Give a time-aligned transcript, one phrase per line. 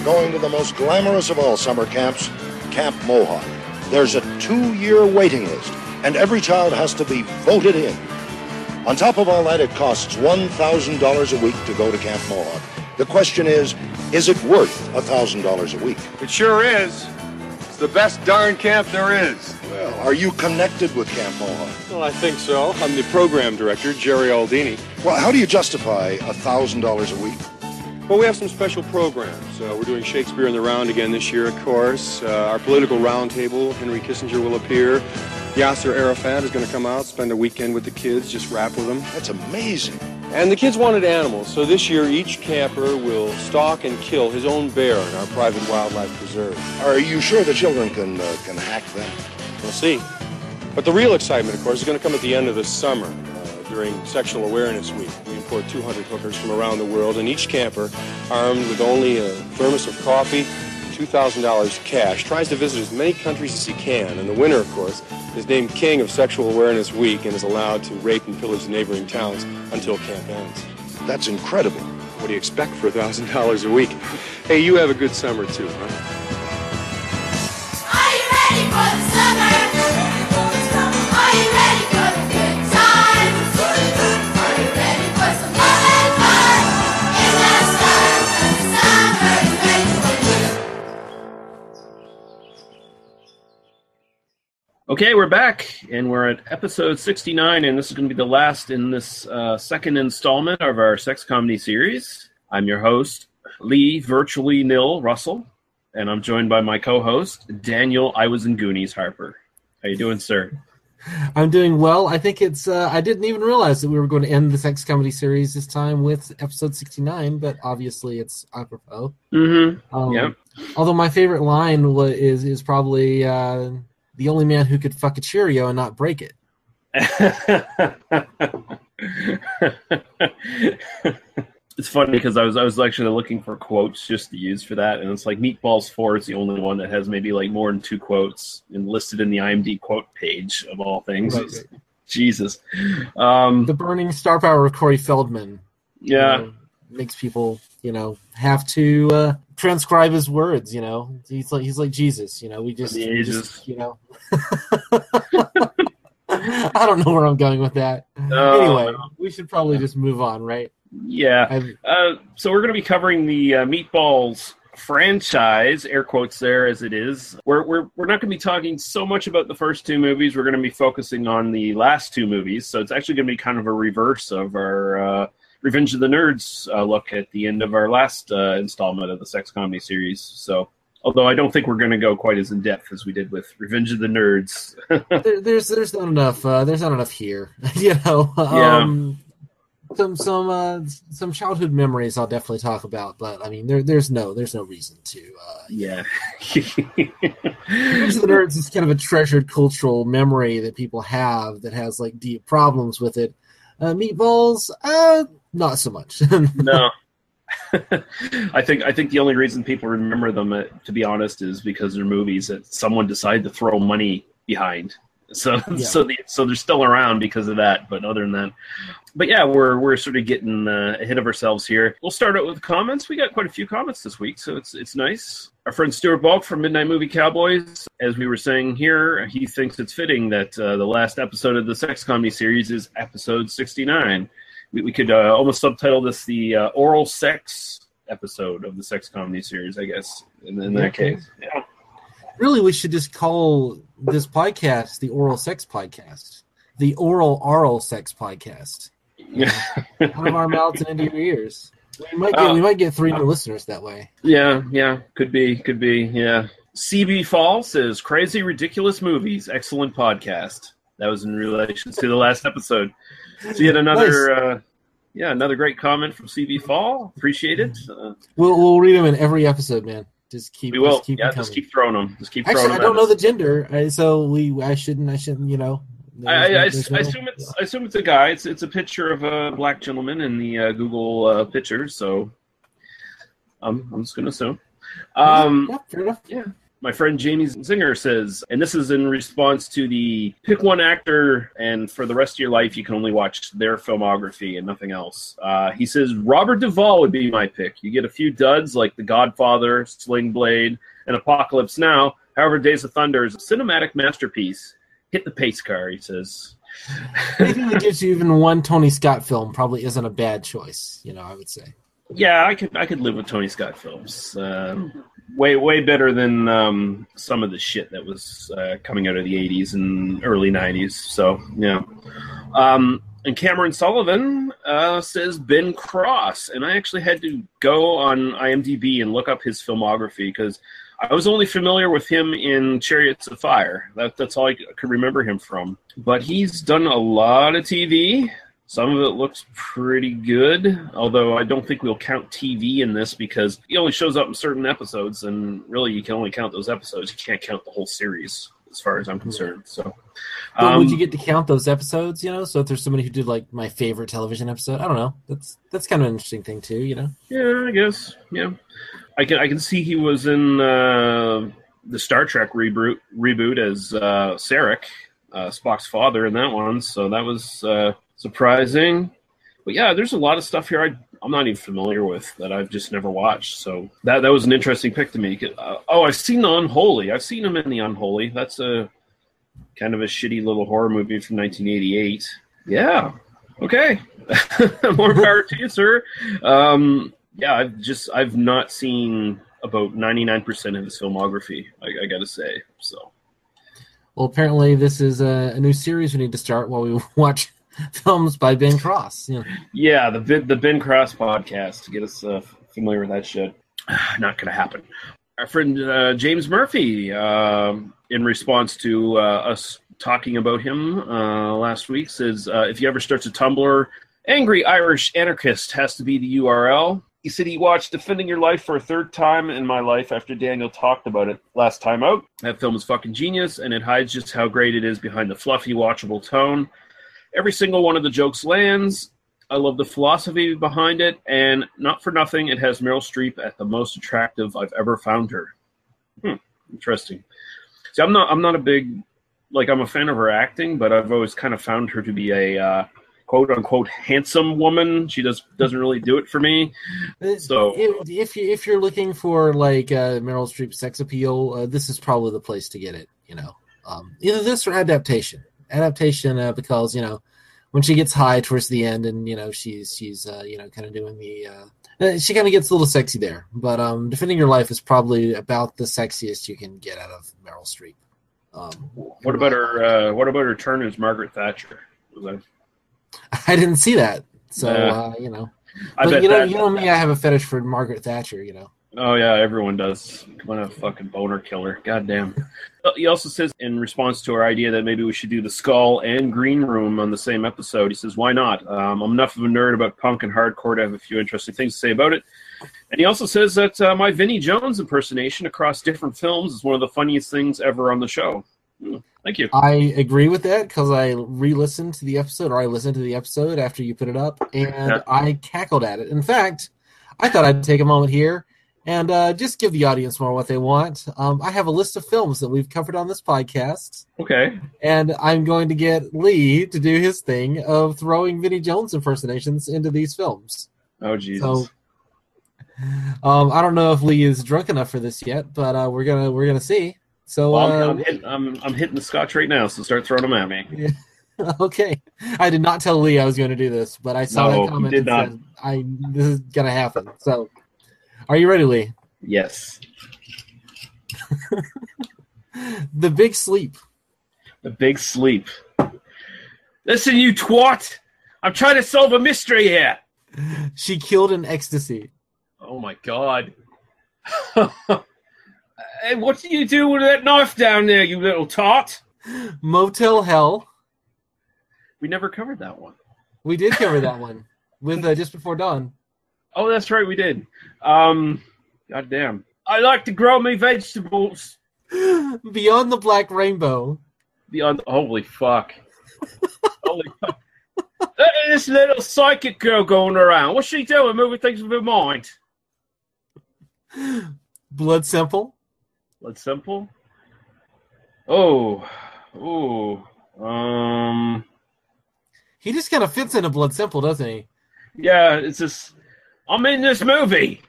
[0.00, 2.28] Are going to the most glamorous of all summer camps,
[2.70, 3.44] Camp Mohawk.
[3.90, 5.72] There's a two year waiting list,
[6.04, 7.94] and every child has to be voted in.
[8.86, 12.62] On top of all that, it costs $1,000 a week to go to Camp Mohawk.
[12.96, 13.74] The question is
[14.12, 15.98] is it worth $1,000 a week?
[16.20, 17.06] It sure is.
[17.58, 19.54] It's the best darn camp there is.
[19.70, 21.90] Well, are you connected with Camp Mohawk?
[21.90, 22.72] Well, I think so.
[22.76, 24.80] I'm the program director, Jerry Aldini.
[25.04, 27.59] Well, how do you justify $1,000 a week?
[28.10, 29.60] Well, we have some special programs.
[29.60, 32.24] Uh, we're doing Shakespeare in the Round again this year, of course.
[32.24, 34.98] Uh, our political roundtable, Henry Kissinger will appear.
[35.54, 38.74] Yasser Arafat is going to come out, spend a weekend with the kids, just rap
[38.76, 38.98] with them.
[39.12, 39.96] That's amazing.
[40.32, 44.44] And the kids wanted animals, so this year each camper will stalk and kill his
[44.44, 46.58] own bear in our private wildlife preserve.
[46.82, 49.10] Are you sure the children can, uh, can hack that?
[49.62, 50.02] We'll see.
[50.74, 52.64] But the real excitement, of course, is going to come at the end of the
[52.64, 55.10] summer uh, during Sexual Awareness Week.
[55.28, 57.90] We import 200 hookers from around the world, and each camper,
[58.30, 60.44] armed with only a thermos of coffee,
[60.94, 64.16] $2,000 cash, tries to visit as many countries as he can.
[64.18, 65.02] And the winner, of course,
[65.36, 69.08] is named King of Sexual Awareness Week and is allowed to rape and pillage neighboring
[69.08, 70.64] towns until camp ends.
[71.06, 71.80] That's incredible.
[71.80, 73.90] What do you expect for $1,000 a week?
[74.46, 75.88] Hey, you have a good summer, too, huh?
[77.92, 79.69] Are you ready for the summer?
[94.90, 98.26] Okay, we're back, and we're at episode 69, and this is going to be the
[98.28, 102.28] last in this uh, second installment of our sex comedy series.
[102.50, 103.28] I'm your host,
[103.60, 105.46] Lee Virtually Nil Russell,
[105.94, 109.36] and I'm joined by my co-host, Daniel I Was in Goonies Harper.
[109.80, 110.60] How you doing, sir?
[111.36, 112.08] I'm doing well.
[112.08, 112.66] I think it's.
[112.66, 115.54] Uh, I didn't even realize that we were going to end the sex comedy series
[115.54, 119.14] this time with episode 69, but obviously it's apropos.
[119.32, 119.96] Mm-hmm.
[119.96, 120.36] Um, Yep.
[120.74, 123.70] Although my favorite line is is probably uh,
[124.20, 126.34] the only man who could fuck a Cheerio and not break it.
[131.78, 134.74] it's funny because I was I was actually looking for quotes just to use for
[134.74, 137.72] that, and it's like Meatballs Four is the only one that has maybe like more
[137.72, 141.34] than two quotes listed in the IMD quote page of all things.
[141.34, 141.64] Right.
[142.06, 142.58] Jesus,
[143.16, 145.60] um, The burning star power of Corey Feldman.
[146.02, 146.52] you yeah, know,
[146.90, 150.74] makes people you know have to uh, transcribe his words.
[150.74, 152.42] You know, he's like he's like Jesus.
[152.42, 153.98] You know, we just, we just you know.
[156.32, 158.06] I don't know where I'm going with that.
[158.16, 159.10] No, anyway, no.
[159.18, 160.70] we should probably just move on, right?
[161.06, 161.60] yeah.
[161.84, 166.82] Uh, so we're going to be covering the uh, Meatballs franchise, air quotes there as
[166.82, 167.38] it is.
[167.44, 170.36] We're we're we're not going to be talking so much about the first two movies.
[170.36, 172.66] We're going to be focusing on the last two movies.
[172.66, 175.26] So it's actually going to be kind of a reverse of our uh,
[175.62, 179.18] Revenge of the Nerds uh, look at the end of our last uh, installment of
[179.18, 180.20] the sex comedy series.
[180.20, 180.70] So.
[181.02, 183.30] Although I don't think we're going to go quite as in depth as we did
[183.30, 184.76] with Revenge of the Nerds.
[185.22, 188.34] there, there's there's not enough uh, there's not enough here, you know.
[188.36, 189.18] Um,
[189.94, 194.10] some some uh, some childhood memories I'll definitely talk about, but I mean there there's
[194.10, 195.32] no there's no reason to.
[195.48, 196.02] Uh, yeah.
[196.54, 201.72] Revenge of the Nerds is kind of a treasured cultural memory that people have that
[201.72, 203.34] has like deep problems with it.
[203.80, 206.22] Uh, meatballs, uh, not so much.
[206.54, 206.90] no.
[208.52, 211.60] I think I think the only reason people remember them, uh, to be honest, is
[211.60, 214.94] because they're movies that someone decided to throw money behind.
[215.32, 215.76] So Yeah.
[215.84, 217.88] so the, so they're still around because of that.
[217.88, 218.52] But other than that,
[219.14, 221.96] but yeah, we're we're sort of getting uh, ahead of ourselves here.
[222.02, 223.08] We'll start out with comments.
[223.08, 225.50] We got quite a few comments this week, so it's it's nice.
[225.66, 229.78] Our friend Stuart Balk from Midnight Movie Cowboys, as we were saying here, he thinks
[229.78, 233.84] it's fitting that uh, the last episode of the sex comedy series is episode sixty
[233.84, 234.28] nine.
[234.72, 239.08] We, we could uh, almost subtitle this the uh, oral sex episode of the sex
[239.08, 240.24] comedy series, I guess.
[240.44, 241.62] In, in that case, yeah.
[242.38, 246.42] Really, we should just call this podcast the Oral Sex Podcast,
[246.78, 248.90] the Oral Oral Sex Podcast.
[249.18, 249.52] Yeah.
[250.00, 251.70] Out of our mouths and into your ears.
[252.12, 252.54] We might get Oh.
[252.54, 254.10] we might get three new listeners that way.
[254.22, 256.46] Yeah, yeah, could be, could be, yeah.
[256.74, 260.68] CB Fall says crazy, ridiculous movies, excellent podcast.
[260.98, 262.90] That was in relation to the last episode.
[263.54, 264.60] So yet another, uh,
[265.14, 267.12] yeah, another great comment from CB Fall.
[267.16, 267.76] Appreciate it.
[267.88, 270.06] Uh, We'll we'll read them in every episode, man.
[270.30, 270.98] Just keep we will.
[270.98, 272.16] just keep yeah, just keep throwing them.
[272.18, 275.16] Just keep Actually, I don't know at the gender, uh, so we I shouldn't I
[275.16, 275.82] shouldn't you know.
[276.26, 278.28] I, I, I, I assume it's I assume it's a guy.
[278.28, 281.96] It's it's a picture of a black gentleman in the uh, Google uh, pictures.
[281.96, 282.30] So,
[283.62, 284.60] um, I'm just gonna assume.
[285.16, 286.20] Um, yeah, fair enough.
[286.82, 291.52] My friend Jamie Zinger says, and this is in response to the pick one actor,
[291.58, 294.90] and for the rest of your life, you can only watch their filmography and nothing
[294.90, 295.36] else.
[295.42, 297.82] Uh, he says, Robert Duvall would be my pick.
[297.82, 302.14] You get a few duds like The Godfather, Sling Blade, and Apocalypse Now.
[302.36, 304.74] However, Days of Thunder is a cinematic masterpiece.
[305.12, 306.56] Hit the pace car, he says.
[307.38, 311.00] Anything that gives you even one Tony Scott film probably isn't a bad choice.
[311.02, 311.74] You know, I would say.
[312.12, 314.36] Yeah, I could I could live with Tony Scott films.
[314.36, 314.88] Uh,
[315.36, 319.24] way way better than um, some of the shit that was uh, coming out of
[319.24, 320.92] the '80s and early '90s.
[320.92, 321.82] So yeah.
[322.54, 328.32] Um, and Cameron Sullivan uh, says Ben Cross, and I actually had to go on
[328.32, 330.58] IMDb and look up his filmography because
[331.00, 333.90] I was only familiar with him in Chariots of Fire.
[333.94, 335.78] That, that's all I could remember him from.
[335.96, 338.30] But he's done a lot of TV.
[338.70, 343.14] Some of it looks pretty good, although I don't think we'll count TV in this
[343.14, 346.68] because he only shows up in certain episodes, and really you can only count those
[346.68, 347.10] episodes.
[347.10, 349.62] You can't count the whole series, as far as I'm concerned.
[349.64, 349.92] So,
[350.54, 352.22] um, would you get to count those episodes?
[352.22, 354.94] You know, so if there's somebody who did like my favorite television episode, I don't
[354.94, 355.14] know.
[355.28, 356.78] That's that's kind of an interesting thing too.
[356.78, 357.10] You know.
[357.28, 358.14] Yeah, I guess.
[358.30, 358.50] Yeah,
[359.18, 359.40] I can.
[359.40, 361.50] I can see he was in uh,
[361.86, 364.84] the Star Trek reboot reboot as uh, Sarek,
[365.32, 366.80] uh, Spock's father, in that one.
[366.80, 369.10] So that was uh, surprising.
[369.64, 370.90] But yeah, there's a lot of stuff here I,
[371.22, 373.58] I'm not even familiar with that I've just never watched.
[373.58, 375.38] So that that was an interesting pick to me.
[375.58, 377.10] Uh, oh, I've seen the Unholy.
[377.10, 378.28] I've seen him in the Unholy.
[378.28, 378.90] That's a
[379.78, 382.28] kind of a shitty little horror movie from 1988.
[382.66, 383.12] Yeah.
[383.62, 384.00] Okay.
[384.96, 386.02] More power to you, sir.
[386.42, 391.66] Um, yeah, I've just I've not seen about 99% of his filmography.
[391.82, 392.62] I, I got to say.
[392.78, 393.12] So
[394.14, 397.50] Well, apparently this is a, a new series we need to start while we watch
[397.92, 399.28] films by Ben Cross.
[399.28, 399.44] You know.
[399.72, 402.40] yeah, the Ben- the Ben Cross podcast to get us uh,
[402.74, 403.54] familiar with that shit.
[404.18, 404.82] Not gonna happen.
[405.38, 411.54] Our friend uh, James Murphy, um, in response to uh, us talking about him uh,
[411.54, 413.86] last week, says uh, if you ever start a Tumblr,
[414.26, 417.02] angry Irish anarchist has to be the URL.
[417.22, 420.34] He said he watched Defending Your Life for a third time in my life after
[420.34, 422.24] Daniel talked about it last time out.
[422.40, 425.34] That film is fucking genius, and it hides just how great it is behind the
[425.34, 426.68] fluffy, watchable tone.
[427.36, 429.10] Every single one of the jokes lands.
[429.50, 433.58] I love the philosophy behind it, and not for nothing, it has Meryl Streep at
[433.58, 435.48] the most attractive I've ever found her.
[436.22, 436.34] Hmm,
[436.72, 437.24] interesting.
[437.92, 439.02] See, I'm not, I'm not a big,
[439.50, 442.12] like, I'm a fan of her acting, but I've always kind of found her to
[442.12, 442.84] be a uh,
[443.26, 445.08] quote unquote handsome woman.
[445.08, 446.72] She does doesn't really do it for me.
[447.38, 451.66] So- if, if you if you're looking for like uh, Meryl Streep sex appeal, uh,
[451.66, 453.08] this is probably the place to get it.
[453.26, 455.42] You know, um, either this or adaptation.
[455.70, 457.22] Adaptation uh, because you know
[457.70, 460.68] when she gets high towards the end, and you know she's she's uh, you know
[460.70, 461.46] kind of doing the.
[461.46, 461.64] Uh,
[462.00, 464.80] uh, she kind of gets a little sexy there, but um, defending your life is
[464.80, 467.94] probably about the sexiest you can get out of Meryl Streep.
[468.54, 469.84] Um, What about her?
[469.84, 471.80] Uh, what about her turn as Margaret Thatcher?
[472.22, 472.42] That-
[473.46, 475.50] I didn't see that, so uh, you know.
[475.98, 478.42] I But you know, you know me, I have a fetish for Margaret Thatcher.
[478.42, 478.70] You know.
[478.96, 480.26] Oh yeah, everyone does.
[480.46, 481.78] What a fucking boner killer.
[481.84, 482.34] God damn.
[482.96, 486.00] He also says in response to our idea that maybe we should do the Skull
[486.00, 487.90] and Green Room on the same episode.
[487.90, 488.66] He says, "Why not?
[488.66, 491.54] Um, I'm enough of a nerd about punk and hardcore to have a few interesting
[491.54, 492.24] things to say about it."
[492.90, 496.74] And he also says that uh, my Vinnie Jones impersonation across different films is one
[496.74, 498.44] of the funniest things ever on the show.
[498.82, 499.48] Hmm, Thank you.
[499.52, 503.14] I agree with that because I re-listened to the episode, or I listened to the
[503.14, 505.02] episode after you put it up, and Yeah.
[505.06, 506.08] I cackled at it.
[506.08, 506.70] In fact,
[507.20, 508.46] I thought I'd take a moment here
[508.86, 511.06] and uh, just give the audience more what they want.
[511.16, 514.58] Um, I have a list of films that we've covered on this podcast, Okay.
[514.82, 519.68] and I'm going to get Lee to do his thing of throwing Vinnie Jones impersonations
[519.68, 520.68] into these films.
[521.02, 521.42] Oh Jesus.
[521.42, 521.66] So,
[523.22, 526.04] um, I don't know if Lee is drunk enough for this yet, but uh, we're
[526.04, 526.96] gonna we're gonna see.
[527.26, 530.04] So, Well, I'm, uh, I'm, hitting, I'm, I'm hitting the scotch right now, so start
[530.06, 530.88] throwing them at me.
[531.60, 532.02] okay.
[532.40, 534.50] I did not tell Lee I was going to do this, but I saw No,
[534.50, 535.28] that you comment did and not.
[535.28, 537.08] said, I this is going to happen.
[537.18, 537.48] So,
[538.30, 538.92] are you ready, Lee?
[539.20, 539.80] Yes.
[542.94, 543.76] The Big Sleep.
[544.62, 545.48] The Big Sleep.
[546.84, 547.98] Listen, you twat!
[548.42, 549.98] I'm trying to solve a mystery here.
[550.74, 552.10] She killed in ecstasy.
[552.60, 553.52] Oh my god.
[554.54, 559.00] hey, what do you do with that knife down there, you little tot?
[559.62, 560.68] Motel Hell.
[562.00, 562.94] We never covered that one.
[563.44, 564.44] We did cover that one
[564.80, 565.92] with uh, Just Before Dawn.
[566.54, 567.46] Oh, that's right, we did.
[567.82, 568.42] Um,
[568.90, 569.44] god damn.
[569.66, 571.58] I like to grow me vegetables.
[571.90, 573.98] Beyond the Black Rainbow.
[574.50, 575.72] Beyond, holy fuck.
[576.84, 577.38] holy fuck.
[578.00, 580.54] Look at this little psychic girl going around.
[580.54, 581.16] What's she doing?
[581.16, 582.28] Moving things with her mind.
[584.70, 585.54] Blood Simple.
[586.20, 586.88] Let's simple.
[588.28, 588.88] Oh,
[589.34, 590.06] oh,
[590.44, 591.44] um,
[592.58, 594.46] He just kind of fits into Blood Simple, doesn't he?
[594.96, 595.34] yeah.
[595.36, 595.94] It's just
[596.50, 597.62] I'm in this movie.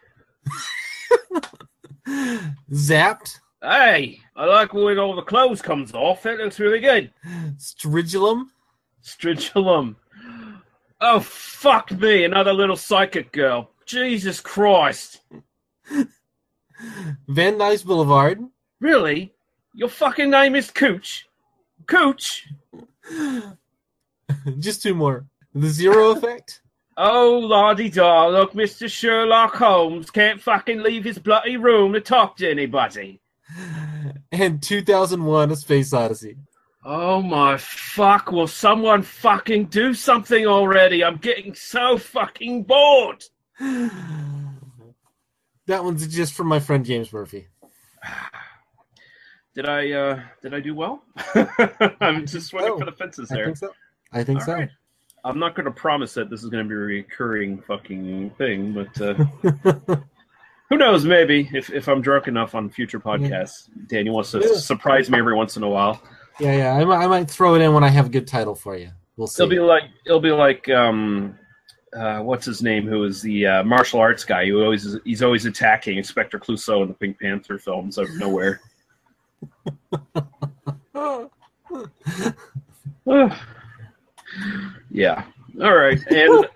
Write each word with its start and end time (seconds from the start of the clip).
Zapped. 2.71 3.39
Hey, 3.61 4.19
I 4.35 4.45
like 4.45 4.73
when 4.73 4.97
all 4.97 5.15
the 5.15 5.21
clothes 5.21 5.61
comes 5.61 5.93
off. 5.93 6.25
It 6.25 6.39
looks 6.39 6.59
really 6.59 6.79
good. 6.79 7.13
Stridulum. 7.57 8.45
Stridulum. 9.03 9.95
Oh 11.00 11.19
fuck 11.19 11.91
me! 11.91 12.23
Another 12.23 12.53
little 12.53 12.75
psychic 12.75 13.31
girl. 13.31 13.69
Jesus 13.85 14.39
Christ! 14.39 15.21
Van 15.91 17.57
Nuys 17.57 17.85
Boulevard. 17.85 18.43
Really? 18.79 19.31
Your 19.75 19.89
fucking 19.89 20.31
name 20.31 20.55
is 20.55 20.71
Cooch? 20.71 21.27
Cooch? 21.85 22.47
Just 24.59 24.81
two 24.81 24.95
more. 24.95 25.27
The 25.53 25.69
Zero 25.69 26.11
Effect. 26.11 26.61
Oh, 26.98 27.39
lordy 27.39 27.89
da, 27.89 28.27
look, 28.27 28.53
Mr. 28.53 28.89
Sherlock 28.91 29.55
Holmes 29.55 30.12
can't 30.12 30.41
fucking 30.41 30.81
leave 30.83 31.03
his 31.03 31.17
bloody 31.17 31.57
room 31.57 31.93
to 31.93 32.01
talk 32.01 32.38
to 32.38 32.50
anybody. 32.50 33.21
And 34.33 34.63
2001 34.63 35.51
A 35.51 35.55
Space 35.57 35.91
Odyssey. 35.93 36.38
Oh 36.86 37.21
my 37.21 37.57
fuck, 37.57 38.31
will 38.31 38.48
someone 38.48 39.01
fucking 39.01 39.65
do 39.65 39.93
something 39.93 40.48
already? 40.48 41.03
I'm 41.03 41.17
getting 41.17 41.53
so 41.53 41.98
fucking 41.98 42.63
bored. 42.63 43.24
That 45.67 45.83
one's 45.83 46.07
just 46.07 46.33
from 46.33 46.48
my 46.48 46.60
friend 46.60 46.83
James 46.86 47.12
Murphy. 47.13 47.48
Did 49.55 49.67
I 49.67 49.91
uh 49.91 50.21
did 50.41 50.53
I 50.53 50.60
do 50.62 50.74
well? 50.74 51.03
I'm 52.01 52.25
just 52.25 52.48
swinging 52.48 52.71
Oh, 52.74 52.79
for 52.79 52.86
the 52.86 52.91
fences 52.93 53.27
there. 53.29 53.43
I 53.43 53.45
think 53.48 53.57
so. 53.57 53.69
I 54.13 54.24
think 54.24 54.39
All 54.39 54.45
so. 54.45 54.53
right. 54.53 54.69
I'm 55.23 55.37
not 55.39 55.55
going 55.55 55.65
to 55.65 55.71
promise 55.71 56.13
that 56.15 56.29
this 56.29 56.43
is 56.43 56.49
going 56.49 56.63
to 56.63 56.69
be 56.69 56.75
a 56.75 56.77
recurring 56.79 57.61
fucking 57.61 58.31
thing, 58.31 58.73
but 58.73 59.01
uh, 59.01 59.13
who 60.69 60.77
knows? 60.77 61.05
Maybe 61.05 61.49
if, 61.53 61.69
if 61.69 61.87
I'm 61.87 62.01
drunk 62.01 62.27
enough 62.27 62.55
on 62.55 62.69
future 62.69 62.99
podcasts, 62.99 63.69
Daniel 63.87 64.15
wants 64.15 64.31
to 64.31 64.39
Yeah. 64.39 64.55
surprise 64.57 65.09
me 65.11 65.19
every 65.19 65.35
once 65.35 65.57
in 65.57 65.63
a 65.63 65.69
while. 65.69 66.01
yeah, 66.39 66.55
yeah. 66.55 66.73
I 66.73 66.83
might, 66.85 67.03
I 67.03 67.07
might 67.07 67.29
throw 67.29 67.55
it 67.55 67.61
in 67.61 67.73
when 67.73 67.83
I 67.83 67.89
have 67.89 68.07
a 68.07 68.09
good 68.09 68.27
title 68.27 68.55
for 68.55 68.75
you. 68.75 68.89
We'll 69.17 69.27
see. 69.27 69.43
It'll 69.43 69.49
be 69.49 69.59
like 69.59 69.83
it'll 70.05 70.19
be 70.21 70.31
like 70.31 70.67
um, 70.69 71.37
uh, 71.95 72.21
what's 72.21 72.45
his 72.45 72.63
name? 72.63 72.87
Who 72.87 73.03
is 73.03 73.21
the 73.21 73.45
uh, 73.45 73.63
martial 73.63 73.99
arts 73.99 74.23
guy? 74.23 74.47
Who 74.47 74.63
always 74.63 74.85
is, 74.85 74.97
he's 75.05 75.21
always 75.21 75.45
attacking 75.45 75.97
Inspector 75.97 76.39
Clouseau 76.39 76.81
in 76.81 76.87
the 76.87 76.93
Pink 76.95 77.19
Panther 77.19 77.59
films 77.59 77.99
out 77.99 78.07
of 78.09 78.15
nowhere. 78.15 78.61
yeah. 84.89 85.25
All 85.61 85.75
right. 85.75 86.00
And 86.09 86.47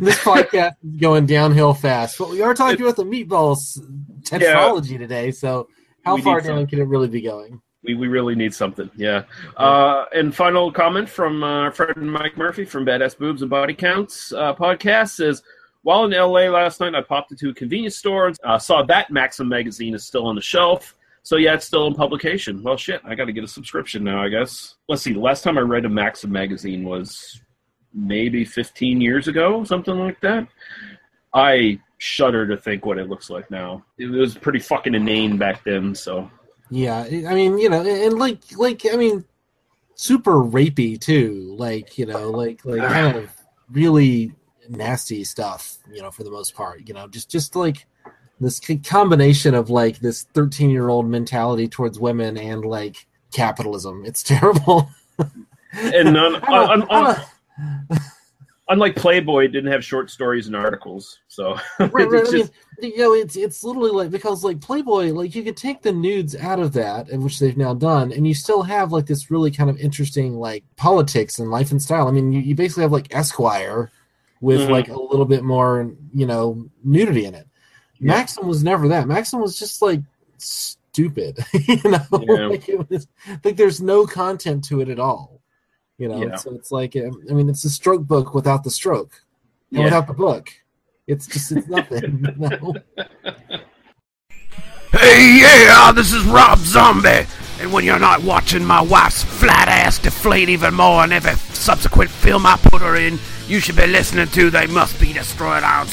this 0.00 0.18
podcast 0.18 0.74
is 0.84 1.00
going 1.00 1.26
downhill 1.26 1.74
fast, 1.74 2.18
but 2.18 2.30
we 2.30 2.42
are 2.42 2.54
talking 2.54 2.80
about 2.80 2.96
the 2.96 3.04
meatballs 3.04 3.78
tetralogy 4.22 4.98
today. 4.98 5.30
So, 5.32 5.68
how 6.04 6.16
far 6.18 6.36
need 6.36 6.46
some- 6.46 6.56
down 6.56 6.66
can 6.66 6.80
it 6.80 6.84
really 6.84 7.08
be 7.08 7.20
going? 7.20 7.60
We, 7.84 7.96
we 7.96 8.06
really 8.06 8.36
need 8.36 8.54
something, 8.54 8.88
yeah. 8.94 9.24
Uh, 9.56 10.04
and 10.14 10.32
final 10.32 10.70
comment 10.70 11.08
from 11.08 11.42
uh, 11.42 11.62
our 11.62 11.72
friend 11.72 12.12
Mike 12.12 12.36
Murphy 12.36 12.64
from 12.64 12.86
Badass 12.86 13.18
Boobs 13.18 13.42
and 13.42 13.50
Body 13.50 13.74
Counts 13.74 14.32
uh, 14.32 14.54
podcast 14.54 15.16
says, 15.16 15.42
while 15.82 16.04
in 16.04 16.12
LA 16.12 16.42
last 16.48 16.78
night, 16.78 16.94
I 16.94 17.02
popped 17.02 17.32
into 17.32 17.50
a 17.50 17.54
convenience 17.54 17.96
store 17.96 18.28
and 18.28 18.36
uh, 18.44 18.56
saw 18.56 18.84
that 18.84 19.10
Maxim 19.10 19.48
magazine 19.48 19.94
is 19.94 20.06
still 20.06 20.26
on 20.26 20.36
the 20.36 20.40
shelf. 20.40 20.94
So 21.22 21.36
yeah, 21.36 21.54
it's 21.54 21.66
still 21.66 21.86
in 21.86 21.94
publication. 21.94 22.62
Well, 22.62 22.76
shit, 22.76 23.00
I 23.04 23.14
got 23.14 23.26
to 23.26 23.32
get 23.32 23.44
a 23.44 23.48
subscription 23.48 24.02
now, 24.02 24.22
I 24.22 24.28
guess. 24.28 24.74
Let's 24.88 25.02
see. 25.02 25.12
The 25.12 25.20
last 25.20 25.44
time 25.44 25.56
I 25.56 25.60
read 25.60 25.84
a 25.84 25.88
Maxim 25.88 26.32
magazine 26.32 26.84
was 26.84 27.40
maybe 27.94 28.44
15 28.44 29.00
years 29.00 29.28
ago, 29.28 29.62
something 29.64 29.94
like 29.94 30.20
that. 30.20 30.48
I 31.34 31.80
shudder 31.98 32.46
to 32.48 32.56
think 32.56 32.84
what 32.84 32.98
it 32.98 33.08
looks 33.08 33.30
like 33.30 33.50
now. 33.50 33.84
It 33.98 34.06
was 34.06 34.36
pretty 34.36 34.58
fucking 34.58 34.94
inane 34.94 35.38
back 35.38 35.62
then. 35.64 35.94
So 35.94 36.28
Yeah, 36.70 37.04
I 37.04 37.34
mean, 37.34 37.58
you 37.58 37.68
know, 37.68 37.82
and 37.82 38.18
like, 38.18 38.38
like, 38.56 38.82
I 38.90 38.96
mean, 38.96 39.24
super 39.94 40.32
rapey 40.32 40.98
too. 40.98 41.54
Like, 41.58 41.98
you 41.98 42.06
know, 42.06 42.30
like, 42.30 42.64
like 42.64 42.80
kind 42.80 43.16
of 43.16 43.30
really 43.70 44.32
nasty 44.68 45.22
stuff. 45.22 45.76
You 45.92 46.02
know, 46.02 46.10
for 46.10 46.24
the 46.24 46.30
most 46.30 46.54
part, 46.54 46.88
you 46.88 46.94
know, 46.94 47.06
just, 47.08 47.30
just 47.30 47.54
like 47.54 47.86
this 48.42 48.60
combination 48.84 49.54
of 49.54 49.70
like 49.70 49.98
this 50.00 50.24
thirteen-year-old 50.34 51.08
mentality 51.08 51.68
towards 51.68 51.98
women 51.98 52.36
and 52.36 52.64
like 52.64 53.06
capitalism. 53.32 54.04
It's 54.04 54.22
terrible. 54.34 54.90
and 55.72 56.12
none, 56.12 56.36
I'm 56.44 56.52
a- 56.52 56.72
un- 56.72 56.82
un- 56.82 56.86
I'm 56.90 57.16
a- 57.90 58.00
unlike 58.68 58.96
Playboy, 58.96 59.48
didn't 59.48 59.70
have 59.72 59.84
short 59.84 60.10
stories 60.10 60.46
and 60.46 60.56
articles. 60.56 61.18
So 61.28 61.56
right, 61.78 61.92
right. 61.92 62.22
it's 62.24 62.32
I 62.32 62.80
mean, 62.80 62.92
you 62.92 62.98
know, 62.98 63.14
it's 63.14 63.36
it's 63.36 63.62
literally 63.62 63.90
like 63.90 64.10
because 64.10 64.42
like 64.44 64.60
Playboy, 64.60 65.12
like 65.12 65.34
you 65.34 65.42
could 65.42 65.56
take 65.56 65.82
the 65.82 65.92
nudes 65.92 66.34
out 66.36 66.58
of 66.58 66.72
that, 66.72 67.08
which 67.12 67.38
they've 67.38 67.56
now 67.56 67.74
done, 67.74 68.12
and 68.12 68.26
you 68.26 68.34
still 68.34 68.62
have 68.62 68.92
like 68.92 69.06
this 69.06 69.30
really 69.30 69.50
kind 69.50 69.70
of 69.70 69.78
interesting 69.78 70.34
like 70.36 70.64
politics 70.76 71.38
and 71.38 71.50
life 71.50 71.70
and 71.70 71.80
style. 71.82 72.08
I 72.08 72.10
mean, 72.10 72.32
you, 72.32 72.40
you 72.40 72.54
basically 72.54 72.82
have 72.82 72.92
like 72.92 73.14
Esquire 73.14 73.90
with 74.40 74.62
Mhm. 74.62 74.70
like 74.70 74.88
a 74.88 75.00
little 75.00 75.26
bit 75.26 75.44
more, 75.44 75.92
you 76.12 76.26
know, 76.26 76.66
nudity 76.82 77.26
in 77.26 77.34
it. 77.34 77.46
Yeah. 78.02 78.14
Maxim 78.14 78.46
was 78.48 78.62
never 78.64 78.88
that. 78.88 79.06
Maxim 79.06 79.40
was 79.40 79.58
just 79.58 79.80
like 79.80 80.00
stupid, 80.38 81.38
you 81.52 81.80
know. 81.84 82.00
Yeah. 82.12 82.46
like 82.48 82.68
it 82.68 82.90
was 82.90 83.06
like 83.44 83.56
there's 83.56 83.80
no 83.80 84.06
content 84.06 84.64
to 84.64 84.80
it 84.80 84.88
at 84.88 84.98
all, 84.98 85.40
you 85.98 86.08
know. 86.08 86.22
Yeah. 86.22 86.36
So 86.36 86.52
it's 86.54 86.72
like 86.72 86.96
um, 86.96 87.22
I 87.30 87.32
mean, 87.32 87.48
it's 87.48 87.64
a 87.64 87.70
stroke 87.70 88.02
book 88.06 88.34
without 88.34 88.64
the 88.64 88.70
stroke 88.70 89.22
and 89.70 89.78
Yeah. 89.78 89.84
without 89.84 90.06
the 90.08 90.14
book. 90.14 90.50
It's 91.06 91.26
just 91.26 91.52
it's 91.52 91.68
nothing. 91.78 92.26
you 92.26 92.48
know? 92.48 92.74
Hey, 94.92 95.40
yeah, 95.40 95.90
this 95.92 96.12
is 96.12 96.24
Rob 96.24 96.58
Zombie. 96.58 97.26
And 97.60 97.72
when 97.72 97.84
you're 97.84 97.98
not 97.98 98.22
watching 98.22 98.64
my 98.64 98.80
wife's 98.82 99.22
flat 99.22 99.68
ass 99.68 99.98
deflate 99.98 100.48
even 100.48 100.74
more 100.74 101.04
in 101.04 101.12
every 101.12 101.34
subsequent 101.54 102.10
film 102.10 102.44
I 102.44 102.56
put 102.56 102.82
her 102.82 102.96
in, 102.96 103.18
you 103.46 103.60
should 103.60 103.76
be 103.76 103.86
listening 103.86 104.26
to 104.28 104.50
They 104.50 104.66
Must 104.66 105.00
Be 105.00 105.12
Destroyed 105.12 105.62
on 105.62 105.86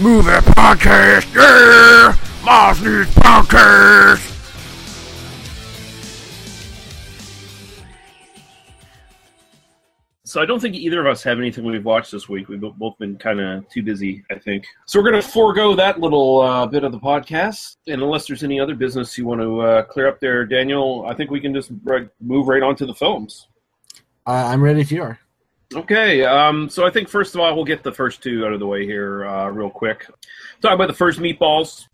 Sight 0.00 0.08
Movie 0.08 0.30
Podcast. 0.30 1.34
Yeah! 1.34 2.16
Mars 2.42 2.82
News 2.82 3.06
Podcast. 3.08 4.28
so 10.24 10.40
I 10.40 10.46
don't 10.46 10.60
think 10.60 10.76
either 10.76 11.00
of 11.00 11.06
us 11.08 11.24
have 11.24 11.38
anything 11.38 11.64
we've 11.64 11.84
watched 11.84 12.12
this 12.12 12.28
week. 12.28 12.48
We've 12.48 12.60
both 12.60 12.96
been 12.98 13.16
kind 13.16 13.40
of 13.40 13.68
too 13.68 13.82
busy, 13.82 14.22
I 14.30 14.38
think. 14.38 14.64
So 14.86 15.00
we're 15.00 15.10
going 15.10 15.20
to 15.20 15.28
forego 15.28 15.74
that 15.74 15.98
little 15.98 16.40
uh, 16.40 16.66
bit 16.66 16.84
of 16.84 16.92
the 16.92 17.00
podcast. 17.00 17.78
And 17.88 18.00
unless 18.00 18.28
there's 18.28 18.44
any 18.44 18.60
other 18.60 18.76
business 18.76 19.18
you 19.18 19.26
want 19.26 19.40
to 19.40 19.60
uh, 19.60 19.82
clear 19.82 20.06
up 20.06 20.20
there, 20.20 20.46
Daniel, 20.46 21.04
I 21.08 21.14
think 21.14 21.32
we 21.32 21.40
can 21.40 21.52
just 21.52 21.72
right, 21.82 22.08
move 22.20 22.46
right 22.46 22.62
on 22.62 22.76
to 22.76 22.86
the 22.86 22.94
films. 22.94 23.48
I 24.24 24.52
I'm 24.52 24.62
ready 24.62 24.80
if 24.80 24.92
you 24.92 25.02
are. 25.02 25.18
Okay, 25.72 26.24
um, 26.24 26.68
so 26.68 26.84
I 26.84 26.90
think 26.90 27.08
first 27.08 27.34
of 27.34 27.40
all 27.40 27.54
we'll 27.54 27.64
get 27.64 27.84
the 27.84 27.92
first 27.92 28.22
two 28.22 28.44
out 28.44 28.52
of 28.52 28.58
the 28.58 28.66
way 28.66 28.84
here 28.84 29.24
uh, 29.24 29.48
real 29.50 29.70
quick. 29.70 30.04
Talk 30.60 30.74
about 30.74 30.88
the 30.88 30.94
first 30.94 31.20
meatballs. 31.20 31.86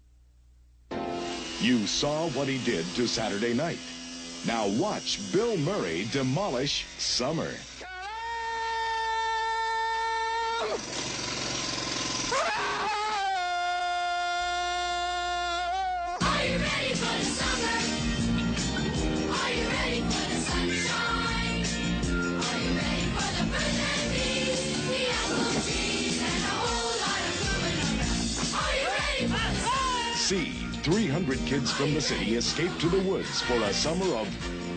You 1.61 1.87
saw 1.87 2.28
what 2.30 2.49
he 2.49 2.56
did 2.64 2.87
to 2.95 3.06
Saturday 3.06 3.52
night. 3.52 3.78
Now 4.47 4.66
watch 4.68 5.30
Bill 5.30 5.59
Murray 5.59 6.06
demolish 6.11 6.87
Summer. 6.97 7.50
Are 16.23 16.45
you 16.47 16.59
ready 16.59 16.95
for 16.95 17.18
the 17.18 17.25
summer? 17.25 17.96
See 30.26 30.54
300 30.83 31.38
kids 31.47 31.71
from 31.71 31.95
the 31.95 32.00
city 32.00 32.35
escape 32.35 32.76
to 32.80 32.88
the 32.88 32.99
woods 33.09 33.42
for 33.42 33.54
a 33.54 33.73
summer 33.73 34.12
of 34.16 34.26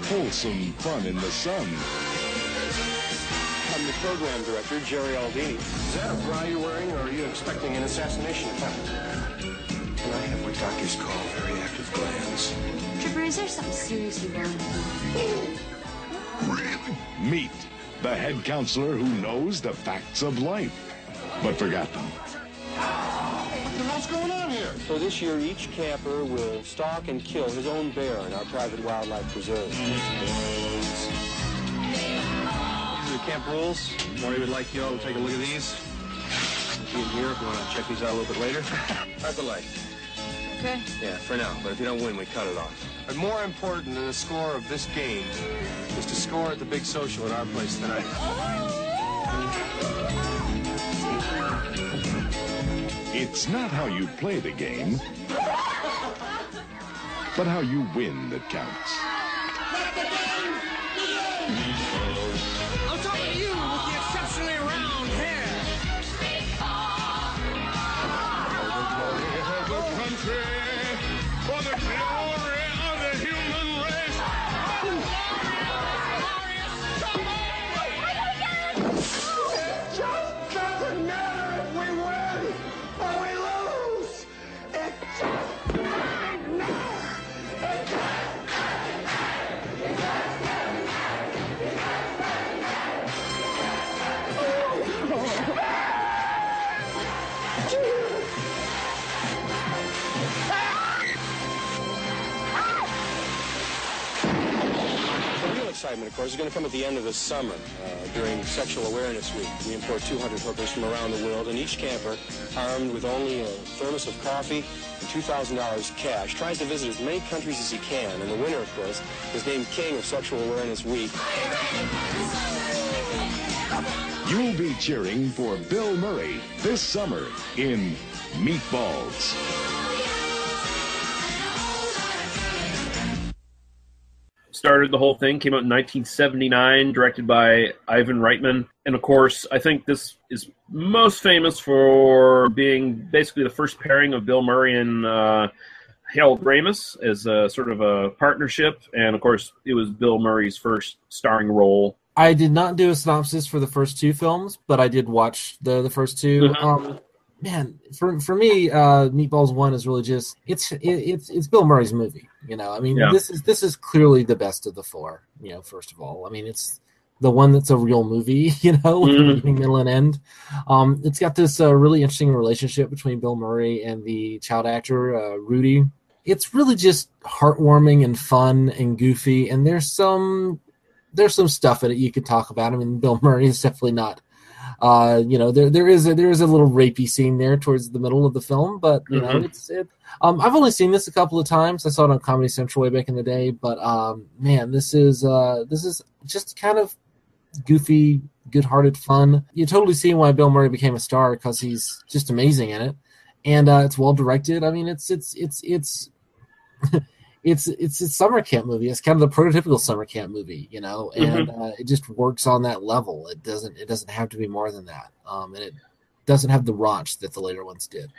wholesome 0.05 0.73
fun 0.73 1.03
in 1.07 1.15
the 1.15 1.31
sun. 1.31 1.67
I'm 3.73 3.87
the 3.87 3.93
program 3.93 4.43
director, 4.43 4.79
Jerry 4.81 5.15
Aldini. 5.15 5.55
Is 5.55 5.95
that 5.95 6.11
a 6.11 6.27
bra 6.27 6.43
you're 6.43 6.59
wearing, 6.59 6.91
or 6.91 6.99
are 6.99 7.11
you 7.11 7.25
expecting 7.25 7.75
an 7.75 7.81
assassination 7.81 8.51
attempt? 8.57 8.89
And 8.89 10.13
I 10.13 10.21
have 10.27 10.45
what 10.45 10.53
doctors 10.59 10.95
call 10.97 11.17
very 11.39 11.59
active 11.61 11.91
glands. 11.95 12.53
Tripper, 13.01 13.21
is 13.21 13.37
there 13.37 13.47
something 13.47 13.73
seriously 13.73 14.29
wrong 14.37 14.53
with 14.53 15.59
you? 17.19 17.27
Meet 17.27 17.49
the 18.03 18.15
head 18.15 18.45
counselor 18.45 18.95
who 18.95 19.09
knows 19.19 19.61
the 19.61 19.73
facts 19.73 20.21
of 20.21 20.37
life, 20.43 20.93
but 21.41 21.55
forgot 21.55 21.91
them. 21.91 22.05
What 22.79 23.77
the 23.77 23.83
hell's 23.83 24.07
going 24.07 24.31
on 24.31 24.49
here? 24.49 24.73
So 24.87 24.97
this 24.97 25.21
year, 25.21 25.39
each 25.39 25.69
camper 25.71 26.23
will 26.23 26.63
stalk 26.63 27.07
and 27.07 27.23
kill 27.23 27.49
his 27.49 27.67
own 27.67 27.91
bear 27.91 28.17
in 28.25 28.33
our 28.33 28.45
private 28.45 28.83
wildlife 28.83 29.31
preserve. 29.31 29.69
These 29.69 30.01
are 33.09 33.17
the 33.17 33.23
camp 33.25 33.47
rules. 33.47 33.91
Maury 34.21 34.39
would 34.39 34.49
like 34.49 34.73
you 34.73 34.83
all 34.83 34.91
to 34.91 34.97
take 34.99 35.15
a 35.15 35.19
look 35.19 35.31
at 35.31 35.39
these. 35.39 35.75
See 36.89 36.99
in 36.99 37.05
here 37.09 37.29
if 37.31 37.39
you 37.39 37.47
want 37.47 37.59
to 37.59 37.75
check 37.75 37.87
these 37.87 38.01
out 38.01 38.09
a 38.09 38.13
little 38.13 38.33
bit 38.33 38.41
later. 38.41 38.61
How's 39.21 39.35
the 39.35 39.43
light? 39.43 39.63
Okay. 40.59 40.81
Yeah, 41.01 41.17
for 41.17 41.37
now. 41.37 41.55
But 41.63 41.71
if 41.71 41.79
you 41.79 41.85
don't 41.85 42.01
win, 42.01 42.17
we 42.17 42.25
cut 42.25 42.47
it 42.47 42.57
off. 42.57 42.85
But 43.07 43.15
more 43.15 43.43
important 43.43 43.95
than 43.95 44.05
the 44.05 44.13
score 44.13 44.55
of 44.55 44.67
this 44.67 44.87
game 44.95 45.25
is 45.97 46.05
to 46.05 46.15
score 46.15 46.51
at 46.51 46.59
the 46.59 46.65
big 46.65 46.83
social 46.83 47.25
at 47.27 47.31
our 47.31 47.45
place 47.45 47.79
tonight. 47.79 48.03
Oh! 48.05 48.68
It's 53.21 53.49
not 53.49 53.69
how 53.69 53.87
you 53.87 54.07
play 54.07 54.39
the 54.39 54.53
game, 54.53 54.97
but 57.35 57.47
how 57.47 57.59
you 57.59 57.85
win 57.93 58.29
that 58.29 58.47
counts. 58.47 59.08
Of 106.03 106.15
course, 106.15 106.31
is 106.31 106.35
going 106.35 106.49
to 106.49 106.53
come 106.53 106.65
at 106.65 106.71
the 106.71 106.85
end 106.85 106.97
of 106.97 107.03
the 107.03 107.13
summer 107.13 107.53
uh, 107.53 108.13
during 108.13 108.43
Sexual 108.43 108.85
Awareness 108.87 109.33
Week. 109.35 109.47
We 109.67 109.73
import 109.73 110.01
200 110.01 110.39
hookers 110.39 110.71
from 110.71 110.85
around 110.85 111.11
the 111.11 111.25
world, 111.25 111.47
and 111.47 111.57
each 111.57 111.77
camper, 111.77 112.17
armed 112.57 112.93
with 112.93 113.05
only 113.05 113.41
a 113.41 113.45
thermos 113.45 114.07
of 114.07 114.21
coffee 114.23 114.63
and 114.99 115.07
$2,000 115.09 115.97
cash, 115.97 116.35
tries 116.35 116.59
to 116.59 116.65
visit 116.65 116.89
as 116.89 116.99
many 117.01 117.19
countries 117.21 117.59
as 117.59 117.71
he 117.71 117.77
can. 117.79 118.21
And 118.21 118.29
the 118.29 118.35
winner, 118.35 118.57
of 118.57 118.75
course, 118.75 119.01
is 119.33 119.45
named 119.45 119.65
King 119.67 119.97
of 119.97 120.05
Sexual 120.05 120.41
Awareness 120.43 120.85
Week. 120.85 121.11
You'll 124.29 124.57
be 124.57 124.75
cheering 124.75 125.29
for 125.29 125.57
Bill 125.57 125.97
Murray 125.97 126.39
this 126.59 126.81
summer 126.81 127.25
in 127.57 127.95
Meatballs. 128.35 129.98
Started 134.59 134.91
the 134.91 134.97
whole 134.97 135.15
thing. 135.15 135.39
Came 135.39 135.53
out 135.53 135.63
in 135.63 135.69
1979, 135.69 136.91
directed 136.91 137.25
by 137.25 137.73
Ivan 137.87 138.19
Reitman, 138.19 138.67
and 138.85 138.93
of 138.93 139.01
course, 139.01 139.47
I 139.51 139.57
think 139.57 139.85
this 139.85 140.17
is 140.29 140.49
most 140.69 141.23
famous 141.23 141.57
for 141.57 142.49
being 142.49 143.07
basically 143.11 143.43
the 143.43 143.49
first 143.49 143.79
pairing 143.79 144.13
of 144.13 144.25
Bill 144.25 144.43
Murray 144.43 144.77
and 144.77 145.05
uh, 145.05 145.47
Harold 146.13 146.43
Ramis 146.43 147.01
as 147.01 147.25
a 147.25 147.49
sort 147.49 147.71
of 147.71 147.81
a 147.81 148.09
partnership, 148.11 148.83
and 148.93 149.15
of 149.15 149.21
course, 149.21 149.53
it 149.65 149.73
was 149.73 149.89
Bill 149.89 150.19
Murray's 150.19 150.57
first 150.57 150.97
starring 151.07 151.47
role. 151.49 151.97
I 152.17 152.33
did 152.33 152.51
not 152.51 152.75
do 152.75 152.89
a 152.89 152.95
synopsis 152.95 153.47
for 153.47 153.59
the 153.59 153.67
first 153.67 153.97
two 153.97 154.13
films, 154.13 154.57
but 154.67 154.79
I 154.79 154.89
did 154.89 155.07
watch 155.07 155.57
the 155.61 155.81
the 155.81 155.89
first 155.89 156.19
2 156.19 156.41
Mhm. 156.41 156.63
Um, 156.63 156.99
man, 157.41 157.79
for 157.97 158.19
for 158.19 158.35
me, 158.35 158.69
uh, 158.69 159.09
Meatballs 159.09 159.53
One 159.53 159.73
is 159.73 159.87
really 159.87 160.03
just 160.03 160.37
it's 160.47 160.71
it, 160.71 160.79
it's 160.83 161.29
it's 161.29 161.47
Bill 161.47 161.65
Murray's 161.65 161.93
movie. 161.93 162.29
You 162.47 162.57
know, 162.57 162.71
I 162.71 162.79
mean, 162.79 162.97
Yeah. 162.97 163.11
this 163.11 163.29
is 163.29 163.41
this 163.43 163.63
is 163.63 163.75
clearly 163.75 164.23
the 164.23 164.35
best 164.35 164.65
of 164.67 164.75
the 164.75 164.83
four. 164.83 165.23
You 165.41 165.51
know, 165.51 165.61
first 165.61 165.91
of 165.91 165.99
all, 165.99 166.25
I 166.25 166.29
mean, 166.29 166.45
it's 166.47 166.79
the 167.21 167.31
one 167.31 167.51
that's 167.51 167.69
a 167.69 167.77
real 167.77 168.03
movie. 168.03 168.53
You 168.61 168.73
know, 168.73 169.01
Mhm. 169.05 169.35
beginning, 169.35 169.55
middle, 169.55 169.77
and 169.77 169.89
end. 169.89 170.19
Um, 170.67 171.01
it's 171.03 171.19
got 171.19 171.35
this 171.35 171.59
uh, 171.59 171.73
really 171.75 172.01
interesting 172.01 172.33
relationship 172.33 172.89
between 172.89 173.19
Bill 173.19 173.35
Murray 173.35 173.83
and 173.83 174.03
the 174.03 174.39
child 174.39 174.65
actor 174.65 175.15
uh, 175.15 175.35
Rudy. 175.37 175.83
It's 176.25 176.53
really 176.53 176.75
just 176.75 177.09
heartwarming 177.21 178.03
and 178.05 178.17
fun 178.17 178.69
and 178.69 178.97
goofy, 178.97 179.49
and 179.49 179.65
there's 179.65 179.91
some 179.91 180.59
there's 181.13 181.33
some 181.33 181.47
stuff 181.47 181.83
in 181.83 181.89
it 181.91 181.97
you 181.97 182.11
could 182.11 182.25
talk 182.25 182.51
about. 182.51 182.71
I 182.71 182.75
mean, 182.77 182.99
Bill 182.99 183.19
Murray 183.23 183.47
is 183.47 183.61
definitely 183.61 183.93
not. 183.93 184.21
Uh, 184.81 185.21
you 185.27 185.37
know, 185.37 185.51
there 185.51 185.69
there 185.69 185.87
is 185.87 186.07
a, 186.07 186.15
there 186.15 186.29
is 186.29 186.41
a 186.41 186.47
little 186.47 186.69
rapey 186.69 187.07
scene 187.09 187.37
there 187.37 187.57
towards 187.57 187.89
the 187.89 187.99
middle 187.99 188.25
of 188.25 188.33
the 188.33 188.41
film, 188.41 188.79
but 188.79 189.03
you 189.09 189.19
know, 189.19 189.27
Mhm. 189.27 189.45
it's 189.45 189.69
it. 189.69 189.87
Um, 190.21 190.39
I've 190.39 190.55
only 190.55 190.71
seen 190.71 190.91
this 190.91 191.07
a 191.07 191.11
couple 191.11 191.37
of 191.39 191.45
times. 191.47 191.85
I 191.85 191.89
saw 191.89 192.05
it 192.05 192.11
on 192.11 192.19
Comedy 192.19 192.47
Central 192.47 192.83
way 192.83 192.89
back 192.89 193.09
in 193.09 193.15
the 193.15 193.23
day, 193.23 193.51
but 193.51 193.77
um, 193.79 194.25
man, 194.39 194.71
this 194.71 194.93
is 194.93 195.25
uh, 195.25 195.65
this 195.69 195.83
is 195.83 196.01
just 196.25 196.57
kind 196.59 196.77
of 196.77 196.95
goofy, 197.65 198.21
good-hearted 198.51 198.95
fun. 198.97 199.45
You 199.53 199.65
totally 199.65 199.93
see 199.95 200.13
why 200.13 200.31
Bill 200.31 200.49
Murray 200.49 200.69
became 200.69 200.95
a 200.95 200.99
star 200.99 201.31
because 201.35 201.59
he's 201.59 202.03
just 202.07 202.29
amazing 202.29 202.69
in 202.69 202.81
it, 202.81 202.95
and 203.43 203.67
uh, 203.67 203.81
it's 203.85 203.97
well 203.97 204.13
directed. 204.13 204.63
I 204.63 204.71
mean, 204.71 204.87
it's 204.87 205.09
it's 205.09 205.33
it's 205.35 205.61
it's. 205.63 206.09
It's 207.43 207.67
it's 207.67 208.01
a 208.01 208.09
summer 208.09 208.41
camp 208.41 208.65
movie. 208.65 208.89
It's 208.89 208.99
kind 208.99 209.21
of 209.21 209.29
the 209.29 209.33
prototypical 209.33 209.79
summer 209.79 210.05
camp 210.05 210.31
movie, 210.31 210.67
you 210.71 210.81
know, 210.81 211.11
and 211.15 211.49
uh, 211.49 211.71
it 211.79 211.87
just 211.87 212.09
works 212.09 212.45
on 212.45 212.63
that 212.63 212.83
level. 212.83 213.27
It 213.29 213.41
doesn't 213.43 213.77
it 213.77 213.87
doesn't 213.87 214.09
have 214.09 214.29
to 214.29 214.37
be 214.37 214.47
more 214.47 214.71
than 214.71 214.85
that, 214.85 215.11
um, 215.25 215.55
and 215.55 215.63
it 215.63 215.73
doesn't 216.25 216.49
have 216.49 216.65
the 216.65 216.73
raunch 216.73 217.19
that 217.19 217.33
the 217.33 217.39
later 217.39 217.63
ones 217.63 217.87
did. 217.87 218.11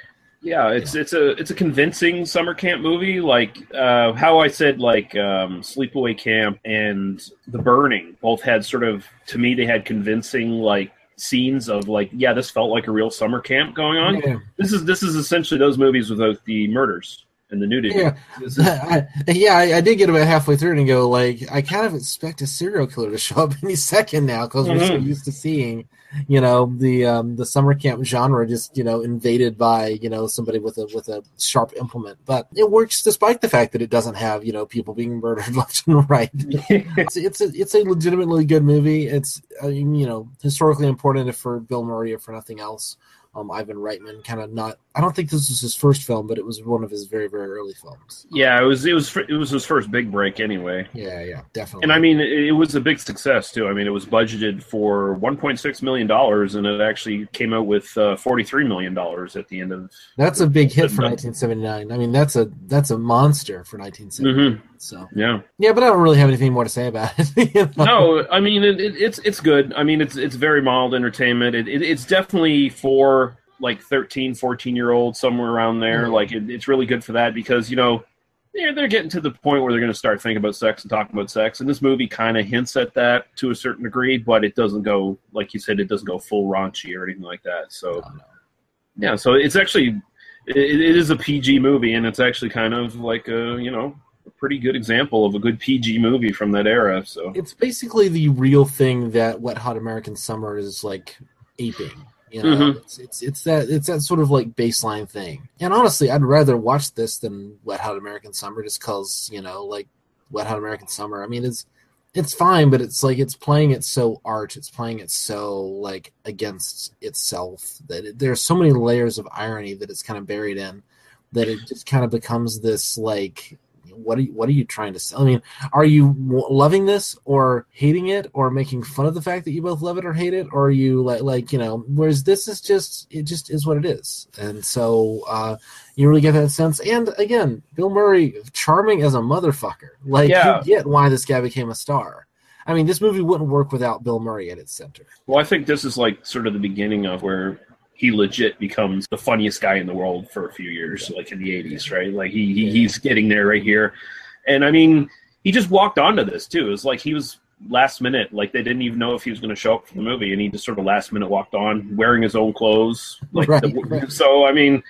Yeah, 0.42 0.70
it's 0.70 0.94
it's 0.94 1.12
a 1.12 1.33
it's 1.33 1.50
a 1.50 1.54
convincing 1.54 2.24
summer 2.24 2.54
camp 2.54 2.80
movie. 2.80 3.20
Like 3.20 3.59
uh, 3.74 4.14
how 4.14 4.38
I 4.38 4.48
said, 4.48 4.80
like 4.80 5.14
um, 5.16 5.61
Sleepaway 5.61 6.16
Camp 6.16 6.59
and 6.64 7.22
The 7.48 7.59
Burning 7.59 8.16
both 8.22 8.40
had 8.40 8.64
sort 8.64 8.85
of 8.85 9.04
to 9.26 9.38
me 9.38 9.54
they 9.54 9.66
had 9.66 9.85
convincing 9.85 10.52
like 10.52 10.92
scenes 11.16 11.68
of 11.68 11.88
like 11.88 12.09
yeah 12.14 12.33
this 12.33 12.50
felt 12.50 12.70
like 12.70 12.87
a 12.87 12.90
real 12.90 13.11
summer 13.11 13.38
camp 13.40 13.74
going 13.74 13.98
on. 13.98 14.16
Yeah. 14.16 14.38
This 14.56 14.72
is 14.72 14.87
this 14.87 15.02
is 15.02 15.14
essentially 15.14 15.59
those 15.59 15.76
movies 15.76 16.09
without 16.09 16.42
the 16.46 16.68
murders 16.68 17.26
and 17.50 17.60
the 17.60 17.66
nudity. 17.66 17.96
Yeah, 17.98 18.16
I, 18.58 19.06
yeah, 19.28 19.56
I, 19.56 19.76
I 19.76 19.80
did 19.80 19.96
get 19.96 20.08
about 20.08 20.26
halfway 20.26 20.56
through 20.56 20.76
and 20.78 20.86
go 20.86 21.08
like, 21.08 21.42
I 21.50 21.62
kind 21.62 21.86
of 21.86 21.94
expect 21.94 22.40
a 22.42 22.46
serial 22.46 22.86
killer 22.86 23.10
to 23.10 23.18
show 23.18 23.36
up 23.42 23.52
any 23.62 23.74
second 23.94 24.26
now 24.26 24.46
because 24.46 24.68
we're 24.68 24.78
so 24.86 24.98
Mhm. 24.98 25.04
used 25.04 25.24
to 25.24 25.32
seeing, 25.32 25.88
you 26.28 26.40
know, 26.40 26.72
the 26.76 27.06
um, 27.06 27.36
the 27.36 27.46
summer 27.46 27.74
camp 27.74 28.04
genre 28.04 28.46
just 28.46 28.76
you 28.76 28.84
know 28.84 29.00
invaded 29.02 29.56
by 29.58 29.88
you 30.02 30.08
know 30.10 30.26
somebody 30.26 30.58
with 30.58 30.76
a 30.78 30.86
with 30.94 31.08
a 31.08 31.22
sharp 31.38 31.72
implement. 31.76 32.18
But 32.26 32.48
it 32.54 32.70
works 32.70 33.02
despite 33.02 33.40
the 33.40 33.48
fact 33.48 33.72
that 33.72 33.82
it 33.82 33.90
doesn't 33.90 34.16
have 34.16 34.44
you 34.44 34.52
know 34.52 34.66
people 34.66 34.94
being 34.94 35.20
murdered 35.20 35.54
left 35.54 35.86
and 35.86 36.08
right. 36.10 36.30
it's 36.34 37.16
it's 37.16 37.40
a, 37.40 37.50
it's 37.54 37.74
a 37.74 37.82
legitimately 37.82 38.44
good 38.44 38.64
movie. 38.64 39.06
It's 39.06 39.40
uh, 39.62 39.68
you 39.68 40.06
know 40.06 40.28
historically 40.42 40.88
important 40.88 41.34
for 41.36 41.60
Bill 41.60 41.84
Murray 41.84 42.12
or 42.12 42.18
for 42.18 42.32
nothing 42.32 42.60
else. 42.60 42.96
Um, 43.32 43.48
Ivan 43.52 43.76
Reitman 43.76 44.24
kind 44.24 44.40
of 44.40 44.52
not. 44.52 44.78
I 44.94 45.00
don't 45.00 45.14
think 45.14 45.31
this 45.31 45.48
was 45.48 45.61
his 45.61 45.74
first 45.74 46.03
film, 46.03 46.26
but 46.26 46.37
it 46.37 46.44
was 46.44 46.62
one 46.64 46.83
of 46.83 46.90
his 46.90 47.05
very 47.07 47.29
very 47.29 47.48
early 47.50 47.74
films. 47.74 48.26
yeah, 48.33 48.61
it 48.61 48.64
was 48.64 48.85
it 48.85 48.92
was 48.92 49.16
it 49.16 49.35
was 49.35 49.50
his 49.50 49.64
first 49.64 49.90
big 49.90 50.11
break 50.11 50.40
anyway. 50.40 50.88
Yeah, 50.92 51.22
yeah, 51.22 51.42
definitely. 51.53 51.85
And 51.85 51.92
I 51.92 51.98
mean, 52.00 52.18
it, 52.18 52.50
was 52.53 52.74
a 52.74 52.81
big 52.81 52.98
success 52.98 53.53
too. 53.53 53.68
I 53.68 53.72
mean, 53.72 53.87
it 53.87 53.90
was 53.90 54.05
budgeted 54.05 54.62
for 54.62 55.16
1.6 55.18 55.83
million 55.83 56.07
dollars, 56.09 56.57
and 56.57 56.66
it 56.66 56.81
actually 56.81 57.26
came 57.33 57.53
out 57.55 57.66
with 57.66 57.96
uh, 57.96 58.16
43 58.16 58.66
million 58.66 58.92
dollars 58.92 59.37
at 59.37 59.46
the 59.48 59.61
end 59.61 59.72
of. 59.72 59.90
that's 60.16 60.40
a 60.40 60.46
big 60.46 60.72
hit 60.72 60.90
for 60.90 61.03
1979. 61.03 61.92
I 61.92 61.96
mean, 61.96 62.11
that's 62.11 62.35
a 62.35 62.50
that's 62.66 62.90
a 62.90 62.98
monster 62.98 63.62
for 63.64 63.79
1979. 63.79 64.59
Mhm. 64.59 64.62
So 64.79 65.07
Yeah. 65.14 65.42
yeah, 65.59 65.72
but 65.72 65.83
I 65.85 65.88
don't 65.88 66.00
really 66.00 66.18
have 66.18 66.29
anything 66.29 66.53
more 66.53 66.64
to 66.64 66.70
say 66.70 66.87
about 66.88 67.12
it. 67.18 67.55
you 67.55 67.70
know? 67.76 67.85
No, 67.85 68.26
I 68.31 68.40
mean 68.40 68.64
it, 68.64 68.81
it, 68.81 68.96
it's 68.96 69.18
it's 69.20 69.38
good. 69.40 69.72
I 69.74 69.85
mean 69.85 70.00
it's 70.00 70.16
it's 70.16 70.35
very 70.37 70.62
mild 70.62 70.94
entertainment. 70.94 71.55
It, 71.55 71.68
it, 71.68 71.83
it's 71.83 72.05
definitely 72.07 72.70
for 72.70 73.37
like 73.60 73.80
13, 73.82 74.34
14 74.34 74.74
year 74.76 74.90
olds, 74.92 75.18
somewhere 75.20 75.50
around 75.50 75.80
there. 75.80 76.06
Mhm. 76.06 76.12
Like, 76.12 76.32
it, 76.32 76.48
it's 76.50 76.66
really 76.68 76.86
good 76.86 77.04
for 77.04 77.12
that 77.12 77.34
because, 77.34 77.70
you 77.70 77.76
know, 77.76 78.04
they're, 78.54 78.74
they're 78.74 78.88
getting 78.88 79.10
to 79.10 79.20
the 79.20 79.30
point 79.30 79.62
where 79.62 79.72
they're 79.72 79.80
going 79.80 79.92
to 79.92 79.98
start 79.98 80.20
thinking 80.20 80.38
about 80.38 80.56
sex 80.56 80.82
and 80.82 80.90
talking 80.90 81.14
about 81.16 81.30
sex. 81.30 81.60
And 81.60 81.68
this 81.68 81.80
movie 81.82 82.08
kind 82.08 82.36
of 82.36 82.46
hints 82.46 82.74
at 82.76 82.92
that 82.94 83.26
to 83.36 83.50
a 83.50 83.54
certain 83.54 83.84
degree, 83.84 84.18
but 84.18 84.44
it 84.44 84.54
doesn't 84.56 84.82
go, 84.82 85.16
like 85.32 85.54
you 85.54 85.60
said, 85.60 85.78
it 85.78 85.88
doesn't 85.88 86.06
go 86.06 86.18
full 86.18 86.50
raunchy 86.50 86.96
or 86.96 87.04
anything 87.04 87.22
like 87.22 87.42
that. 87.44 87.72
So, 87.72 87.92
No, 87.92 88.00
no. 88.00 88.22
yeah, 88.96 89.14
so 89.16 89.34
it's 89.34 89.54
actually, 89.56 90.00
it, 90.46 90.56
it 90.56 90.96
is 90.96 91.10
a 91.10 91.16
PG 91.16 91.60
movie, 91.60 91.94
and 91.94 92.04
it's 92.04 92.18
actually 92.18 92.50
kind 92.50 92.74
of 92.74 92.96
like 92.96 93.28
a, 93.28 93.56
you 93.60 93.70
know, 93.70 93.94
a 94.26 94.30
pretty 94.30 94.58
good 94.58 94.74
example 94.74 95.24
of 95.24 95.34
a 95.36 95.38
good 95.38 95.60
PG 95.60 95.98
movie 95.98 96.32
from 96.32 96.50
that 96.52 96.66
era. 96.66 97.04
So, 97.06 97.30
It's 97.36 97.54
basically 97.54 98.08
the 98.08 98.30
real 98.30 98.64
thing 98.64 99.12
that 99.12 99.40
Wet 99.40 99.58
Hot 99.58 99.76
American 99.76 100.16
Summer 100.16 100.58
is 100.58 100.82
like 100.82 101.16
aping. 101.60 102.04
You 102.30 102.42
know, 102.42 102.56
Mhm. 102.56 102.76
it's, 102.76 102.98
it's 102.98 103.22
it's 103.22 103.44
that 103.44 103.68
it's 103.68 103.88
that 103.88 104.02
sort 104.02 104.20
of 104.20 104.30
like 104.30 104.54
baseline 104.54 105.08
thing. 105.08 105.48
And 105.58 105.72
honestly, 105.72 106.10
I'd 106.10 106.22
rather 106.22 106.56
watch 106.56 106.94
this 106.94 107.18
than 107.18 107.58
Wet 107.64 107.80
Hot 107.80 107.96
American 107.98 108.32
Summer, 108.32 108.62
just 108.62 108.80
because 108.80 109.28
you 109.32 109.42
know, 109.42 109.64
like 109.64 109.88
Wet 110.30 110.46
Hot 110.46 110.58
American 110.58 110.86
Summer. 110.88 111.24
I 111.24 111.26
mean, 111.26 111.44
it's 111.44 111.66
it's 112.14 112.32
fine, 112.34 112.70
but 112.70 112.80
it's 112.80 113.02
like 113.02 113.18
it's 113.18 113.34
playing 113.36 113.70
it 113.72 113.84
so 113.84 114.20
arch. 114.24 114.56
It's 114.56 114.70
playing 114.70 115.00
it 115.00 115.10
so 115.10 115.60
like 115.60 116.12
against 116.24 116.94
itself 117.00 117.78
that 117.88 118.04
it, 118.04 118.18
there's 118.18 118.42
so 118.42 118.54
many 118.54 118.72
layers 118.72 119.18
of 119.18 119.28
irony 119.32 119.74
that 119.74 119.90
it's 119.90 120.02
kind 120.02 120.18
of 120.18 120.26
buried 120.26 120.56
in 120.56 120.82
that 121.32 121.48
it 121.48 121.60
just 121.68 121.86
kind 121.86 122.04
of 122.04 122.10
becomes 122.10 122.60
this 122.60 122.98
like 122.98 123.58
what 124.02 124.18
are 124.18 124.22
you, 124.22 124.32
what 124.32 124.48
are 124.48 124.52
you 124.52 124.64
trying 124.64 124.92
to 124.92 124.98
sell? 124.98 125.22
I 125.22 125.24
mean, 125.24 125.42
are 125.72 125.84
you 125.84 126.12
w- 126.14 126.46
loving 126.50 126.86
this 126.86 127.16
or 127.24 127.66
hating 127.70 128.08
it 128.08 128.30
or 128.32 128.50
making 128.50 128.82
fun 128.82 129.06
of 129.06 129.14
the 129.14 129.22
fact 129.22 129.44
that 129.44 129.52
you 129.52 129.62
both 129.62 129.82
love 129.82 129.98
it 129.98 130.04
or 130.04 130.12
hate 130.12 130.34
it? 130.34 130.46
Or 130.52 130.66
are 130.66 130.70
you 130.70 131.02
like 131.02 131.22
like 131.22 131.52
you 131.52 131.58
know 131.58 131.84
whereas 131.88 132.24
this 132.24 132.48
is 132.48 132.60
just 132.60 133.06
it 133.10 133.22
just 133.22 133.50
is 133.50 133.66
what 133.66 133.76
it 133.76 133.84
is. 133.84 134.28
And 134.38 134.64
so 134.64 135.22
uh 135.28 135.56
you 135.96 136.08
really 136.08 136.20
get 136.20 136.32
that 136.32 136.50
sense. 136.50 136.80
And 136.80 137.10
again 137.18 137.62
bill 137.74 137.90
murray 137.90 138.34
charming 138.52 139.02
as 139.02 139.14
a 139.14 139.18
motherfucker. 139.18 139.90
Like 140.04 140.30
Yeah. 140.30 140.58
you 140.58 140.64
get 140.64 140.86
why 140.86 141.08
this 141.08 141.24
guy 141.24 141.40
became 141.40 141.70
a 141.70 141.74
star. 141.74 142.26
I 142.66 142.74
mean 142.74 142.86
this 142.86 143.00
movie 143.00 143.20
wouldn't 143.20 143.50
work 143.50 143.72
without 143.72 144.04
bill 144.04 144.20
murray 144.20 144.50
at 144.50 144.58
its 144.58 144.72
center. 144.72 145.04
Well, 145.26 145.38
I 145.38 145.44
think 145.44 145.66
this 145.66 145.84
is 145.84 145.96
like 145.96 146.24
sort 146.24 146.46
of 146.46 146.52
the 146.52 146.58
beginning 146.58 147.06
of 147.06 147.22
where 147.22 147.60
he 148.00 148.10
legit 148.10 148.58
becomes 148.58 149.06
the 149.10 149.18
funniest 149.18 149.60
guy 149.60 149.74
in 149.74 149.86
the 149.86 149.92
world 149.92 150.30
for 150.30 150.48
a 150.48 150.52
few 150.54 150.70
years, 150.70 151.10
like 151.10 151.32
in 151.32 151.38
the 151.38 151.50
80s, 151.62 151.92
right? 151.92 152.10
Like, 152.14 152.30
he, 152.30 152.54
he 152.54 152.70
he's 152.70 152.96
getting 152.96 153.28
there 153.28 153.46
right 153.46 153.62
here. 153.62 153.92
And 154.46 154.64
I 154.64 154.70
mean, 154.70 155.10
he 155.44 155.52
just 155.52 155.68
walked 155.68 155.98
onto 155.98 156.24
this, 156.24 156.46
too. 156.46 156.68
It 156.68 156.70
was 156.70 156.86
like 156.86 156.98
he 157.00 157.12
was 157.12 157.40
last 157.68 158.00
minute, 158.00 158.32
like 158.32 158.52
they 158.54 158.62
didn't 158.62 158.80
even 158.80 158.98
know 158.98 159.14
if 159.14 159.22
he 159.22 159.28
was 159.30 159.38
going 159.38 159.54
to 159.54 159.60
show 159.64 159.74
up 159.74 159.86
for 159.86 159.92
the 159.96 160.00
movie, 160.00 160.32
and 160.32 160.40
he 160.40 160.48
just 160.48 160.64
sort 160.64 160.78
of 160.78 160.86
last 160.86 161.12
minute 161.12 161.28
walked 161.28 161.54
on 161.54 161.94
wearing 161.94 162.22
his 162.22 162.34
own 162.34 162.54
clothes. 162.54 163.20
Like, 163.34 163.48
Right, 163.48 163.60
the- 163.60 163.82
right. 163.88 164.10
so, 164.10 164.46
I 164.46 164.52
mean, 164.52 164.82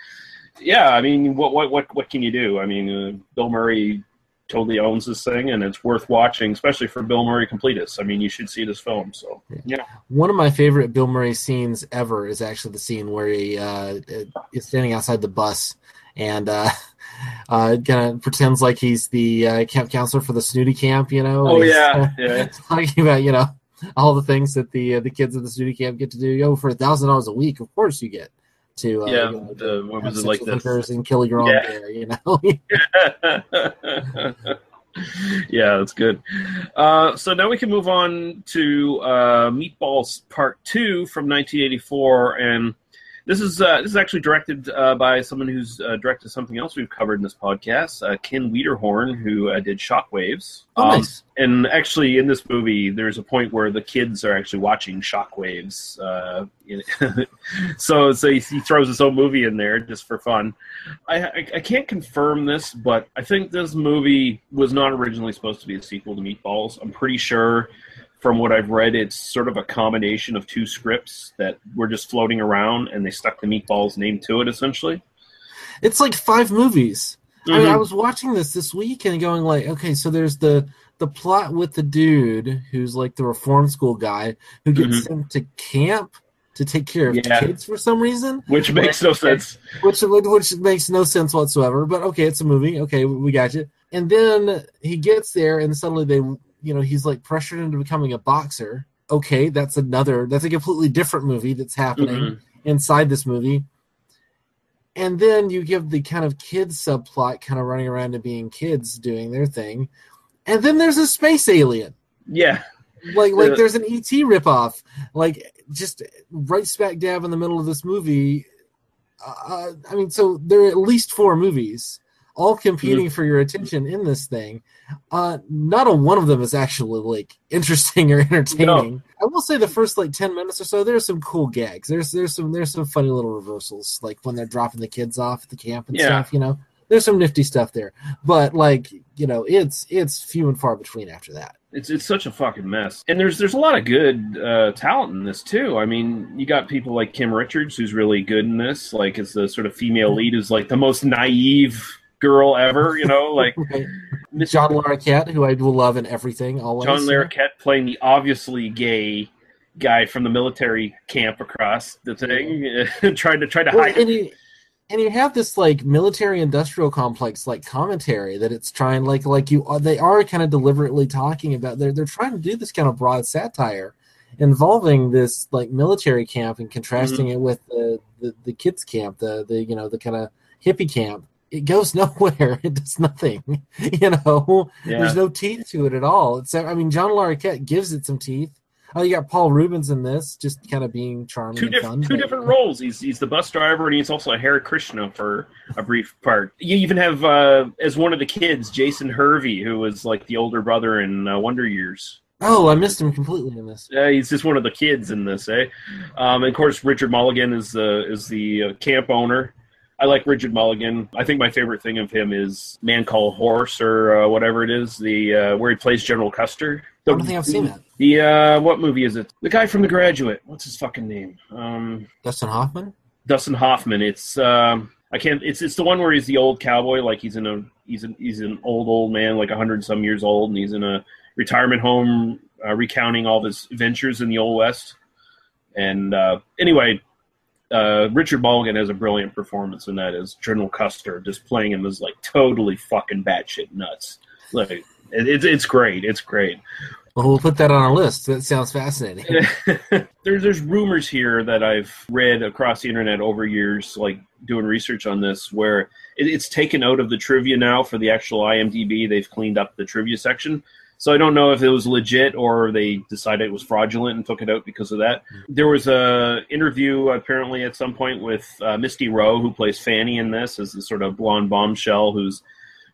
yeah, 0.61 0.91
I 0.91 1.01
mean, 1.01 1.35
what 1.35 1.53
what 1.53 1.73
what 1.73 1.93
what 1.97 2.11
can 2.11 2.23
you 2.23 2.31
do? 2.31 2.61
I 2.61 2.67
mean, 2.67 2.89
uh, 2.89 3.13
Bill 3.35 3.51
Murray 3.51 4.05
totally 4.51 4.79
owns 4.79 5.07
this 5.07 5.25
thing, 5.25 5.51
and 5.51 5.63
it's 5.63 5.83
worth 5.83 6.09
watching, 6.09 6.53
especially 6.53 6.87
for 6.89 7.03
Bill 7.03 7.25
Murray 7.25 7.47
completists. 7.47 7.99
I 8.01 8.03
mean, 8.03 8.21
you 8.21 8.29
should 8.29 8.51
see 8.51 8.65
this 8.65 8.81
film. 8.81 9.13
So 9.15 9.43
yeah, 9.65 9.85
one 10.09 10.29
of 10.29 10.37
my 10.37 10.51
favorite 10.51 10.93
bill 10.93 11.07
murray 11.07 11.35
scenes 11.35 11.87
ever 11.93 12.27
is 12.27 12.43
actually 12.43 12.73
the 12.73 12.79
scene 12.79 13.11
where 13.11 13.29
he 13.29 13.57
uh 13.59 14.01
is 14.53 14.67
standing 14.67 14.93
outside 14.93 15.21
the 15.21 15.29
bus 15.29 15.77
and 16.17 16.49
uh 16.49 16.69
uh 17.49 17.77
kind 17.87 18.15
of 18.15 18.23
pretends 18.23 18.61
like 18.61 18.79
he's 18.79 19.09
the 19.09 19.47
uh, 19.47 19.65
camp 19.67 19.91
counselor 19.91 20.21
for 20.23 20.33
the 20.33 20.43
snooty 20.43 20.75
camp 20.75 21.13
you 21.13 21.23
know 21.23 21.47
Oh, 21.49 21.63
yeah, 21.63 21.93
uh, 21.95 22.09
yeah. 22.23 22.47
talking 22.69 23.03
about 23.03 23.23
you 23.23 23.33
know 23.33 23.47
all 23.97 24.15
the 24.15 24.23
things 24.23 24.55
that 24.55 24.71
the 24.73 24.97
uh, 24.97 25.01
the 25.01 25.11
kids 25.11 25.37
at 25.37 25.43
the 25.43 25.51
snooty 25.51 25.75
camp 25.75 25.99
get 25.99 26.11
to 26.11 26.19
do 26.19 26.43
oh 26.43 26.57
for 26.57 26.71
a 26.71 26.75
thousand 26.75 27.09
dollars 27.09 27.29
a 27.29 27.33
week 27.33 27.61
of 27.61 27.75
course 27.75 28.03
you 28.03 28.09
get 28.09 28.31
to 28.81 29.05
uh, 29.05 29.07
Yeah, 29.07 29.31
you 29.31 29.41
know, 29.41 29.55
the- 29.55 29.87
what 29.89 30.03
was 30.03 30.19
it 30.19 30.27
like 30.27 30.41
this? 30.41 30.91
and 30.91 31.05
kill 31.05 31.25
your 31.25 31.41
own 31.41 31.49
Yeah. 31.49 31.67
bear 31.67 31.91
you 31.91 32.07
know 32.07 32.41
yeah, 35.49 35.79
that's 35.79 35.93
good. 35.93 36.21
Uh, 36.75 37.15
so 37.17 37.33
now 37.33 37.49
we 37.49 37.57
can 37.57 37.71
move 37.71 37.87
on 37.89 38.43
to 38.47 38.99
uh, 39.03 39.51
Meatballs 39.51 40.23
Part 40.29 40.59
Two 40.65 41.07
from 41.07 41.29
1984, 41.29 42.35
and 42.39 42.75
this 43.27 43.41
is 43.41 43.61
uh, 43.61 43.83
this 43.83 43.91
is 43.91 43.97
actually 43.97 44.21
directed 44.21 44.69
uh, 44.71 44.95
by 44.95 45.21
someone 45.21 45.49
who's 45.49 45.81
uh, 45.81 45.97
directed 45.97 46.31
something 46.31 46.59
else 46.59 46.77
we've 46.77 46.91
covered 46.91 47.15
in 47.15 47.23
this 47.23 47.35
podcast, 47.35 48.09
uh, 48.09 48.17
Ken 48.19 48.51
Wiederhorn, 48.51 49.17
who 49.17 49.51
uh, 49.51 49.61
did 49.61 49.79
Shockwaves. 49.79 50.65
oh 50.77 50.83
Um, 50.83 50.89
nice 50.99 51.23
and 51.41 51.67
actually, 51.69 52.19
in 52.19 52.27
this 52.27 52.47
movie, 52.51 52.91
there's 52.91 53.17
a 53.17 53.23
point 53.23 53.51
where 53.51 53.71
the 53.71 53.81
kids 53.81 54.27
are 54.27 54.37
actually 54.37 54.59
watching 54.59 55.01
Shockwaves. 55.01 55.99
Uh, 55.99 56.45
so, 57.79 58.13
so 58.13 58.29
he, 58.29 58.41
he 58.41 58.61
throws 58.61 58.89
his 58.89 59.01
own 59.01 59.15
movie 59.15 59.45
in 59.45 59.57
there 59.57 59.81
just 59.81 60.07
for 60.07 60.19
fun. 60.19 60.53
I, 61.09 61.23
I, 61.23 61.47
I 61.55 61.61
can't 61.61 61.89
confirm 61.89 62.45
this, 62.45 62.75
but 62.75 63.09
I 63.17 63.23
think 63.23 63.51
this 63.51 63.75
movie 63.75 64.43
was 64.53 64.75
not 64.75 64.93
originally 64.93 65.33
supposed 65.33 65.63
to 65.63 65.67
be 65.67 65.77
a 65.77 65.83
sequel 65.83 66.15
to 66.15 66.21
Meatballs. 66.21 66.79
I'm 66.83 66.91
pretty 66.91 67.17
sure, 67.17 67.71
from 68.21 68.39
what 68.39 68.53
I've 68.53 68.71
read, 68.71 68.95
it's 68.95 69.17
sort 69.17 69.49
of 69.49 69.57
a 69.57 69.65
combination 69.65 70.37
of 70.37 70.47
two 70.47 70.67
scripts 70.67 71.33
that 71.39 71.59
were 71.75 71.89
just 71.89 72.11
floating 72.11 72.41
around, 72.41 72.89
and 72.89 73.05
they 73.05 73.11
stuck 73.11 73.41
the 73.41 73.47
Meatballs 73.47 73.97
name 73.97 74.19
to 74.27 74.41
it, 74.41 74.49
essentially. 74.49 75.03
it's 75.83 76.01
like 76.01 76.15
five 76.15 76.51
movies 76.51 77.17
I, 77.49 77.59
mean, 77.59 77.69
I 77.69 77.75
Mhm. 77.75 77.79
was 77.79 77.95
watching 77.95 78.35
this 78.35 78.53
this 78.53 78.75
week 78.75 79.07
and 79.07 79.19
going 79.19 79.43
like, 79.43 79.67
okay, 79.67 79.95
so 79.95 80.11
there's 80.11 80.37
the 80.37 80.69
the 80.99 81.07
plot 81.07 81.55
with 81.55 81.73
the 81.73 81.83
dude 81.83 82.61
who's 82.71 82.95
like 82.95 83.17
the 83.17 83.25
reform 83.25 83.67
school 83.69 83.95
guy 83.95 84.37
who 84.67 84.73
gets 84.73 84.89
Mhm. 85.01 85.07
sent 85.07 85.31
to 85.31 85.41
camp 85.57 86.13
to 86.57 86.67
take 86.67 86.85
care 86.85 87.09
of 87.09 87.17
Yeah. 87.17 87.41
kids 87.41 87.65
for 87.65 87.79
some 87.79 87.99
reason, 87.99 88.43
Which 88.49 88.71
makes 88.71 89.03
no 89.03 89.15
sense. 89.15 89.57
which 89.81 90.03
which 90.03 90.57
makes 90.59 90.91
no 90.91 91.03
sense 91.05 91.33
whatsoever. 91.33 91.87
But 91.87 92.03
okay, 92.03 92.25
it's 92.25 92.43
a 92.43 92.45
movie. 92.45 92.79
Okay, 92.81 93.07
we 93.07 93.33
got 93.33 93.55
you. 93.55 93.67
And 93.91 94.11
then 94.11 94.63
he 94.83 94.99
gets 94.99 95.33
there, 95.33 95.59
and 95.61 95.75
suddenly 95.75 96.05
they, 96.05 96.21
you 96.63 96.75
know, 96.75 96.81
he's 96.81 97.05
like 97.07 97.23
pressured 97.23 97.61
into 97.61 97.79
becoming 97.79 98.13
a 98.13 98.19
boxer. 98.19 98.87
Okay, 99.11 99.49
that's 99.49 99.77
another. 99.77 100.27
That's 100.27 100.45
a 100.45 100.51
completely 100.51 100.89
different 100.89 101.27
movie 101.27 101.53
that's 101.55 101.75
happening 101.75 102.15
Mhm. 102.23 102.41
inside 102.65 103.09
this 103.09 103.27
movie. 103.27 103.65
And 104.97 105.19
then 105.19 105.51
you 105.51 105.65
give 105.65 105.91
the 105.91 106.03
kind 106.03 106.25
of 106.25 106.39
kids 106.39 106.83
subplot 106.83 107.41
kind 107.41 107.61
of 107.61 107.67
running 107.67 107.89
around 107.89 108.15
and 108.15 108.23
being 108.23 108.51
kids 108.51 108.99
doing 108.99 109.31
their 109.31 109.47
thing. 109.47 109.89
And 110.47 110.63
then 110.63 110.79
there's 110.79 110.99
a 110.99 111.07
space 111.07 111.49
alien. 111.49 111.95
Yeah. 112.27 112.63
Like 113.15 113.33
like 113.33 113.53
Uh, 113.53 113.57
there's 113.57 113.75
an 113.77 113.85
ET 113.85 114.11
ripoff. 114.25 114.83
Like 115.15 115.43
just 115.73 116.03
right 116.31 116.67
smack 116.67 116.99
dab 116.99 117.25
in 117.25 117.31
the 117.31 117.37
middle 117.37 117.59
of 117.59 117.67
this 117.67 117.85
movie. 117.85 118.47
Uh, 119.25 119.73
I 119.91 119.95
mean, 119.95 120.11
so 120.11 120.39
there 120.45 120.61
are 120.63 120.69
at 120.69 120.77
least 120.77 121.13
four 121.13 121.37
movies, 121.37 122.01
all 122.35 122.57
competing 122.57 123.07
Mm-hmm. 123.07 123.15
for 123.15 123.25
your 123.25 123.41
attention 123.41 123.87
in 123.87 124.05
this 124.05 124.27
thing. 124.27 124.63
Uh, 125.11 125.39
not 125.49 125.87
a 125.87 125.93
one 125.93 126.19
of 126.19 126.27
them 126.27 126.43
is 126.43 126.55
actually 126.55 127.01
like 127.01 127.35
interesting 127.51 128.13
or 128.13 128.21
entertaining. 128.31 129.03
I 129.21 129.25
will 129.27 129.41
say 129.43 129.57
the 129.57 129.69
first 129.69 129.99
like 129.99 130.13
ten 130.13 130.35
minutes 130.35 130.61
or 130.61 130.65
so, 130.65 130.85
there's 130.85 131.07
some 131.07 131.21
cool 131.21 131.47
gags. 131.47 131.89
There's 131.89 132.11
there's 132.13 132.35
some 132.35 132.53
there's 132.53 132.73
some 132.73 132.85
funny 132.87 133.11
little 133.11 133.33
reversals, 133.33 133.99
like 134.03 134.19
when 134.23 134.35
they're 134.35 134.47
dropping 134.47 134.81
the 134.81 134.89
kids 134.89 135.19
off 135.19 135.45
at 135.45 135.51
the 135.51 135.57
camp 135.57 135.89
and 135.89 135.97
Yeah. 135.97 136.07
stuff. 136.07 136.33
You 136.33 136.41
know, 136.41 136.59
there's 136.89 137.05
some 137.05 137.19
nifty 137.19 137.43
stuff 137.43 137.73
there. 137.73 137.93
But 138.25 138.55
like 138.55 138.91
you 139.17 139.27
know, 139.27 139.45
it's 139.49 139.87
it's 139.91 140.23
few 140.23 140.49
and 140.49 140.59
far 140.59 140.77
between 140.77 141.09
after 141.09 141.33
that. 141.35 141.57
It's 141.73 141.89
it's 141.89 142.05
such 142.05 142.27
a 142.27 142.33
fucking 142.33 142.69
mess, 142.69 143.05
and 143.07 143.21
there's 143.21 143.39
there's 143.39 143.55
a 143.55 143.59
lot 143.59 143.79
of 143.79 143.85
good 143.85 144.37
uh, 144.43 144.73
talent 144.73 145.13
in 145.13 145.23
this 145.23 145.41
too. 145.41 145.79
I 145.79 145.87
mean, 145.87 146.33
you 146.37 146.45
got 146.45 146.67
people 146.67 146.95
like 146.97 147.13
Kim 147.13 147.33
Richards, 147.33 147.77
who's 147.77 147.95
really 147.95 148.23
good 148.23 148.45
in 148.45 148.57
this. 148.57 148.93
Like, 148.93 149.21
as 149.21 149.33
the 149.35 149.49
sort 149.49 149.69
of 149.69 149.77
female 149.77 150.13
lead, 150.13 150.33
who's 150.35 150.51
like 150.51 150.67
the 150.69 150.77
most 150.77 151.05
naive 151.05 151.81
girl 152.21 152.57
ever. 152.57 152.97
You 152.99 153.07
know, 153.07 153.27
like. 153.35 153.57
Miss 154.33 154.53
John 154.53 154.71
Larroquette, 154.71 155.29
who 155.29 155.45
I 155.45 155.55
will 155.55 155.75
love 155.75 155.97
in 155.97 156.07
everything, 156.07 156.61
always. 156.61 156.87
John 156.87 157.01
Larroquette 157.01 157.49
playing 157.59 157.87
the 157.87 157.99
obviously 158.01 158.69
gay 158.69 159.29
guy 159.79 160.07
from 160.07 160.23
the 160.23 160.31
military 160.31 160.95
camp 161.09 161.41
across 161.41 161.99
the 162.05 162.15
thing, 162.15 162.87
trying 163.17 163.41
to 163.41 163.49
try 163.49 163.65
to 163.65 163.71
Well, 163.75 163.83
hide. 163.85 163.99
and 163.99 164.09
it. 164.09 164.13
you, 164.27 164.31
and 164.89 165.01
you 165.01 165.11
have 165.11 165.35
this 165.35 165.59
like 165.59 165.85
military 165.85 166.41
industrial 166.41 166.93
complex 166.93 167.47
like 167.49 167.65
commentary 167.65 168.39
that 168.39 168.53
it's 168.53 168.71
trying 168.71 169.05
like 169.05 169.27
like 169.27 169.51
you 169.51 169.65
uh, 169.67 169.79
they 169.79 169.99
are 169.99 170.23
kind 170.23 170.43
of 170.45 170.51
deliberately 170.51 171.07
talking 171.09 171.55
about 171.55 171.79
they're 171.79 171.93
they're 171.93 172.05
trying 172.05 172.31
to 172.33 172.39
do 172.39 172.57
this 172.57 172.71
kind 172.73 172.89
of 172.89 172.97
broad 172.99 173.27
satire 173.27 173.95
involving 174.39 175.11
this 175.11 175.49
like 175.53 175.71
military 175.71 176.25
camp 176.27 176.59
and 176.59 176.71
contrasting 176.71 177.27
Mm-hmm. 177.27 177.33
it 177.35 177.41
with 177.41 177.61
the, 177.69 177.99
the 178.21 178.35
the 178.45 178.53
kids 178.53 178.85
camp 178.85 179.19
the 179.19 179.45
the 179.49 179.63
you 179.65 179.75
know 179.77 179.89
the 179.89 179.99
kind 179.99 180.17
of 180.17 180.29
hippie 180.65 180.93
camp 180.93 181.25
it 181.51 181.65
goes 181.65 181.95
nowhere 182.03 182.61
it 182.63 182.75
does 182.75 182.99
nothing 182.99 183.43
you 183.79 184.11
know 184.11 184.71
Yeah. 184.85 184.99
there's 185.01 185.17
no 185.17 185.29
teeth 185.29 185.69
to 185.71 185.87
it 185.87 185.93
at 185.95 186.05
all 186.05 186.39
it's 186.39 186.55
i 186.55 186.75
mean 186.75 186.91
john 186.91 187.11
larroquette 187.11 187.65
gives 187.65 187.93
it 187.93 188.07
some 188.07 188.19
teeth 188.19 188.51
oh 188.95 189.03
you 189.03 189.15
got 189.15 189.29
paul 189.29 189.51
reubens 189.53 189.91
in 189.91 190.03
this 190.03 190.37
just 190.37 190.59
kind 190.71 190.83
of 190.85 190.93
being 190.93 191.27
charming 191.27 191.57
two 191.57 191.67
and 191.67 191.73
different 191.75 191.93
fun 191.93 192.03
two 192.03 192.09
but- 192.17 192.21
different 192.23 192.45
roles. 192.47 192.79
He's 192.81 192.99
he's 193.01 193.19
the 193.19 193.27
bus 193.27 193.51
driver 193.51 193.87
and 193.87 193.95
he's 193.95 194.11
also 194.11 194.33
a 194.33 194.39
Hare 194.39 194.59
Krishna 194.61 195.11
for 195.13 195.49
a 195.77 195.83
brief 195.83 196.15
part. 196.23 196.55
You 196.59 196.77
even 196.77 196.97
have 196.97 197.25
uh, 197.25 197.67
as 197.81 197.97
one 197.97 198.13
of 198.13 198.19
the 198.19 198.27
kids 198.27 198.69
Jason 198.71 199.09
Hervey, 199.09 199.63
who 199.63 199.79
was 199.79 200.05
like 200.05 200.27
the 200.27 200.37
older 200.37 200.61
brother 200.63 201.01
in 201.01 201.29
uh, 201.29 201.39
Wonder 201.39 201.67
Years. 201.69 202.21
Oh, 202.41 202.69
I 202.69 202.75
missed 202.75 203.01
him 203.01 203.13
completely 203.13 203.57
in 203.59 203.67
this. 203.67 203.89
Yeah, 203.93 204.09
he's 204.11 204.31
just 204.31 204.45
one 204.45 204.57
of 204.57 204.63
the 204.63 204.71
kids 204.71 205.11
in 205.11 205.25
this, 205.27 205.47
eh? 205.49 205.67
Um, 206.17 206.43
and 206.43 206.47
of 206.51 206.55
course, 206.57 206.83
Richard 206.83 207.11
Mulligan 207.11 207.53
is 207.53 207.77
uh, 207.77 208.03
is 208.09 208.27
the 208.29 208.63
uh, 208.65 208.73
camp 208.75 209.09
owner. 209.11 209.55
I 210.01 210.07
like 210.07 210.27
Richard 210.27 210.55
Mulligan. 210.55 211.11
I 211.15 211.25
think 211.25 211.39
my 211.39 211.51
favorite 211.51 211.83
thing 211.83 211.99
of 211.99 212.11
him 212.11 212.33
is 212.33 212.79
Man 212.81 213.05
Called 213.05 213.35
Horse 213.35 213.81
or 213.83 214.23
uh, 214.23 214.29
whatever 214.29 214.65
it 214.65 214.71
is, 214.71 214.97
the 214.97 215.35
uh, 215.35 215.57
where 215.59 215.71
he 215.71 215.77
plays 215.77 216.03
General 216.03 216.31
Custer. 216.31 216.83
I 217.07 217.11
don't 217.11 217.25
think 217.25 217.39
I've 217.39 217.45
seen 217.45 217.67
that. 217.67 217.81
The 217.99 218.21
uh, 218.21 218.61
what 218.61 218.81
movie 218.81 219.05
is 219.05 219.17
it? 219.17 219.35
The 219.43 219.51
guy 219.51 219.67
from 219.67 219.83
The 219.83 219.89
Graduate. 219.89 220.41
What's 220.47 220.65
his 220.65 220.77
fucking 220.77 221.07
name? 221.07 221.39
Um, 221.51 222.07
Dustin 222.23 222.49
Hoffman. 222.49 222.95
Dustin 223.27 223.55
Hoffman. 223.55 224.01
It's 224.01 224.39
um, 224.39 224.91
I 225.13 225.19
can't. 225.19 225.43
It's 225.43 225.61
it's 225.61 225.75
the 225.75 225.85
one 225.85 225.99
where 225.99 226.13
he's 226.13 226.27
the 226.27 226.39
old 226.39 226.61
cowboy, 226.61 227.01
like 227.01 227.21
he's 227.21 227.37
in 227.37 227.47
a 227.47 227.63
he's 227.87 228.05
an 228.05 228.17
he's 228.19 228.41
an 228.41 228.59
old 228.63 228.89
old 228.89 229.13
man, 229.13 229.37
like 229.37 229.51
a 229.51 229.57
hundred 229.57 229.85
some 229.85 230.03
years 230.03 230.25
old, 230.25 230.51
and 230.51 230.59
he's 230.59 230.73
in 230.73 230.83
a 230.83 231.05
retirement 231.37 231.83
home, 231.83 232.41
uh, 232.65 232.75
recounting 232.75 233.27
all 233.27 233.45
his 233.45 233.69
adventures 233.71 234.23
in 234.23 234.31
the 234.31 234.39
old 234.39 234.57
west. 234.57 234.95
And 235.77 236.15
uh, 236.15 236.41
anyway, 236.59 237.01
uh, 237.73 238.09
Richard 238.13 238.43
Mulligan 238.43 238.77
has 238.77 238.89
a 238.89 238.95
brilliant 238.95 239.35
performance 239.35 239.89
in 239.89 239.95
that 239.97 240.15
as 240.15 240.35
General 240.35 240.69
Custer, 240.69 241.21
just 241.21 241.45
playing 241.47 241.73
him 241.73 241.87
as 241.87 242.01
like 242.01 242.15
totally 242.23 242.77
fucking 242.77 243.25
batshit 243.25 243.73
nuts. 243.73 244.19
Like 244.53 244.71
it, 244.71 244.85
it's 245.13 245.45
it's 245.45 245.67
great. 245.67 246.05
It's 246.05 246.21
great. 246.21 246.59
Well, 247.15 247.29
we'll 247.29 247.39
put 247.39 247.57
that 247.57 247.73
on 247.73 247.83
our 247.83 247.93
list. 247.93 248.27
That 248.27 248.43
sounds 248.43 248.73
fascinating. 248.73 249.25
there's 250.25 250.43
there's 250.43 250.61
rumors 250.61 251.09
here 251.09 251.43
that 251.45 251.63
I've 251.63 251.93
read 252.11 252.43
across 252.43 252.83
the 252.83 252.89
internet 252.89 253.21
over 253.21 253.45
years, 253.45 253.97
like 253.97 254.21
doing 254.47 254.65
research 254.65 255.07
on 255.07 255.21
this, 255.21 255.53
where 255.53 255.91
it, 256.17 256.27
it's 256.27 256.49
taken 256.49 256.83
out 256.83 257.01
of 257.01 257.11
the 257.11 257.17
trivia 257.17 257.57
now 257.57 257.83
for 257.83 257.99
the 257.99 258.11
actual 258.11 258.41
IMDb. 258.41 259.09
They've 259.09 259.29
cleaned 259.29 259.59
up 259.59 259.77
the 259.77 259.85
trivia 259.85 260.17
section, 260.17 260.63
so 261.01 261.15
I 261.15 261.17
don't 261.17 261.33
know 261.33 261.51
if 261.51 261.63
it 261.63 261.71
was 261.71 261.87
legit 261.87 262.35
or 262.35 262.71
they 262.73 262.99
decided 263.09 263.47
it 263.47 263.53
was 263.53 263.63
fraudulent 263.63 264.19
and 264.19 264.27
took 264.27 264.43
it 264.43 264.51
out 264.51 264.67
because 264.67 264.93
of 264.93 264.99
that. 264.99 265.23
There 265.49 265.67
was 265.67 265.87
a 265.87 266.43
interview 266.51 267.09
apparently 267.09 267.65
at 267.65 267.75
some 267.75 267.95
point 267.95 268.21
with 268.23 268.47
uh, 268.61 268.77
Misty 268.77 269.09
Rowe, 269.09 269.41
who 269.41 269.51
plays 269.51 269.79
Fanny 269.79 270.19
in 270.19 270.31
this, 270.31 270.59
as 270.59 270.73
the 270.73 270.83
sort 270.83 271.01
of 271.01 271.17
blonde 271.17 271.49
bombshell 271.49 272.13
who's 272.13 272.43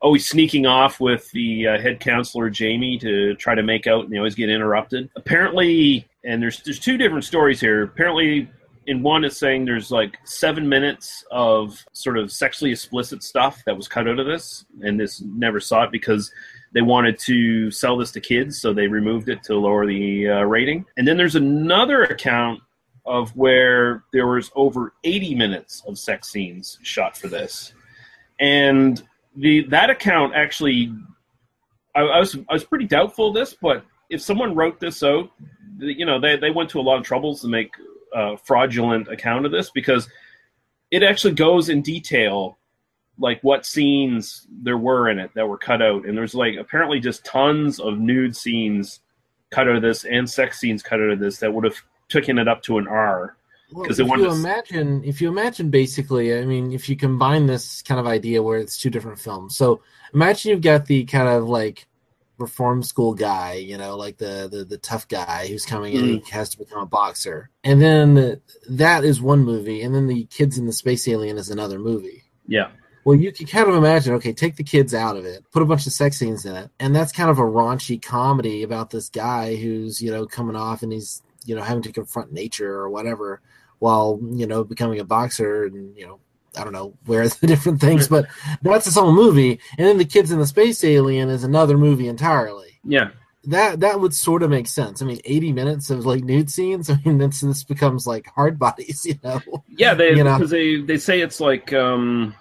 always 0.01 0.25
sneaking 0.25 0.67
off 0.67 1.01
with 1.01 1.29
the 1.33 1.67
uh, 1.67 1.81
head 1.81 1.99
counselor 1.99 2.49
Jamie 2.49 2.97
to 2.99 3.35
try 3.35 3.57
to 3.57 3.65
make 3.65 3.89
out, 3.89 4.05
and 4.05 4.13
they 4.13 4.19
always 4.19 4.37
get 4.37 4.51
interrupted. 4.51 5.11
Apparently, 5.17 6.07
and 6.23 6.41
there's 6.41 6.63
there's 6.63 6.79
two 6.79 6.97
different 6.97 7.25
stories 7.25 7.61
here. 7.61 7.83
Apparently, 7.83 8.49
in 8.87 9.03
one 9.03 9.25
it's 9.25 9.37
saying 9.37 9.65
there's 9.65 9.91
like 9.91 10.17
seven 10.23 10.69
minutes 10.69 11.25
of 11.33 11.85
sort 11.93 12.19
of 12.19 12.31
sexually 12.31 12.71
explicit 12.71 13.25
stuff 13.25 13.65
that 13.67 13.77
was 13.77 13.89
cut 13.89 14.07
out 14.07 14.21
of 14.21 14.27
this, 14.27 14.65
and 14.83 15.01
this 15.01 15.23
never 15.23 15.59
saw 15.59 15.83
it 15.83 15.91
because 15.91 16.31
they 16.73 16.83
wanted 16.83 17.19
to 17.21 17.71
sell 17.71 17.97
this 17.97 18.13
to 18.13 18.21
kids, 18.21 18.61
so 18.61 18.73
they 18.73 18.89
removed 18.89 19.29
it 19.29 19.43
to 19.45 19.57
lower 19.57 19.87
the 19.87 20.29
uh, 20.29 20.43
rating. 20.43 20.85
And 20.97 21.07
then 21.07 21.17
there's 21.17 21.37
another 21.37 22.03
account 22.05 22.61
of 23.05 23.35
where 23.37 24.05
there 24.13 24.27
was 24.27 24.51
over 24.57 24.93
80 25.05 25.35
minutes 25.37 25.83
of 25.87 25.99
sex 25.99 26.29
scenes 26.29 26.79
shot 26.83 27.17
for 27.17 27.29
this, 27.29 27.73
and 28.41 29.03
the 29.37 29.63
that 29.69 29.91
account 29.91 30.35
actually, 30.35 30.93
I, 31.95 32.01
I 32.01 32.19
was 32.21 32.37
I 32.49 32.53
was 32.53 32.65
pretty 32.65 32.87
doubtful 32.87 33.29
of 33.29 33.35
this, 33.35 33.55
but 33.55 33.85
if 34.11 34.21
someone 34.21 34.55
wrote 34.55 34.81
this 34.81 35.03
out, 35.03 35.31
you 35.79 36.07
know, 36.07 36.21
they 36.21 36.37
they 36.37 36.51
went 36.51 36.71
to 36.71 36.81
a 36.81 36.83
lot 36.83 36.99
of 36.99 37.05
troubles 37.05 37.41
to 37.43 37.49
make 37.49 37.71
a 38.13 38.37
fraudulent 38.37 39.09
account 39.09 39.47
of 39.47 39.53
this 39.53 39.71
because 39.71 40.09
it 40.91 41.03
actually 41.03 41.35
goes 41.35 41.69
in 41.69 41.83
detail 41.83 42.59
like 43.19 43.41
what 43.43 43.65
scenes 43.67 44.47
there 44.51 44.77
were 44.79 45.09
in 45.09 45.19
it 45.19 45.31
that 45.35 45.49
were 45.49 45.59
cut 45.59 45.81
out. 45.83 46.05
And 46.07 46.17
there's 46.17 46.35
like 46.35 46.55
apparently 46.59 47.01
just 47.01 47.25
tons 47.25 47.81
of 47.81 47.99
nude 47.99 48.37
scenes 48.37 49.01
cut 49.51 49.69
out 49.69 49.77
of 49.77 49.83
this 49.83 50.05
and 50.05 50.29
sex 50.29 50.59
scenes 50.61 50.83
cut 50.83 51.01
out 51.01 51.11
of 51.11 51.19
this 51.19 51.39
that 51.39 51.53
would 51.55 51.65
have 51.65 51.77
taken 52.09 52.39
it 52.39 52.49
up 52.49 52.63
to 52.63 52.79
an 52.79 52.87
R. 52.87 53.37
Well, 53.73 53.83
because 53.83 53.99
if 53.99 54.05
they 54.07 54.09
wanted 54.11 54.23
you 54.25 54.29
to 54.31 54.35
imagine, 54.37 55.03
if 55.05 55.21
you 55.21 55.29
imagine, 55.29 55.71
basically, 55.71 56.39
I 56.39 56.45
mean, 56.45 56.71
if 56.73 56.89
you 56.89 56.97
combine 56.97 57.47
this 57.47 57.83
kind 57.83 57.99
of 57.99 58.07
idea 58.07 58.43
where 58.43 58.59
it's 58.59 58.79
two 58.79 58.91
different 58.91 59.19
films, 59.19 59.57
so 59.57 59.81
imagine 60.15 60.51
you've 60.51 60.61
got 60.61 60.87
the 60.87 61.05
kind 61.05 61.29
of 61.29 61.49
like 61.49 61.89
reform 62.39 62.83
school 62.85 63.15
guy, 63.15 63.55
you 63.55 63.77
know, 63.77 63.97
like 63.97 64.19
the 64.19 64.47
the, 64.49 64.63
the 64.65 64.79
tough 64.79 65.09
guy 65.09 65.47
who's 65.49 65.67
coming 65.67 65.95
in, 65.95 66.03
Mm-hmm. 66.05 66.25
he 66.27 66.31
has 66.31 66.51
to 66.51 66.59
become 66.59 66.81
a 66.83 66.87
boxer, 66.87 67.51
and 67.65 67.81
then 67.83 68.41
that 68.69 69.05
is 69.05 69.21
one 69.21 69.43
movie, 69.45 69.83
and 69.83 69.93
then 69.95 70.07
the 70.07 70.27
kids 70.27 70.59
in 70.59 70.67
the 70.67 70.73
space 70.73 71.09
alien 71.09 71.37
is 71.39 71.51
another 71.51 71.79
movie. 71.81 72.23
yeah 72.47 72.69
Well, 73.07 73.15
you 73.15 73.31
can 73.31 73.47
kind 73.47 73.69
of 73.69 73.77
imagine, 73.77 74.15
okay, 74.15 74.33
take 74.33 74.57
the 74.57 74.65
kids 74.65 74.93
out 74.93 75.17
of 75.17 75.25
it, 75.25 75.45
put 75.53 75.63
a 75.63 75.65
bunch 75.65 75.87
of 75.87 75.93
sex 75.93 76.17
scenes 76.19 76.45
in 76.45 76.57
it, 76.57 76.71
and 76.81 76.93
that's 76.93 77.13
kind 77.13 77.31
of 77.31 77.39
a 77.39 77.43
raunchy 77.43 78.03
comedy 78.03 78.65
about 78.65 78.91
this 78.91 79.09
guy 79.11 79.55
who's, 79.55 80.03
you 80.03 80.11
know, 80.11 80.27
coming 80.27 80.57
off 80.57 80.83
and 80.83 80.91
he's, 80.93 81.23
you 81.45 81.55
know, 81.55 81.63
having 81.63 81.85
to 81.85 81.93
confront 81.93 82.33
nature 82.33 82.73
or 82.73 82.91
whatever 82.91 83.41
while, 83.79 84.19
you 84.33 84.45
know, 84.45 84.65
becoming 84.65 84.99
a 84.99 85.05
boxer 85.05 85.67
and, 85.67 85.97
you 85.97 86.05
know, 86.05 86.19
I 86.59 86.65
don't 86.65 86.73
know 86.73 86.95
where 87.05 87.29
the 87.29 87.47
different 87.47 87.81
things, 87.81 88.09
but 88.09 88.27
that's 88.61 88.89
its 88.89 88.97
own 88.97 89.15
movie. 89.15 89.61
And 89.79 89.87
then 89.87 89.99
the 89.99 90.05
kids 90.05 90.33
in 90.33 90.41
the 90.41 90.47
space 90.47 90.83
alien 90.83 91.29
is 91.29 91.45
another 91.45 91.79
movie 91.79 92.09
entirely. 92.09 92.81
yeah 92.83 93.11
That 93.45 93.79
that 93.81 94.01
would 94.01 94.15
sort 94.15 94.43
of 94.43 94.51
make 94.51 94.67
sense. 94.67 95.01
I 95.01 95.05
mean, 95.05 95.21
80 95.25 95.53
minutes 95.53 95.91
of 95.91 96.07
like 96.07 96.25
nude 96.25 96.51
scenes. 96.51 96.91
I 96.91 96.99
mean, 97.05 97.19
this 97.19 97.41
this 97.41 97.63
becomes 97.63 98.05
like 98.05 98.27
hard 98.35 98.59
bodies, 98.59 99.05
you 99.09 99.15
know. 99.23 99.41
Yeah, 99.69 99.95
they 99.95 100.11
You 100.17 100.25
know? 100.25 100.39
because 100.39 100.51
they 100.51 100.81
they 100.81 100.99
say 100.99 101.21
it's 101.21 101.39
like 101.39 101.73
um, 101.73 102.35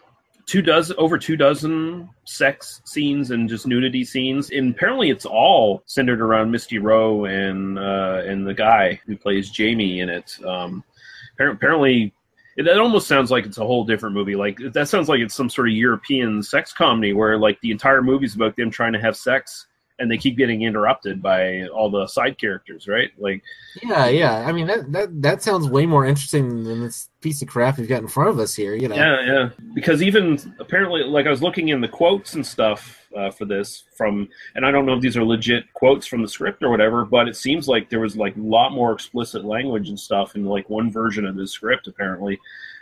two 0.45 0.62
dozen 0.62 0.95
over 0.97 1.17
two 1.17 1.36
dozen 1.36 2.10
sex 2.25 2.81
scenes 2.86 3.31
and 3.31 3.49
just 3.49 3.67
nudity 3.67 4.03
scenes, 4.03 4.49
and 4.51 4.75
apparently 4.75 5.10
it's 5.10 5.25
all 5.25 5.84
centered 5.86 6.21
around 6.21 6.51
Misty 6.51 6.77
Rowe 6.77 7.25
and 7.25 7.79
uh, 7.79 8.21
and 8.25 8.45
the 8.45 8.53
guy 8.53 8.99
who 9.05 9.17
plays 9.17 9.49
Jamie 9.49 9.99
in 9.99 10.10
it. 10.10 10.38
Um, 10.45 10.84
apparently. 11.39 12.13
It, 12.58 12.69
almost 12.69 13.10
sounds 13.10 13.31
like 13.31 13.45
it's 13.45 13.58
a 13.58 13.65
whole 13.65 13.84
different 13.84 14.15
movie. 14.15 14.38
Like 14.38 14.58
that 14.71 14.88
sounds 14.88 15.10
like 15.10 15.19
it's 15.19 15.36
some 15.36 15.49
sort 15.49 15.67
of 15.67 15.73
European 15.73 16.41
sex 16.41 16.71
comedy 16.71 17.12
where 17.12 17.38
like 17.38 17.60
the 17.60 17.69
entire 17.69 18.01
movie's 18.01 18.34
about 18.34 18.55
them 18.55 18.71
trying 18.71 18.93
to 18.93 18.99
have 19.01 19.17
sex 19.17 19.67
and 19.99 20.12
they 20.12 20.17
keep 20.17 20.38
getting 20.38 20.63
interrupted 20.63 21.21
by 21.21 21.67
all 21.67 21.89
the 21.89 22.08
side 22.08 22.38
characters, 22.38 22.88
right? 22.88 23.12
Like 23.17 23.41
Yeah, 23.81 24.08
yeah. 24.08 24.45
I 24.47 24.51
mean 24.51 24.67
that 24.67 24.91
that 24.91 25.21
that 25.21 25.43
sounds 25.43 25.67
way 25.67 25.86
more 25.86 26.05
interesting 26.05 26.63
than 26.63 26.81
this 26.81 27.10
piece 27.21 27.41
of 27.41 27.47
crap 27.47 27.77
we've 27.77 27.88
got 27.88 28.01
in 28.01 28.08
front 28.08 28.29
of 28.29 28.39
us 28.39 28.53
here. 28.53 28.75
You 28.75 28.89
know. 28.89 28.95
Yeah, 28.95 29.21
yeah. 29.25 29.49
Because 29.73 30.01
even 30.01 30.55
apparently, 30.60 31.03
like 31.03 31.27
I 31.27 31.29
was 31.29 31.41
looking 31.41 31.69
in 31.69 31.81
the 31.81 31.88
quotes 31.88 32.34
and 32.34 32.45
stuff 32.45 33.04
uh, 33.15 33.32
for 33.32 33.45
this 33.45 33.84
from, 33.95 34.28
and 34.56 34.65
I 34.65 34.71
don't 34.71 34.86
know 34.86 34.93
if 34.93 35.01
these 35.01 35.17
are 35.17 35.23
legit 35.23 35.71
quotes 35.73 36.06
from 36.06 36.21
the 36.21 36.28
script 36.28 36.63
or 36.63 36.69
whatever, 36.69 37.06
but 37.06 37.28
it 37.28 37.36
seems 37.36 37.67
like 37.67 37.89
there 37.89 37.99
was 37.99 38.15
like 38.15 38.36
a 38.36 38.41
lot 38.41 38.71
more 38.71 38.91
explicit 38.91 39.45
language 39.45 39.89
and 39.89 39.99
stuff 39.99 40.36
in 40.36 40.45
like 40.45 40.69
one 40.69 40.91
version 40.91 41.25
of 41.25 41.36
the 41.36 41.47
script 41.47 41.88
apparently. 41.88 42.39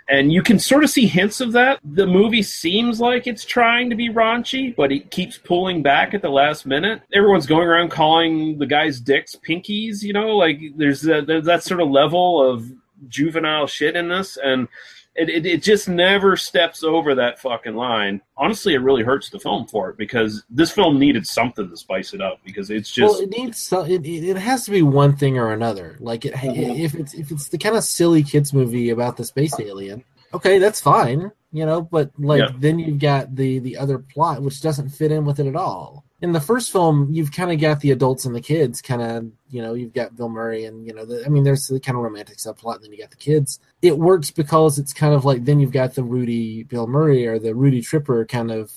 And 0.09 0.33
you 0.33 0.43
can 0.43 0.59
sort 0.59 0.83
of 0.83 0.89
see 0.89 1.07
hints 1.07 1.39
of 1.39 1.53
that. 1.53 1.79
The 1.83 2.05
movie 2.05 2.41
seems 2.41 2.99
like 2.99 3.25
it's 3.25 3.45
trying 3.45 3.89
to 3.89 3.95
be 3.95 4.09
raunchy, 4.09 4.75
but 4.75 4.91
it 4.91 5.11
keeps 5.11 5.37
pulling 5.37 5.81
back 5.81 6.13
at 6.13 6.21
the 6.21 6.29
last 6.29 6.65
minute. 6.65 7.01
Everyone's 7.13 7.45
going 7.45 7.67
around 7.67 7.89
calling 7.89 8.57
the 8.57 8.65
guy's 8.65 8.99
dicks 8.99 9.35
pinkies, 9.47 10.03
you 10.03 10.11
know, 10.11 10.35
like 10.35 10.59
there's 10.75 11.01
that, 11.03 11.27
there's 11.27 11.45
that 11.45 11.63
sort 11.63 11.79
of 11.79 11.89
level 11.89 12.43
of 12.43 12.69
juvenile 13.07 13.67
shit 13.67 13.95
in 13.95 14.09
this, 14.09 14.37
and 14.43 14.67
it, 15.15 15.29
it, 15.29 15.45
it 15.45 15.63
just 15.63 15.87
never 15.87 16.35
steps 16.35 16.83
over 16.83 17.13
that 17.15 17.39
fucking 17.39 17.75
line. 17.75 18.21
Honestly, 18.35 18.73
it 18.73 18.79
really 18.79 19.03
hurts 19.03 19.29
the 19.29 19.39
film 19.39 19.67
for 19.67 19.89
it 19.89 19.97
because 19.97 20.43
this 20.49 20.71
film 20.71 20.97
needed 20.99 21.27
something 21.27 21.69
to 21.69 21.77
spice 21.77 22.13
it 22.13 22.21
up 22.21 22.39
because 22.43 22.69
it's 22.71 22.91
just 22.91 23.13
well, 23.13 23.21
it 23.21 23.29
needs 23.29 23.59
so, 23.59 23.83
it, 23.83 24.05
it 24.05 24.37
has 24.37 24.65
to 24.65 24.71
be 24.71 24.81
one 24.81 25.15
thing 25.15 25.37
or 25.37 25.51
another. 25.51 25.97
Like 25.99 26.25
it, 26.25 26.33
if 26.35 26.95
it's 26.95 27.13
if 27.13 27.31
it's 27.31 27.49
the 27.49 27.57
kind 27.59 27.75
of 27.75 27.83
silly 27.83 28.23
kids 28.23 28.53
movie 28.53 28.89
about 28.89 29.17
the 29.17 29.25
space 29.25 29.59
alien, 29.59 30.03
okay, 30.33 30.57
that's 30.57 30.81
fine, 30.81 31.31
you 31.51 31.65
know. 31.65 31.81
But 31.81 32.11
like 32.17 32.39
Yeah. 32.39 32.49
then 32.57 32.79
you've 32.79 32.99
got 32.99 33.35
the 33.35 33.59
the 33.59 33.77
other 33.77 33.99
plot 33.99 34.41
which 34.41 34.61
doesn't 34.61 34.89
fit 34.89 35.11
in 35.11 35.25
with 35.25 35.39
it 35.39 35.45
at 35.47 35.55
all. 35.55 36.05
In 36.23 36.31
the 36.31 36.39
first 36.39 36.71
film, 36.71 37.09
you've 37.11 37.33
kind 37.33 37.51
of 37.51 37.59
got 37.59 37.81
the 37.81 37.91
adults 37.91 38.23
and 38.23 38.33
the 38.33 38.39
kids, 38.39 38.81
kind 38.81 39.01
of 39.01 39.29
you 39.49 39.61
know 39.61 39.73
you've 39.73 39.91
got 39.91 40.15
Bill 40.15 40.29
Murray 40.29 40.63
and 40.63 40.87
you 40.87 40.93
know 40.93 41.03
the, 41.03 41.21
I 41.25 41.27
mean 41.27 41.43
there's 41.43 41.67
the 41.67 41.81
kind 41.81 41.97
of 41.97 42.03
romantic 42.03 42.37
subplot, 42.37 42.75
and 42.75 42.85
then 42.85 42.93
you 42.93 42.97
got 42.97 43.11
the 43.11 43.17
kids. 43.17 43.59
It 43.81 43.97
works 43.97 44.31
because 44.31 44.79
it's 44.79 44.93
kind 44.93 45.13
of 45.13 45.25
like 45.25 45.43
then 45.43 45.59
you've 45.59 45.73
got 45.73 45.95
the 45.95 46.03
Rudy 46.03 46.63
Bill 46.63 46.87
Murray 46.87 47.27
or 47.27 47.39
the 47.39 47.53
Rudy 47.53 47.81
Tripper 47.81 48.23
kind 48.23 48.51
of 48.51 48.71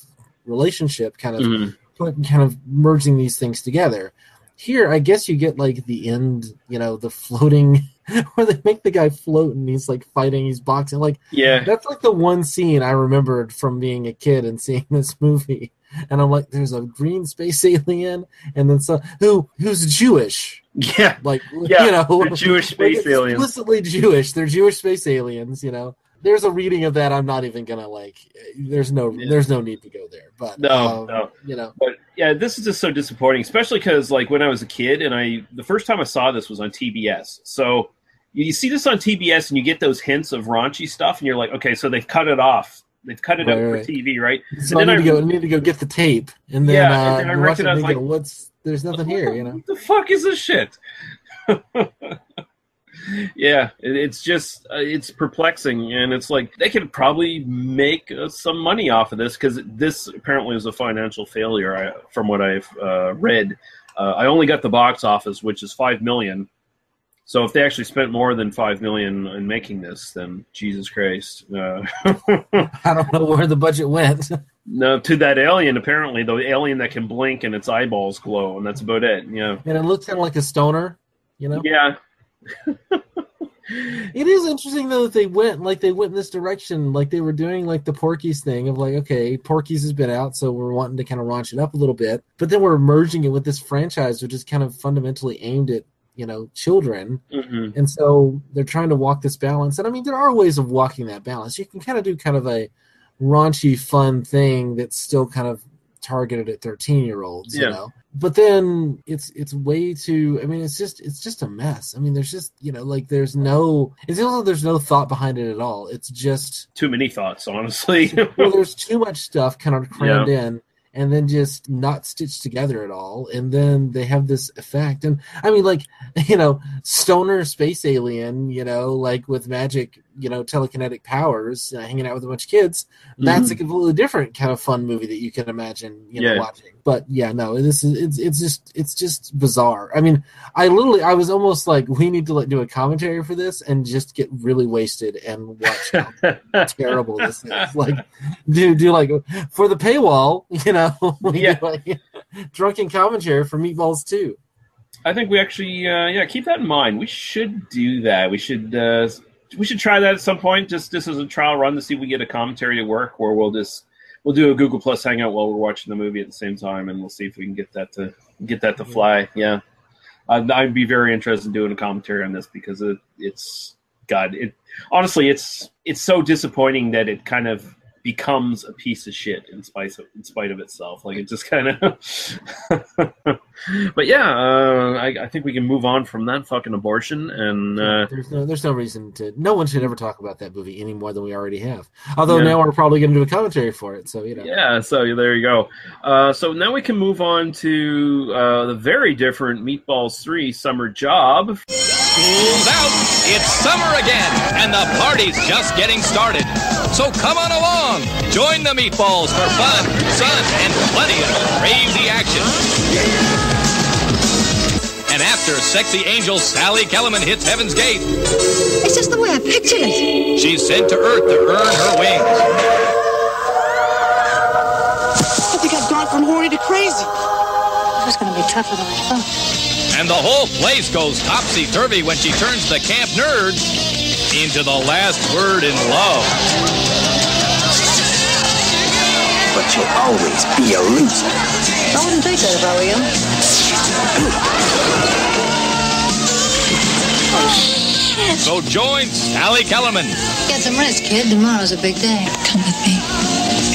relationship, 0.45 1.19
kind 1.19 1.37
of 1.37 1.43
Mhm. 1.43 1.77
put 1.97 2.17
kind 2.27 2.43
of 2.43 2.57
merging 2.67 3.17
these 3.17 3.39
things 3.39 3.63
together. 3.63 4.13
Here, 4.57 4.91
I 4.91 4.99
guess 4.99 5.29
you 5.29 5.37
get 5.37 5.57
like 5.57 5.87
the 5.87 6.09
end, 6.09 6.47
you 6.69 6.81
know, 6.81 6.97
the 6.97 7.11
floating 7.11 7.83
where 8.35 8.47
they 8.47 8.61
make 8.65 8.83
the 8.83 8.91
guy 8.91 9.09
float 9.09 9.55
and 9.55 9.69
he's 9.69 9.89
like 9.89 10.05
fighting, 10.15 10.47
he's 10.47 10.61
boxing. 10.61 10.99
Like 10.99 11.21
yeah. 11.31 11.63
that's 11.63 11.87
like 11.87 12.01
the 12.01 12.11
one 12.11 12.43
scene 12.43 12.83
I 12.83 12.91
remembered 12.91 13.53
from 13.55 13.79
being 13.79 14.09
a 14.09 14.13
kid 14.13 14.45
and 14.45 14.61
seeing 14.61 14.87
this 14.91 15.15
movie. 15.21 15.71
And 16.11 16.21
I'm 16.21 16.31
like, 16.31 16.51
there's 16.51 16.73
a 16.73 16.83
green 16.83 17.27
space 17.27 17.65
alien, 17.65 18.25
and 18.55 18.69
then 18.71 18.81
some 18.81 19.01
who 19.21 19.49
who's 19.59 19.87
Jewish, 19.95 20.63
Yeah, 20.75 21.19
like 21.23 21.43
Yeah, 21.53 21.85
you 21.87 21.91
know, 21.93 22.25
Jewish 22.35 22.77
like, 22.79 22.95
space 22.97 23.07
aliens. 23.07 23.35
explicitly 23.43 23.81
Jewish. 23.83 24.33
They're 24.33 24.47
Jewish 24.47 24.79
space 24.79 25.07
aliens, 25.07 25.63
you 25.65 25.71
know. 25.73 25.97
there's 26.23 26.45
a 26.45 26.51
reading 26.51 26.85
of 26.87 26.95
that. 26.95 27.13
I'm 27.13 27.27
not 27.27 27.45
even 27.45 27.65
gonna 27.65 27.87
like. 27.89 28.17
There's 28.59 28.91
no 28.91 29.11
Yeah. 29.13 29.27
there's 29.29 29.49
no 29.49 29.61
need 29.61 29.83
to 29.83 29.91
go 29.91 30.07
there. 30.11 30.33
But 30.39 30.59
No, 30.59 30.71
um, 31.03 31.07
no. 31.07 31.31
you 31.45 31.55
know, 31.57 31.73
But 31.79 31.91
yeah, 32.17 32.33
this 32.33 32.59
is 32.59 32.65
just 32.65 32.81
so 32.81 32.91
disappointing, 32.91 33.43
especially 33.43 33.79
because 33.79 34.11
like 34.11 34.29
when 34.31 34.43
I 34.43 34.49
was 34.49 34.63
a 34.63 34.67
kid 34.67 35.03
and 35.03 35.15
I 35.15 35.45
the 35.55 35.63
first 35.63 35.87
time 35.87 36.01
I 36.01 36.05
saw 36.05 36.33
this 36.33 36.49
was 36.51 36.59
on 36.61 36.71
TBS. 36.71 37.41
So 37.45 37.91
you, 38.33 38.45
you 38.47 38.53
see 38.53 38.69
this 38.69 38.87
on 38.87 38.99
TBS 38.99 39.51
and 39.51 39.57
you 39.59 39.63
get 39.63 39.79
those 39.81 40.01
hints 40.01 40.33
of 40.33 40.47
raunchy 40.47 40.89
stuff, 40.89 41.19
and 41.21 41.27
you're 41.27 41.37
like, 41.37 41.51
okay, 41.53 41.75
so 41.75 41.89
they've 41.89 42.07
cut 42.07 42.29
it 42.29 42.41
off. 42.41 42.83
They've 43.07 43.23
cut 43.23 43.39
it 43.41 43.47
Right, 43.47 43.57
out 43.59 43.73
right. 43.73 43.87
for 43.87 43.93
TV, 43.93 44.19
right? 44.21 44.43
so 44.61 44.79
I 44.81 44.85
need 44.85 44.89
then 44.89 44.97
to 44.97 45.03
I- 45.03 45.21
go. 45.21 45.21
Need 45.25 45.43
to 45.43 45.49
go 45.49 45.61
get 45.61 45.79
the 45.79 45.87
tape, 45.87 46.31
and 46.53 46.69
then, 46.69 46.75
Yeah, 46.75 46.91
uh, 46.91 47.11
and 47.19 47.21
then 47.21 47.31
I 47.31 47.35
you 47.35 47.39
watch 47.41 47.61
it 47.61 47.65
recognize, 47.65 47.79
and 47.79 47.89
you 47.89 47.95
go, 47.95 48.01
like- 48.01 48.11
"What's? 48.11 48.53
There's 48.65 48.85
nothing 48.85 49.09
here," 49.09 49.33
you 49.33 49.45
know. 49.45 49.51
What 49.55 49.67
the 49.67 49.77
fuck 49.77 50.11
is 50.11 50.25
this 50.25 50.39
shit? 50.41 50.77
yeah, 53.37 53.71
it, 53.81 53.97
it's 53.97 54.23
just 54.23 54.67
uh, 54.73 54.77
it's 54.79 55.11
perplexing, 55.11 55.93
and 55.93 56.13
it's 56.13 56.31
like 56.31 56.55
they 56.57 56.69
could 56.71 56.93
probably 56.93 57.41
make 57.45 58.11
uh, 58.11 58.29
some 58.29 58.59
money 58.59 58.91
off 58.91 59.13
of 59.13 59.19
this 59.19 59.35
because 59.35 59.61
this 59.65 60.09
apparently 60.09 60.55
was 60.55 60.67
a 60.67 60.73
financial 60.73 61.27
failure, 61.27 61.77
I, 61.77 61.93
from 62.13 62.27
what 62.29 62.41
I've 62.43 62.69
uh, 62.83 63.15
read. 63.15 63.57
Uh, 63.97 64.13
I 64.17 64.27
only 64.27 64.47
got 64.47 64.63
the 64.63 64.69
box 64.69 65.05
office, 65.05 65.43
which 65.43 65.63
is 65.63 65.73
five 65.73 66.03
million. 66.03 66.49
So 67.29 67.43
if 67.43 67.53
they 67.53 67.65
actually 67.65 67.85
spent 67.85 68.13
more 68.13 68.37
than 68.37 68.53
five 68.53 68.81
million 68.81 69.27
in 69.27 69.49
making 69.49 69.81
this, 69.81 70.13
then 70.13 70.45
Jesus 70.53 70.89
Christ. 70.89 71.45
Uh, 71.53 71.83
I 72.05 72.95
don't 72.95 73.13
know 73.13 73.25
where 73.25 73.49
the 73.49 73.57
budget 73.57 73.89
went. 73.89 74.31
no, 74.67 75.01
to 75.01 75.17
that 75.17 75.37
alien, 75.37 75.77
apparently 75.77 76.23
the 76.23 76.37
alien 76.37 76.79
that 76.79 76.93
can 76.93 77.09
blink 77.09 77.43
and 77.43 77.53
its 77.53 77.69
eyeballs 77.69 78.21
glow, 78.21 78.59
and 78.59 78.65
that's 78.67 78.81
about 78.81 79.03
it. 79.03 79.27
Yeah. 79.29 79.59
and 79.67 79.77
it 79.77 79.83
looks 79.83 80.07
kind 80.07 80.21
of 80.21 80.23
like 80.23 80.37
a 80.37 80.43
stoner, 80.43 80.99
you 81.39 81.49
know. 81.49 81.61
Yeah. 81.65 81.97
It 83.69 84.29
is 84.29 84.47
interesting 84.47 84.89
though 84.89 85.05
that 85.05 85.13
they 85.13 85.27
went 85.27 85.61
like 85.61 85.81
they 85.81 85.91
went 85.91 86.13
in 86.13 86.17
this 86.17 86.31
direction, 86.31 86.93
like 86.93 87.11
they 87.11 87.21
were 87.21 87.33
doing 87.33 87.67
like 87.67 87.85
the 87.85 87.93
Porky's 87.93 88.41
thing 88.41 88.69
of 88.69 88.79
like, 88.79 88.95
okay, 88.95 89.37
Porky's 89.37 89.83
has 89.83 89.93
been 89.93 90.09
out, 90.09 90.37
so 90.37 90.53
we're 90.53 90.73
wanting 90.73 90.97
to 90.99 91.05
kind 91.05 91.21
of 91.21 91.27
raunch 91.27 91.53
it 91.53 91.59
up 91.59 91.75
a 91.75 91.77
little 91.77 91.95
bit, 91.95 92.23
but 92.39 92.49
then 92.49 92.63
we're 92.63 92.79
merging 92.79 93.25
it 93.25 93.33
with 93.33 93.45
this 93.45 93.59
franchise, 93.59 94.23
which 94.23 94.33
is 94.33 94.45
kind 94.45 94.63
of 94.63 94.77
fundamentally 94.77 95.43
aimed 95.43 95.71
at 95.71 95.85
you 96.17 96.27
know 96.27 96.51
children, 96.55 97.21
hmm 97.31 97.71
and 97.77 97.89
so 97.91 98.41
they're 98.55 98.65
trying 98.65 98.89
to 98.89 98.97
walk 98.97 99.23
this 99.23 99.37
balance. 99.37 99.79
And 99.79 99.87
I 99.87 99.91
mean, 99.91 100.05
there 100.05 100.17
are 100.17 100.33
ways 100.35 100.57
of 100.59 100.71
walking 100.71 101.07
that 101.07 101.25
balance. 101.25 101.59
You 101.59 101.67
can 101.67 101.81
kind 101.81 101.99
of 101.99 102.05
do 102.05 102.17
kind 102.17 102.37
of 102.37 102.47
a 102.47 102.69
raunchy, 103.21 103.79
fun 103.79 104.25
thing 104.25 104.77
that's 104.77 104.99
still 104.99 105.27
kind 105.27 105.47
of 105.49 105.63
targeted 106.03 106.49
at 106.49 106.61
13 106.61 107.05
year 107.05 107.23
olds 107.23 107.55
you 107.57 107.63
Yeah. 107.63 107.71
know 107.71 107.89
but 108.15 108.35
then 108.37 109.03
it's 109.07 109.31
it's 109.31 109.53
way 109.53 109.93
too 109.93 110.39
i 110.41 110.47
mean 110.47 110.63
it's 110.63 110.79
just 110.79 111.01
it's 111.01 111.21
just 111.21 111.43
a 111.43 111.49
mess 111.49 111.95
i 111.97 111.99
mean 112.01 112.15
there's 112.15 112.31
just 112.31 112.53
you 112.61 112.71
know 112.71 112.85
like 112.85 113.09
there's 113.09 113.35
no 113.35 113.93
it's 114.07 114.21
also 114.21 114.43
there's 114.43 114.63
no 114.63 114.79
thought 114.79 115.09
behind 115.09 115.37
it 115.37 115.51
at 115.51 115.59
all 115.59 115.89
it's 115.89 116.09
just 116.09 116.69
Too 116.77 116.89
many 116.89 117.09
thoughts, 117.09 117.49
honestly. 117.49 118.13
well 118.39 118.51
there's 118.51 118.75
too 118.77 119.01
much 119.01 119.17
stuff 119.17 119.59
kind 119.59 119.75
of 119.75 119.91
crammed 119.91 120.29
in 120.29 120.61
and 120.97 121.13
then 121.13 121.29
just 121.29 121.69
not 121.69 122.07
stitched 122.07 122.43
together 122.43 122.83
at 122.83 122.91
all 122.91 123.29
and 123.35 123.53
then 123.53 123.91
they 123.93 124.05
have 124.07 124.27
this 124.27 124.51
effect. 124.57 125.05
And 125.05 125.21
i 125.45 125.51
mean 125.51 125.65
like 125.73 125.83
you 126.31 126.37
know 126.37 126.61
stoner 126.83 127.45
space 127.45 127.85
alien 127.85 128.51
you 128.51 128.65
know 128.65 128.93
like 128.95 129.29
with 129.29 129.47
magic 129.49 129.89
you 130.19 130.29
know 130.31 130.43
telekinetic 130.43 131.03
powers 131.03 131.73
uh, 131.77 131.81
hanging 131.81 132.07
out 132.07 132.15
with 132.15 132.25
a 132.25 132.29
bunch 132.29 132.45
of 132.47 132.51
kids 132.51 132.87
that's 133.19 133.51
a 133.51 133.57
completely 133.57 133.93
different 133.93 134.35
kind 134.35 134.51
of 134.53 134.61
fun 134.61 134.87
movie 134.87 135.07
that 135.07 135.21
you 135.25 135.31
can 135.31 135.49
imagine 135.49 135.95
you 136.11 136.21
know 136.23 136.33
Yeah. 136.33 136.39
watching 136.39 136.76
but 136.87 137.05
yeah 137.09 137.33
no 137.33 137.61
this 137.61 137.83
is 137.83 138.01
it's, 138.01 138.19
it's 138.21 138.39
just 138.39 138.73
it's 138.77 138.95
just 138.95 139.37
bizarre 139.37 139.91
i 139.97 140.01
mean 140.01 140.23
i 140.55 140.69
literally 140.69 141.03
i 141.03 141.13
was 141.13 141.29
almost 141.29 141.67
like 141.67 141.87
we 141.89 142.09
need 142.09 142.25
to 142.25 142.33
like 142.33 142.49
do 142.49 142.61
a 142.61 142.67
commentary 142.67 143.23
for 143.25 143.35
this 143.35 143.61
and 143.63 143.85
just 143.85 144.15
get 144.15 144.29
really 144.31 144.67
wasted 144.69 145.17
and 145.17 145.59
watch 145.61 145.91
how 145.93 146.65
terrible 146.67 147.17
this 147.19 147.45
is 147.45 147.75
like 147.75 147.97
do 148.49 148.75
do 148.77 148.93
like 148.93 149.11
for 149.51 149.67
the 149.67 149.77
paywall 149.77 150.45
you 150.65 150.73
know 150.73 150.95
we 151.21 151.41
Yeah. 151.43 151.55
do 151.55 151.67
like 151.67 152.01
drunken 152.53 152.89
commentary 152.89 153.45
for 153.45 153.59
meatballs 153.59 154.03
too 154.07 154.39
I 155.05 155.13
think 155.15 155.31
we 155.31 155.39
actually, 155.39 155.87
uh, 155.87 156.07
yeah, 156.09 156.25
keep 156.25 156.47
that 156.47 156.59
in 156.59 156.67
mind. 156.67 156.99
We 156.99 157.07
should 157.07 157.69
do 157.69 158.01
that. 158.01 158.29
We 158.29 158.39
should, 158.39 158.75
uh, 158.75 159.09
we 159.57 159.65
should 159.65 159.79
try 159.79 160.01
that 160.01 160.15
at 160.15 160.21
some 160.21 160.39
point. 160.39 160.69
Just 160.69 160.91
this 160.91 161.07
as 161.07 161.19
a 161.19 161.27
trial 161.27 161.57
run 161.57 161.77
to 161.77 161.83
see 161.83 161.95
if 161.95 162.01
we 162.01 162.09
get 162.09 162.21
a 162.23 162.27
commentary 162.27 162.77
to 162.77 162.83
work, 162.83 163.21
or 163.21 163.35
we'll 163.37 163.53
just 163.53 163.85
we'll 164.27 164.35
do 164.35 164.51
a 164.51 164.55
Google 164.57 164.81
Plus 164.81 165.05
hangout 165.05 165.33
while 165.33 165.49
we're 165.49 165.57
watching 165.57 165.89
the 165.89 165.97
movie 165.97 166.21
at 166.21 166.27
the 166.27 166.33
same 166.33 166.57
time, 166.57 166.89
and 166.89 166.99
we'll 166.99 167.09
see 167.09 167.27
if 167.27 167.37
we 167.37 167.45
can 167.45 167.55
get 167.55 167.73
that 167.73 167.93
to 167.93 168.13
get 168.45 168.61
that 168.61 168.77
to 168.77 168.83
mm-hmm. 168.83 168.93
fly. 168.93 169.29
Yeah, 169.37 169.61
I'd, 170.29 170.51
I'd 170.51 170.75
be 170.75 170.85
very 170.85 171.15
interested 171.15 171.47
in 171.47 171.53
doing 171.53 171.71
a 171.71 171.77
commentary 171.77 172.25
on 172.25 172.33
this 172.33 172.49
because 172.49 172.83
it, 172.83 172.99
it's 173.19 173.77
God. 174.09 174.35
It 174.35 174.53
honestly, 174.91 175.29
it's 175.31 175.71
it's 175.85 176.03
so 176.03 176.21
disappointing 176.21 176.91
that 176.91 177.09
it 177.09 177.25
kind 177.25 177.47
of 177.47 177.73
becomes 178.03 178.65
a 178.65 178.73
piece 178.73 179.07
of 179.07 179.15
shit 179.15 179.49
in 179.53 179.63
spite 179.63 179.97
of 179.99 180.07
in 180.17 180.25
spite 180.25 180.51
of 180.51 180.59
itself. 180.59 181.05
Like 181.05 181.19
it 181.19 181.29
just 181.29 181.49
kind 181.49 181.69
of. 181.69 183.41
but 183.95 184.07
yeah, 184.07 184.29
uh, 184.31 184.93
I, 184.95 185.25
I 185.25 185.29
think 185.29 185.45
we 185.45 185.53
can 185.53 185.65
move 185.65 185.85
on 185.85 186.05
from 186.05 186.27
that 186.27 186.47
fucking 186.47 186.75
abortion 186.75 187.31
and. 187.31 187.79
Uh, 187.81 188.07
there's 188.11 188.31
no 188.31 188.45
there's 188.47 188.65
no 188.65 188.73
reason 188.73 189.13
to 189.13 189.33
no 189.37 189.55
one 189.55 189.67
should 189.67 189.83
ever 189.83 189.97
talk 189.97 190.19
about 190.21 190.39
that 190.41 190.55
movie 190.55 190.81
any 190.81 190.95
more 190.95 191.13
than 191.13 191.23
we 191.23 191.35
already 191.35 191.59
have 191.59 191.89
although 192.17 192.39
Yeah. 192.39 192.45
now 192.45 192.59
we're 192.61 192.73
probably 192.73 193.01
going 193.01 193.13
to 193.13 193.17
do 193.19 193.23
a 193.23 193.27
commentary 193.27 193.73
for 193.73 193.95
it 193.95 194.09
so 194.09 194.25
you 194.25 194.35
know 194.35 194.45
Yeah, 194.45 194.81
so 194.81 195.15
there 195.15 195.35
you 195.35 195.43
go. 195.43 195.69
Uh, 196.03 196.33
so 196.33 196.53
now 196.53 196.73
we 196.73 196.83
can 196.83 196.97
move 196.97 197.21
on 197.21 197.53
to 197.53 198.33
uh, 198.35 198.67
the 198.67 198.75
very 198.75 199.15
different 199.15 199.65
Meatballs 199.65 200.21
3 200.23 200.53
Summer 200.53 200.89
Job. 200.89 201.59
School's 201.69 202.69
out. 202.69 202.93
It's 203.29 203.53
summer 203.53 203.99
again, 203.99 204.33
and 204.63 204.73
the 204.73 204.85
party's 205.01 205.37
just 205.49 205.77
getting 205.77 206.01
started. 206.01 206.45
So 206.95 207.11
come 207.13 207.37
on 207.39 207.51
along. 207.53 208.03
Join 208.37 208.61
the 208.63 208.77
meatballs 208.77 209.33
for 209.33 209.49
fun, 209.57 209.83
sun, 210.13 210.45
and 210.61 210.71
plenty 210.93 211.17
of 211.25 211.33
crazy 211.57 212.13
action. 212.13 212.45
And 215.09 215.23
after 215.23 215.53
sexy 215.53 216.05
angel 216.05 216.39
Sally 216.39 216.85
Kellerman 216.85 217.23
hits 217.23 217.49
Heaven's 217.49 217.73
Gate, 217.73 218.03
It's 218.85 218.95
just 218.95 219.11
the 219.11 219.19
way 219.19 219.31
I 219.31 219.39
pictured 219.39 219.81
it. 219.81 220.39
she's 220.39 220.67
sent 220.67 220.91
to 220.91 220.99
Earth 220.99 221.25
to 221.25 221.39
earn 221.49 221.65
her 221.65 221.97
wings. 221.97 222.29
I 225.17 225.57
think 225.57 225.73
I've 225.73 225.89
gone 225.89 226.07
from 226.07 226.25
horny 226.25 226.51
to 226.51 226.59
crazy. 226.59 227.09
It 227.09 228.05
was 228.05 228.19
going 228.21 228.35
to 228.35 228.37
be 228.37 228.47
tougher 228.53 228.77
than 228.77 228.85
I 228.85 229.17
thought. 229.17 229.97
And 229.99 230.11
the 230.11 230.13
whole 230.13 230.47
place 230.61 230.93
goes 230.93 231.23
topsy-turvy 231.23 232.03
when 232.03 232.17
she 232.17 232.33
turns 232.33 232.69
the 232.69 232.81
camp 232.81 233.09
nerd 233.17 233.57
into 234.37 234.63
the 234.63 234.77
last 234.85 235.25
word 235.35 235.65
in 235.65 235.73
love. 235.89 237.06
But 239.57 239.75
you'll 239.75 239.89
always 240.05 240.45
be 240.61 240.75
a 240.75 240.81
loser. 240.85 241.33
I 241.33 242.05
wouldn't 242.05 242.23
think 242.23 242.39
that 242.45 242.53
if 242.53 242.63
I 242.63 242.77
were 242.77 242.85
you. 242.85 242.97
Oh, 247.39 248.37
so 248.37 248.61
join 248.61 249.07
Sally 249.07 249.65
Kellerman 249.65 250.05
Get 250.49 250.61
some 250.61 250.77
rest, 250.77 251.05
kid. 251.05 251.31
Tomorrow's 251.31 251.73
a 251.73 251.77
big 251.81 251.97
day. 251.97 252.27
Come 252.45 252.61
with 252.63 252.77
me. 252.87 252.97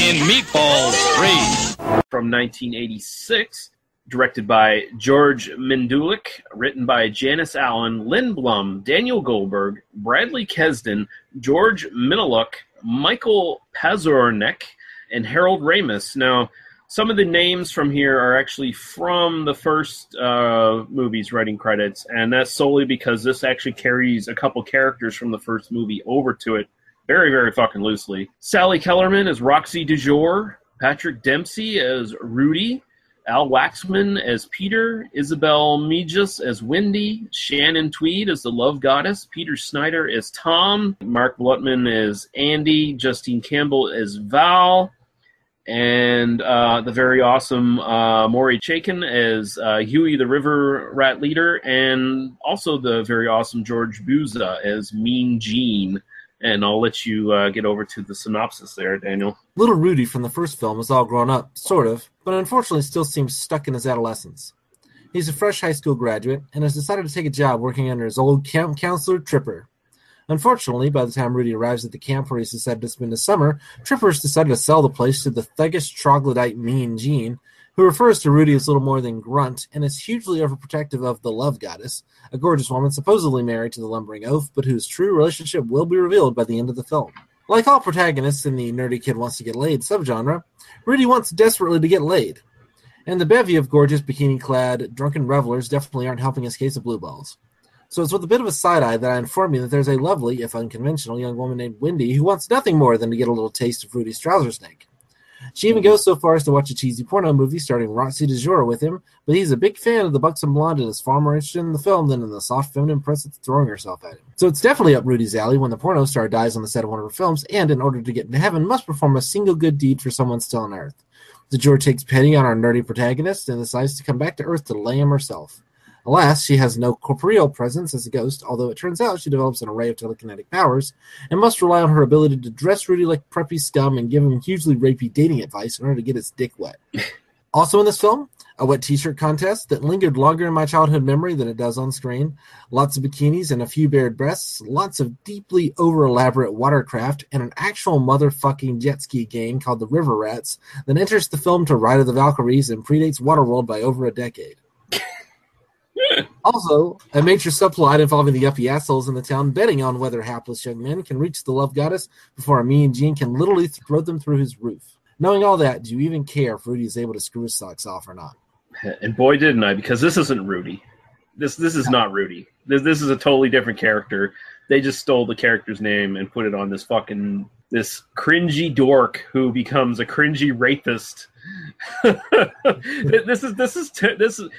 in 0.07 0.17
Meatballs 0.27 0.95
3. 1.17 2.01
from 2.09 2.29
1986, 2.29 3.71
directed 4.07 4.47
by 4.47 4.85
George 4.97 5.49
Mendeluk, 5.57 6.27
written 6.53 6.85
by 6.85 7.09
Janis 7.09 7.55
Allen, 7.55 8.07
Len 8.07 8.33
Blum, 8.33 8.81
Daniel 8.81 9.21
Goldberg, 9.21 9.81
Bradley 9.95 10.45
Kesden, 10.45 11.07
George 11.39 11.87
Miniluk, 11.91 12.53
Michael 12.83 13.61
Paseornek, 13.75 14.63
and 15.11 15.25
Harold 15.25 15.61
Ramis. 15.61 16.15
Now, 16.15 16.49
some 16.87 17.09
of 17.09 17.15
the 17.15 17.23
names 17.23 17.71
from 17.71 17.89
here 17.89 18.19
are 18.19 18.37
actually 18.37 18.73
from 18.73 19.45
the 19.45 19.53
first 19.53 20.13
uh, 20.15 20.83
movie's 20.89 21.31
writing 21.31 21.57
credits, 21.57 22.05
and 22.09 22.33
that's 22.33 22.51
solely 22.51 22.83
because 22.83 23.23
this 23.23 23.45
actually 23.45 23.73
carries 23.73 24.27
a 24.27 24.35
couple 24.35 24.61
characters 24.61 25.15
from 25.15 25.31
the 25.31 25.39
first 25.39 25.71
movie 25.71 26.01
over 26.05 26.33
to 26.33 26.55
it 26.57 26.67
very, 27.07 27.31
very 27.31 27.51
fucking 27.51 27.81
loosely. 27.81 28.29
Sally 28.41 28.77
Kellerman 28.77 29.27
as 29.27 29.41
Roxy 29.41 29.85
DuJour, 29.85 30.55
Patrick 30.81 31.21
Dempsey 31.23 31.79
as 31.79 32.13
Rudy, 32.19 32.83
Al 33.27 33.49
Waxman 33.49 34.21
as 34.21 34.47
Peter, 34.47 35.07
Isabelle 35.13 35.77
Mejias 35.79 36.45
as 36.45 36.61
Wendy, 36.61 37.27
Shannon 37.31 37.91
Tweed 37.91 38.29
as 38.29 38.41
the 38.41 38.51
Love 38.51 38.79
Goddess, 38.79 39.27
Peter 39.31 39.55
Snyder 39.55 40.09
as 40.09 40.31
Tom, 40.31 40.97
Mark 41.01 41.37
Blutman 41.37 41.89
as 41.89 42.27
Andy, 42.35 42.93
Justine 42.93 43.41
Campbell 43.41 43.89
as 43.89 44.15
Val, 44.15 44.91
and 45.67 46.41
uh, 46.41 46.81
the 46.81 46.91
very 46.91 47.21
awesome 47.21 47.79
uh, 47.79 48.27
Maury 48.27 48.59
Chaykin 48.59 49.07
as 49.07 49.57
uh, 49.57 49.77
Huey 49.77 50.15
the 50.15 50.27
River 50.27 50.91
Rat 50.93 51.21
Leader, 51.21 51.57
and 51.57 52.35
also 52.43 52.77
the 52.77 53.03
very 53.03 53.27
awesome 53.27 53.63
George 53.63 54.03
Buza 54.05 54.63
as 54.65 54.93
Mean 54.93 55.39
Gene. 55.39 56.01
And 56.43 56.65
I'll 56.65 56.81
let 56.81 57.05
you 57.05 57.31
uh, 57.31 57.49
get 57.49 57.65
over 57.65 57.85
to 57.85 58.01
the 58.01 58.15
synopsis 58.15 58.73
there, 58.73 58.97
Daniel. 58.97 59.37
Little 59.55 59.75
Rudy 59.75 60.05
from 60.05 60.23
the 60.23 60.29
first 60.29 60.59
film 60.59 60.79
is 60.79 60.89
all 60.89 61.05
grown 61.05 61.29
up, 61.29 61.55
sort 61.55 61.85
of, 61.85 62.09
but 62.25 62.33
unfortunately 62.33 62.81
still 62.81 63.05
seems 63.05 63.37
stuck 63.37 63.67
in 63.67 63.75
his 63.75 63.85
adolescence. 63.85 64.53
He's 65.13 65.29
a 65.29 65.33
fresh 65.33 65.61
high 65.61 65.73
school 65.73 65.93
graduate 65.93 66.41
and 66.53 66.63
has 66.63 66.73
decided 66.73 67.05
to 67.05 67.13
take 67.13 67.25
a 67.25 67.29
job 67.29 67.59
working 67.59 67.91
under 67.91 68.05
his 68.05 68.17
old 68.17 68.45
counselor 68.45 69.19
Tripper. 69.19 69.67
Unfortunately, 70.31 70.89
by 70.89 71.03
the 71.03 71.11
time 71.11 71.35
Rudy 71.35 71.53
arrives 71.53 71.83
at 71.83 71.91
the 71.91 71.97
camp 71.97 72.31
where 72.31 72.39
he's 72.39 72.51
decided 72.51 72.79
to 72.79 72.87
spend 72.87 73.11
his 73.11 73.21
summer, 73.21 73.59
Trippers 73.83 74.21
decided 74.21 74.47
to 74.47 74.55
sell 74.55 74.81
the 74.81 74.87
place 74.87 75.23
to 75.23 75.29
the 75.29 75.41
thuggish 75.41 75.93
troglodyte 75.93 76.57
Mean 76.57 76.97
Gene, 76.97 77.37
who 77.75 77.83
refers 77.83 78.19
to 78.19 78.31
Rudy 78.31 78.53
as 78.53 78.65
little 78.65 78.81
more 78.81 79.01
than 79.01 79.19
Grunt 79.19 79.67
and 79.73 79.83
is 79.83 79.99
hugely 79.99 80.39
overprotective 80.39 81.05
of 81.05 81.21
the 81.21 81.33
Love 81.33 81.59
Goddess, 81.59 82.03
a 82.31 82.37
gorgeous 82.37 82.71
woman 82.71 82.91
supposedly 82.91 83.43
married 83.43 83.73
to 83.73 83.81
the 83.81 83.87
lumbering 83.87 84.25
oaf, 84.25 84.49
but 84.55 84.63
whose 84.63 84.87
true 84.87 85.13
relationship 85.13 85.65
will 85.65 85.85
be 85.85 85.97
revealed 85.97 86.33
by 86.33 86.45
the 86.45 86.59
end 86.59 86.69
of 86.69 86.77
the 86.77 86.83
film. 86.85 87.11
Like 87.49 87.67
all 87.67 87.81
protagonists 87.81 88.45
in 88.45 88.55
the 88.55 88.71
nerdy 88.71 89.03
kid 89.03 89.17
wants 89.17 89.35
to 89.35 89.43
get 89.43 89.57
laid 89.57 89.81
subgenre, 89.81 90.43
Rudy 90.85 91.05
wants 91.05 91.31
desperately 91.31 91.81
to 91.81 91.87
get 91.89 92.03
laid. 92.03 92.39
And 93.05 93.19
the 93.19 93.25
bevy 93.25 93.57
of 93.57 93.69
gorgeous 93.69 93.99
bikini 93.99 94.39
clad 94.39 94.95
drunken 94.95 95.27
revelers 95.27 95.67
definitely 95.67 96.07
aren't 96.07 96.21
helping 96.21 96.43
his 96.43 96.55
case 96.55 96.77
of 96.77 96.83
blue 96.83 96.99
balls. 96.99 97.37
So 97.91 98.01
it's 98.01 98.13
with 98.13 98.23
a 98.23 98.27
bit 98.27 98.39
of 98.39 98.47
a 98.47 98.53
side 98.53 98.83
eye 98.83 98.95
that 98.95 99.11
I 99.11 99.17
inform 99.17 99.53
you 99.53 99.61
that 99.61 99.67
there's 99.67 99.89
a 99.89 99.97
lovely, 99.97 100.43
if 100.43 100.55
unconventional, 100.55 101.19
young 101.19 101.35
woman 101.35 101.57
named 101.57 101.75
Wendy 101.81 102.13
who 102.13 102.23
wants 102.23 102.49
nothing 102.49 102.77
more 102.77 102.97
than 102.97 103.11
to 103.11 103.17
get 103.17 103.27
a 103.27 103.33
little 103.33 103.49
taste 103.49 103.83
of 103.83 103.93
Rudy's 103.93 104.17
trouser 104.17 104.53
snake. 104.53 104.87
She 105.55 105.67
even 105.67 105.83
hmm. 105.83 105.89
goes 105.89 106.05
so 106.05 106.15
far 106.15 106.35
as 106.35 106.45
to 106.45 106.53
watch 106.53 106.69
a 106.69 106.75
cheesy 106.75 107.03
porno 107.03 107.33
movie 107.33 107.59
starring 107.59 107.89
Roxy 107.89 108.27
DeJour 108.27 108.65
with 108.65 108.79
him, 108.79 109.03
but 109.25 109.35
he's 109.35 109.51
a 109.51 109.57
big 109.57 109.77
fan 109.77 110.05
of 110.05 110.13
the 110.13 110.21
buxom 110.21 110.53
blonde 110.53 110.79
and 110.79 110.87
is 110.87 111.01
far 111.01 111.19
more 111.19 111.35
interested 111.35 111.59
in 111.59 111.73
the 111.73 111.79
film 111.79 112.07
than 112.07 112.23
in 112.23 112.29
the 112.29 112.39
soft 112.39 112.73
feminine 112.73 113.01
princess 113.01 113.37
throwing 113.43 113.67
herself 113.67 114.05
at 114.05 114.13
him. 114.13 114.25
So 114.37 114.47
it's 114.47 114.61
definitely 114.61 114.95
up 114.95 115.05
Rudy's 115.05 115.35
alley 115.35 115.57
when 115.57 115.71
the 115.71 115.77
porno 115.77 116.05
star 116.05 116.29
dies 116.29 116.55
on 116.55 116.61
the 116.61 116.69
set 116.69 116.85
of 116.85 116.89
one 116.89 116.99
of 116.99 117.05
her 117.05 117.09
films, 117.09 117.43
and 117.49 117.71
in 117.71 117.81
order 117.81 118.01
to 118.01 118.13
get 118.13 118.27
into 118.27 118.39
heaven, 118.39 118.65
must 118.65 118.85
perform 118.85 119.17
a 119.17 119.21
single 119.21 119.55
good 119.55 119.77
deed 119.77 120.01
for 120.01 120.11
someone 120.11 120.39
still 120.39 120.61
on 120.61 120.73
Earth. 120.73 121.03
DeJour 121.51 121.77
takes 121.77 122.05
pity 122.05 122.37
on 122.37 122.45
our 122.45 122.55
nerdy 122.55 122.85
protagonist 122.85 123.49
and 123.49 123.61
decides 123.61 123.97
to 123.97 124.03
come 124.05 124.17
back 124.17 124.37
to 124.37 124.43
Earth 124.43 124.63
to 124.65 124.73
lay 124.75 124.97
him 124.97 125.09
herself. 125.09 125.61
Alas, 126.05 126.43
she 126.43 126.57
has 126.57 126.77
no 126.77 126.95
corporeal 126.95 127.47
presence 127.47 127.93
as 127.93 128.07
a 128.07 128.09
ghost, 128.09 128.43
although 128.47 128.69
it 128.69 128.77
turns 128.77 128.99
out 128.99 129.19
she 129.19 129.29
develops 129.29 129.61
an 129.61 129.69
array 129.69 129.89
of 129.89 129.95
telekinetic 129.95 130.49
powers 130.49 130.93
and 131.29 131.39
must 131.39 131.61
rely 131.61 131.81
on 131.81 131.89
her 131.89 132.01
ability 132.01 132.37
to 132.37 132.49
dress 132.49 132.89
Rudy 132.89 133.05
like 133.05 133.29
preppy 133.29 133.59
scum 133.59 133.97
and 133.97 134.09
give 134.09 134.23
him 134.23 134.41
hugely 134.41 134.75
rapey 134.75 135.11
dating 135.13 135.41
advice 135.41 135.77
in 135.77 135.85
order 135.85 135.95
to 135.95 136.01
get 136.01 136.15
his 136.15 136.31
dick 136.31 136.53
wet. 136.57 136.77
also 137.53 137.79
in 137.79 137.85
this 137.85 138.01
film, 138.01 138.29
a 138.57 138.65
wet 138.65 138.81
t-shirt 138.81 139.17
contest 139.17 139.69
that 139.69 139.83
lingered 139.83 140.17
longer 140.17 140.47
in 140.47 140.53
my 140.53 140.65
childhood 140.65 141.03
memory 141.03 141.33
than 141.33 141.47
it 141.47 141.57
does 141.57 141.77
on 141.77 141.91
screen, 141.91 142.37
lots 142.69 142.95
of 142.95 143.03
bikinis 143.03 143.51
and 143.51 143.61
a 143.61 143.67
few 143.67 143.89
bared 143.89 144.15
breasts, 144.15 144.61
lots 144.61 144.99
of 144.99 145.23
deeply 145.23 145.73
over-elaborate 145.79 146.53
watercraft, 146.53 147.25
and 147.31 147.41
an 147.41 147.51
actual 147.57 147.99
motherfucking 147.99 148.79
jet 148.79 149.01
ski 149.01 149.25
game 149.25 149.59
called 149.59 149.79
the 149.79 149.87
River 149.87 150.15
Rats 150.15 150.59
that 150.85 150.97
enters 150.97 151.27
the 151.27 151.37
film 151.37 151.65
to 151.65 151.75
Ride 151.75 151.99
of 151.99 152.05
the 152.05 152.13
Valkyries 152.13 152.69
and 152.69 152.85
predates 152.85 153.19
Waterworld 153.19 153.65
by 153.65 153.81
over 153.81 154.05
a 154.05 154.13
decade. 154.13 154.60
Also, 156.43 156.97
a 157.13 157.21
major 157.21 157.49
subplot 157.49 157.99
involving 157.99 158.33
the 158.33 158.45
uppy 158.45 158.67
assholes 158.67 159.07
in 159.07 159.15
the 159.15 159.21
town 159.21 159.51
betting 159.51 159.81
on 159.81 159.99
whether 159.99 160.21
hapless 160.21 160.65
young 160.65 160.81
men 160.81 161.03
can 161.03 161.17
reach 161.17 161.43
the 161.43 161.51
love 161.51 161.73
goddess 161.73 162.09
before 162.35 162.59
a 162.59 162.65
mean 162.65 162.93
Gene 162.93 163.15
can 163.15 163.33
literally 163.33 163.67
throw 163.67 164.01
them 164.01 164.19
through 164.19 164.37
his 164.37 164.59
roof. 164.59 164.97
Knowing 165.19 165.43
all 165.43 165.57
that, 165.57 165.83
do 165.83 165.91
you 165.91 165.99
even 165.99 166.23
care 166.23 166.55
if 166.55 166.65
Rudy 166.65 166.85
is 166.85 166.97
able 166.97 167.13
to 167.13 167.19
screw 167.19 167.43
his 167.43 167.55
socks 167.55 167.85
off 167.85 168.07
or 168.07 168.15
not? 168.15 168.35
And 169.01 169.15
boy, 169.15 169.37
didn't 169.37 169.63
I! 169.63 169.73
Because 169.73 170.01
this 170.01 170.17
isn't 170.17 170.47
Rudy. 170.47 170.81
This 171.37 171.55
this 171.55 171.75
is 171.75 171.89
not 171.89 172.11
Rudy. 172.11 172.47
This 172.65 172.81
this 172.81 173.01
is 173.01 173.09
a 173.09 173.15
totally 173.15 173.49
different 173.49 173.77
character. 173.77 174.33
They 174.69 174.81
just 174.81 174.99
stole 174.99 175.25
the 175.25 175.35
character's 175.35 175.81
name 175.81 176.15
and 176.15 176.31
put 176.31 176.45
it 176.45 176.55
on 176.55 176.69
this 176.69 176.83
fucking 176.83 177.49
this 177.69 178.03
cringy 178.17 178.73
dork 178.73 179.25
who 179.31 179.51
becomes 179.51 179.99
a 179.99 180.05
cringy 180.05 180.53
rapist. 180.57 181.27
this 182.03 183.43
is 183.43 183.55
this 183.55 183.75
is 183.75 183.89
te- 183.91 184.15
this 184.15 184.39
is. 184.39 184.49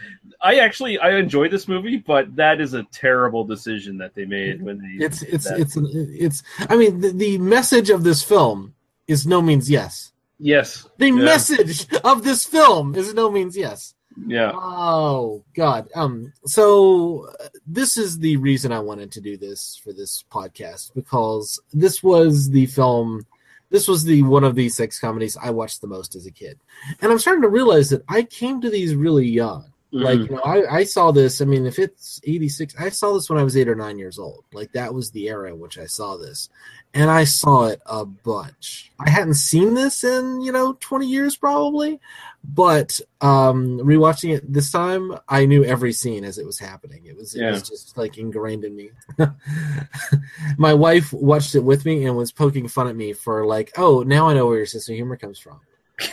I 0.41 0.57
actually 0.57 0.99
I 0.99 1.17
enjoy 1.19 1.49
this 1.49 1.69
movie, 1.69 1.99
but 1.99 2.35
that 2.37 2.61
is 2.61 2.75
a 2.75 2.83
terrible 2.85 3.45
decision 3.45 3.99
that 3.99 4.15
they 4.15 4.25
made 4.25 4.63
when 4.63 4.79
they. 4.79 5.05
It's 5.05 5.23
it's 5.23 5.45
that. 5.45 5.61
it's 5.61 5.77
it's. 5.77 6.43
I 6.69 6.77
mean, 6.77 7.01
the, 7.01 7.11
the 7.11 7.39
message 7.39 7.91
of 7.91 8.05
this 8.05 8.23
film 8.23 8.75
is 9.07 9.27
no 9.27 9.43
means 9.43 9.71
yes. 9.71 10.13
yes. 10.39 10.89
The 10.99 11.07
Yeah. 11.09 11.13
message 11.13 11.93
of 12.05 12.25
this 12.25 12.45
film 12.45 12.95
is 12.95 13.15
no 13.15 13.31
means 13.31 13.57
yes. 13.57 13.95
Yeah. 14.27 14.53
Oh 14.55 15.43
God. 15.55 15.89
Um. 15.95 16.33
So 16.45 17.29
uh, 17.41 17.49
this 17.67 17.97
is 17.97 18.19
the 18.19 18.37
reason 18.37 18.73
I 18.73 18.81
wanted 18.81 19.11
to 19.13 19.21
do 19.21 19.37
this 19.37 19.81
for 19.83 19.93
this 19.93 20.25
podcast 20.31 20.93
because 20.95 21.61
this 21.73 22.03
was 22.03 22.51
the 22.51 22.67
film. 22.67 23.27
This 23.73 23.89
was 23.89 24.05
the 24.05 24.23
one 24.23 24.45
of 24.45 24.55
the 24.55 24.69
six 24.69 25.01
comedies 25.01 25.39
I 25.39 25.49
watched 25.49 25.81
the 25.81 25.87
most 25.87 26.15
as 26.15 26.27
a 26.27 26.31
kid, 26.31 26.61
and 27.01 27.11
I'm 27.11 27.19
starting 27.19 27.41
to 27.41 27.49
realize 27.49 27.89
that 27.89 28.05
I 28.07 28.23
came 28.23 28.61
to 28.61 28.69
these 28.69 28.95
really 28.95 29.27
young. 29.27 29.72
Like 29.95 30.21
Mhm. 30.21 30.31
you 30.31 30.37
know, 30.37 30.43
I, 30.43 30.77
I 30.79 30.85
saw 30.85 31.11
this. 31.13 31.43
I 31.43 31.45
mean, 31.45 31.67
if 31.67 31.79
it's 31.79 32.19
'86, 32.25 32.75
I 32.79 32.89
saw 32.89 33.13
this 33.13 33.29
when 33.29 33.39
I 33.39 33.43
was 33.45 33.57
eight 33.57 33.69
or 33.69 33.75
nine 33.75 33.99
years 33.99 34.19
old. 34.19 34.45
Like 34.53 34.73
that 34.73 34.95
was 34.95 35.11
the 35.11 35.29
era 35.29 35.51
in 35.53 35.61
which 35.61 35.77
I 35.79 35.85
saw 35.85 36.17
this, 36.17 36.49
and 36.95 37.11
I 37.11 37.25
saw 37.25 37.67
it 37.67 37.81
a 37.85 38.07
bunch. 38.07 38.91
I 38.99 39.11
hadn't 39.11 39.35
seen 39.35 39.75
this 39.75 40.03
in 40.03 40.41
you 40.41 40.51
know 40.51 40.79
20 40.81 41.07
years 41.07 41.37
probably, 41.37 42.01
but 42.43 43.01
um 43.21 43.81
rewatching 43.81 44.35
it 44.35 44.51
this 44.51 44.71
time, 44.71 45.13
I 45.29 45.45
knew 45.45 45.63
every 45.63 45.93
scene 45.93 46.25
as 46.25 46.39
it 46.39 46.47
was 46.47 46.59
happening. 46.59 47.05
It 47.05 47.15
was 47.17 47.35
it 47.35 47.43
was 47.51 47.69
just 47.69 47.99
like 47.99 48.17
ingrained 48.17 48.65
in 48.65 48.75
me. 48.75 48.91
My 50.59 50.75
wife 50.75 51.13
watched 51.13 51.55
it 51.55 51.65
with 51.65 51.85
me 51.85 52.07
and 52.07 52.17
was 52.17 52.33
poking 52.33 52.69
fun 52.69 52.89
at 52.89 52.97
me 52.97 53.13
for 53.13 53.45
like, 53.47 53.73
oh, 53.77 54.03
now 54.03 54.29
I 54.29 54.35
know 54.35 54.47
where 54.47 54.57
your 54.57 54.67
sense 54.67 54.89
of 54.89 54.95
humor 54.95 55.17
comes 55.17 55.39
from. 55.39 55.61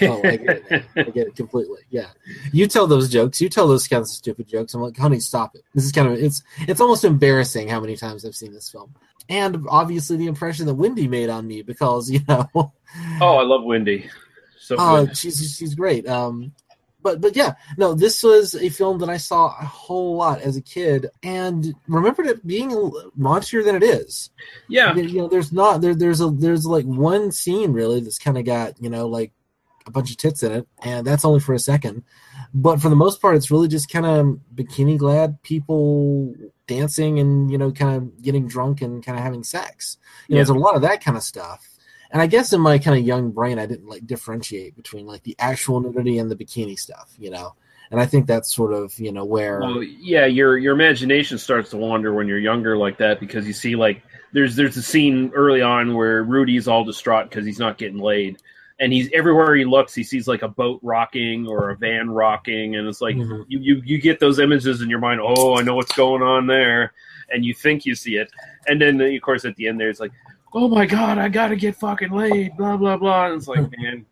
Oh, 0.01 0.21
I 0.23 0.37
get 0.37 0.71
it. 0.71 0.85
I 0.95 1.03
get 1.03 1.27
it 1.27 1.35
completely. 1.35 1.81
Yeah, 1.89 2.07
you 2.51 2.67
tell 2.67 2.87
those 2.87 3.09
jokes. 3.09 3.41
You 3.41 3.49
tell 3.49 3.67
those 3.67 3.87
kinds 3.87 4.09
of 4.11 4.15
stupid 4.15 4.47
jokes. 4.47 4.73
I'm 4.73 4.81
like, 4.81 4.97
honey, 4.97 5.19
stop 5.19 5.55
it. 5.55 5.63
This 5.73 5.85
is 5.85 5.91
kind 5.91 6.07
of 6.07 6.13
it's 6.13 6.43
it's 6.59 6.81
almost 6.81 7.03
embarrassing 7.03 7.69
how 7.69 7.79
many 7.79 7.95
times 7.95 8.25
I've 8.25 8.35
seen 8.35 8.53
this 8.53 8.69
film, 8.69 8.95
and 9.29 9.65
obviously 9.69 10.17
the 10.17 10.27
impression 10.27 10.65
that 10.65 10.75
Wendy 10.75 11.07
made 11.07 11.29
on 11.29 11.47
me 11.47 11.61
because 11.61 12.09
you 12.09 12.21
know, 12.27 12.47
Oh, 13.21 13.37
I 13.37 13.43
love 13.43 13.63
Wendy. 13.63 14.09
So 14.59 14.75
oh, 14.77 15.05
good. 15.05 15.17
she's 15.17 15.55
she's 15.57 15.75
great. 15.75 16.07
Um, 16.07 16.53
but 17.01 17.21
but 17.21 17.35
yeah, 17.35 17.53
no, 17.77 17.93
this 17.93 18.23
was 18.23 18.55
a 18.55 18.69
film 18.69 18.99
that 18.99 19.09
I 19.09 19.17
saw 19.17 19.47
a 19.47 19.65
whole 19.65 20.17
lot 20.17 20.41
as 20.41 20.57
a 20.57 20.61
kid 20.61 21.07
and 21.23 21.73
remembered 21.87 22.27
it 22.27 22.45
being 22.45 22.71
raunchier 22.71 23.63
than 23.63 23.75
it 23.75 23.83
is. 23.83 24.31
Yeah. 24.67 24.95
you 24.95 25.21
know, 25.21 25.27
there's 25.27 25.53
not 25.53 25.81
there. 25.81 25.95
There's 25.95 26.21
a 26.21 26.29
there's 26.29 26.65
like 26.65 26.85
one 26.85 27.31
scene 27.31 27.71
really 27.71 28.01
that's 28.01 28.19
kind 28.19 28.37
of 28.37 28.45
got 28.45 28.81
you 28.81 28.89
know 28.89 29.07
like 29.07 29.31
a 29.86 29.91
bunch 29.91 30.11
of 30.11 30.17
tits 30.17 30.43
in 30.43 30.51
it, 30.51 30.67
and 30.84 31.05
that's 31.05 31.25
only 31.25 31.39
for 31.39 31.53
a 31.53 31.59
second. 31.59 32.03
But 32.53 32.82
for 32.82 32.89
the 32.89 32.95
most 32.95 33.21
part, 33.21 33.36
it's 33.36 33.51
really 33.51 33.67
just 33.67 33.89
kind 33.91 34.05
of 34.05 34.39
bikini 34.55 34.97
clad 34.97 35.41
people 35.43 36.34
dancing 36.67 37.19
and 37.19 37.51
you 37.51 37.57
know 37.57 37.71
kind 37.71 37.95
of 37.95 38.21
getting 38.21 38.47
drunk 38.47 38.82
and 38.82 39.03
kind 39.05 39.17
of 39.17 39.23
having 39.23 39.43
sex. 39.43 39.97
You 40.27 40.34
know, 40.34 40.38
Yeah. 40.38 40.39
there's 40.39 40.49
a 40.49 40.59
lot 40.59 40.75
of 40.75 40.82
that 40.84 41.03
kind 41.03 41.17
of 41.17 41.23
stuff. 41.23 41.67
And 42.11 42.21
I 42.23 42.27
guess 42.27 42.53
in 42.53 42.61
my 42.61 42.80
kind 42.80 42.97
of 42.99 43.05
young 43.05 43.30
brain, 43.30 43.59
I 43.59 43.67
didn't 43.67 43.88
like 43.88 44.07
differentiate 44.07 44.75
between 44.75 45.05
like 45.05 45.21
the 45.23 45.36
actual 45.38 45.80
nudity 45.80 46.17
and 46.17 46.30
the 46.32 46.36
bikini 46.36 46.77
stuff, 46.77 47.13
you 47.19 47.30
know. 47.30 47.53
And 47.91 47.99
I 47.99 48.05
think 48.05 48.25
that's 48.27 48.53
sort 48.53 48.73
of 48.73 48.97
you 48.99 49.11
know 49.11 49.25
where 49.25 49.59
Well, 49.59 49.84
yeah, 49.84 50.25
your 50.25 50.57
your 50.57 50.73
imagination 50.73 51.38
starts 51.38 51.69
to 51.71 51.77
wander 51.77 52.13
when 52.13 52.27
you're 52.27 52.39
younger 52.39 52.77
like 52.77 52.97
that 52.97 53.19
because 53.19 53.45
you 53.47 53.53
see 53.53 53.75
like 53.75 54.01
there's 54.32 54.55
there's 54.55 54.77
a 54.77 54.82
scene 54.84 55.32
early 55.36 55.61
on 55.61 55.93
where 55.95 56.23
Rudy's 56.23 56.67
all 56.67 56.84
distraught 56.84 57.30
because 57.30 57.45
he's 57.45 57.57
not 57.59 57.77
getting 57.80 57.97
laid, 57.99 58.38
and 58.80 58.93
he's 58.93 59.09
everywhere 59.13 59.55
he 59.55 59.65
looks 59.65 59.93
he 59.93 60.03
sees 60.03 60.27
like 60.27 60.41
a 60.41 60.47
boat 60.47 60.80
rocking 60.84 61.47
or 61.47 61.69
a 61.71 61.75
van 61.75 62.09
rocking, 62.09 62.75
and 62.75 62.88
it's 62.88 63.01
like 63.01 63.15
Mhm. 63.15 63.45
you, 63.47 63.59
you 63.59 63.82
you 63.86 63.97
get 63.99 64.19
those 64.19 64.39
images 64.39 64.82
in 64.82 64.89
your 64.89 64.99
mind. 64.99 65.19
Oh, 65.23 65.57
I 65.57 65.61
know 65.63 65.75
what's 65.75 65.93
going 65.95 66.21
on 66.21 66.47
there, 66.47 66.93
and 67.32 67.43
you 67.43 67.53
think 67.53 67.86
you 67.86 67.95
see 67.95 68.15
it, 68.15 68.32
and 68.67 68.82
then 68.82 68.99
of 69.01 69.21
course 69.21 69.45
at 69.45 69.55
the 69.57 69.67
end 69.67 69.80
there's 69.80 69.99
like, 69.99 70.11
oh 70.53 70.67
my 70.67 70.86
god, 70.86 71.17
I 71.17 71.27
gotta 71.30 71.55
get 71.55 71.75
fucking 71.75 72.11
laid, 72.11 72.55
blah 72.57 72.77
blah 72.77 72.97
blah, 72.97 73.25
and 73.27 73.36
it's 73.36 73.47
like 73.47 73.59
man, 73.80 74.05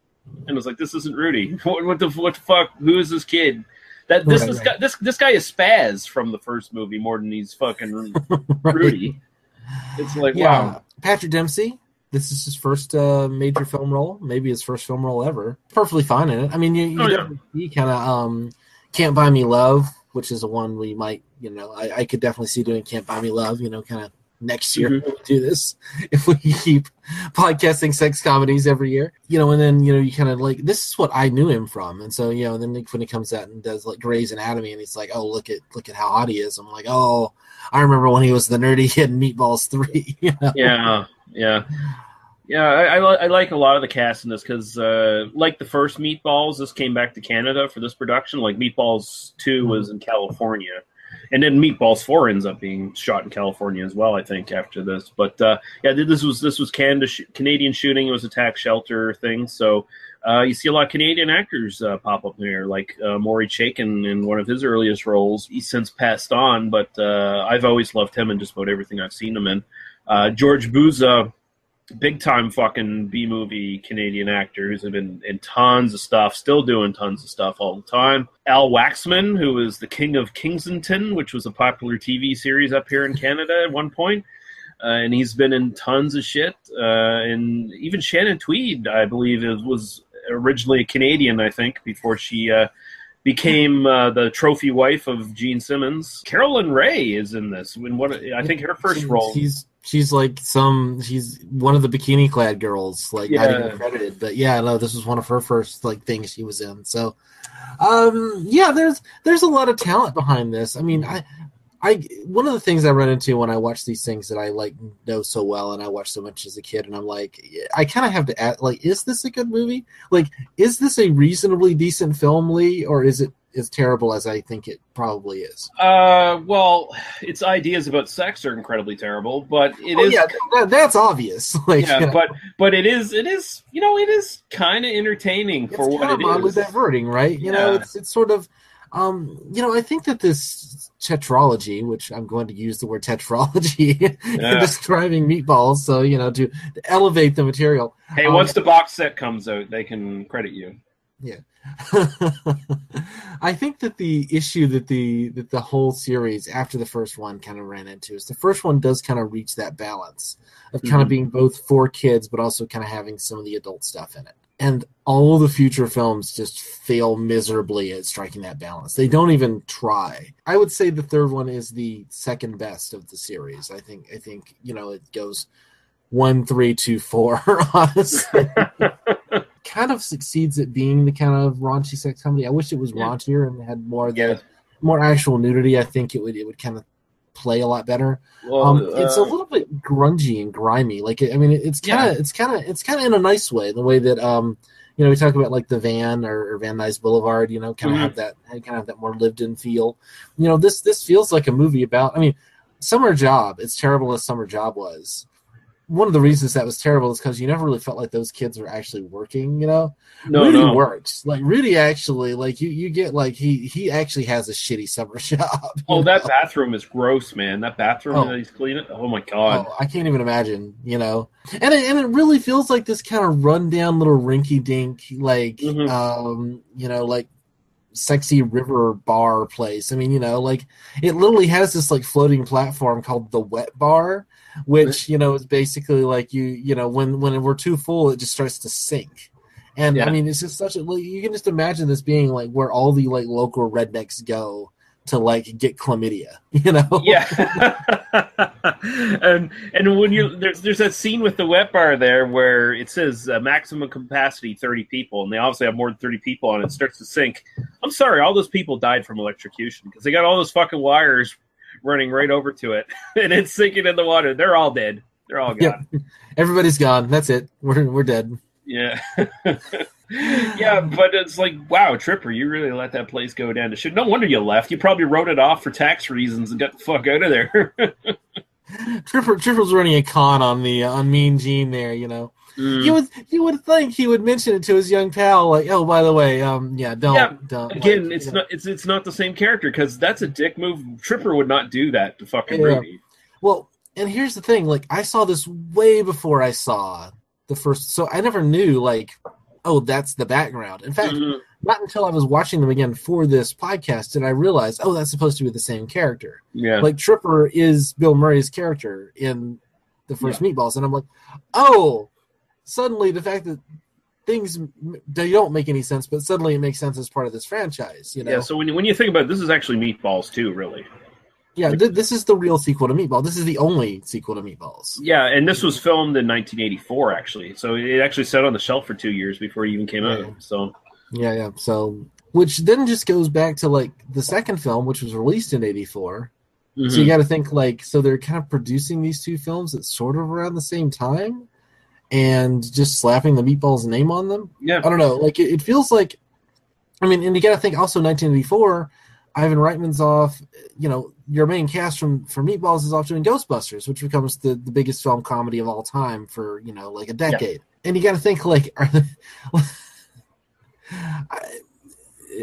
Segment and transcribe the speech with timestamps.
[0.48, 1.58] and it's like this isn't Rudy.
[1.64, 2.72] What, what the what the fuck?
[2.80, 3.64] Who is this kid?
[4.10, 4.66] That this Right, this right.
[4.66, 7.92] guy this this guy is Spaz from the first movie more than he's fucking
[8.64, 9.20] Rudy.
[9.98, 10.82] It's like yeah, wow.
[11.02, 11.78] Patrick Dempsey.
[12.12, 15.58] This is his first uh, major film role, maybe his first film role ever.
[15.74, 16.54] Perfectly fine in it.
[16.54, 17.18] I mean, you, you Oh, yeah.
[17.18, 18.52] definitely see kind of um,
[18.94, 22.22] "Can't Buy Me Love," which is the one we might, you know, I, I could
[22.22, 25.04] definitely see doing "Can't Buy Me Love," you know, kind of next year Mhm.
[25.04, 25.76] when we do this
[26.12, 26.88] if we keep
[27.34, 30.60] podcasting sex comedies every year, you know, and then you know you kind of like
[30.60, 33.08] this is what I knew him from, and so you know, and then when he
[33.08, 35.96] comes out and does like Grey's Anatomy, and he's like, oh look at look at
[35.96, 36.58] how hot he is.
[36.58, 37.34] I'm like, oh,
[37.74, 40.16] I remember when he was the nerdy kid in Meatballs Three.
[40.22, 40.54] You know?
[40.56, 41.64] Yeah, yeah,
[42.48, 42.64] yeah.
[42.64, 45.60] I, I, li- I like a lot of the cast in this because, uh, like
[45.60, 48.40] the first Meatballs, this came back to Canada for this production.
[48.40, 50.82] Like Meatballs Two was in California,
[51.32, 54.16] and then Meatballs Four ends up being shot in California as well.
[54.16, 58.08] I think after this, but uh, yeah, this was this was Canada sh- Canadian shooting.
[58.08, 59.88] It was a tax shelter thing, so.
[60.28, 63.48] Uh, you see a lot of Canadian actors uh, pop up there, like uh, Maury
[63.48, 65.48] Chaykin in one of his earliest roles.
[65.48, 69.14] He's since passed on, but uh, I've always loved him in just about everything I've
[69.14, 69.64] seen him in.
[70.08, 71.34] Uh, George Buza,
[72.00, 76.94] big time fucking B movie Canadian actor who's been in tons of stuff, still doing
[76.94, 78.28] tons of stuff all the time.
[78.46, 82.88] Al Waxman, who was the king of Kensington, which was a popular TV series up
[82.90, 84.26] here in Canada at one point.
[84.84, 86.56] Uh, and he's been in tons of shit.
[86.78, 92.16] Uh, and even Shannon Tweed, I believe, is, was originally a Canadian, I think, before
[92.18, 92.68] she uh,
[93.28, 96.22] became uh, the trophy wife of Gene Simmons.
[96.26, 97.76] Caroline Rhea is in this.
[97.76, 99.34] In what I think her first She's- role.
[99.34, 103.66] She's she's like some she's one of the bikini clad girls, like not Yeah.
[103.66, 104.18] even credited.
[104.18, 106.86] But yeah, no, this was one of her first like things she was in.
[106.86, 107.18] So
[107.82, 110.78] um yeah, there's there's a lot of talent behind this.
[110.78, 111.26] I mean, I
[111.82, 114.50] I one of the things I run into when I watch these things that I
[114.50, 114.74] like
[115.06, 117.44] know so well and I watched so much as a kid and I'm like
[117.76, 119.86] I kind of have to ask like is this a good movie?
[120.12, 124.42] Like is this a reasonably decent film, Lee, or is it as terrible as I
[124.42, 125.70] think it probably is?
[125.80, 130.14] Uh, well, its ideas about sex are incredibly terrible, but it is.
[130.14, 131.56] Oh, yeah, that, that's obvious.
[131.68, 132.14] Like, yeah, you know.
[132.14, 136.02] but but it is it is you know it is kind of entertaining for what
[136.02, 137.38] kind of it diverting, right?
[137.38, 138.48] You know, it's it's sort of,
[138.92, 143.04] um, you know, I think that this tetralogy, which I'm going to use the word
[143.04, 144.54] tetralogy Yeah.
[144.54, 147.96] in describing meatballs, so you know, to, to elevate the material.
[148.16, 150.78] Hey, Um, once the box set comes out, they can credit you.
[151.22, 151.38] yeah.
[153.42, 157.40] I think that the issue that the that the whole series after the first one
[157.40, 160.38] kind of ran into is the first one does kind of reach that balance
[160.74, 161.10] of kind of Mhm.
[161.10, 164.26] being both for kids but also kind of having some of the adult stuff in
[164.28, 164.36] it.
[164.60, 168.96] And all the future films just fail miserably at striking that balance.
[168.96, 170.34] They don't even try.
[170.48, 173.70] I would say the third one is the second best of the series.
[173.70, 175.46] I think I think, you know, it goes
[176.10, 177.42] one, three, two, four,
[177.74, 178.50] honestly.
[179.64, 182.48] kind of succeeds at being the kind of raunchy sex comedy.
[182.48, 183.04] I wish it was Yeah.
[183.04, 184.42] raunchier and had more of the
[184.82, 185.78] more actual nudity.
[185.78, 186.86] I think it would it would kind of
[187.38, 188.20] play a lot better.
[188.46, 191.02] Well, um, it's a uh, little bit grungy and grimy.
[191.02, 192.20] Like I mean, it's kind of Yeah.
[192.20, 193.72] it's kind of it's kind of in a nice way.
[193.72, 194.58] The way that um
[194.96, 197.52] you know we talk about like the Van or, or Van Nuys Boulevard.
[197.52, 198.04] You know, kind of Mhm.
[198.04, 199.96] have that kind of have that more lived in feel.
[200.38, 202.18] You know, this this feels like a movie about.
[202.18, 202.36] I mean,
[202.80, 203.60] Summer Job.
[203.60, 205.28] It's terrible as Summer Job was.
[205.88, 208.30] One of the reasons that was terrible is because you never really felt like those
[208.30, 209.62] kids were actually working.
[209.62, 209.96] You know,
[210.28, 210.74] No, Rudy no.
[210.74, 211.26] works.
[211.26, 215.16] Like Rudy actually, like you, you get like he he actually has a shitty summer
[215.18, 215.48] job.
[215.88, 216.04] Oh, know?
[216.04, 217.62] that bathroom is gross, man.
[217.62, 218.28] That bathroom Oh.
[218.28, 218.84] that he's cleaning.
[218.90, 219.66] Oh my god.
[219.70, 221.30] Oh, I can't even imagine, you know.
[221.54, 225.58] And it, and it really feels like this kind of rundown little rinky dink, like
[225.58, 225.90] Mhm.
[225.90, 227.30] um, you know, like
[227.94, 229.92] sexy river bar place.
[229.92, 230.66] I mean, you know, like
[231.02, 234.28] it literally has this like floating platform called the wet bar,
[234.66, 238.18] which you know is basically like you, you know, when when we're too full, it
[238.18, 239.32] just starts to sink.
[239.78, 240.06] And Yeah.
[240.08, 242.92] I mean, it's just such a you can just imagine this being like where all
[242.92, 244.72] the like local rednecks go
[245.08, 247.02] to like get chlamydia, you know?
[247.04, 247.26] Yeah,
[249.22, 252.90] and and when you there's there's that scene with the wet bar there where it
[252.90, 256.62] says uh, maximum capacity thirty people, and they obviously have more than thirty people on
[256.62, 256.66] it.
[256.66, 257.44] it starts to sink.
[257.84, 261.36] I'm sorry, all those people died from electrocution because they got all those fucking wires
[261.88, 262.86] running right over to it,
[263.16, 264.34] and it's sinking in the water.
[264.34, 265.02] They're all dead.
[265.28, 265.88] They're all gone.
[265.92, 266.02] Yep.
[266.38, 267.10] Everybody's gone.
[267.10, 267.50] That's it.
[267.62, 268.38] We're we're dead.
[268.66, 269.00] Yeah.
[270.10, 273.94] yeah, but it's like, wow, Tripper, you really let that place go down to shit.
[273.94, 274.70] No wonder you left.
[274.72, 277.74] You probably wrote it off for tax reasons and got the fuck out of there.
[279.06, 281.94] Tripper Tripper's running a con on the uh, on Mean Gene there.
[281.94, 282.84] You know, Mm.
[282.84, 285.86] you would you would think he would mention it to his young pal, like, oh,
[285.86, 288.40] by the way, um, yeah, don't Yeah, don't Again, like, it's you know.
[288.42, 290.84] not it's it's not the same character because that's a dick move.
[291.02, 292.68] Tripper would not do that to fucking Yeah.
[292.78, 293.00] Rudy.
[293.42, 297.12] Well, and here's the thing: like, I saw this way before I saw
[297.48, 299.12] the first, so I never knew like,
[299.64, 300.82] oh, that's the background.
[300.82, 301.40] In fact, Mhm.
[301.64, 305.12] not until I was watching them again for this podcast did I realize, oh, that's
[305.12, 306.42] supposed to be the same character.
[306.54, 306.80] Yeah.
[306.82, 309.60] Like Tripper is Bill Murray's character in
[310.08, 311.04] the first Meatballs, and I'm like,
[311.54, 312.10] oh,
[312.68, 313.60] suddenly the fact that
[314.26, 314.60] things
[315.08, 318.14] they don't make any sense, but suddenly it makes sense as part of this franchise.
[318.16, 320.32] You know, Yeah, so when you, when you think about it, this is actually Meatballs
[320.32, 320.86] too, really.
[321.56, 323.24] yeah, th- this is the real sequel to Meatball.
[323.24, 325.00] This is the only sequel to Meatballs.
[325.02, 327.56] Yeah, and this was filmed in 1984, actually.
[327.56, 330.36] So it actually sat on the shelf for two years before it even came out.
[330.40, 330.74] So
[331.14, 331.50] Yeah, yeah.
[331.56, 335.64] So, which then just goes back to like the second film, which was released in
[335.64, 336.32] '84.
[336.76, 336.98] So Mhm.
[336.98, 340.16] you got to think like, so they're kind of producing these two films at sort
[340.18, 341.48] of around the same time,
[342.12, 344.50] and just slapping the Meatballs name on them.
[344.62, 345.16] Yeah, I don't know.
[345.16, 346.16] Like it, it feels like,
[347.02, 348.90] I mean, and you got to think also 1984.
[349.36, 350.42] Ivan Reitman's off.
[350.80, 354.56] You know, your main cast from for Meatballs is off doing Ghostbusters, which becomes the,
[354.56, 357.62] the biggest film comedy of all time for you know like a decade.
[357.84, 359.06] And you got to think like, are the,
[360.92, 361.60] I-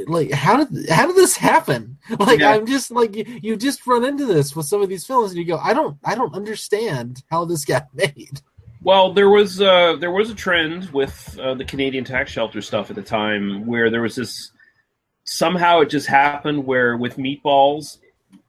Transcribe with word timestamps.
like 0.06 0.30
how 0.32 0.64
did 0.64 0.88
how 0.88 1.06
did 1.06 1.16
this 1.16 1.36
happen? 1.36 1.98
Like 2.18 2.40
Yeah. 2.40 2.50
I'm 2.50 2.66
just 2.66 2.90
like 2.90 3.14
you, 3.16 3.24
you 3.42 3.56
just 3.56 3.86
run 3.86 4.04
into 4.04 4.26
this 4.26 4.54
with 4.54 4.66
some 4.66 4.82
of 4.82 4.88
these 4.88 5.06
films, 5.06 5.30
and 5.30 5.38
you 5.38 5.44
go, 5.46 5.56
I 5.58 5.72
don't 5.72 5.96
I 6.04 6.14
don't 6.14 6.34
understand 6.34 7.22
how 7.30 7.44
this 7.44 7.64
got 7.64 7.88
made. 7.94 8.40
Well, 8.84 9.14
there 9.14 9.30
was 9.30 9.62
uh, 9.62 9.96
there 9.96 10.10
was 10.10 10.28
a 10.28 10.34
trend 10.34 10.90
with 10.90 11.38
uh, 11.40 11.54
the 11.54 11.64
Canadian 11.64 12.04
tax 12.04 12.30
shelter 12.30 12.60
stuff 12.60 12.90
at 12.90 12.96
the 12.96 13.02
time 13.02 13.64
where 13.64 13.88
there 13.88 14.02
was 14.02 14.16
this 14.16 14.52
somehow 15.24 15.80
it 15.80 15.88
just 15.88 16.06
happened 16.06 16.66
where 16.66 16.98
with 16.98 17.16
meatballs 17.16 17.98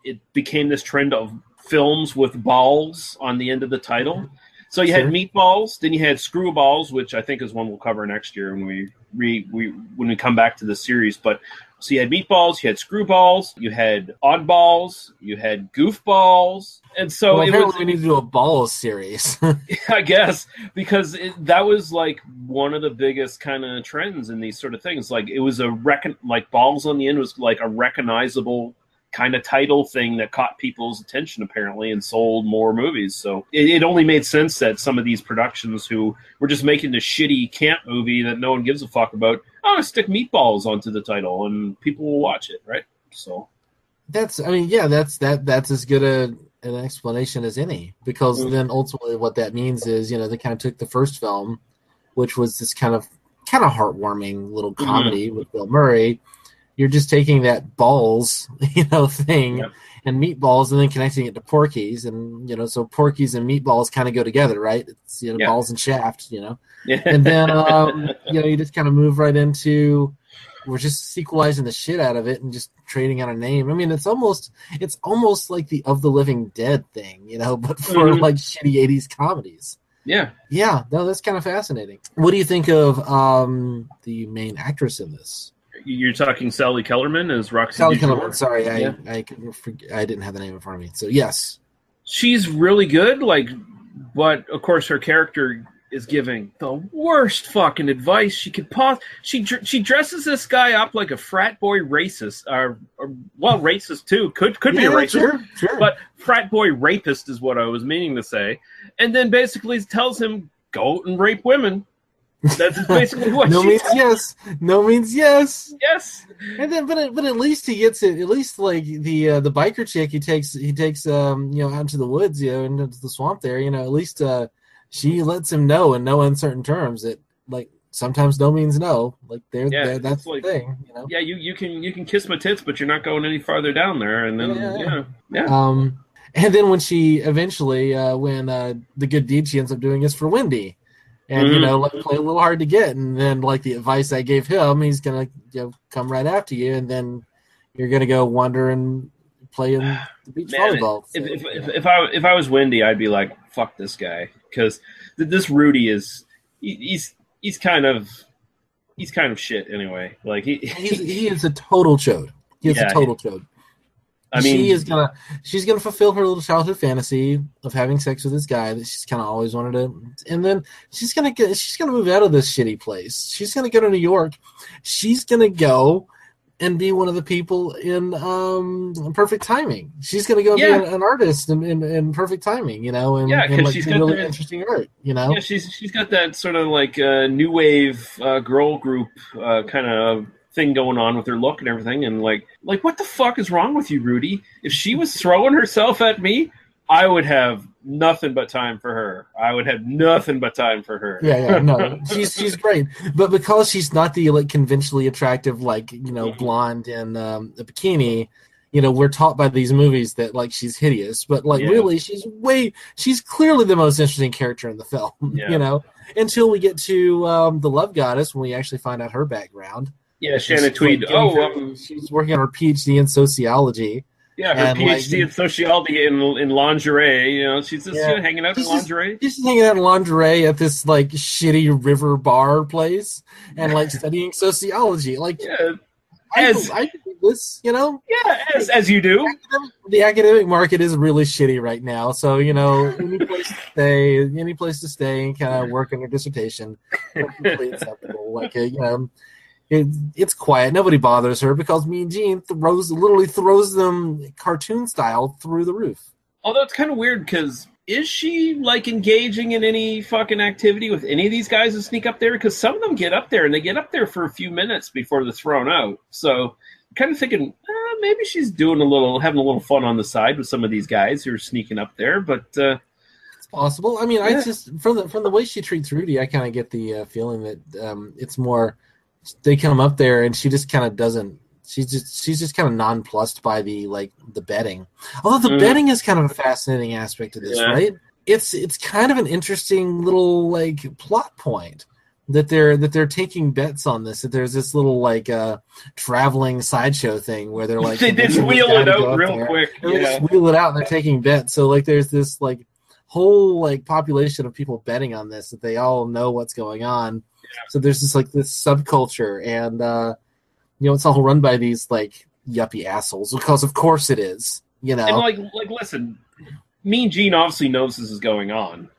it 0.03 0.19
became 0.33 0.67
this 0.67 0.83
trend 0.83 1.13
of 1.13 1.33
films 1.57 2.17
with 2.17 2.43
balls 2.43 3.15
on 3.21 3.37
the 3.37 3.49
end 3.49 3.63
of 3.63 3.69
the 3.69 3.77
title. 3.77 4.29
So 4.69 4.81
you 4.81 4.91
had 4.91 5.05
meatballs, 5.05 5.79
then 5.79 5.93
you 5.93 5.99
had 5.99 6.17
screwballs, 6.17 6.91
which 6.91 7.13
I 7.13 7.21
think 7.21 7.41
is 7.41 7.53
one 7.53 7.69
we'll 7.69 7.77
cover 7.77 8.05
next 8.05 8.35
year 8.35 8.53
when 8.53 8.65
we 8.65 8.89
re, 9.15 9.47
we 9.53 9.69
when 9.95 10.09
we 10.09 10.17
come 10.17 10.35
back 10.35 10.57
to 10.57 10.65
the 10.65 10.75
series. 10.75 11.15
But 11.15 11.39
so 11.79 11.93
you 11.93 11.99
had 11.99 12.09
meatballs, 12.09 12.63
you 12.63 12.69
had 12.69 12.77
screwballs, 12.77 13.53
you 13.57 13.69
had 13.71 14.15
oddballs, 14.23 15.11
you 15.19 15.37
had 15.37 15.71
goofballs, 15.73 16.81
and 16.97 17.11
so 17.11 17.37
well, 17.37 17.65
was 17.67 17.75
we 17.77 17.85
need 17.85 17.97
to 17.97 18.03
do 18.03 18.15
a 18.15 18.21
balls 18.21 18.71
series. 18.71 19.37
I 19.89 20.01
guess 20.01 20.47
because 20.73 21.15
it, 21.15 21.33
that 21.45 21.61
was 21.61 21.91
like 21.91 22.21
one 22.47 22.73
of 22.73 22.81
the 22.81 22.89
biggest 22.89 23.39
kind 23.39 23.65
of 23.65 23.83
trends 23.83 24.29
in 24.29 24.39
these 24.39 24.59
sort 24.59 24.73
of 24.73 24.81
things. 24.81 25.11
Like 25.11 25.29
it 25.29 25.39
was 25.39 25.59
a 25.59 25.69
recon 25.69 26.15
like 26.23 26.49
balls 26.51 26.85
on 26.85 26.97
the 26.97 27.07
end 27.07 27.19
was 27.19 27.37
like 27.37 27.59
a 27.61 27.67
recognizable 27.67 28.73
kind 29.15 29.33
of 29.33 29.43
title 29.43 29.85
thing 29.85 30.17
that 30.17 30.31
caught 30.31 30.57
people's 30.57 30.99
attention 30.99 31.41
apparently 31.41 31.91
and 31.91 32.03
sold 32.03 32.45
more 32.45 32.73
movies. 32.73 33.15
So 33.15 33.45
it, 33.53 33.69
it 33.69 33.81
only 33.83 34.03
made 34.03 34.25
sense 34.25 34.59
that 34.59 34.77
some 34.77 34.99
of 34.99 35.05
these 35.05 35.21
productions 35.21 35.87
who 35.87 36.15
were 36.39 36.47
just 36.47 36.65
making 36.65 36.93
a 36.95 36.97
shitty 36.97 37.49
camp 37.53 37.79
movie 37.87 38.21
that 38.23 38.39
no 38.39 38.51
one 38.51 38.63
gives 38.63 38.81
a 38.81 38.87
fuck 38.89 39.13
about, 39.13 39.39
oh, 39.63 39.79
stick 39.79 40.07
meatballs 40.07 40.65
onto 40.65 40.91
the 40.91 41.01
title 41.01 41.45
and 41.45 41.79
people 41.79 42.03
will 42.05 42.19
watch 42.19 42.49
it, 42.49 42.61
right? 42.65 42.83
So 43.11 43.47
That's 44.09 44.41
I 44.41 44.51
mean, 44.51 44.67
yeah, 44.67 44.87
that's 44.87 45.17
that 45.19 45.45
that's 45.45 45.71
as 45.71 45.85
good 45.85 46.03
a 46.03 46.35
an 46.67 46.75
explanation 46.83 47.45
as 47.45 47.57
any 47.57 47.93
because 48.03 48.43
Mhm. 48.43 48.51
then 48.51 48.69
ultimately 48.69 49.15
what 49.15 49.35
that 49.35 49.53
means 49.53 49.87
is 49.87 50.11
you 50.11 50.17
know 50.17 50.27
they 50.27 50.37
kind 50.37 50.51
of 50.53 50.59
took 50.59 50.77
the 50.77 50.85
first 50.87 51.19
film, 51.19 51.59
which 52.15 52.37
was 52.37 52.59
this 52.59 52.73
kind 52.73 52.93
of 52.93 53.07
kind 53.49 53.63
of 53.63 53.71
heartwarming 53.71 54.51
little 54.51 54.73
Mhm. 54.73 54.85
comedy 54.85 55.31
with 55.31 55.49
Bill 55.53 55.67
Murray. 55.67 56.19
You're 56.77 56.89
just 56.89 57.09
taking 57.09 57.43
that 57.43 57.75
balls, 57.77 58.49
you 58.75 58.85
know, 58.91 59.07
thing 59.07 59.57
Yep. 59.59 59.71
and 60.05 60.21
meatballs 60.21 60.71
and 60.71 60.79
then 60.79 60.89
connecting 60.89 61.25
it 61.25 61.33
to 61.35 61.41
Porky's 61.41 62.05
and 62.05 62.49
you 62.49 62.55
know 62.55 62.65
so 62.65 62.85
Porky's 62.85 63.33
and 63.35 63.49
meatballs 63.49 63.91
kind 63.91 64.07
of 64.07 64.13
go 64.13 64.23
together, 64.23 64.59
right? 64.59 64.85
It's 64.87 65.23
you 65.23 65.31
know 65.33 65.39
Yeah. 65.39 65.47
balls 65.47 65.69
and 65.69 65.79
shaft, 65.79 66.31
you 66.31 66.41
know 66.41 66.59
yeah. 66.85 67.01
and 67.05 67.23
then 67.23 67.49
um, 67.71 68.09
you 68.29 68.41
know 68.41 68.45
you 68.47 68.57
just 68.57 68.73
kind 68.73 68.87
of 68.87 68.93
move 68.93 69.19
right 69.19 69.35
into 69.35 70.13
we're 70.67 70.79
just 70.79 71.13
sequelizing 71.13 71.63
the 71.63 71.71
shit 71.71 71.99
out 71.99 72.15
of 72.15 72.27
it 72.27 72.41
and 72.41 72.51
just 72.51 72.71
trading 72.87 73.21
out 73.21 73.29
a 73.29 73.33
name. 73.35 73.69
I 73.69 73.75
mean, 73.75 73.91
it's 73.91 74.07
almost 74.07 74.51
it's 74.81 74.97
almost 75.03 75.51
like 75.51 75.67
the 75.67 75.83
of 75.85 76.01
the 76.01 76.09
living 76.09 76.47
dead 76.55 76.83
thing, 76.91 77.21
you 77.29 77.37
know, 77.37 77.55
but 77.65 77.79
for 77.79 77.93
Mhm. 78.09 78.19
like 78.19 78.35
shitty 78.35 78.73
'80s 78.75 79.07
comedies. 79.15 79.77
yeah. 80.05 80.31
Yeah, 80.49 80.83
no, 80.91 81.05
that's 81.05 81.21
kind 81.21 81.37
of 81.37 81.43
fascinating. 81.43 81.99
What 82.15 82.31
do 82.31 82.37
you 82.37 82.43
think 82.43 82.67
of 82.67 82.99
um, 83.09 83.89
the 84.03 84.25
main 84.27 84.57
actress 84.57 84.99
in 84.99 85.11
this? 85.11 85.51
You're 85.85 86.13
talking 86.13 86.51
Sally 86.51 86.83
Kellerman 86.83 87.31
as 87.31 87.51
Roxy 87.51 87.77
Sally 87.77 87.95
Dujour? 87.95 87.99
Kellerman. 87.99 88.33
Sorry, 88.33 88.69
I 88.69 88.77
Yeah. 88.79 88.95
I 89.07 89.21
couldn't 89.21 89.55
I 89.93 90.05
didn't 90.05 90.23
have 90.23 90.33
the 90.33 90.39
name 90.39 90.53
in 90.53 90.59
front 90.59 90.75
of 90.75 90.81
me. 90.81 90.91
So 90.93 91.07
yes, 91.07 91.59
she's 92.05 92.47
really 92.47 92.85
good 92.85 93.21
like 93.21 93.49
but 94.13 94.47
of 94.49 94.61
course 94.61 94.87
her 94.87 94.99
character 94.99 95.65
is 95.91 96.05
giving 96.05 96.51
the 96.59 96.73
worst 96.91 97.47
fucking 97.47 97.89
advice 97.89 98.33
she 98.33 98.51
could 98.51 98.69
pos 98.69 98.99
she 99.21 99.43
she 99.45 99.79
dresses 99.79 100.25
this 100.25 100.45
guy 100.45 100.73
up 100.73 100.93
like 100.93 101.11
a 101.11 101.17
frat 101.17 101.59
boy 101.59 101.79
racist 101.79 102.43
or, 102.47 102.79
or 102.97 103.13
well 103.37 103.59
racist 103.59 104.05
too 104.05 104.29
could 104.31 104.59
could 104.59 104.75
be 104.75 104.85
a 104.85 104.91
racist 104.91 105.11
sure, 105.11 105.43
sure. 105.57 105.79
but 105.79 105.97
frat 106.15 106.49
boy 106.51 106.71
rapist 106.71 107.29
is 107.29 107.41
what 107.41 107.57
I 107.57 107.65
was 107.65 107.83
meaning 107.83 108.15
to 108.15 108.23
say 108.23 108.59
and 108.99 109.15
then 109.15 109.29
basically 109.29 109.79
tells 109.81 110.21
him 110.21 110.49
go 110.71 110.97
out 110.97 111.05
and 111.05 111.19
rape 111.19 111.43
women 111.43 111.85
that's 112.57 112.85
basically 112.87 113.31
what 113.31 113.49
no 113.55 113.63
means 113.63 113.81
said. 113.81 113.95
yes, 113.95 114.35
no 114.61 114.83
means 114.87 115.13
yes. 115.15 115.73
yes 115.81 116.25
And 116.59 116.71
then, 116.71 116.85
but 116.85 116.97
at- 116.97 117.13
but 117.15 117.25
at 117.25 117.35
least 117.37 117.65
he 117.67 117.75
gets 117.77 118.03
it. 118.03 118.19
At 118.19 118.29
least 118.29 118.59
like 118.59 118.83
the 118.85 119.29
uh, 119.31 119.39
the 119.39 119.51
biker 119.51 119.87
chick, 119.87 120.11
he 120.11 120.19
takes 120.19 120.53
he 120.53 120.71
takes 120.73 121.05
um 121.07 121.51
you 121.53 121.63
know 121.67 121.73
out 121.73 121.81
into 121.81 121.97
the 121.97 122.07
woods, 122.07 122.41
you 122.41 122.51
know, 122.51 122.63
into 122.63 122.99
the 123.01 123.09
swamp 123.09 123.41
there. 123.41 123.59
You 123.59 123.71
know, 123.71 123.81
at 123.83 123.91
least 123.91 124.21
uh 124.21 124.47
she 124.89 125.21
lets 125.23 125.51
him 125.51 125.65
know 125.67 125.93
in 125.95 126.03
no 126.03 126.21
uncertain 126.21 126.63
terms 126.63 127.01
that 127.03 127.19
like 127.49 127.69
sometimes 127.91 128.39
no 128.39 128.51
means 128.51 128.77
no. 128.79 129.17
Like 129.27 129.41
there, 129.51 129.67
Yeah, 129.71 129.97
that's 129.97 130.25
like- 130.25 130.43
the 130.43 130.49
thing. 130.49 130.77
You 130.87 130.93
know. 130.93 131.07
yeah 131.09 131.19
you 131.19 131.35
you 131.37 131.53
can 131.55 131.81
you 131.83 131.91
can 131.93 132.05
kiss 132.05 132.27
my 132.29 132.37
tits 132.37 132.61
but 132.61 132.79
you're 132.79 132.87
not 132.87 133.03
going 133.03 133.25
any 133.25 133.39
farther 133.39 133.71
down 133.73 133.99
there 133.99 134.25
and 134.25 134.39
then 134.39 134.55
Yeah. 134.55 134.77
yeah 134.77 135.03
yeah, 135.31 135.45
Um, 135.45 135.99
and 136.35 136.53
then 136.53 136.69
when 136.69 136.79
she 136.81 137.17
eventually, 137.19 137.95
uh, 137.95 138.17
when 138.17 138.49
uh, 138.49 138.73
the 138.97 139.07
good 139.07 139.25
deed 139.25 139.47
she 139.47 139.57
ends 139.57 139.71
up 139.71 139.79
doing 139.79 140.03
is 140.03 140.13
for 140.13 140.27
Wendy, 140.27 140.75
and 141.29 141.47
you 141.47 141.55
Mhm. 141.55 141.61
know, 141.61 141.79
like 141.79 141.91
play 141.93 142.17
a 142.17 142.21
little 142.21 142.39
hard 142.39 142.59
to 142.59 142.65
get, 142.65 142.95
and 142.95 143.17
then 143.19 143.41
like 143.41 143.63
the 143.63 143.73
advice 143.73 144.11
I 144.13 144.21
gave 144.21 144.47
him, 144.47 144.81
he's 144.81 145.01
gonna 145.01 145.27
you 145.51 145.61
know, 145.61 145.71
come 145.89 146.11
right 146.11 146.25
after 146.25 146.55
you, 146.55 146.73
and 146.73 146.89
then 146.89 147.25
you're 147.75 147.89
gonna 147.89 148.05
go 148.05 148.25
wander 148.25 148.69
and 148.69 149.09
play 149.51 149.73
in 149.75 149.81
the 150.25 150.31
beach 150.31 150.51
Man, 150.51 150.73
volleyball. 150.75 151.03
if, 151.13 151.25
if, 151.25 151.45
if, 151.45 151.67
if 151.69 151.85
I 151.85 152.05
if 152.13 152.25
I 152.25 152.33
was 152.33 152.49
Wendy, 152.49 152.83
I'd 152.83 152.97
be 152.99 153.07
like, 153.07 153.35
"Fuck 153.51 153.77
this 153.77 153.95
guy," 153.95 154.29
because 154.49 154.79
th- 155.17 155.29
this 155.29 155.49
Rudy 155.49 155.89
is 155.89 156.25
he, 156.61 156.75
he's 156.75 157.15
he's 157.41 157.57
kind 157.57 157.85
of 157.85 158.09
he's 158.97 159.11
kind 159.11 159.31
of 159.31 159.39
shit 159.39 159.67
anyway. 159.71 160.15
Like 160.23 160.43
he, 160.45 160.57
He's, 160.57 160.99
he 160.99 161.27
is 161.27 161.43
a 161.43 161.49
total 161.51 161.97
chode. 161.97 162.31
He 162.61 162.69
is 162.69 162.77
Yeah, 162.77 162.89
a 162.89 162.93
total 162.93 163.15
chode. 163.15 163.45
I 164.35 164.41
mean, 164.41 164.57
she 164.57 164.71
is 164.71 164.83
gonna 164.83 165.11
she's 165.43 165.65
gonna 165.65 165.79
fulfill 165.79 166.11
her 166.13 166.25
little 166.25 166.41
childhood 166.41 166.77
fantasy 166.77 167.41
of 167.63 167.73
having 167.73 167.99
sex 167.99 168.23
with 168.23 168.33
this 168.33 168.45
guy 168.45 168.73
that 168.73 168.85
she's 168.85 169.05
kind 169.05 169.21
of 169.21 169.27
always 169.27 169.53
wanted 169.55 169.73
to, 169.73 170.03
and 170.31 170.43
then 170.43 170.63
she's 170.91 171.13
gonna 171.13 171.31
get 171.31 171.55
she's 171.57 171.77
gonna 171.77 171.91
move 171.91 172.07
out 172.07 172.23
of 172.23 172.31
this 172.31 172.51
shitty 172.55 172.79
place. 172.79 173.31
She's 173.33 173.53
gonna 173.53 173.69
go 173.69 173.79
to 173.79 173.89
New 173.89 173.97
York. 173.97 174.33
She's 174.83 175.23
gonna 175.25 175.49
go 175.49 176.07
and 176.61 176.79
be 176.79 176.93
one 176.93 177.09
of 177.09 177.15
the 177.15 177.21
people 177.21 177.73
in 177.73 178.13
um 178.13 178.93
Perfect 179.13 179.43
Timing. 179.43 179.91
She's 179.99 180.25
gonna 180.25 180.41
go 180.43 180.55
Yeah. 180.55 180.77
be 180.79 180.85
an, 180.85 180.93
an 180.95 181.03
artist 181.03 181.49
in, 181.49 181.63
in, 181.63 181.83
in 181.83 182.13
Perfect 182.13 182.43
Timing, 182.43 182.81
you 182.83 182.93
know, 182.93 183.17
and, 183.17 183.29
Yeah, 183.29 183.43
and 183.43 183.63
like 183.65 183.73
she's 183.73 183.85
got 183.85 183.95
really 183.99 184.15
the- 184.15 184.25
interesting 184.25 184.63
art, 184.69 184.87
you 185.03 185.13
know. 185.13 185.33
yeah, 185.33 185.41
she's 185.41 185.69
she's 185.73 185.91
got 185.91 186.09
that 186.11 186.33
sort 186.35 186.55
of 186.55 186.67
like 186.67 186.97
uh, 186.97 187.27
new 187.27 187.51
wave 187.51 188.09
uh, 188.21 188.39
girl 188.39 188.77
group 188.77 189.09
uh, 189.37 189.63
kind 189.63 189.85
of 189.87 190.27
thing 190.55 190.73
going 190.73 190.97
on 190.97 191.15
with 191.17 191.27
her 191.27 191.37
look 191.37 191.59
and 191.59 191.67
everything, 191.67 192.05
and 192.05 192.21
like 192.21 192.47
like 192.63 192.83
what 192.83 192.97
the 192.97 193.03
fuck 193.03 193.37
is 193.37 193.51
wrong 193.51 193.75
with 193.75 193.91
you, 193.91 194.01
Rudy? 194.01 194.41
If 194.63 194.71
she 194.73 194.95
was 194.95 195.13
throwing 195.15 195.53
herself 195.53 196.01
at 196.01 196.21
me, 196.21 196.51
I 196.89 197.05
would 197.07 197.25
have 197.25 197.67
nothing 197.83 198.33
but 198.33 198.49
time 198.49 198.79
for 198.79 198.93
her. 198.93 199.27
I 199.39 199.53
would 199.53 199.67
have 199.67 199.85
nothing 199.85 200.39
but 200.39 200.55
time 200.55 200.81
for 200.81 200.97
her. 200.97 201.19
Yeah, 201.21 201.37
yeah, 201.37 201.59
no, 201.59 201.99
she's 202.11 202.33
she's 202.33 202.55
great, 202.55 202.87
but 203.15 203.29
because 203.31 203.69
she's 203.69 203.93
not 203.93 204.13
the 204.13 204.31
like 204.31 204.49
conventionally 204.49 205.07
attractive, 205.07 205.61
like 205.61 205.91
you 205.91 206.11
know, 206.11 206.31
blonde 206.31 206.87
in 206.87 207.15
um, 207.17 207.53
a 207.59 207.63
bikini, 207.63 208.29
you 208.71 208.81
know, 208.81 208.91
we're 208.91 209.07
taught 209.09 209.37
by 209.37 209.47
these 209.47 209.71
movies 209.73 210.15
that 210.15 210.35
like 210.35 210.51
she's 210.51 210.77
hideous, 210.77 211.25
but 211.25 211.45
like 211.45 211.61
Yeah. 211.61 211.69
really, 211.69 211.97
she's 211.97 212.25
way, 212.25 212.73
she's 212.97 213.21
clearly 213.21 213.65
the 213.65 213.75
most 213.75 213.99
interesting 213.99 214.31
character 214.31 214.69
in 214.69 214.77
the 214.77 214.83
film, 214.85 215.11
Yeah. 215.33 215.49
you 215.51 215.57
know, 215.59 215.83
until 216.17 216.49
we 216.49 216.59
get 216.59 216.77
to 216.79 217.25
um, 217.27 217.61
the 217.61 217.69
Love 217.69 217.93
Goddess 217.93 218.35
when 218.35 218.41
we 218.41 218.53
actually 218.53 218.79
find 218.79 219.01
out 219.01 219.11
her 219.11 219.25
background. 219.25 219.91
Yeah, 220.31 220.37
Shannon 220.37 220.73
Tweed. 220.73 221.01
like, 221.01 221.11
oh, 221.11 221.35
her- 221.35 221.43
um, 221.53 221.75
she's 221.75 222.09
working 222.11 222.33
on 222.33 222.39
her 222.39 222.47
PhD 222.47 222.99
in 222.99 223.07
sociology. 223.07 224.03
yeah, 224.37 224.53
her 224.53 224.65
and, 224.65 224.79
like, 224.79 224.97
PhD 224.99 225.21
in 225.23 225.31
sociology 225.31 226.05
in 226.05 226.15
in 226.37 226.49
lingerie. 226.49 227.35
You 227.37 227.43
know, 227.45 227.61
she's 227.61 227.85
just 227.85 227.95
Yeah. 227.97 228.09
you 228.11 228.15
know, 228.17 228.21
hanging 228.21 228.45
out 228.45 228.49
in 228.49 228.63
She's 228.63 228.65
just- 228.71 228.89
lingerie. 228.89 229.17
She's 229.21 229.35
just 229.37 229.45
hanging 229.47 229.63
out 229.63 229.77
in 229.77 229.83
lingerie 229.83 230.45
at 230.47 230.57
this 230.57 230.85
like 230.85 231.09
shitty 231.09 231.69
river 231.85 232.17
bar 232.17 232.63
place 232.65 233.23
and 233.57 233.73
like 233.73 233.91
studying 233.99 234.31
sociology. 234.33 235.17
Like, 235.17 235.41
Yeah, 235.43 235.73
I, 236.35 236.45
as- 236.47 236.69
I 236.71 236.85
do 236.85 237.15
this, 237.21 237.61
you 237.63 237.71
know. 237.71 238.01
yeah, 238.09 238.43
as 238.55 238.69
as 238.69 238.89
you 238.89 239.01
do. 239.01 239.25
The 239.89 240.03
academic 240.03 240.47
market 240.47 240.81
is 240.81 240.97
really 240.97 241.23
shitty 241.23 241.61
right 241.61 241.81
now, 241.81 242.11
so 242.11 242.37
you 242.39 242.53
know, 242.53 242.87
any 242.99 243.19
place 243.25 243.47
to 243.47 243.55
stay, 243.71 244.19
any 244.21 244.53
place 244.53 244.79
to 244.81 244.87
stay 244.89 245.23
and 245.23 245.37
kind 245.39 245.63
of 245.63 245.69
work 245.71 245.93
on 245.93 245.99
your 246.01 246.09
dissertation, 246.09 246.77
completely 247.13 247.71
acceptable. 247.71 248.33
Like, 248.33 248.55
uh, 248.55 248.61
you 248.61 248.79
know, 248.79 249.09
it, 249.69 249.87
it's 250.15 250.33
quiet. 250.33 250.73
Nobody 250.73 250.97
bothers 250.97 251.41
her 251.41 251.55
because 251.55 251.85
Mean 251.85 252.09
Gene 252.09 252.41
throws, 252.41 252.91
literally 252.91 253.27
throws 253.27 253.73
them 253.73 254.33
cartoon 254.37 254.87
style 254.87 255.37
through 255.41 255.65
the 255.65 255.73
roof. 255.73 256.11
Although 256.43 256.61
it's 256.61 256.73
kind 256.73 256.91
of 256.91 256.97
weird 256.97 257.25
because 257.25 257.67
is 257.87 258.07
she 258.07 258.55
like 258.55 258.87
engaging 258.87 259.51
in 259.51 259.63
any 259.63 260.01
fucking 260.01 260.41
activity 260.41 260.89
with 260.89 261.03
any 261.03 261.25
of 261.25 261.31
these 261.31 261.47
guys 261.47 261.73
that 261.73 261.83
sneak 261.83 262.05
up 262.05 262.19
there? 262.19 262.33
Because 262.33 262.57
some 262.57 262.75
of 262.75 262.81
them 262.81 262.95
get 262.95 263.13
up 263.13 263.29
there 263.29 263.45
and 263.45 263.53
they 263.53 263.61
get 263.61 263.77
up 263.77 263.91
there 263.91 264.07
for 264.07 264.25
a 264.25 264.29
few 264.29 264.49
minutes 264.51 264.89
before 264.89 265.23
they're 265.23 265.33
thrown 265.33 265.69
out. 265.69 265.99
So, 266.09 266.55
kind 266.95 267.11
of 267.11 267.17
thinking 267.19 267.53
uh, 267.69 267.95
maybe 268.01 268.23
she's 268.25 268.49
doing 268.49 268.81
a 268.81 268.85
little, 268.85 269.19
having 269.19 269.39
a 269.39 269.43
little 269.43 269.59
fun 269.59 269.83
on 269.83 269.97
the 269.97 270.03
side 270.03 270.37
with 270.37 270.47
some 270.47 270.63
of 270.63 270.71
these 270.71 270.87
guys 270.87 271.23
who 271.23 271.33
are 271.33 271.39
sneaking 271.39 271.77
up 271.77 271.95
there. 271.95 272.21
But 272.21 272.57
uh, 272.57 272.77
It's 273.37 273.47
possible. 273.47 273.97
I 273.99 274.05
mean, 274.05 274.21
I 274.21 274.41
just 274.43 274.69
from 274.79 274.95
the 274.95 275.09
from 275.09 275.23
the 275.23 275.29
way 275.29 275.45
she 275.45 275.61
treats 275.61 275.91
Rudy, 275.91 276.19
I 276.19 276.25
kind 276.25 276.47
of 276.47 276.53
get 276.53 276.71
the 276.71 276.95
uh, 276.95 277.05
feeling 277.05 277.43
that 277.43 277.87
um, 277.87 278.13
it's 278.17 278.37
more 278.37 278.77
they 279.43 279.55
come 279.55 279.79
up 279.79 279.97
there 279.97 280.23
and 280.23 280.35
she 280.35 280.49
just 280.49 280.69
kind 280.71 280.85
of 280.85 280.95
doesn't. 280.95 281.39
She's 281.67 281.89
just 281.89 282.23
she's 282.23 282.39
just 282.39 282.55
kind 282.55 282.67
of 282.69 282.75
nonplussed 282.75 283.41
by 283.41 283.61
the 283.63 283.87
like 283.87 284.11
the 284.33 284.41
betting. 284.41 284.85
Although 285.23 285.49
the 285.49 285.55
Mhm. 285.55 285.59
betting 285.59 285.87
is 285.87 286.01
kind 286.01 286.19
of 286.19 286.25
a 286.29 286.33
fascinating 286.33 286.93
aspect 286.93 287.35
of 287.35 287.41
this, 287.41 287.57
Yeah. 287.57 287.65
right? 287.71 287.93
It's 288.27 288.53
it's 288.53 288.77
kind 288.77 289.11
of 289.11 289.17
an 289.17 289.27
interesting 289.27 290.01
little 290.03 290.49
like 290.49 290.97
plot 290.97 291.35
point 291.37 291.85
that 292.29 292.49
they're 292.49 292.75
that 292.77 292.91
they're 292.91 293.05
taking 293.07 293.51
bets 293.51 293.85
on 293.87 294.03
this. 294.03 294.21
That 294.21 294.31
there's 294.31 294.53
this 294.53 294.73
little 294.75 294.99
like 294.99 295.29
uh 295.29 295.57
traveling 295.95 296.61
sideshow 296.61 297.17
thing 297.19 297.51
where 297.51 297.67
they're 297.67 297.81
like 297.81 297.99
they 297.99 298.11
this 298.11 298.37
wheel 298.37 298.69
it 298.69 298.87
out 298.87 299.17
real 299.17 299.35
there. 299.37 299.45
quick. 299.47 299.69
They 299.81 299.99
just 300.01 300.21
wheel 300.31 300.47
it 300.47 300.55
out 300.55 300.69
and 300.69 300.77
they're 300.77 300.87
taking 300.87 301.21
bets. 301.21 301.53
So 301.53 301.67
like 301.67 301.85
there's 301.85 302.09
this 302.09 302.39
like 302.41 302.65
whole 303.07 303.59
like 303.59 303.85
population 303.85 304.45
of 304.45 304.53
people 304.53 304.81
betting 304.85 305.13
on 305.15 305.29
this 305.29 305.49
that 305.51 305.61
they 305.61 305.77
all 305.77 306.05
know 306.07 306.31
what's 306.31 306.53
going 306.53 306.83
on. 306.83 307.23
So 307.69 307.79
there's 307.79 308.01
this 308.01 308.15
like 308.15 308.31
this 308.31 308.51
subculture 308.51 309.45
and 309.45 309.81
uh 309.81 310.15
you 310.79 310.87
know 310.89 310.93
it's 310.93 311.05
all 311.05 311.21
run 311.21 311.41
by 311.41 311.57
these 311.57 311.89
like 311.89 312.27
yuppie 312.49 312.85
assholes 312.85 313.33
because 313.33 313.63
of 313.63 313.73
course 313.73 314.09
it 314.09 314.19
is. 314.19 314.61
You 314.81 314.95
know. 314.95 315.05
And 315.07 315.17
like, 315.17 315.37
like, 315.53 315.69
listen, 315.69 316.19
Mean 316.83 317.09
Gene 317.09 317.33
obviously 317.33 317.69
knows 317.69 317.95
this 317.97 318.11
is 318.11 318.19
going 318.19 318.51
on. 318.51 318.89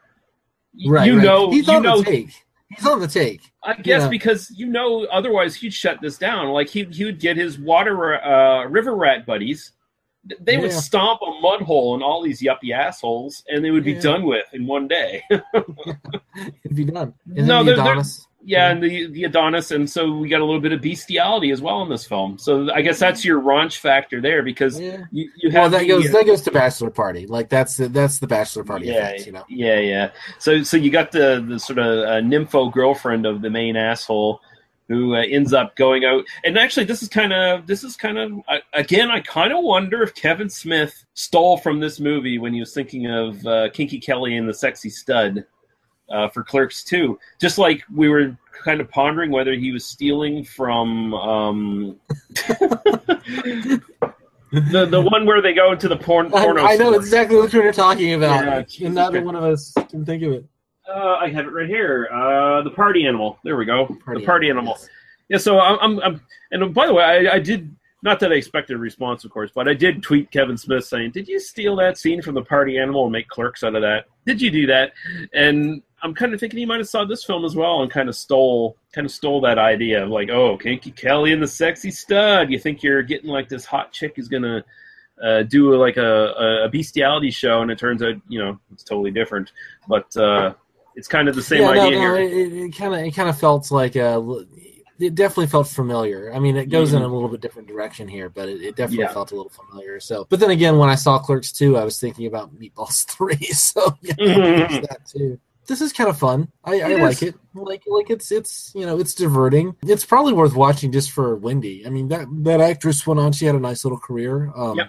Right, 0.86 1.06
you 1.06 1.16
right. 1.18 1.24
know, 1.24 1.50
he's 1.50 1.68
you 1.68 1.74
on 1.74 1.82
know, 1.82 1.98
the 1.98 2.04
take. 2.04 2.30
He's 2.74 2.84
on 2.86 2.98
the 3.00 3.06
take. 3.06 3.40
I 3.62 3.74
guess 3.74 4.02
Yeah. 4.02 4.08
because 4.08 4.50
you 4.50 4.66
know, 4.66 5.04
otherwise 5.06 5.54
he'd 5.54 5.72
shut 5.72 6.00
this 6.00 6.18
down. 6.18 6.48
Like 6.48 6.68
he 6.68 6.84
he 6.84 7.04
would 7.04 7.20
get 7.20 7.36
his 7.36 7.58
water 7.58 8.20
uh, 8.22 8.64
river 8.66 8.94
rat 8.96 9.24
buddies. 9.26 9.72
Th- 10.28 10.40
They 10.42 10.56
would 10.56 10.72
stomp 10.72 11.20
a 11.22 11.40
mud 11.40 11.62
hole 11.62 11.94
in 11.94 12.02
all 12.02 12.20
these 12.22 12.42
yuppie 12.42 12.72
assholes, 12.74 13.44
and 13.48 13.64
they 13.64 13.70
would 13.70 13.84
be 13.84 13.92
Yeah. 13.92 14.00
done 14.00 14.24
with 14.24 14.44
in 14.52 14.66
one 14.66 14.88
day. 14.88 15.22
It'd 15.30 16.74
be 16.74 16.84
done. 16.84 17.14
Isn't 17.32 17.46
No, 17.46 17.62
the 17.64 17.74
Adonis? 17.74 18.25
Yeah, 18.46 18.70
and 18.70 18.80
the 18.82 19.08
the 19.08 19.24
Adonis, 19.24 19.72
and 19.72 19.90
so 19.90 20.12
we 20.16 20.28
got 20.28 20.40
a 20.40 20.44
little 20.44 20.60
bit 20.60 20.70
of 20.72 20.80
bestiality 20.80 21.50
as 21.50 21.60
well 21.60 21.82
in 21.82 21.88
this 21.88 22.06
film. 22.06 22.38
So 22.38 22.72
I 22.72 22.80
guess 22.80 22.98
that's 23.00 23.24
your 23.24 23.40
raunch 23.42 23.78
factor 23.78 24.20
there 24.20 24.42
because 24.44 24.78
Yeah. 24.80 25.04
you, 25.10 25.28
you 25.36 25.50
Well, 25.52 25.64
have 25.64 25.72
that 25.72 25.80
the, 25.80 25.88
goes 25.88 26.08
uh, 26.08 26.12
that 26.12 26.26
goes 26.26 26.42
to 26.42 26.52
bachelor 26.52 26.90
party. 26.90 27.26
Like 27.26 27.48
that's 27.48 27.76
the 27.76 27.88
that's 27.88 28.20
the 28.20 28.28
bachelor 28.28 28.62
party 28.62 28.86
yeah, 28.86 29.08
effect. 29.08 29.26
You 29.26 29.32
know. 29.32 29.44
yeah, 29.48 29.80
yeah. 29.80 30.10
So, 30.38 30.62
so 30.62 30.76
you 30.76 30.90
got 30.90 31.10
the 31.10 31.44
the 31.46 31.58
sort 31.58 31.80
of 31.80 31.86
uh, 31.86 32.20
nympho 32.20 32.72
girlfriend 32.72 33.26
of 33.26 33.42
the 33.42 33.50
main 33.50 33.74
asshole, 33.76 34.40
who 34.88 35.16
uh, 35.16 35.24
ends 35.28 35.52
up 35.52 35.74
going 35.74 36.04
out. 36.04 36.24
And 36.44 36.56
actually, 36.56 36.86
this 36.86 37.02
is 37.02 37.08
kind 37.08 37.32
of 37.32 37.66
this 37.66 37.82
is 37.82 37.96
kind 37.96 38.16
of 38.16 38.32
uh, 38.46 38.58
again. 38.72 39.10
I 39.10 39.20
kind 39.22 39.52
of 39.52 39.64
wonder 39.64 40.04
if 40.04 40.14
Kevin 40.14 40.48
Smith 40.48 41.04
stole 41.14 41.56
from 41.58 41.80
this 41.80 41.98
movie 41.98 42.38
when 42.38 42.54
he 42.54 42.60
was 42.60 42.72
thinking 42.72 43.06
of 43.10 43.44
uh, 43.44 43.70
Kinky 43.70 43.98
Kelly 43.98 44.36
and 44.36 44.48
the 44.48 44.54
Sexy 44.54 44.88
Stud 44.88 45.44
uh, 46.10 46.28
for 46.28 46.42
Clerks 46.42 46.84
Two. 46.84 47.18
Just 47.40 47.58
like 47.58 47.82
we 47.94 48.08
were 48.08 48.36
kind 48.64 48.80
of 48.80 48.90
pondering 48.90 49.30
whether 49.30 49.54
he 49.54 49.72
was 49.72 49.84
stealing 49.84 50.44
from. 50.44 51.14
Um, 51.14 52.00
The 54.52 54.86
the 54.86 55.00
one 55.00 55.26
where 55.26 55.42
they 55.42 55.52
go 55.52 55.72
into 55.72 55.88
the 55.88 55.96
porn 55.96 56.28
I, 56.28 56.30
porno. 56.42 56.62
I 56.62 56.76
know 56.76 56.92
store. 56.92 57.00
exactly 57.00 57.36
what 57.36 57.52
you're 57.52 57.72
talking 57.72 58.14
about. 58.14 58.44
Yeah, 58.44 58.58
and 58.58 58.68
Jesus 58.68 58.94
neither 58.94 59.22
one 59.22 59.34
of 59.34 59.42
us 59.42 59.74
can 59.90 60.04
think 60.04 60.22
of 60.22 60.32
it. 60.32 60.46
Uh, 60.88 61.16
I 61.16 61.28
have 61.28 61.46
it 61.46 61.50
right 61.50 61.68
here. 61.68 62.08
Uh, 62.12 62.62
the 62.62 62.70
party 62.70 63.06
animal. 63.06 63.38
There 63.42 63.56
we 63.56 63.64
go. 63.64 63.86
Party 64.04 64.20
the 64.20 64.26
party 64.26 64.48
animal, 64.48 64.74
animal. 64.74 64.88
Yeah. 65.28 65.38
So 65.38 65.58
I'm, 65.58 65.78
I'm, 65.80 66.00
I'm, 66.00 66.20
and 66.52 66.72
by 66.72 66.86
the 66.86 66.94
way, 66.94 67.02
I, 67.02 67.34
I 67.34 67.38
did 67.40 67.74
not 68.02 68.20
that 68.20 68.30
I 68.30 68.36
expected 68.36 68.76
a 68.76 68.78
response, 68.78 69.24
of 69.24 69.32
course, 69.32 69.50
but 69.52 69.66
I 69.68 69.74
did 69.74 70.02
tweet 70.02 70.30
Kevin 70.30 70.56
Smith 70.56 70.84
saying, 70.84 71.10
"Did 71.10 71.26
you 71.26 71.40
steal 71.40 71.74
that 71.76 71.98
scene 71.98 72.22
from 72.22 72.34
the 72.34 72.42
party 72.42 72.78
animal 72.78 73.04
and 73.04 73.12
make 73.12 73.28
clerks 73.28 73.64
out 73.64 73.74
of 73.74 73.82
that? 73.82 74.04
Did 74.26 74.40
you 74.40 74.50
do 74.50 74.66
that?" 74.68 74.92
And 75.34 75.82
I'm 76.02 76.14
kind 76.14 76.34
of 76.34 76.40
thinking 76.40 76.58
he 76.58 76.66
might 76.66 76.78
have 76.78 76.88
saw 76.88 77.04
this 77.04 77.24
film 77.24 77.44
as 77.44 77.56
well 77.56 77.82
and 77.82 77.90
kind 77.90 78.08
of 78.08 78.14
stole, 78.14 78.76
kind 78.92 79.04
of 79.06 79.10
stole 79.10 79.40
that 79.40 79.58
idea 79.58 80.02
of 80.04 80.10
like, 80.10 80.28
oh, 80.30 80.56
Kinky 80.58 80.90
Kelly 80.90 81.32
and 81.32 81.42
the 81.42 81.46
sexy 81.48 81.90
stud. 81.90 82.50
You 82.50 82.58
think 82.58 82.82
you're 82.82 83.02
getting 83.02 83.30
like 83.30 83.48
this 83.48 83.64
hot 83.64 83.92
chick 83.92 84.14
is 84.16 84.28
gonna 84.28 84.62
uh, 85.22 85.42
do 85.44 85.74
like 85.76 85.96
a, 85.96 86.62
a 86.64 86.68
bestiality 86.68 87.30
show, 87.30 87.62
and 87.62 87.70
it 87.70 87.78
turns 87.78 88.02
out, 88.02 88.14
you 88.28 88.38
know, 88.38 88.58
it's 88.72 88.84
totally 88.84 89.10
different. 89.10 89.52
But 89.88 90.14
uh, 90.16 90.52
it's 90.96 91.08
kind 91.08 91.28
of 91.28 91.34
the 91.34 91.42
same 91.42 91.62
yeah, 91.62 91.70
idea 91.70 91.90
no, 91.98 92.16
here. 92.16 92.16
it- 92.16 92.76
kind 92.76 92.94
of 92.94 93.00
it 93.00 93.14
kind 93.14 93.28
of 93.30 93.38
felt 93.38 93.70
like 93.70 93.96
a. 93.96 94.44
It 94.98 95.14
definitely 95.14 95.48
felt 95.48 95.68
familiar. 95.68 96.32
I 96.32 96.38
mean, 96.38 96.56
it 96.56 96.70
goes 96.70 96.94
in 96.94 97.02
a 97.02 97.06
little 97.06 97.28
bit 97.28 97.42
different 97.42 97.68
direction 97.68 98.08
here, 98.08 98.30
but 98.30 98.48
it, 98.48 98.62
it 98.62 98.76
definitely 98.76 99.04
Mm-hmm. 99.04 99.08
Yeah. 99.08 99.12
felt 99.12 99.30
a 99.32 99.36
little 99.36 99.50
familiar. 99.52 100.00
So, 100.00 100.26
but 100.30 100.40
then 100.40 100.48
again, 100.50 100.78
when 100.78 100.88
I 100.88 100.94
saw 100.94 101.18
Clerks 101.18 101.52
two, 101.52 101.76
I 101.76 101.84
was 101.84 102.00
thinking 102.00 102.26
about 102.26 102.54
Meatballs 102.58 103.04
three. 103.10 103.36
So 103.52 103.94
yeah, 104.02 104.14
there's 104.16 104.86
that 104.88 105.00
too. 105.06 105.38
This 105.66 105.80
is 105.80 105.92
kind 105.92 106.08
of 106.08 106.18
fun. 106.18 106.48
I, 106.64 106.80
I 106.80 106.94
like 106.96 107.22
it. 107.22 107.34
Like 107.54 107.82
like 107.86 108.10
it's 108.10 108.30
it's 108.30 108.72
you 108.74 108.86
know 108.86 108.98
it's 108.98 109.14
diverting. 109.14 109.74
It's 109.82 110.04
probably 110.04 110.32
worth 110.32 110.54
watching 110.54 110.92
just 110.92 111.10
for 111.10 111.36
Wendy. 111.36 111.84
I 111.86 111.90
mean 111.90 112.08
that 112.08 112.26
that 112.44 112.60
actress 112.60 113.06
went 113.06 113.20
on. 113.20 113.32
She 113.32 113.46
had 113.46 113.54
a 113.54 113.60
nice 113.60 113.84
little 113.84 113.98
career. 113.98 114.52
Um, 114.54 114.76
Yep. 114.78 114.88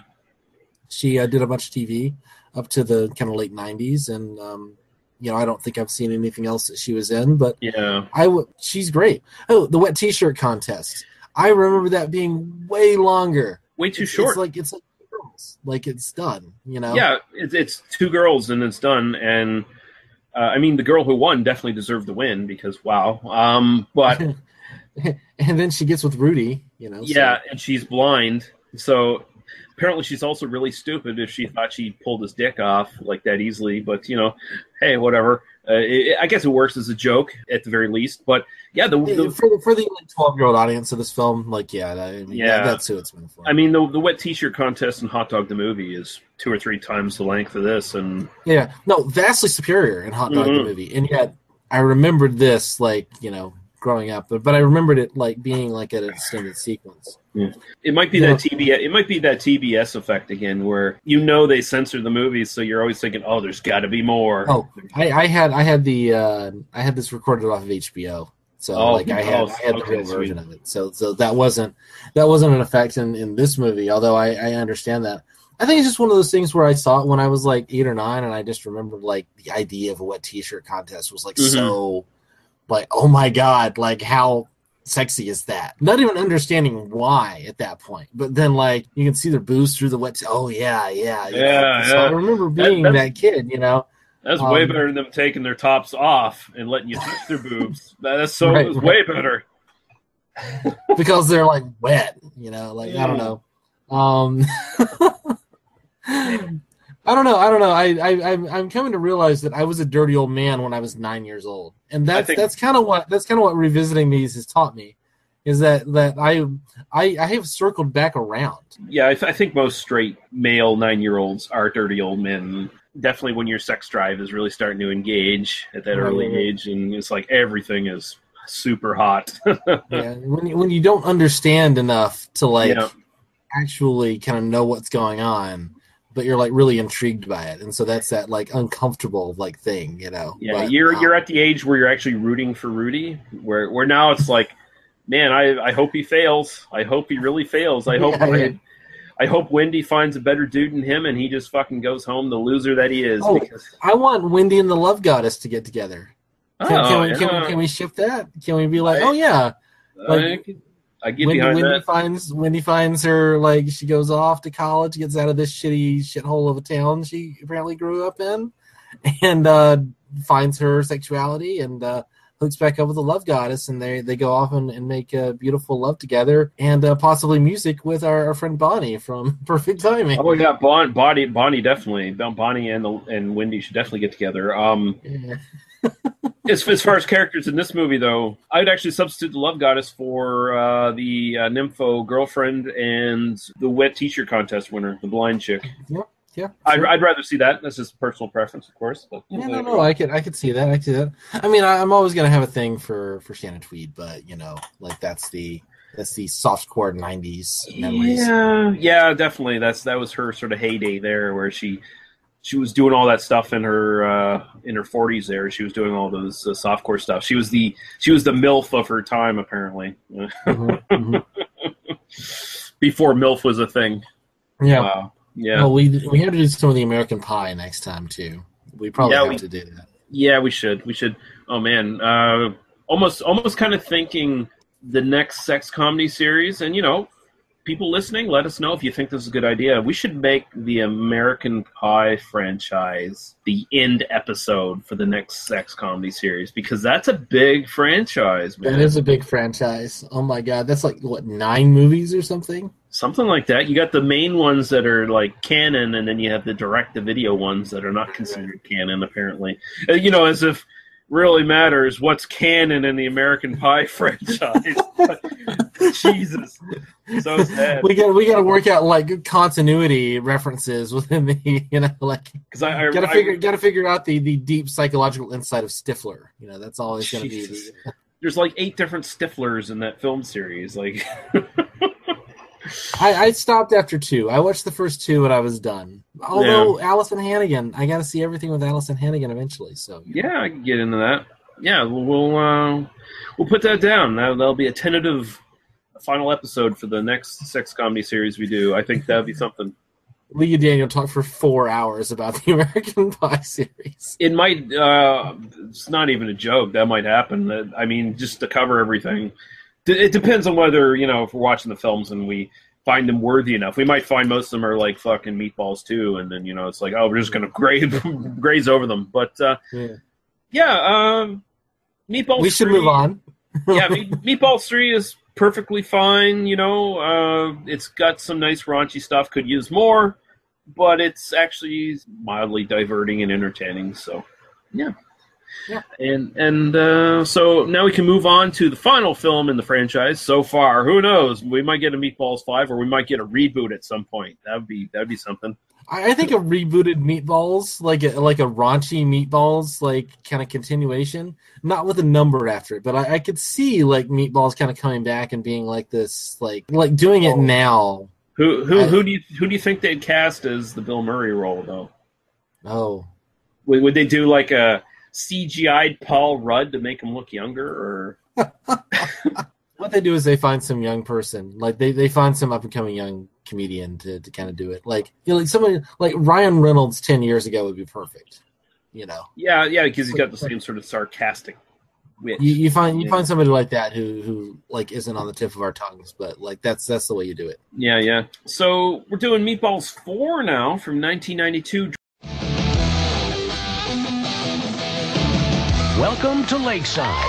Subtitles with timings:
[0.90, 2.14] She uh, did a bunch of TV
[2.54, 4.76] up to the kind of late '90s, and um,
[5.20, 8.06] you know I don't think I've seen anything else that she was in, but Yeah.
[8.14, 9.22] I w- she's great.
[9.48, 11.04] Oh, the wet T-shirt contest.
[11.34, 13.60] I remember that being way longer.
[13.76, 14.30] Way too It's- short.
[14.30, 15.58] It's like it's like girls.
[15.64, 16.54] Like it's done.
[16.64, 16.94] You know.
[16.94, 19.14] Yeah, it's, it's two girls and it's done.
[19.16, 19.64] And
[20.38, 23.20] uh, I mean, the girl who won definitely deserved the win because wow.
[23.24, 24.20] Um, but
[25.40, 26.64] and then she gets with Rudy.
[26.78, 27.00] You know.
[27.04, 29.24] so- yeah, and she's blind, so
[29.76, 33.40] apparently she's also really stupid if she thought she pulled his dick off like that
[33.40, 33.80] easily.
[33.80, 34.36] But you know,
[34.80, 35.42] hey, whatever.
[35.68, 38.24] Uh, it, I guess it works as a joke at the very least.
[38.24, 41.50] But yeah, the, the for the, for the twelve year old audience of this film,
[41.50, 42.62] like yeah, that, I mean, Yeah.
[42.64, 43.46] that's who it's meant for.
[43.46, 46.58] I mean, the the wet T-shirt contest and Hot Dog the movie is two or
[46.58, 50.56] three times the length of this, and Yeah, no, vastly superior in Hot Dog Mhm.
[50.56, 51.34] the movie, and yet
[51.70, 55.70] I remembered this like you know growing up, but but I remembered it like being
[55.70, 57.18] like an extended sequence.
[57.84, 58.28] It might be Yeah.
[58.32, 58.80] that TBS.
[58.80, 62.60] It might be that TBS effect again, where you know they censor the movies, so
[62.60, 65.84] you're always thinking, "Oh, there's got to be more." Oh, I, I had I had
[65.84, 69.46] the uh, I had this recorded off of HBO, so Oh, like I had oh,
[69.48, 70.46] I had the okay, real version sweet.
[70.46, 70.66] of it.
[70.68, 71.74] So so that wasn't
[72.14, 73.90] that wasn't an effect in, in this movie.
[73.90, 75.22] Although I, I understand that.
[75.60, 77.44] I think it's just one of those things where I saw it when I was
[77.44, 80.64] like eight or nine, and I just remembered like the idea of a wet T-shirt
[80.64, 81.52] contest was like Mhm.
[81.52, 82.04] so,
[82.68, 84.46] like oh my god, like how
[84.88, 85.74] sexy is that?
[85.80, 89.76] Not even understanding why at that point, but then like you can see their boobs
[89.76, 90.22] through the wet.
[90.28, 91.36] Oh yeah, yeah, know?
[91.38, 92.02] Yeah, So yeah.
[92.02, 93.86] I remember being that's- that kid, you know.
[94.24, 97.38] That's way Um, better than them taking their tops off and letting you touch their
[97.42, 97.94] boobs.
[98.00, 98.82] That's so Right, right.
[98.82, 99.44] way better.
[100.96, 103.42] because they're like wet, you know, like I don't know.
[103.96, 104.44] Um
[107.08, 107.36] I don't know.
[107.36, 107.70] I don't know.
[107.70, 110.74] I, I I'm I'm coming to realize that I was a dirty old man when
[110.74, 113.44] I was nine years old, and that's think- that's kind of what that's kind of
[113.44, 114.96] what revisiting these has taught me,
[115.44, 116.44] is that that I
[116.92, 118.58] I I have circled back around.
[118.88, 122.68] Yeah, I, th- I think most straight male nine year olds are dirty old men.
[123.00, 126.36] Definitely when your sex drive is really starting to engage at that Right, early right.
[126.36, 129.38] age, and it's like everything is super hot.
[129.46, 132.88] yeah, when you, when you don't understand enough to like Yeah.
[133.58, 135.76] actually kind of know what's going on,
[136.14, 140.00] but you're like really intrigued by it, and so that's that like uncomfortable like thing,
[140.00, 140.36] you know.
[140.40, 143.20] Yeah, But, you're um, you're at the age where you're actually rooting for Rudy.
[143.42, 144.50] Where where now it's like,
[145.06, 146.66] man, I I hope he fails.
[146.72, 147.86] I hope he really fails.
[147.86, 148.50] I hope Yeah, I, yeah.
[149.20, 152.30] I hope Wendy finds a better dude than him, and he just fucking goes home
[152.30, 153.20] the loser that he is.
[153.24, 156.14] Oh, because I want Wendy and the Love Goddess to get together.
[156.64, 157.40] Can, Oh, can, we, can, yeah.
[157.40, 158.28] we, can we ship that?
[158.44, 159.52] Can we be like, oh yeah,
[160.08, 160.56] like I,
[161.02, 161.84] I get Wendy, behind Wendy that.
[161.84, 166.00] finds Wendy finds her like she goes off to college, gets out of this shitty
[166.00, 168.52] shithole of a town she apparently grew up in,
[169.22, 169.76] and uh,
[170.24, 172.02] finds her sexuality and uh,
[172.40, 175.14] hooks back up with the love goddess, and they they go off and, and make
[175.14, 179.80] uh, beautiful love together and uh, possibly music with our, our friend Bonnie from Perfect
[179.80, 180.18] Timing.
[180.18, 182.10] Oh yeah, Bon, Bonnie, Bonnie definitely.
[182.12, 184.54] Bonnie and the, and Wendy should definitely get together.
[184.56, 185.36] Um, Yeah.
[186.48, 189.90] As, as far as characters in this movie, though, I'd actually substitute the love goddess
[189.90, 195.66] for uh, the uh, nympho girlfriend and the wet t-shirt contest winner, the blind chick.
[195.88, 196.02] Yeah,
[196.34, 196.48] yeah.
[196.64, 196.84] I'd.
[196.84, 197.62] I'd rather see that.
[197.62, 199.06] That's just personal preference, of course.
[199.10, 200.68] But Yeah, no, no, I could, I could see that.
[200.68, 201.12] I could see that.
[201.34, 204.36] I mean, I, I'm always gonna have a thing for for Shannon Tweed, but you
[204.36, 205.60] know, like that's the
[205.96, 208.26] that's the softcore '90s memories.
[208.26, 209.58] Yeah, yeah, definitely.
[209.58, 211.80] That's that was her sort of heyday there, where she
[212.42, 215.26] she was doing all that stuff in her uh, in her forties.
[215.26, 217.24] There, she was doing all those uh, softcore stuff.
[217.24, 219.96] She was the she was the milf of her time, apparently.
[220.12, 221.24] Mhm, mhm.
[222.80, 224.02] Before milf was a thing.
[224.62, 224.80] Yeah.
[224.80, 225.12] Wow.
[225.34, 225.56] Yeah.
[225.56, 228.42] Well, we we have to do some of the American Pie next time too.
[228.76, 229.86] We probably Yeah, have we- to do that.
[230.10, 230.84] Yeah, we should.
[230.86, 231.16] We should.
[231.48, 232.54] Oh man, uh,
[232.86, 234.48] almost almost kind of thinking
[234.82, 237.08] the next sex comedy series, and you know,
[237.68, 239.78] people listening, let us know if you think this is a good idea.
[239.78, 246.10] We should make the American Pie franchise the end episode for the next sex comedy
[246.10, 248.72] series because that's a big franchise, man.
[248.72, 250.02] That is a big franchise.
[250.10, 252.70] Oh my god, that's like what nine movies or something.
[252.88, 253.68] Something like that.
[253.68, 257.34] You got the main ones that are like canon, and then you have the direct-to-video
[257.34, 259.02] ones that are not considered canon.
[259.02, 259.58] Apparently,
[259.90, 260.64] Uh, you know, as if
[261.10, 264.76] really matters what's canon in the American Pie franchise.
[266.00, 266.58] Jesus,
[267.20, 267.82] so sad.
[267.82, 272.32] We got we got to work out like continuity references within the you know like
[272.32, 275.32] Because I, I, got to I- figure got to figure out the the deep psychological
[275.32, 276.28] insight of Stifler.
[276.40, 277.28] You know, that's always to be.
[277.28, 277.70] Jesus.
[277.84, 280.76] The, there's like eight different Stiflers in that film series.
[280.76, 281.06] Like,
[283.00, 284.30] I, I stopped after two.
[284.30, 286.04] I watched the first two and I was done.
[286.20, 289.74] Although Alyson Hannigan, I got to see everything with Alyson Hannigan eventually.
[289.74, 291.26] So yeah, I can get into that.
[291.60, 292.86] Yeah, we'll we'll, uh,
[293.36, 294.16] we'll put that down.
[294.16, 295.40] That, that'll be a tentative
[296.00, 298.74] final episode for the next sex comedy series we do.
[298.74, 299.74] I think that'd be something.
[300.30, 304.16] Lee and Daniel talked for four hours about the American Pie series.
[304.18, 304.72] It might.
[304.72, 305.34] Uh,
[305.68, 306.72] it's not even a joke.
[306.72, 307.72] That might happen.
[307.76, 309.32] I mean, just to cover everything.
[309.88, 312.50] It depends on whether you know if we're watching the films and we
[312.84, 313.76] find them worthy enough.
[313.76, 316.68] We might find most of them are like fucking meatballs too, and then you know
[316.68, 317.94] it's like, oh, we're just gonna graze
[318.40, 319.08] graze over them.
[319.12, 319.96] But uh, Yeah.
[320.50, 320.78] yeah,
[321.20, 321.42] um,
[322.10, 322.40] meatballs.
[322.40, 323.20] we should 3 move on.
[323.68, 326.46] yeah, meat, Meatballs Three is perfectly fine.
[326.46, 329.30] You know, uh, it's got some nice raunchy stuff.
[329.30, 330.18] Could use more,
[330.76, 333.94] but it's actually mildly diverting and entertaining.
[333.94, 334.24] So,
[334.72, 334.90] yeah.
[335.68, 335.82] Yeah.
[335.98, 339.62] And and uh, so now we can move on to the final film in the
[339.62, 340.84] franchise so far.
[340.84, 341.42] Who knows?
[341.42, 344.38] We might get a Meatballs Five, or we might get a reboot at some point.
[344.44, 345.56] That would be that would be something.
[345.90, 350.48] I, I think a rebooted Meatballs, like a like a raunchy Meatballs, like kind of
[350.50, 354.70] continuation, not with a number after it, but I, I could see like Meatballs kind
[354.70, 358.08] of coming back and being like this, like like doing it now.
[358.34, 361.02] Who who I- who do you who do you think they'd cast as the Bill
[361.02, 361.90] Murray role though?
[362.64, 363.06] Oh,
[363.66, 364.82] Would, would they do like a
[365.12, 368.18] CGI'd Paul Rudd to make him look younger, or
[369.76, 372.64] what they do is they find some young person, like they, they find some up
[372.64, 374.84] and coming young comedian to, to kind of do it.
[374.86, 378.40] Like you know, like somebody like Ryan Reynolds ten years ago would be perfect.
[378.92, 381.56] You know, yeah, yeah, because he's got the same sort of sarcastic
[382.22, 382.40] wit.
[382.40, 383.10] you, you find you Yeah.
[383.10, 386.40] find somebody like that who who like isn't on the tip of our tongues, but
[386.40, 387.60] like that's that's the way you do it.
[387.76, 388.24] Yeah, yeah.
[388.46, 391.92] So we're doing Meatballs Four now from 1992.
[395.98, 397.24] Welcome to Lakeside,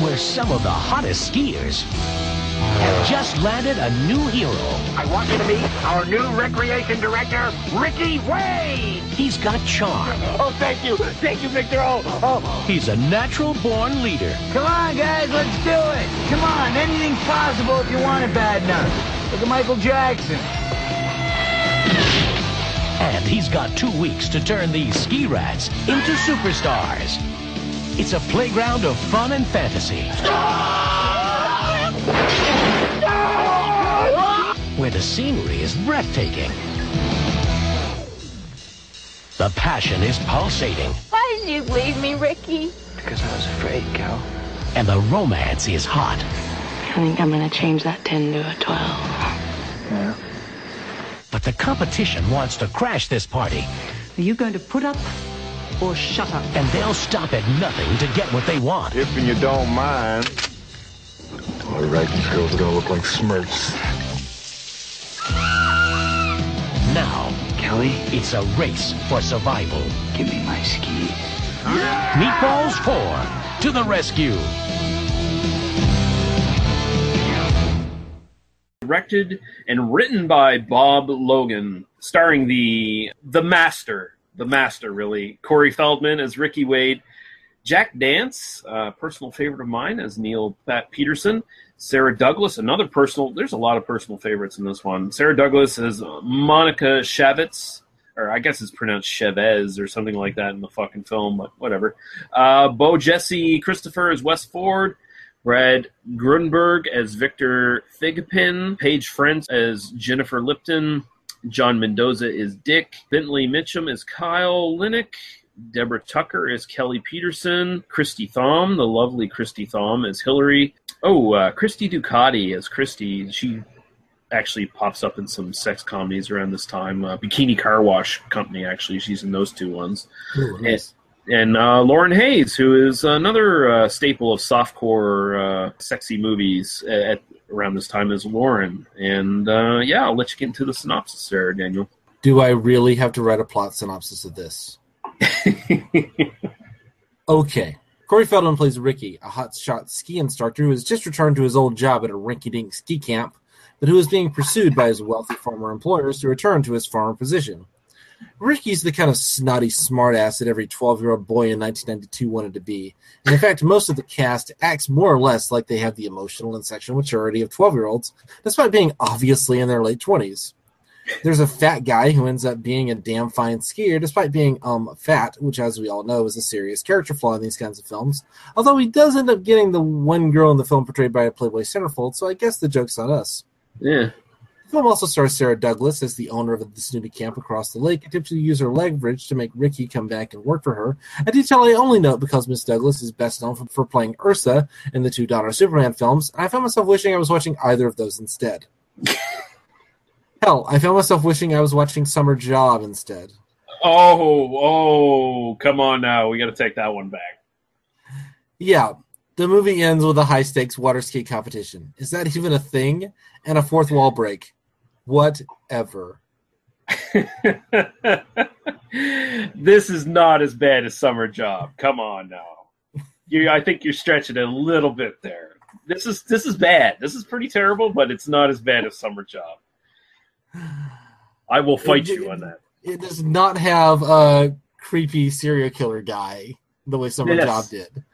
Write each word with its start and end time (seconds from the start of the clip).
where 0.00 0.16
some 0.16 0.50
of 0.50 0.62
the 0.62 0.70
hottest 0.70 1.30
skiers 1.30 1.82
have 1.82 3.06
just 3.06 3.36
landed 3.42 3.76
a 3.76 3.90
new 4.06 4.26
hero. 4.28 4.50
I 4.96 5.04
want 5.12 5.28
you 5.28 5.36
to 5.36 5.46
meet 5.46 5.84
our 5.84 6.06
new 6.06 6.26
recreation 6.40 7.00
director, 7.00 7.52
Ricky 7.74 8.20
Wade. 8.20 9.02
He's 9.12 9.36
got 9.36 9.62
charm. 9.66 10.18
Oh, 10.40 10.56
thank 10.58 10.82
you. 10.82 10.96
Thank 10.96 11.42
you, 11.42 11.50
Victor. 11.50 11.80
Oh, 11.80 12.00
oh. 12.22 12.64
He's 12.66 12.88
a 12.88 12.96
natural 12.96 13.52
born 13.62 14.02
leader. 14.02 14.34
Come 14.54 14.64
on, 14.64 14.96
guys, 14.96 15.28
let's 15.28 15.54
do 15.64 15.70
it. 15.70 16.30
Come 16.30 16.40
on, 16.40 16.74
anything's 16.78 17.22
possible 17.24 17.78
if 17.80 17.90
you 17.90 17.98
want 17.98 18.24
it 18.24 18.32
bad 18.32 18.62
enough. 18.62 19.32
Look 19.32 19.42
at 19.42 19.48
Michael 19.48 19.76
Jackson. 19.76 20.38
And 23.00 23.24
he's 23.24 23.48
got 23.48 23.76
two 23.76 23.90
weeks 23.98 24.28
to 24.30 24.44
turn 24.44 24.72
these 24.72 24.98
ski 24.98 25.26
rats 25.26 25.68
into 25.88 26.12
superstars. 26.12 27.18
It's 27.98 28.12
a 28.12 28.20
playground 28.30 28.84
of 28.84 28.96
fun 28.96 29.32
and 29.32 29.46
fantasy. 29.46 30.08
where 34.78 34.90
the 34.90 35.02
scenery 35.02 35.60
is 35.60 35.74
breathtaking. 35.78 36.50
The 39.36 39.50
passion 39.56 40.02
is 40.04 40.18
pulsating, 40.20 40.92
Why 41.10 41.40
did 41.40 41.48
you 41.48 41.62
leave 41.74 42.00
me, 42.00 42.14
Ricky? 42.14 42.70
Because 42.94 43.20
I 43.20 43.36
was 43.36 43.46
afraid, 43.46 43.82
Cal. 43.94 44.22
and 44.76 44.86
the 44.86 45.00
romance 45.10 45.66
is 45.66 45.84
hot. 45.84 46.18
I 46.18 46.92
think 46.94 47.20
I'm 47.20 47.30
gonna 47.30 47.50
change 47.50 47.82
that 47.82 48.04
10 48.04 48.32
to 48.32 48.38
a 48.38 48.54
12. 48.54 48.80
Yeah. 49.90 50.14
But 51.30 51.42
the 51.42 51.52
competition 51.52 52.28
wants 52.30 52.56
to 52.58 52.66
crash 52.68 53.08
this 53.08 53.26
party, 53.26 53.64
Are 54.16 54.22
you 54.22 54.34
going 54.34 54.52
to 54.54 54.58
put 54.58 54.84
up 54.84 54.96
or 55.80 55.94
shut 55.94 56.32
up? 56.32 56.44
and 56.56 56.66
they'll 56.70 56.94
stop 56.94 57.32
at 57.32 57.46
nothing 57.60 57.96
to 57.98 58.06
get 58.14 58.32
what 58.32 58.46
they 58.46 58.58
want. 58.58 58.96
If 58.96 59.14
you 59.16 59.34
don't 59.34 59.68
mind. 59.70 60.24
All 61.66 61.82
right, 61.84 62.08
these 62.08 62.26
girls 62.28 62.54
are 62.54 62.58
gonna 62.58 62.74
look 62.74 62.88
like 62.88 63.02
Smurfs. 63.02 63.74
Now, 66.94 67.30
Kelly, 67.58 67.90
it's 68.16 68.32
a 68.32 68.42
race 68.58 68.94
for 69.08 69.20
survival. 69.20 69.82
give 70.16 70.28
me 70.28 70.42
my 70.46 70.60
skis. 70.62 71.10
Meatballs 72.16 72.72
4 72.82 73.60
to 73.60 73.70
the 73.70 73.84
rescue. 73.84 74.36
Directed 78.88 79.40
and 79.66 79.92
written 79.92 80.26
by 80.26 80.56
Bob 80.56 81.10
Logan, 81.10 81.84
starring 82.00 82.48
the 82.48 83.12
the 83.22 83.42
master, 83.42 84.16
the 84.36 84.46
master 84.46 84.92
really, 84.92 85.38
Corey 85.42 85.70
Feldman 85.70 86.20
as 86.20 86.38
Ricky 86.38 86.64
Wade, 86.64 87.02
Jack 87.64 87.94
Nance, 87.94 88.64
uh, 88.66 88.92
personal 88.92 89.30
favorite 89.30 89.60
of 89.60 89.68
mine 89.68 90.00
as 90.00 90.16
Neil 90.16 90.56
Pat 90.64 90.90
Peterson, 90.90 91.42
Sarah 91.76 92.16
Douglas, 92.16 92.56
another 92.56 92.88
personal. 92.88 93.30
There's 93.30 93.52
a 93.52 93.58
lot 93.58 93.76
of 93.76 93.86
personal 93.86 94.16
favorites 94.16 94.56
in 94.56 94.64
this 94.64 94.82
one. 94.82 95.12
Sarah 95.12 95.36
Douglas 95.36 95.78
as 95.78 96.02
Monica 96.22 97.00
Shavitz. 97.02 97.82
Or 98.16 98.30
I 98.30 98.40
guess 98.40 98.60
it's 98.62 98.72
pronounced 98.72 99.08
Chavez 99.08 99.78
or 99.78 99.86
something 99.86 100.14
like 100.14 100.34
that 100.36 100.50
in 100.50 100.60
the 100.60 100.66
fucking 100.68 101.04
film, 101.04 101.36
but 101.36 101.52
whatever. 101.58 101.94
Uh, 102.32 102.68
Bojesse 102.68 103.62
Christopher 103.62 104.10
as 104.10 104.24
Wes 104.24 104.44
Ford, 104.44 104.96
Brad 105.44 105.88
Grunberg 106.16 106.86
as 106.88 107.14
Victor 107.14 107.84
Thigpen, 108.00 108.78
Paige 108.78 109.08
French 109.08 109.46
as 109.50 109.90
Jennifer 109.90 110.40
Lipton, 110.40 111.04
John 111.48 111.78
Mendoza 111.78 112.28
is 112.28 112.56
Dick, 112.56 112.96
Bentley 113.10 113.46
Mitchum 113.46 113.90
is 113.90 114.04
Kyle 114.04 114.76
Linick, 114.76 115.14
Deborah 115.72 116.00
Tucker 116.00 116.48
is 116.48 116.66
Kelly 116.66 117.00
Peterson, 117.00 117.84
Christy 117.88 118.26
Thom, 118.26 118.76
the 118.76 118.86
lovely 118.86 119.28
Christy 119.28 119.66
Thom 119.66 120.04
is 120.04 120.20
Hillary. 120.20 120.74
Oh, 121.02 121.32
uh, 121.34 121.50
Christy 121.52 121.88
Ducati 121.88 122.56
as 122.56 122.68
Christy. 122.68 123.30
She 123.30 123.62
actually 124.30 124.66
pops 124.66 125.02
up 125.02 125.18
in 125.18 125.26
some 125.26 125.52
sex 125.52 125.82
comedies 125.82 126.30
around 126.30 126.50
this 126.50 126.66
time. 126.66 127.04
Uh, 127.04 127.16
Bikini 127.16 127.58
Car 127.58 127.82
Wash 127.82 128.20
Company, 128.30 128.64
actually, 128.64 128.98
she's 128.98 129.22
in 129.22 129.32
those 129.32 129.52
two 129.52 129.70
ones 129.70 130.08
Ooh, 130.36 130.58
nice. 130.60 130.94
And 131.28 131.56
uh, 131.56 131.82
Lauren 131.82 132.12
Hayes, 132.12 132.54
who 132.54 132.88
is 132.88 133.04
another 133.04 133.70
uh, 133.70 133.88
staple 133.88 134.32
of 134.32 134.40
softcore 134.40 135.68
uh, 135.68 135.72
sexy 135.78 136.16
movies 136.16 136.82
at 136.88 137.22
around 137.50 137.74
this 137.74 137.88
time, 137.88 138.12
is 138.12 138.24
Lauren. 138.24 138.86
And 138.98 139.48
uh, 139.48 139.78
yeah, 139.78 140.04
I'll 140.04 140.16
let 140.16 140.30
you 140.30 140.38
get 140.38 140.46
into 140.46 140.64
the 140.64 140.74
synopsis 140.74 141.28
there, 141.28 141.52
Daniel. 141.52 141.88
Do 142.22 142.40
I 142.40 142.48
really 142.48 142.94
have 142.96 143.12
to 143.12 143.22
write 143.22 143.40
a 143.40 143.44
plot 143.44 143.74
synopsis 143.74 144.24
of 144.24 144.34
this? 144.34 144.78
okay. 147.28 147.76
Corey 148.08 148.24
Feldman 148.24 148.56
plays 148.56 148.78
Ricky, 148.78 149.18
a 149.20 149.28
hotshot 149.28 149.90
ski 149.90 150.18
instructor 150.18 150.64
who 150.64 150.70
has 150.70 150.82
just 150.82 151.04
returned 151.04 151.36
to 151.36 151.42
his 151.42 151.56
old 151.56 151.76
job 151.76 152.04
at 152.04 152.10
a 152.10 152.14
rinky-dink 152.14 152.72
ski 152.72 152.98
camp, 152.98 153.36
but 153.80 153.88
who 153.90 153.98
is 153.98 154.08
being 154.08 154.30
pursued 154.30 154.74
by 154.74 154.88
his 154.88 155.02
wealthy 155.02 155.34
former 155.34 155.70
employers 155.70 156.20
to 156.20 156.28
return 156.28 156.62
to 156.62 156.72
his 156.72 156.86
former 156.86 157.14
position. 157.14 157.66
Ricky's 158.38 158.82
the 158.82 158.92
kind 158.92 159.10
of 159.10 159.16
snotty 159.16 159.68
smartass 159.68 160.38
that 160.38 160.48
every 160.48 160.66
12-year-old 160.68 161.26
boy 161.26 161.50
in 161.50 161.58
1992 161.58 162.28
wanted 162.28 162.54
to 162.54 162.60
be. 162.60 162.94
And 163.24 163.34
in 163.34 163.40
fact, 163.40 163.62
most 163.62 163.88
of 163.88 163.96
the 163.96 164.02
cast 164.02 164.52
acts 164.60 164.88
more 164.88 165.12
or 165.12 165.20
less 165.20 165.50
like 165.50 165.66
they 165.66 165.78
have 165.78 165.96
the 165.96 166.06
emotional 166.06 166.54
and 166.54 166.64
sexual 166.64 166.96
maturity 166.96 167.42
of 167.42 167.50
12-year-olds, 167.50 168.12
despite 168.44 168.70
being 168.70 168.92
obviously 169.00 169.58
in 169.60 169.68
their 169.68 169.82
late 169.82 169.98
20s. 169.98 170.54
There's 171.22 171.40
a 171.40 171.46
fat 171.46 171.84
guy 171.84 172.10
who 172.10 172.26
ends 172.26 172.44
up 172.44 172.62
being 172.62 172.90
a 172.90 172.94
damn 172.94 173.30
fine 173.30 173.58
skier, 173.58 174.00
despite 174.00 174.32
being 174.32 174.58
um 174.62 174.94
fat, 174.96 175.36
which, 175.40 175.58
as 175.58 175.80
we 175.80 175.88
all 175.88 176.04
know, 176.04 176.26
is 176.26 176.36
a 176.36 176.42
serious 176.42 176.82
character 176.82 177.14
flaw 177.14 177.34
in 177.34 177.42
these 177.42 177.56
kinds 177.56 177.78
of 177.78 177.86
films. 177.86 178.24
Although 178.56 178.76
he 178.76 178.86
does 178.86 179.16
end 179.16 179.30
up 179.30 179.42
getting 179.42 179.72
the 179.72 179.80
one 179.80 180.30
girl 180.30 180.50
in 180.50 180.56
the 180.56 180.64
film 180.64 180.84
portrayed 180.84 181.12
by 181.12 181.24
a 181.24 181.30
Playboy 181.30 181.62
centerfold, 181.62 182.14
so 182.14 182.28
I 182.28 182.34
guess 182.34 182.58
the 182.58 182.68
joke's 182.68 182.98
on 182.98 183.10
us. 183.10 183.44
Yeah. 183.80 184.10
The 184.68 184.72
film 184.72 184.86
also 184.86 185.06
stars 185.06 185.34
Sarah 185.34 185.58
Douglas 185.58 186.02
as 186.02 186.14
the 186.14 186.28
owner 186.28 186.52
of 186.52 186.74
the 186.74 186.80
snooty 186.82 187.08
camp 187.08 187.38
across 187.38 187.72
the 187.72 187.78
lake, 187.78 188.06
attempting 188.06 188.36
to 188.36 188.42
use 188.42 188.60
her 188.60 188.68
leverage 188.68 189.26
to 189.28 189.34
make 189.34 189.50
Ricky 189.54 189.88
come 189.88 190.06
back 190.06 190.34
and 190.34 190.44
work 190.44 190.62
for 190.62 190.74
her. 190.74 190.98
A 191.26 191.32
detail 191.32 191.60
I 191.60 191.72
only 191.72 191.98
note 191.98 192.20
because 192.20 192.46
Miss 192.46 192.64
Douglas 192.64 193.00
is 193.00 193.10
best 193.10 193.40
known 193.40 193.54
for, 193.54 193.64
for 193.64 193.86
playing 193.86 194.16
Ursa 194.22 194.68
in 194.92 195.04
the 195.04 195.08
two 195.08 195.26
Donner 195.26 195.52
Superman 195.52 195.94
films, 195.94 196.30
and 196.34 196.42
I 196.42 196.48
found 196.48 196.64
myself 196.64 196.86
wishing 196.86 197.14
I 197.14 197.16
was 197.16 197.30
watching 197.30 197.56
either 197.64 197.86
of 197.86 197.96
those 197.96 198.20
instead. 198.20 198.66
Hell, 200.42 200.66
I 200.68 200.78
found 200.78 200.96
myself 200.96 201.24
wishing 201.24 201.54
I 201.54 201.62
was 201.62 201.74
watching 201.74 202.04
Summer 202.04 202.34
Job 202.34 202.82
instead. 202.82 203.32
Oh, 203.82 204.54
oh, 204.54 205.54
come 205.54 205.80
on 205.80 206.02
now. 206.02 206.28
We 206.28 206.36
got 206.36 206.46
to 206.46 206.52
take 206.52 206.76
that 206.76 206.92
one 206.92 207.08
back. 207.08 207.42
Yeah, 208.58 208.92
the 209.36 209.48
movie 209.48 209.80
ends 209.80 210.04
with 210.04 210.18
a 210.18 210.24
high 210.24 210.42
stakes 210.42 210.76
water 210.76 211.00
ski 211.00 211.24
competition. 211.24 211.94
Is 211.96 212.10
that 212.10 212.36
even 212.36 212.52
a 212.52 212.58
thing? 212.58 213.14
And 213.46 213.56
a 213.56 213.62
fourth 213.62 213.90
wall 213.90 214.10
break. 214.10 214.52
Whatever. 215.08 216.20
this 219.54 219.90
is 219.90 220.06
not 220.06 220.42
as 220.42 220.54
bad 220.54 220.84
as 220.84 220.96
Summer 220.96 221.26
Job. 221.26 221.70
Come 221.78 221.98
on 221.98 222.28
now. 222.28 222.44
You, 223.26 223.48
I 223.48 223.60
think 223.62 223.84
you're 223.84 223.92
stretching 223.92 224.36
it 224.36 224.42
a 224.42 224.50
little 224.50 224.90
bit 224.90 225.22
there. 225.22 225.56
This 225.86 226.06
is 226.06 226.22
this 226.24 226.44
is 226.44 226.56
bad. 226.56 226.96
This 227.00 227.14
is 227.14 227.24
pretty 227.24 227.48
terrible, 227.48 227.90
but 227.90 228.10
it's 228.10 228.28
not 228.28 228.50
as 228.50 228.60
bad 228.60 228.84
as 228.84 228.98
Summer 228.98 229.24
Job. 229.24 229.58
I 231.50 231.60
will 231.60 231.78
fight 231.78 232.06
you 232.08 232.30
on 232.30 232.40
that. 232.40 232.60
It 232.82 233.00
does 233.00 233.22
not 233.22 233.56
have 233.56 234.02
a 234.02 234.54
creepy 234.78 235.30
serial 235.30 235.70
killer 235.70 236.02
guy 236.02 236.54
the 236.86 236.98
way 236.98 237.08
Summer 237.08 237.34
Yes. 237.34 237.44
Job 237.44 237.68
did. 237.70 238.04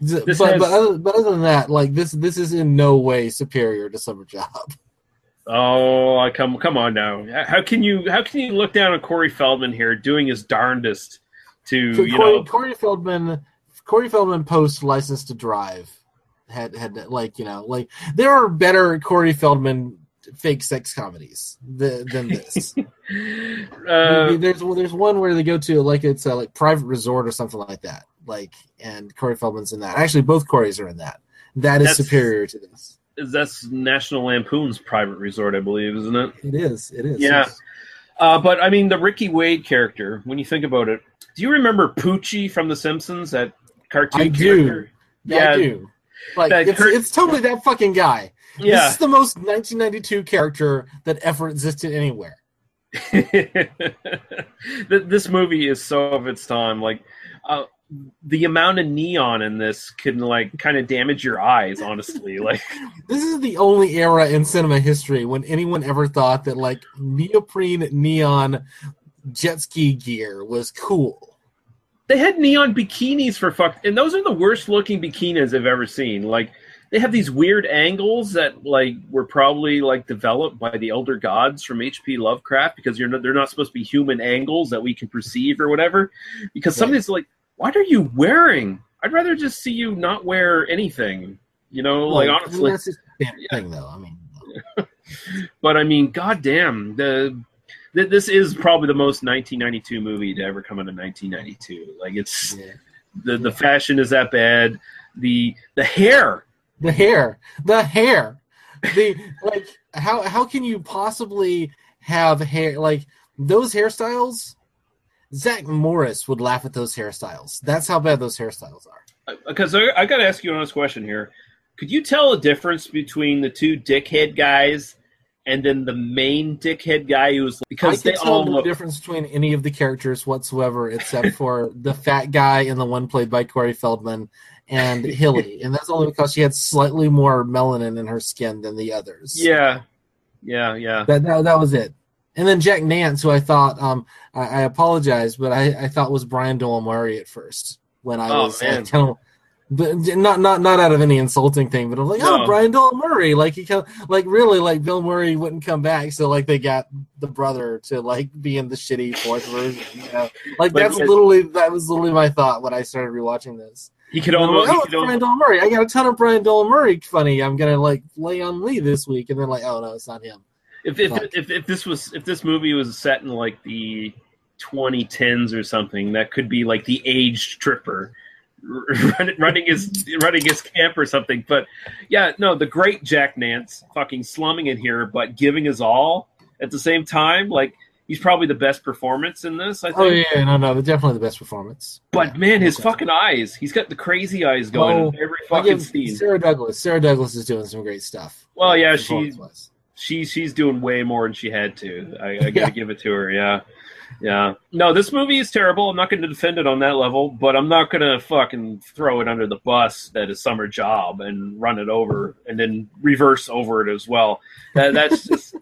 This 0.00 0.38
but, 0.38 0.52
has- 0.52 0.60
but, 0.60 0.72
other, 0.72 0.98
but 0.98 1.14
other 1.14 1.30
than 1.30 1.42
that, 1.42 1.68
like 1.70 1.94
this, 1.94 2.12
this 2.12 2.38
is 2.38 2.54
in 2.54 2.74
no 2.74 2.96
way 2.96 3.28
superior 3.30 3.88
to 3.90 3.98
Summer 3.98 4.24
Job. 4.24 4.72
Oh, 5.46 6.18
I 6.18 6.30
come 6.30 6.56
come 6.58 6.76
on 6.76 6.94
now. 6.94 7.26
How 7.44 7.62
can 7.62 7.82
you 7.82 8.10
how 8.10 8.22
can 8.22 8.40
you 8.40 8.52
look 8.52 8.72
down 8.72 8.92
on 8.92 9.00
Corey 9.00 9.30
Feldman 9.30 9.72
here 9.72 9.96
doing 9.96 10.26
his 10.26 10.44
darndest 10.44 11.20
to 11.66 11.94
So 11.94 12.02
you 12.02 12.16
Corey, 12.16 12.32
know 12.32 12.44
Corey 12.44 12.74
Feldman, 12.74 13.44
Corey 13.84 14.08
Feldman 14.08 14.44
post 14.44 14.82
License 14.82 15.24
to 15.24 15.34
Drive 15.34 15.90
had 16.48 16.76
had 16.76 16.96
like 17.08 17.38
you 17.38 17.44
know 17.44 17.64
like 17.66 17.88
there 18.14 18.30
are 18.30 18.48
better 18.48 18.98
Corey 19.00 19.32
Feldman 19.32 19.98
fake 20.36 20.62
sex 20.62 20.94
comedies 20.94 21.58
th- 21.78 22.06
than 22.06 22.28
this. 22.28 22.74
uh, 22.78 24.36
there's 24.36 24.60
there's 24.60 24.92
one 24.92 25.20
where 25.20 25.34
they 25.34 25.42
go 25.42 25.58
to 25.58 25.82
like 25.82 26.04
it's 26.04 26.26
a 26.26 26.34
like 26.34 26.54
private 26.54 26.86
resort 26.86 27.26
or 27.26 27.32
something 27.32 27.60
like 27.60 27.82
that. 27.82 28.04
Like 28.26 28.52
and 28.78 29.14
Corey 29.16 29.36
Feldman's 29.36 29.72
in 29.72 29.80
that. 29.80 29.96
Actually, 29.96 30.22
both 30.22 30.46
Corey's 30.46 30.78
are 30.78 30.88
in 30.88 30.98
that. 30.98 31.20
That 31.56 31.82
is 31.82 31.96
superior 31.96 32.46
to 32.46 32.58
this. 32.58 32.99
That's 33.16 33.66
National 33.66 34.24
Lampoon's 34.24 34.78
private 34.78 35.18
resort, 35.18 35.54
I 35.54 35.60
believe, 35.60 35.96
isn't 35.96 36.16
it? 36.16 36.32
It 36.42 36.54
is. 36.54 36.90
It 36.90 37.06
is. 37.06 37.20
Yeah. 37.20 37.44
yes. 37.44 37.58
Uh, 38.18 38.38
but 38.38 38.62
I 38.62 38.68
mean, 38.70 38.88
the 38.88 38.98
Ricky 38.98 39.28
Wade 39.28 39.64
character. 39.64 40.20
When 40.24 40.38
you 40.38 40.44
think 40.44 40.64
about 40.64 40.88
it, 40.88 41.00
do 41.36 41.42
you 41.42 41.50
remember 41.50 41.88
Poochie 41.94 42.50
from 42.50 42.68
The 42.68 42.76
Simpsons? 42.76 43.30
That 43.30 43.52
cartoon 43.88 44.20
I 44.20 44.28
do. 44.28 44.64
character. 44.66 44.92
I 45.32 45.56
do. 45.56 45.90
Like 46.36 46.52
it's, 46.52 46.78
Kurt- 46.78 46.94
it's 46.94 47.10
totally 47.10 47.40
that 47.40 47.64
fucking 47.64 47.94
guy. 47.94 48.32
Yeah. 48.58 48.80
This 48.82 48.92
is 48.92 48.98
the 48.98 49.08
most 49.08 49.36
1992 49.38 50.24
character 50.24 50.86
that 51.04 51.18
ever 51.18 51.48
existed 51.48 51.92
anywhere. 51.92 52.36
This 54.88 55.28
movie 55.28 55.68
is 55.68 55.82
so 55.82 56.08
of 56.08 56.26
its 56.26 56.46
time. 56.46 56.82
Like 56.82 57.02
uh, 57.48 57.64
the 58.22 58.44
amount 58.44 58.78
of 58.78 58.86
neon 58.86 59.42
in 59.42 59.58
this 59.58 59.90
can 59.90 60.18
like 60.18 60.56
kind 60.58 60.76
of 60.76 60.86
damage 60.86 61.24
your 61.24 61.40
eyes. 61.40 61.80
Honestly, 61.80 62.38
like 62.50 62.62
This 63.08 63.22
is 63.22 63.40
the 63.40 63.56
only 63.56 63.96
era 63.96 64.28
in 64.28 64.44
cinema 64.44 64.78
history 64.78 65.24
when 65.24 65.44
anyone 65.44 65.82
ever 65.82 66.06
thought 66.06 66.44
that 66.44 66.56
like 66.56 66.82
neoprene 66.98 67.88
neon 67.92 68.64
jet 69.32 69.60
ski 69.60 69.94
gear 69.94 70.44
was 70.44 70.70
cool. 70.70 71.36
they 72.06 72.16
had 72.18 72.38
neon 72.38 72.74
bikinis 72.74 73.36
for 73.36 73.50
fuck, 73.50 73.84
and 73.84 73.96
those 73.96 74.14
are 74.14 74.22
the 74.22 74.32
worst 74.32 74.68
looking 74.68 75.00
bikinis 75.00 75.54
I've 75.54 75.66
ever 75.66 75.86
seen. 75.86 76.22
Like 76.22 76.50
they 76.90 76.98
have 76.98 77.12
these 77.12 77.30
weird 77.30 77.66
angles 77.66 78.32
that 78.32 78.64
like 78.64 78.94
were 79.10 79.24
probably 79.24 79.80
like 79.80 80.06
developed 80.06 80.58
by 80.58 80.76
the 80.76 80.90
elder 80.90 81.16
gods 81.16 81.62
from 81.62 81.80
H.P. 81.82 82.16
Lovecraft 82.16 82.76
because 82.76 82.98
you're 82.98 83.08
not, 83.08 83.22
they're 83.22 83.32
not 83.32 83.48
supposed 83.48 83.70
to 83.70 83.74
be 83.78 83.84
human 83.84 84.20
angles 84.20 84.70
that 84.70 84.82
we 84.82 84.92
can 84.94 85.06
perceive 85.06 85.60
or 85.60 85.68
whatever. 85.68 86.10
Because 86.52 86.74
some 86.74 86.88
of 86.88 86.94
these 86.94 87.08
like, 87.08 87.26
what 87.60 87.76
are 87.76 87.82
you 87.82 88.10
wearing? 88.16 88.82
I'd 89.02 89.12
rather 89.12 89.36
just 89.36 89.62
see 89.62 89.70
you 89.70 89.94
not 89.94 90.24
wear 90.24 90.66
anything. 90.70 91.38
You 91.70 91.82
know, 91.82 92.08
like 92.08 92.30
I 92.30 92.32
mean, 92.32 92.40
honestly, 92.40 92.70
that's 92.70 92.84
just 92.86 92.98
a 93.20 93.24
damn 93.24 93.36
thing, 93.50 93.70
though. 93.70 93.86
I 93.86 93.98
mean, 93.98 94.18
but 95.60 95.76
I 95.76 95.84
mean, 95.84 96.10
goddamn, 96.10 96.96
the 96.96 97.38
th- 97.94 98.08
this 98.08 98.30
is 98.30 98.54
probably 98.54 98.86
the 98.86 98.94
most 98.94 99.22
1992 99.22 100.00
movie 100.00 100.34
to 100.34 100.42
ever 100.42 100.62
come 100.62 100.78
out 100.78 100.88
of 100.88 100.96
1992. 100.96 101.96
Like 102.00 102.14
it's 102.14 102.56
the 103.24 103.36
the 103.36 103.52
fashion 103.52 103.98
is 103.98 104.08
that 104.08 104.30
bad. 104.30 104.80
The 105.16 105.54
the 105.74 105.84
hair, 105.84 106.46
the 106.80 106.92
hair, 106.92 107.38
the 107.66 107.82
hair, 107.82 108.40
the 108.94 109.14
like. 109.42 109.66
How 109.92 110.22
how 110.22 110.46
can 110.46 110.64
you 110.64 110.78
possibly 110.78 111.72
have 111.98 112.40
hair 112.40 112.78
like 112.78 113.06
those 113.38 113.74
hairstyles? 113.74 114.54
Zach 115.34 115.66
Morris 115.66 116.26
would 116.26 116.40
laugh 116.40 116.64
at 116.64 116.72
those 116.72 116.94
hairstyles. 116.94 117.60
That's 117.60 117.86
how 117.86 118.00
bad 118.00 118.20
those 118.20 118.36
hairstyles 118.36 118.86
are. 118.86 119.04
Uh, 119.28 119.36
because 119.46 119.74
I, 119.74 119.88
I 119.96 120.06
got 120.06 120.18
to 120.18 120.26
ask 120.26 120.42
you 120.42 120.50
an 120.50 120.56
honest 120.56 120.72
question 120.72 121.04
here. 121.04 121.30
Could 121.78 121.90
you 121.90 122.02
tell 122.02 122.32
a 122.32 122.40
difference 122.40 122.86
between 122.86 123.40
the 123.40 123.50
two 123.50 123.78
dickhead 123.78 124.36
guys 124.36 124.96
and 125.46 125.64
then 125.64 125.84
the 125.84 125.94
main 125.94 126.58
dickhead 126.58 127.08
guy 127.08 127.34
who 127.34 127.44
was 127.44 127.62
because 127.68 128.06
I 128.06 128.10
they 128.10 128.16
all 128.16 128.44
no 128.44 128.52
look 128.52 128.64
difference 128.64 128.98
between 128.98 129.24
any 129.26 129.52
of 129.52 129.62
the 129.62 129.70
characters 129.70 130.26
whatsoever, 130.26 130.90
except 130.90 131.34
for 131.36 131.70
the 131.74 131.94
fat 131.94 132.30
guy 132.30 132.62
and 132.62 132.78
the 132.78 132.84
one 132.84 133.08
played 133.08 133.30
by 133.30 133.44
Corey 133.44 133.72
Feldman 133.72 134.28
and 134.68 135.04
Hilly, 135.04 135.62
and 135.62 135.74
that's 135.74 135.90
only 135.90 136.06
because 136.06 136.32
she 136.32 136.42
had 136.42 136.54
slightly 136.54 137.08
more 137.08 137.44
melanin 137.44 137.98
in 137.98 138.06
her 138.06 138.20
skin 138.20 138.60
than 138.60 138.76
the 138.76 138.92
others. 138.92 139.42
yeah, 139.42 139.82
yeah, 140.42 140.74
yeah. 140.74 141.04
that 141.04 141.22
that, 141.22 141.44
that 141.44 141.58
was 141.58 141.72
it. 141.72 141.94
And 142.36 142.46
then 142.46 142.60
Jack 142.60 142.82
Nance, 142.82 143.22
who 143.22 143.30
I 143.30 143.40
thought, 143.40 143.80
um, 143.82 144.06
I, 144.34 144.40
I 144.40 144.60
apologize, 144.62 145.36
but 145.36 145.52
I, 145.52 145.84
I 145.84 145.88
thought 145.88 146.12
was 146.12 146.24
Brian 146.24 146.58
Doyle 146.58 146.80
Murray 146.80 147.18
at 147.18 147.28
first 147.28 147.80
when 148.02 148.20
I 148.20 148.30
Oh, 148.30 148.44
was 148.44 148.62
man. 148.62 148.86
kind 148.86 149.08
of, 149.10 149.16
but 149.72 149.96
not 150.16 150.40
not 150.40 150.60
not 150.60 150.80
out 150.80 150.90
of 150.92 151.00
any 151.00 151.18
insulting 151.18 151.70
thing, 151.70 151.90
but 151.90 151.98
I'm 151.98 152.08
like, 152.08 152.22
oh, 152.22 152.38
No. 152.38 152.46
Brian 152.46 152.70
Doyle 152.72 152.92
Murray, 152.94 153.34
like 153.34 153.54
he 153.54 153.66
of, 153.72 153.86
like 154.08 154.24
really 154.26 154.58
like 154.58 154.82
Bill 154.82 155.00
Murray 155.02 155.36
wouldn't 155.36 155.64
come 155.64 155.82
back, 155.82 156.12
so 156.12 156.28
like 156.28 156.46
they 156.46 156.58
got 156.58 156.86
the 157.20 157.28
brother 157.28 157.80
to 157.84 158.00
like 158.00 158.30
be 158.40 158.58
in 158.58 158.68
the 158.68 158.74
shitty 158.76 159.16
fourth 159.18 159.46
version, 159.46 159.84
you 159.94 160.10
know? 160.12 160.28
like 160.58 160.72
But 160.72 160.80
that's 160.80 160.98
literally 160.98 161.42
that 161.42 161.70
was 161.70 161.88
literally 161.88 162.12
my 162.12 162.28
thought 162.28 162.62
when 162.62 162.74
I 162.74 162.82
started 162.82 163.12
rewatching 163.12 163.58
this. 163.58 163.92
He 164.10 164.20
could 164.20 164.34
almost, 164.34 164.68
like, 164.68 164.76
oh, 164.76 164.80
could 164.82 164.90
Brian 165.04 165.20
Doyle 165.20 165.36
Murray. 165.36 165.60
I 165.60 165.68
got 165.68 165.82
a 165.82 165.86
ton 165.86 166.06
of 166.06 166.16
Brian 166.16 166.42
Doyle 166.42 166.68
Murray 166.68 166.98
funny. 166.98 167.40
I'm 167.40 167.56
gonna 167.56 167.76
like 167.76 168.02
lay 168.16 168.40
on 168.40 168.62
Lee 168.62 168.80
this 168.80 169.06
week, 169.06 169.30
and 169.30 169.38
then 169.38 169.48
like, 169.48 169.62
oh 169.62 169.80
no, 169.80 169.92
it's 169.94 170.08
not 170.08 170.24
him. 170.24 170.42
If 170.84 170.98
if, 170.98 171.12
if 171.34 171.50
if 171.50 171.66
this 171.66 171.86
was 171.86 172.12
if 172.12 172.24
this 172.24 172.44
movie 172.44 172.74
was 172.74 172.96
set 172.98 173.22
in 173.22 173.28
like 173.28 173.62
the 173.62 174.12
2010s 174.58 175.54
or 175.54 175.62
something, 175.62 176.12
that 176.12 176.30
could 176.30 176.48
be 176.48 176.64
like 176.64 176.84
the 176.84 177.02
aged 177.04 177.60
tripper 177.60 178.12
running, 179.38 179.66
his 179.66 180.04
running 180.22 180.44
his 180.44 180.62
camp 180.62 180.96
or 180.98 181.06
something. 181.06 181.44
But 181.48 181.66
yeah, 182.08 182.32
no, 182.38 182.54
the 182.54 182.66
great 182.66 183.02
Jack 183.02 183.36
Nance 183.36 183.84
fucking 183.94 184.24
slumming 184.24 184.66
in 184.66 184.76
here, 184.76 185.06
but 185.06 185.36
giving 185.36 185.64
his 185.64 185.80
all 185.80 186.28
at 186.60 186.70
the 186.70 186.78
same 186.78 187.04
time. 187.04 187.48
Like 187.48 187.74
he's 188.06 188.18
probably 188.18 188.46
the 188.46 188.54
best 188.54 188.82
performance 188.82 189.44
in 189.44 189.56
this. 189.56 189.84
I 189.84 189.90
oh, 189.90 190.10
think. 190.10 190.26
Oh 190.32 190.38
yeah, 190.38 190.44
no, 190.44 190.56
no, 190.56 190.82
definitely 190.82 191.14
the 191.14 191.24
best 191.24 191.38
performance. 191.38 192.00
But 192.10 192.36
man, 192.36 192.60
his 192.60 192.76
fucking 192.76 193.08
eyes. 193.08 193.54
He's 193.54 193.72
got 193.72 193.88
the 193.88 193.94
crazy 193.94 194.44
eyes 194.44 194.70
going 194.70 194.98
Oh, 194.98 195.08
in 195.08 195.16
every 195.16 195.38
fucking 195.48 195.80
scene. 195.80 196.16
Sarah 196.16 196.38
Douglas. 196.38 196.78
Sarah 196.78 197.00
Douglas 197.00 197.34
is 197.34 197.46
doing 197.46 197.66
some 197.66 197.82
great 197.82 198.02
stuff. 198.02 198.46
Well, 198.54 198.76
yeah, 198.76 198.96
she. 198.96 199.32
She 200.00 200.24
she's 200.24 200.52
doing 200.54 200.80
way 200.80 201.02
more 201.02 201.26
than 201.26 201.34
she 201.34 201.50
had 201.50 201.76
to. 201.78 202.16
I, 202.20 202.28
I 202.30 202.50
gotta 202.50 202.52
Yeah. 202.52 202.70
give 202.70 202.90
it 202.90 202.98
to 203.00 203.10
her. 203.12 203.30
Yeah, 203.30 203.60
yeah. 204.20 204.54
No, 204.72 204.92
this 204.92 205.12
movie 205.12 205.38
is 205.38 205.50
terrible. 205.50 205.90
I'm 205.90 205.96
not 205.96 206.10
going 206.10 206.22
to 206.22 206.28
defend 206.28 206.58
it 206.58 206.66
on 206.66 206.78
that 206.80 206.96
level, 206.96 207.28
but 207.30 207.54
I'm 207.54 207.68
not 207.68 207.90
going 207.90 208.02
to 208.02 208.18
fucking 208.24 208.80
throw 208.80 209.20
it 209.20 209.28
under 209.28 209.46
the 209.46 209.56
bus 209.64 210.08
that 210.14 210.30
is 210.30 210.40
summer 210.42 210.66
job 210.66 211.20
and 211.20 211.60
run 211.60 211.78
it 211.78 211.88
over 211.88 212.36
and 212.46 212.58
then 212.58 212.88
reverse 213.02 213.48
over 213.48 213.86
it 213.86 213.94
as 213.94 214.08
well. 214.08 214.40
That, 214.74 214.94
that's 214.94 215.24
just 215.28 215.54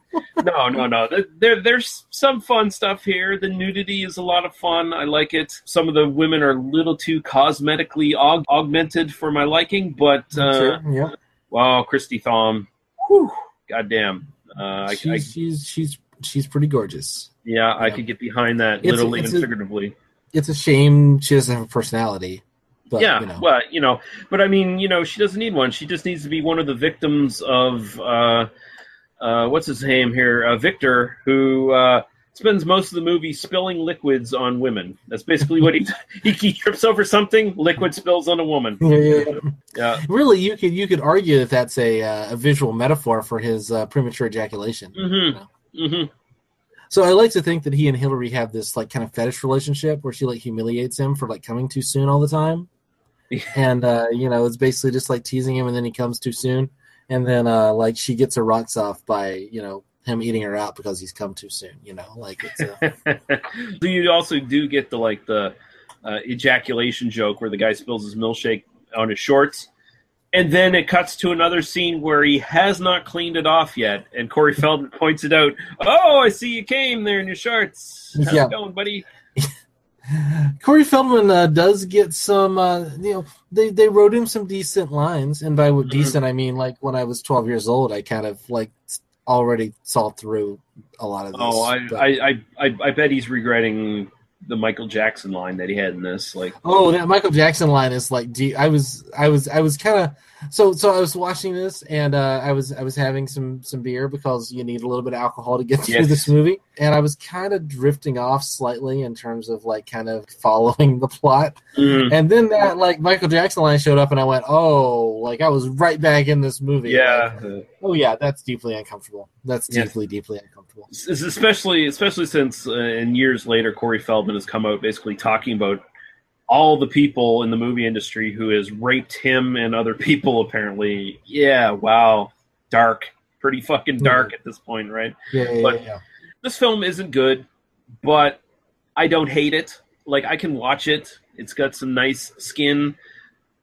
no, 0.45 0.68
no, 0.68 0.86
no. 0.86 1.09
There, 1.39 1.61
there's 1.61 2.07
some 2.11 2.41
fun 2.41 2.70
stuff 2.70 3.05
here. 3.05 3.39
The 3.39 3.49
nudity 3.49 4.05
is 4.05 4.16
a 4.16 4.22
lot 4.22 4.47
of 4.47 4.55
fun. 4.57 4.93
I 4.93 5.05
like 5.05 5.34
it. 5.34 5.61
Some 5.64 5.89
of 5.89 5.95
the 5.95 6.09
women 6.09 6.43
are 6.43 6.53
a 6.53 6.61
little 6.61 6.97
too 6.97 7.20
cosmetically 7.22 8.14
aug- 8.14 8.45
augmented 8.49 9.12
for 9.12 9.30
my 9.32 9.45
liking, 9.45 9.93
but 9.99 10.24
uh, 10.39 10.78
yeah. 10.91 11.11
wow, 11.51 11.82
Christy 11.82 12.18
Thom, 12.18 12.68
whew, 13.09 13.30
goddamn. 13.68 14.28
Uh, 14.58 14.62
I, 14.62 14.84
I, 14.90 14.94
she's, 14.94 15.32
she's 15.32 15.66
she's 15.66 15.98
she's 16.22 16.46
pretty 16.46 16.66
gorgeous. 16.66 17.30
yeah, 17.44 17.74
I 17.76 17.90
could 17.90 18.06
get 18.06 18.18
behind 18.18 18.60
that 18.60 18.78
It's- 18.80 18.92
literally 18.92 19.20
it's 19.20 19.28
and 19.30 19.38
a- 19.38 19.40
figuratively. 19.46 19.96
It's 20.32 20.48
a 20.50 20.54
shame 20.54 21.20
she 21.20 21.34
doesn't 21.36 21.54
have 21.56 21.64
a 21.64 21.68
personality. 21.68 22.42
But 22.90 23.00
yeah, 23.02 23.20
you 23.20 23.26
know, 23.26 23.38
well, 23.42 23.60
you 23.70 23.80
know, 23.80 24.00
but 24.30 24.40
I 24.40 24.48
mean, 24.48 24.78
you 24.78 24.88
know, 24.88 25.04
she 25.04 25.20
doesn't 25.20 25.38
need 25.38 25.54
one. 25.54 25.70
She 25.70 25.86
just 25.86 26.04
needs 26.04 26.22
to 26.22 26.28
be 26.30 26.40
one 26.40 26.58
of 26.58 26.66
the 26.66 26.74
victims 26.74 27.40
of 27.42 27.98
uh, 28.00 28.46
uh, 29.20 29.48
what's 29.48 29.66
his 29.66 29.82
name 29.82 30.12
here, 30.14 30.42
uh, 30.44 30.56
Victor, 30.56 31.18
who 31.24 31.70
uh, 31.72 32.02
spends 32.39 32.64
most 32.64 32.93
of 32.93 32.95
the 32.95 33.01
movie 33.01 33.32
spilling 33.32 33.78
liquids 33.78 34.32
on 34.32 34.61
women. 34.61 34.97
That's 35.09 35.24
basically 35.24 35.61
what 35.61 35.74
he 35.74 35.86
he, 36.22 36.30
he 36.45 36.53
trips 36.53 36.84
over 36.84 37.05
something, 37.05 37.53
liquid 37.57 37.95
spills 37.95 38.28
on 38.28 38.39
a 38.39 38.45
woman. 38.45 38.78
Yeah, 38.80 38.89
yeah, 38.97 39.24
yeah. 39.26 39.51
Yeah. 39.76 40.03
really, 40.09 40.39
you 40.39 40.57
could 40.57 40.72
you 40.72 40.86
could 40.86 41.01
argue 41.01 41.39
that 41.41 41.51
that's 41.51 41.76
a 41.78 42.03
uh, 42.03 42.32
a 42.32 42.36
visual 42.36 42.72
metaphor 42.72 43.22
for 43.22 43.41
his 43.41 43.72
uh, 43.72 43.86
premature 43.86 44.28
ejaculation. 44.28 44.93
Mm-hmm. 44.93 45.82
Mm-hmm. 45.82 46.12
So 46.91 47.03
I 47.03 47.11
like 47.11 47.32
to 47.32 47.43
think 47.43 47.64
that 47.64 47.74
he 47.74 47.89
and 47.89 47.97
Hillary 47.97 48.30
have 48.30 48.53
this 48.53 48.76
like 48.76 48.89
kind 48.89 49.05
of 49.05 49.12
fetish 49.12 49.43
relationship 49.43 50.03
where 50.03 50.12
she 50.12 50.24
like 50.24 50.41
humiliates 50.41 50.99
him 50.99 51.16
for 51.16 51.28
like 51.28 51.43
coming 51.43 51.68
too 51.68 51.82
soon 51.82 52.09
all 52.09 52.20
the 52.20 52.28
time, 52.28 52.68
and 53.57 53.84
uh, 53.84 54.07
you 54.12 54.30
know 54.30 54.47
it's 54.47 54.57
basically 54.57 54.93
just 54.93 55.11
like 55.11 55.24
teasing 55.24 55.57
him, 55.57 55.66
and 55.66 55.76
then 55.76 55.84
he 55.84 55.93
comes 55.93 56.20
too 56.20 56.32
soon, 56.32 56.70
and 57.09 57.26
then 57.26 57.49
uh, 57.49 57.72
like 57.72 57.97
she 57.97 58.14
gets 58.14 58.36
her 58.36 58.45
rocks 58.45 58.76
off 58.76 59.05
by 59.05 59.32
you 59.51 59.61
know 59.61 59.82
him 60.09 60.22
eating 60.22 60.42
her 60.42 60.56
out 60.56 60.74
because 60.76 60.98
he's 61.00 61.12
come 61.12 61.34
too 61.34 61.50
soon. 61.50 61.72
You 61.84 61.94
know, 61.94 62.06
like 62.16 62.42
it's 62.44 62.61
uh, 62.61 62.90
so 63.82 63.86
you 63.88 64.11
also 64.11 64.40
do 64.40 64.66
get 64.68 64.90
the 64.90 64.98
like 64.98 65.26
the 65.26 65.54
uh, 66.04 66.18
ejaculation 66.26 67.11
joke 67.11 67.40
where 67.40 67.50
the 67.50 67.56
guy 67.56 67.72
spills 67.72 68.04
his 68.04 68.14
milkshake 68.14 68.64
on 68.96 69.09
his 69.11 69.18
shorts, 69.18 69.68
and 70.32 70.50
then 70.52 70.74
it 70.74 70.88
cuts 70.88 71.16
to 71.16 71.32
another 71.32 71.61
scene 71.62 72.00
where 72.00 72.22
he 72.24 72.38
has 72.38 72.80
not 72.80 73.04
cleaned 73.04 73.36
it 73.36 73.46
off 73.46 73.76
yet, 73.76 74.06
and 74.16 74.30
Corey 74.30 74.54
Feldman 74.54 74.90
points 74.98 75.24
it 75.24 75.32
out. 75.32 75.52
Oh, 75.80 76.20
I 76.20 76.28
see 76.30 76.50
you 76.54 76.64
came 76.64 77.04
there 77.04 77.20
in 77.20 77.26
your 77.26 77.36
shorts. 77.36 78.14
How's 78.16 78.32
Yeah. 78.32 78.46
it 78.46 78.50
going, 78.50 78.72
buddy? 78.72 79.04
Corey 80.62 80.84
Feldman 80.84 81.30
uh, 81.30 81.46
does 81.48 81.84
get 81.84 82.14
some. 82.14 82.56
Uh, 82.56 82.88
you 82.98 83.12
know, 83.12 83.24
they 83.52 83.68
they 83.68 83.88
wrote 83.90 84.14
him 84.14 84.26
some 84.26 84.46
decent 84.46 84.90
lines, 84.90 85.42
and 85.42 85.54
by 85.56 85.68
Mm-hmm. 85.70 85.88
decent 85.90 86.24
I 86.24 86.32
mean 86.32 86.56
like 86.56 86.76
when 86.80 86.94
I 86.94 87.04
was 87.04 87.20
twelve 87.20 87.46
years 87.46 87.68
old, 87.68 87.92
I 87.92 88.00
kind 88.00 88.24
of 88.24 88.40
like 88.48 88.70
already 89.28 89.74
saw 89.84 90.10
through 90.10 90.58
a 90.98 91.06
lot 91.06 91.26
of 91.26 91.32
this. 91.32 91.40
Oh, 91.42 91.62
I, 91.62 91.76
I, 91.94 92.06
I, 92.06 92.66
I, 92.66 92.76
I 92.84 92.90
bet 92.90 93.10
he's 93.10 93.28
regretting 93.28 94.10
the 94.48 94.56
Michael 94.56 94.88
Jackson 94.88 95.30
line 95.30 95.56
that 95.59 95.68
he 95.68 95.76
had 95.76 95.94
in 95.94 96.02
this. 96.02 96.34
Like, 96.34 96.55
Oh, 96.64 96.90
that 96.90 97.06
Michael 97.06 97.30
Jackson 97.30 97.68
line 97.70 97.92
is 97.92 98.10
like, 98.10 98.28
I 98.56 98.68
was, 98.68 99.09
I 99.16 99.28
was, 99.28 99.46
I 99.46 99.60
was 99.60 99.76
kind 99.76 99.98
of, 99.98 100.16
so, 100.51 100.73
so 100.73 100.94
I 100.94 101.01
was 101.01 101.15
watching 101.16 101.55
this 101.55 101.82
and 101.82 102.15
uh, 102.15 102.40
I 102.43 102.52
was, 102.52 102.73
I 102.73 102.82
was 102.82 102.94
having 102.97 103.27
some, 103.27 103.62
some 103.62 103.82
beer 103.82 104.09
because 104.09 104.52
you 104.52 104.65
need 104.65 104.82
a 104.82 104.86
little 104.86 105.02
bit 105.02 105.12
of 105.15 105.20
alcohol 105.20 105.59
to 105.59 105.65
get 105.65 105.81
through 105.85 105.94
Yes. 105.97 106.09
this 106.09 106.28
movie, 106.28 106.60
and 106.78 106.94
I 106.94 107.01
was 107.01 107.16
kind 107.16 107.52
of 107.52 107.66
drifting 107.69 108.19
off 108.19 108.44
slightly 108.44 109.02
in 109.02 109.15
terms 109.15 109.48
of 109.48 109.65
like 109.65 109.90
kind 109.90 110.09
of 110.09 110.27
following 110.43 110.98
the 111.01 111.09
plot, 111.09 111.56
Mhm. 111.77 112.12
and 112.12 112.31
then 112.31 112.48
that 112.51 112.77
like 112.77 113.01
Michael 113.01 113.28
Jackson 113.28 113.62
line 113.62 113.78
showed 113.78 113.98
up, 113.98 114.10
and 114.10 114.20
I 114.20 114.24
went, 114.24 114.44
oh, 114.48 115.06
like 115.23 115.40
I 115.40 115.48
was 115.48 115.69
right 115.69 116.01
back 116.01 116.28
in 116.28 116.40
this 116.40 116.60
movie. 116.60 116.90
yeah. 116.90 117.39
Like, 117.43 117.69
oh 117.82 117.93
yeah, 117.94 118.16
that's 118.16 118.43
deeply 118.43 118.74
uncomfortable. 118.74 119.28
That's 119.44 119.69
Yes. 119.70 119.86
deeply, 119.89 120.06
deeply 120.06 120.39
uncomfortable. 120.39 120.89
It's 120.90 121.09
especially 121.09 121.86
especially 121.86 122.27
since 122.27 122.66
uh, 122.66 122.73
in 122.74 123.15
years 123.15 123.47
later 123.47 123.73
Corey 123.73 123.98
Feldman 123.98 124.36
has 124.36 124.47
come 124.47 124.65
out 124.66 124.81
basically 124.81 125.16
talking 125.16 125.55
about 125.56 125.82
all 126.48 126.78
the 126.78 126.86
people 126.86 127.42
in 127.42 127.50
the 127.50 127.56
movie 127.56 127.86
industry 127.86 128.32
who 128.32 128.48
has 128.48 128.72
raped 128.72 129.14
him 129.14 129.56
and 129.56 129.74
other 129.74 129.94
people 129.94 130.40
apparently. 130.40 131.20
Yeah 131.24 131.70
wow. 131.72 132.32
Dark. 132.70 133.10
Pretty 133.40 133.60
fucking 133.60 133.98
dark 133.98 134.32
at 134.32 134.42
this 134.44 134.58
point 134.58 134.90
right? 134.90 135.14
Yeah, 135.32 135.50
yeah, 135.52 135.62
But- 135.62 135.82
yeah. 135.84 135.98
this 136.42 136.56
film 136.58 136.82
isn't 136.82 137.10
good 137.10 137.46
but 138.02 138.40
i 138.96 139.06
don't 139.06 139.28
hate 139.30 139.54
it. 139.54 139.80
Like 140.06 140.24
i 140.24 140.36
can 140.36 140.54
watch 140.54 140.88
it. 140.88 141.18
It's 141.36 141.54
got 141.54 141.74
some 141.76 141.94
nice 141.94 142.32
skin 142.38 142.96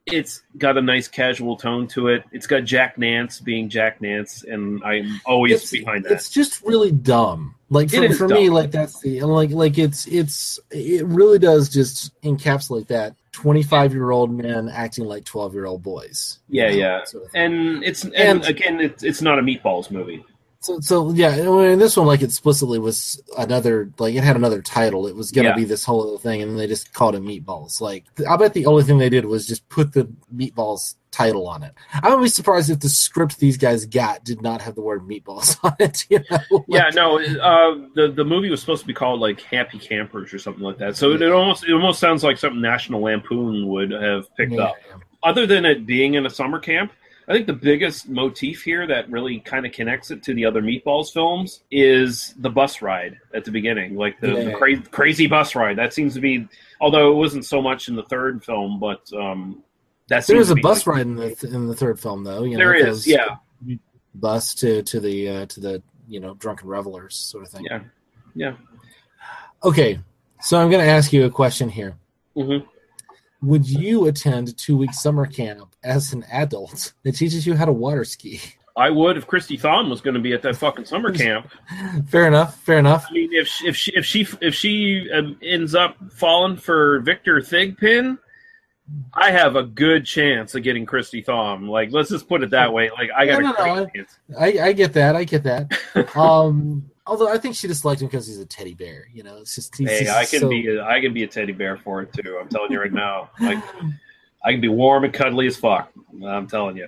it's 0.08 0.44
got 0.58 0.78
a 0.78 0.82
nice 0.82 1.08
casual 1.08 1.58
tone 1.58 1.88
to 1.88 2.10
it 2.10 2.24
it's 2.32 2.46
got 2.46 2.64
jack 2.64 2.98
nance 2.98 3.40
being 3.40 3.70
jack 3.70 4.00
nance 4.02 4.44
and 4.44 4.84
i'm 4.84 5.20
always 5.26 5.54
It's- 5.54 5.72
behind 5.72 6.06
that 6.06 6.12
It's 6.14 6.30
just 6.30 6.62
really 6.64 6.92
dumb. 6.92 7.56
Like 7.72 7.90
for, 7.90 8.14
for 8.14 8.28
me, 8.28 8.52
like 8.52 8.70
that's 8.70 9.00
the 9.02 9.18
and 9.20 9.34
like 9.34 9.50
like 9.50 9.80
it's 9.80 10.06
it's 10.06 10.60
it 10.70 11.04
really 11.08 11.40
does 11.40 11.68
just 11.68 12.14
encapsulate 12.22 12.86
that 12.88 13.16
twenty 13.32 13.64
five 13.64 13.92
year 13.92 14.12
old 14.12 14.30
men 14.32 14.70
acting 14.70 15.06
like 15.06 15.26
twelve 15.26 15.56
year 15.56 15.66
old 15.66 15.82
boys. 15.82 16.38
Yeah, 16.48 16.66
You 16.70 16.70
know, 16.70 16.78
yeah, 16.78 17.04
sort 17.06 17.24
of 17.24 17.30
and 17.34 17.84
it's 17.84 18.04
and, 18.04 18.14
And- 18.16 18.46
again, 18.46 18.80
it's 18.80 19.04
it's 19.04 19.24
not 19.24 19.40
a 19.40 19.42
meatballs 19.42 19.90
movie. 19.90 20.24
So, 20.66 20.80
so 20.80 21.12
yeah, 21.14 21.30
and 21.36 21.80
this 21.80 21.96
one 21.96 22.08
like 22.08 22.24
explicitly 22.24 22.80
was 22.80 23.22
another 23.38 23.92
like 24.00 24.16
it 24.16 24.24
had 24.24 24.36
another 24.36 24.64
title. 24.64 25.06
It 25.06 25.16
was 25.16 25.32
gonna 25.32 25.50
Yeah. 25.50 25.56
be 25.56 25.64
this 25.64 25.84
whole 25.84 26.08
other 26.08 26.18
thing, 26.18 26.42
and 26.42 26.58
they 26.58 26.66
just 26.66 26.92
called 26.92 27.14
it 27.14 27.22
Meatballs. 27.22 27.80
Like 27.82 28.06
I 28.28 28.36
bet 28.36 28.54
the 28.56 28.66
only 28.66 28.82
thing 28.84 28.98
they 28.98 29.10
did 29.10 29.26
was 29.26 29.46
just 29.46 29.70
put 29.70 29.94
the 29.94 30.08
Meatballs 30.36 30.96
title 31.12 31.48
on 31.48 31.62
it. 31.62 31.72
I 32.02 32.14
would 32.14 32.22
be 32.24 32.28
surprised 32.30 32.72
if 32.72 32.80
the 32.80 32.90
script 32.90 33.40
these 33.40 33.58
guys 33.58 33.86
got 33.86 34.24
did 34.24 34.42
not 34.42 34.60
have 34.64 34.74
the 34.74 34.82
word 34.82 35.02
Meatballs 35.08 35.56
on 35.64 35.76
it. 35.80 36.04
You 36.10 36.22
know? 36.32 36.66
Yeah, 36.68 36.90
no. 36.96 37.20
Uh, 37.20 37.86
the 37.94 38.12
the 38.16 38.26
movie 38.26 38.50
was 38.50 38.60
supposed 38.60 38.82
to 38.82 38.88
be 38.88 38.94
called 38.96 39.20
like 39.20 39.42
Happy 39.42 39.78
Campers 39.78 40.34
or 40.34 40.40
something 40.40 40.64
like 40.64 40.80
that. 40.80 40.98
So 40.98 41.12
it, 41.12 41.22
it 41.22 41.32
almost 41.32 41.64
it 41.64 41.74
almost 41.74 42.00
sounds 42.00 42.24
like 42.24 42.40
something 42.40 42.60
National 42.60 43.02
Lampoon 43.02 43.68
would 43.68 43.92
have 43.92 44.36
picked 44.36 44.54
Yeah. 44.54 44.64
up. 44.64 44.76
Other 45.22 45.46
than 45.46 45.64
it 45.64 45.86
being 45.86 46.16
in 46.16 46.26
a 46.26 46.30
summer 46.30 46.58
camp, 46.60 46.92
I 47.28 47.34
think 47.34 47.48
the 47.48 47.54
biggest 47.54 48.08
motif 48.08 48.62
here 48.64 48.86
that 48.86 49.10
really 49.10 49.40
kind 49.40 49.66
of 49.66 49.72
connects 49.72 50.12
it 50.12 50.22
to 50.24 50.34
the 50.34 50.46
other 50.46 50.62
Meatballs 50.62 51.12
films 51.12 51.62
is 51.72 52.34
the 52.38 52.50
bus 52.50 52.82
ride 52.82 53.18
at 53.34 53.46
the 53.46 53.52
beginning, 53.52 53.96
like 53.96 54.20
the, 54.20 54.28
the 54.28 54.58
Yeah. 54.60 54.80
crazy 54.92 55.26
bus 55.26 55.56
ride. 55.56 55.78
That 55.78 55.94
seems 55.94 56.14
to 56.14 56.22
be, 56.22 56.48
although 56.80 57.12
it 57.12 57.16
wasn't 57.16 57.46
so 57.46 57.62
much 57.62 57.88
in 57.88 57.96
the 57.96 58.04
third 58.04 58.44
film, 58.44 58.80
but 58.80 59.12
um, 59.14 59.64
that 60.08 60.28
There 60.28 60.44
to 60.44 60.52
a 60.52 60.56
bus 60.56 60.86
ride 60.86 61.02
in 61.02 61.16
the 61.16 61.50
in 61.52 61.68
the 61.68 61.76
third 61.76 62.00
film, 62.00 62.24
though. 62.24 62.44
You 62.44 62.52
know, 62.52 62.58
There 62.58 62.76
is, 62.76 63.08
yeah. 63.08 63.38
Bus 64.14 64.54
to 64.56 64.84
to 64.84 65.00
the 65.00 65.30
uh, 65.30 65.46
to 65.48 65.60
the 65.60 65.84
you 66.08 66.20
know 66.20 66.36
drunken 66.36 66.68
revelers 66.68 67.16
sort 67.16 67.44
of 67.44 67.50
thing. 67.50 67.66
Yeah, 67.70 67.80
yeah. 68.36 68.54
Okay, 69.64 70.00
so 70.42 70.60
I'm 70.60 70.70
going 70.70 70.86
to 70.86 70.90
ask 70.90 71.12
you 71.12 71.26
a 71.26 71.30
question 71.30 71.70
here. 71.70 71.98
Mm-hmm. 72.38 72.66
Would 73.46 73.70
you 73.70 74.08
attend 74.08 74.50
a 74.50 74.54
two 74.54 74.76
week 74.76 74.94
summer 74.94 75.28
camp 75.28 75.76
as 75.84 76.14
an 76.14 76.24
adult 76.32 76.94
that 77.04 77.16
teaches 77.16 77.46
you 77.46 77.56
how 77.56 77.66
to 77.66 77.72
water 77.72 78.04
ski? 78.04 78.42
I 78.76 78.90
would 78.90 79.18
if 79.18 79.28
Christy 79.28 79.56
Thom 79.56 79.90
was 79.90 80.02
going 80.02 80.16
to 80.16 80.20
be 80.20 80.34
at 80.34 80.42
that 80.42 80.56
fucking 80.56 80.86
summer 80.86 81.14
camp. 81.14 81.50
Fair 82.08 82.28
enough. 82.28 82.60
Fair 82.62 82.80
enough. 82.80 83.06
I 83.10 83.14
mean, 83.14 83.30
if 83.34 83.48
she, 83.48 83.68
if 83.68 83.76
she 83.76 83.92
if 83.96 84.06
she 84.06 84.28
if 84.42 84.56
she 84.56 85.10
um, 85.12 85.38
ends 85.44 85.76
up 85.76 85.96
falling 86.12 86.58
for 86.58 87.00
Victor 87.02 87.40
Thigpen, 87.40 88.18
I 89.14 89.30
have 89.32 89.56
a 89.56 89.64
good 89.64 90.06
chance 90.06 90.56
of 90.56 90.64
getting 90.64 90.86
Christy 90.88 91.22
Thom. 91.22 91.70
Like, 91.70 91.92
let's 91.92 92.10
just 92.10 92.28
put 92.28 92.42
it 92.44 92.50
that 92.50 92.74
way. 92.74 92.90
Like, 92.90 93.12
I 93.16 93.26
got 93.28 93.42
No, 93.42 93.50
a 93.50 93.54
no, 93.54 93.54
great 93.54 93.76
no, 93.76 93.86
chance. 93.96 94.20
I, 94.40 94.68
I 94.70 94.74
get 94.74 94.94
that. 94.94 95.16
I 95.16 95.24
get 95.24 95.44
that. 95.44 95.72
um, 96.18 96.90
although 97.08 97.28
I 97.30 97.38
think 97.38 97.56
she 97.56 97.68
just 97.68 97.86
liked 97.86 98.02
him 98.02 98.08
because 98.08 98.28
he's 98.28 98.40
a 98.40 98.46
teddy 98.46 98.74
bear. 98.74 99.08
You 99.14 99.24
know, 99.24 99.38
it's 99.38 99.56
just 99.56 99.78
Hey, 99.78 100.10
I 100.10 100.26
can 100.26 100.42
so- 100.42 100.50
be 100.50 100.68
a, 100.68 100.84
I 100.84 101.00
can 101.02 101.14
be 101.14 101.24
a 101.24 101.28
teddy 101.28 101.54
bear 101.54 101.78
for 101.78 102.02
it 102.02 102.14
too. 102.14 102.38
I'm 102.42 102.50
telling 102.50 102.72
you 102.72 102.80
right 102.80 102.94
now. 102.94 103.30
Like, 103.40 103.64
I 104.44 104.52
can 104.52 104.62
be 104.62 104.68
warm 104.68 105.04
and 105.04 105.14
cuddly 105.14 105.48
as 105.48 105.58
fuck. 105.58 105.92
I'm 106.26 106.48
telling 106.48 106.78
you. 106.78 106.88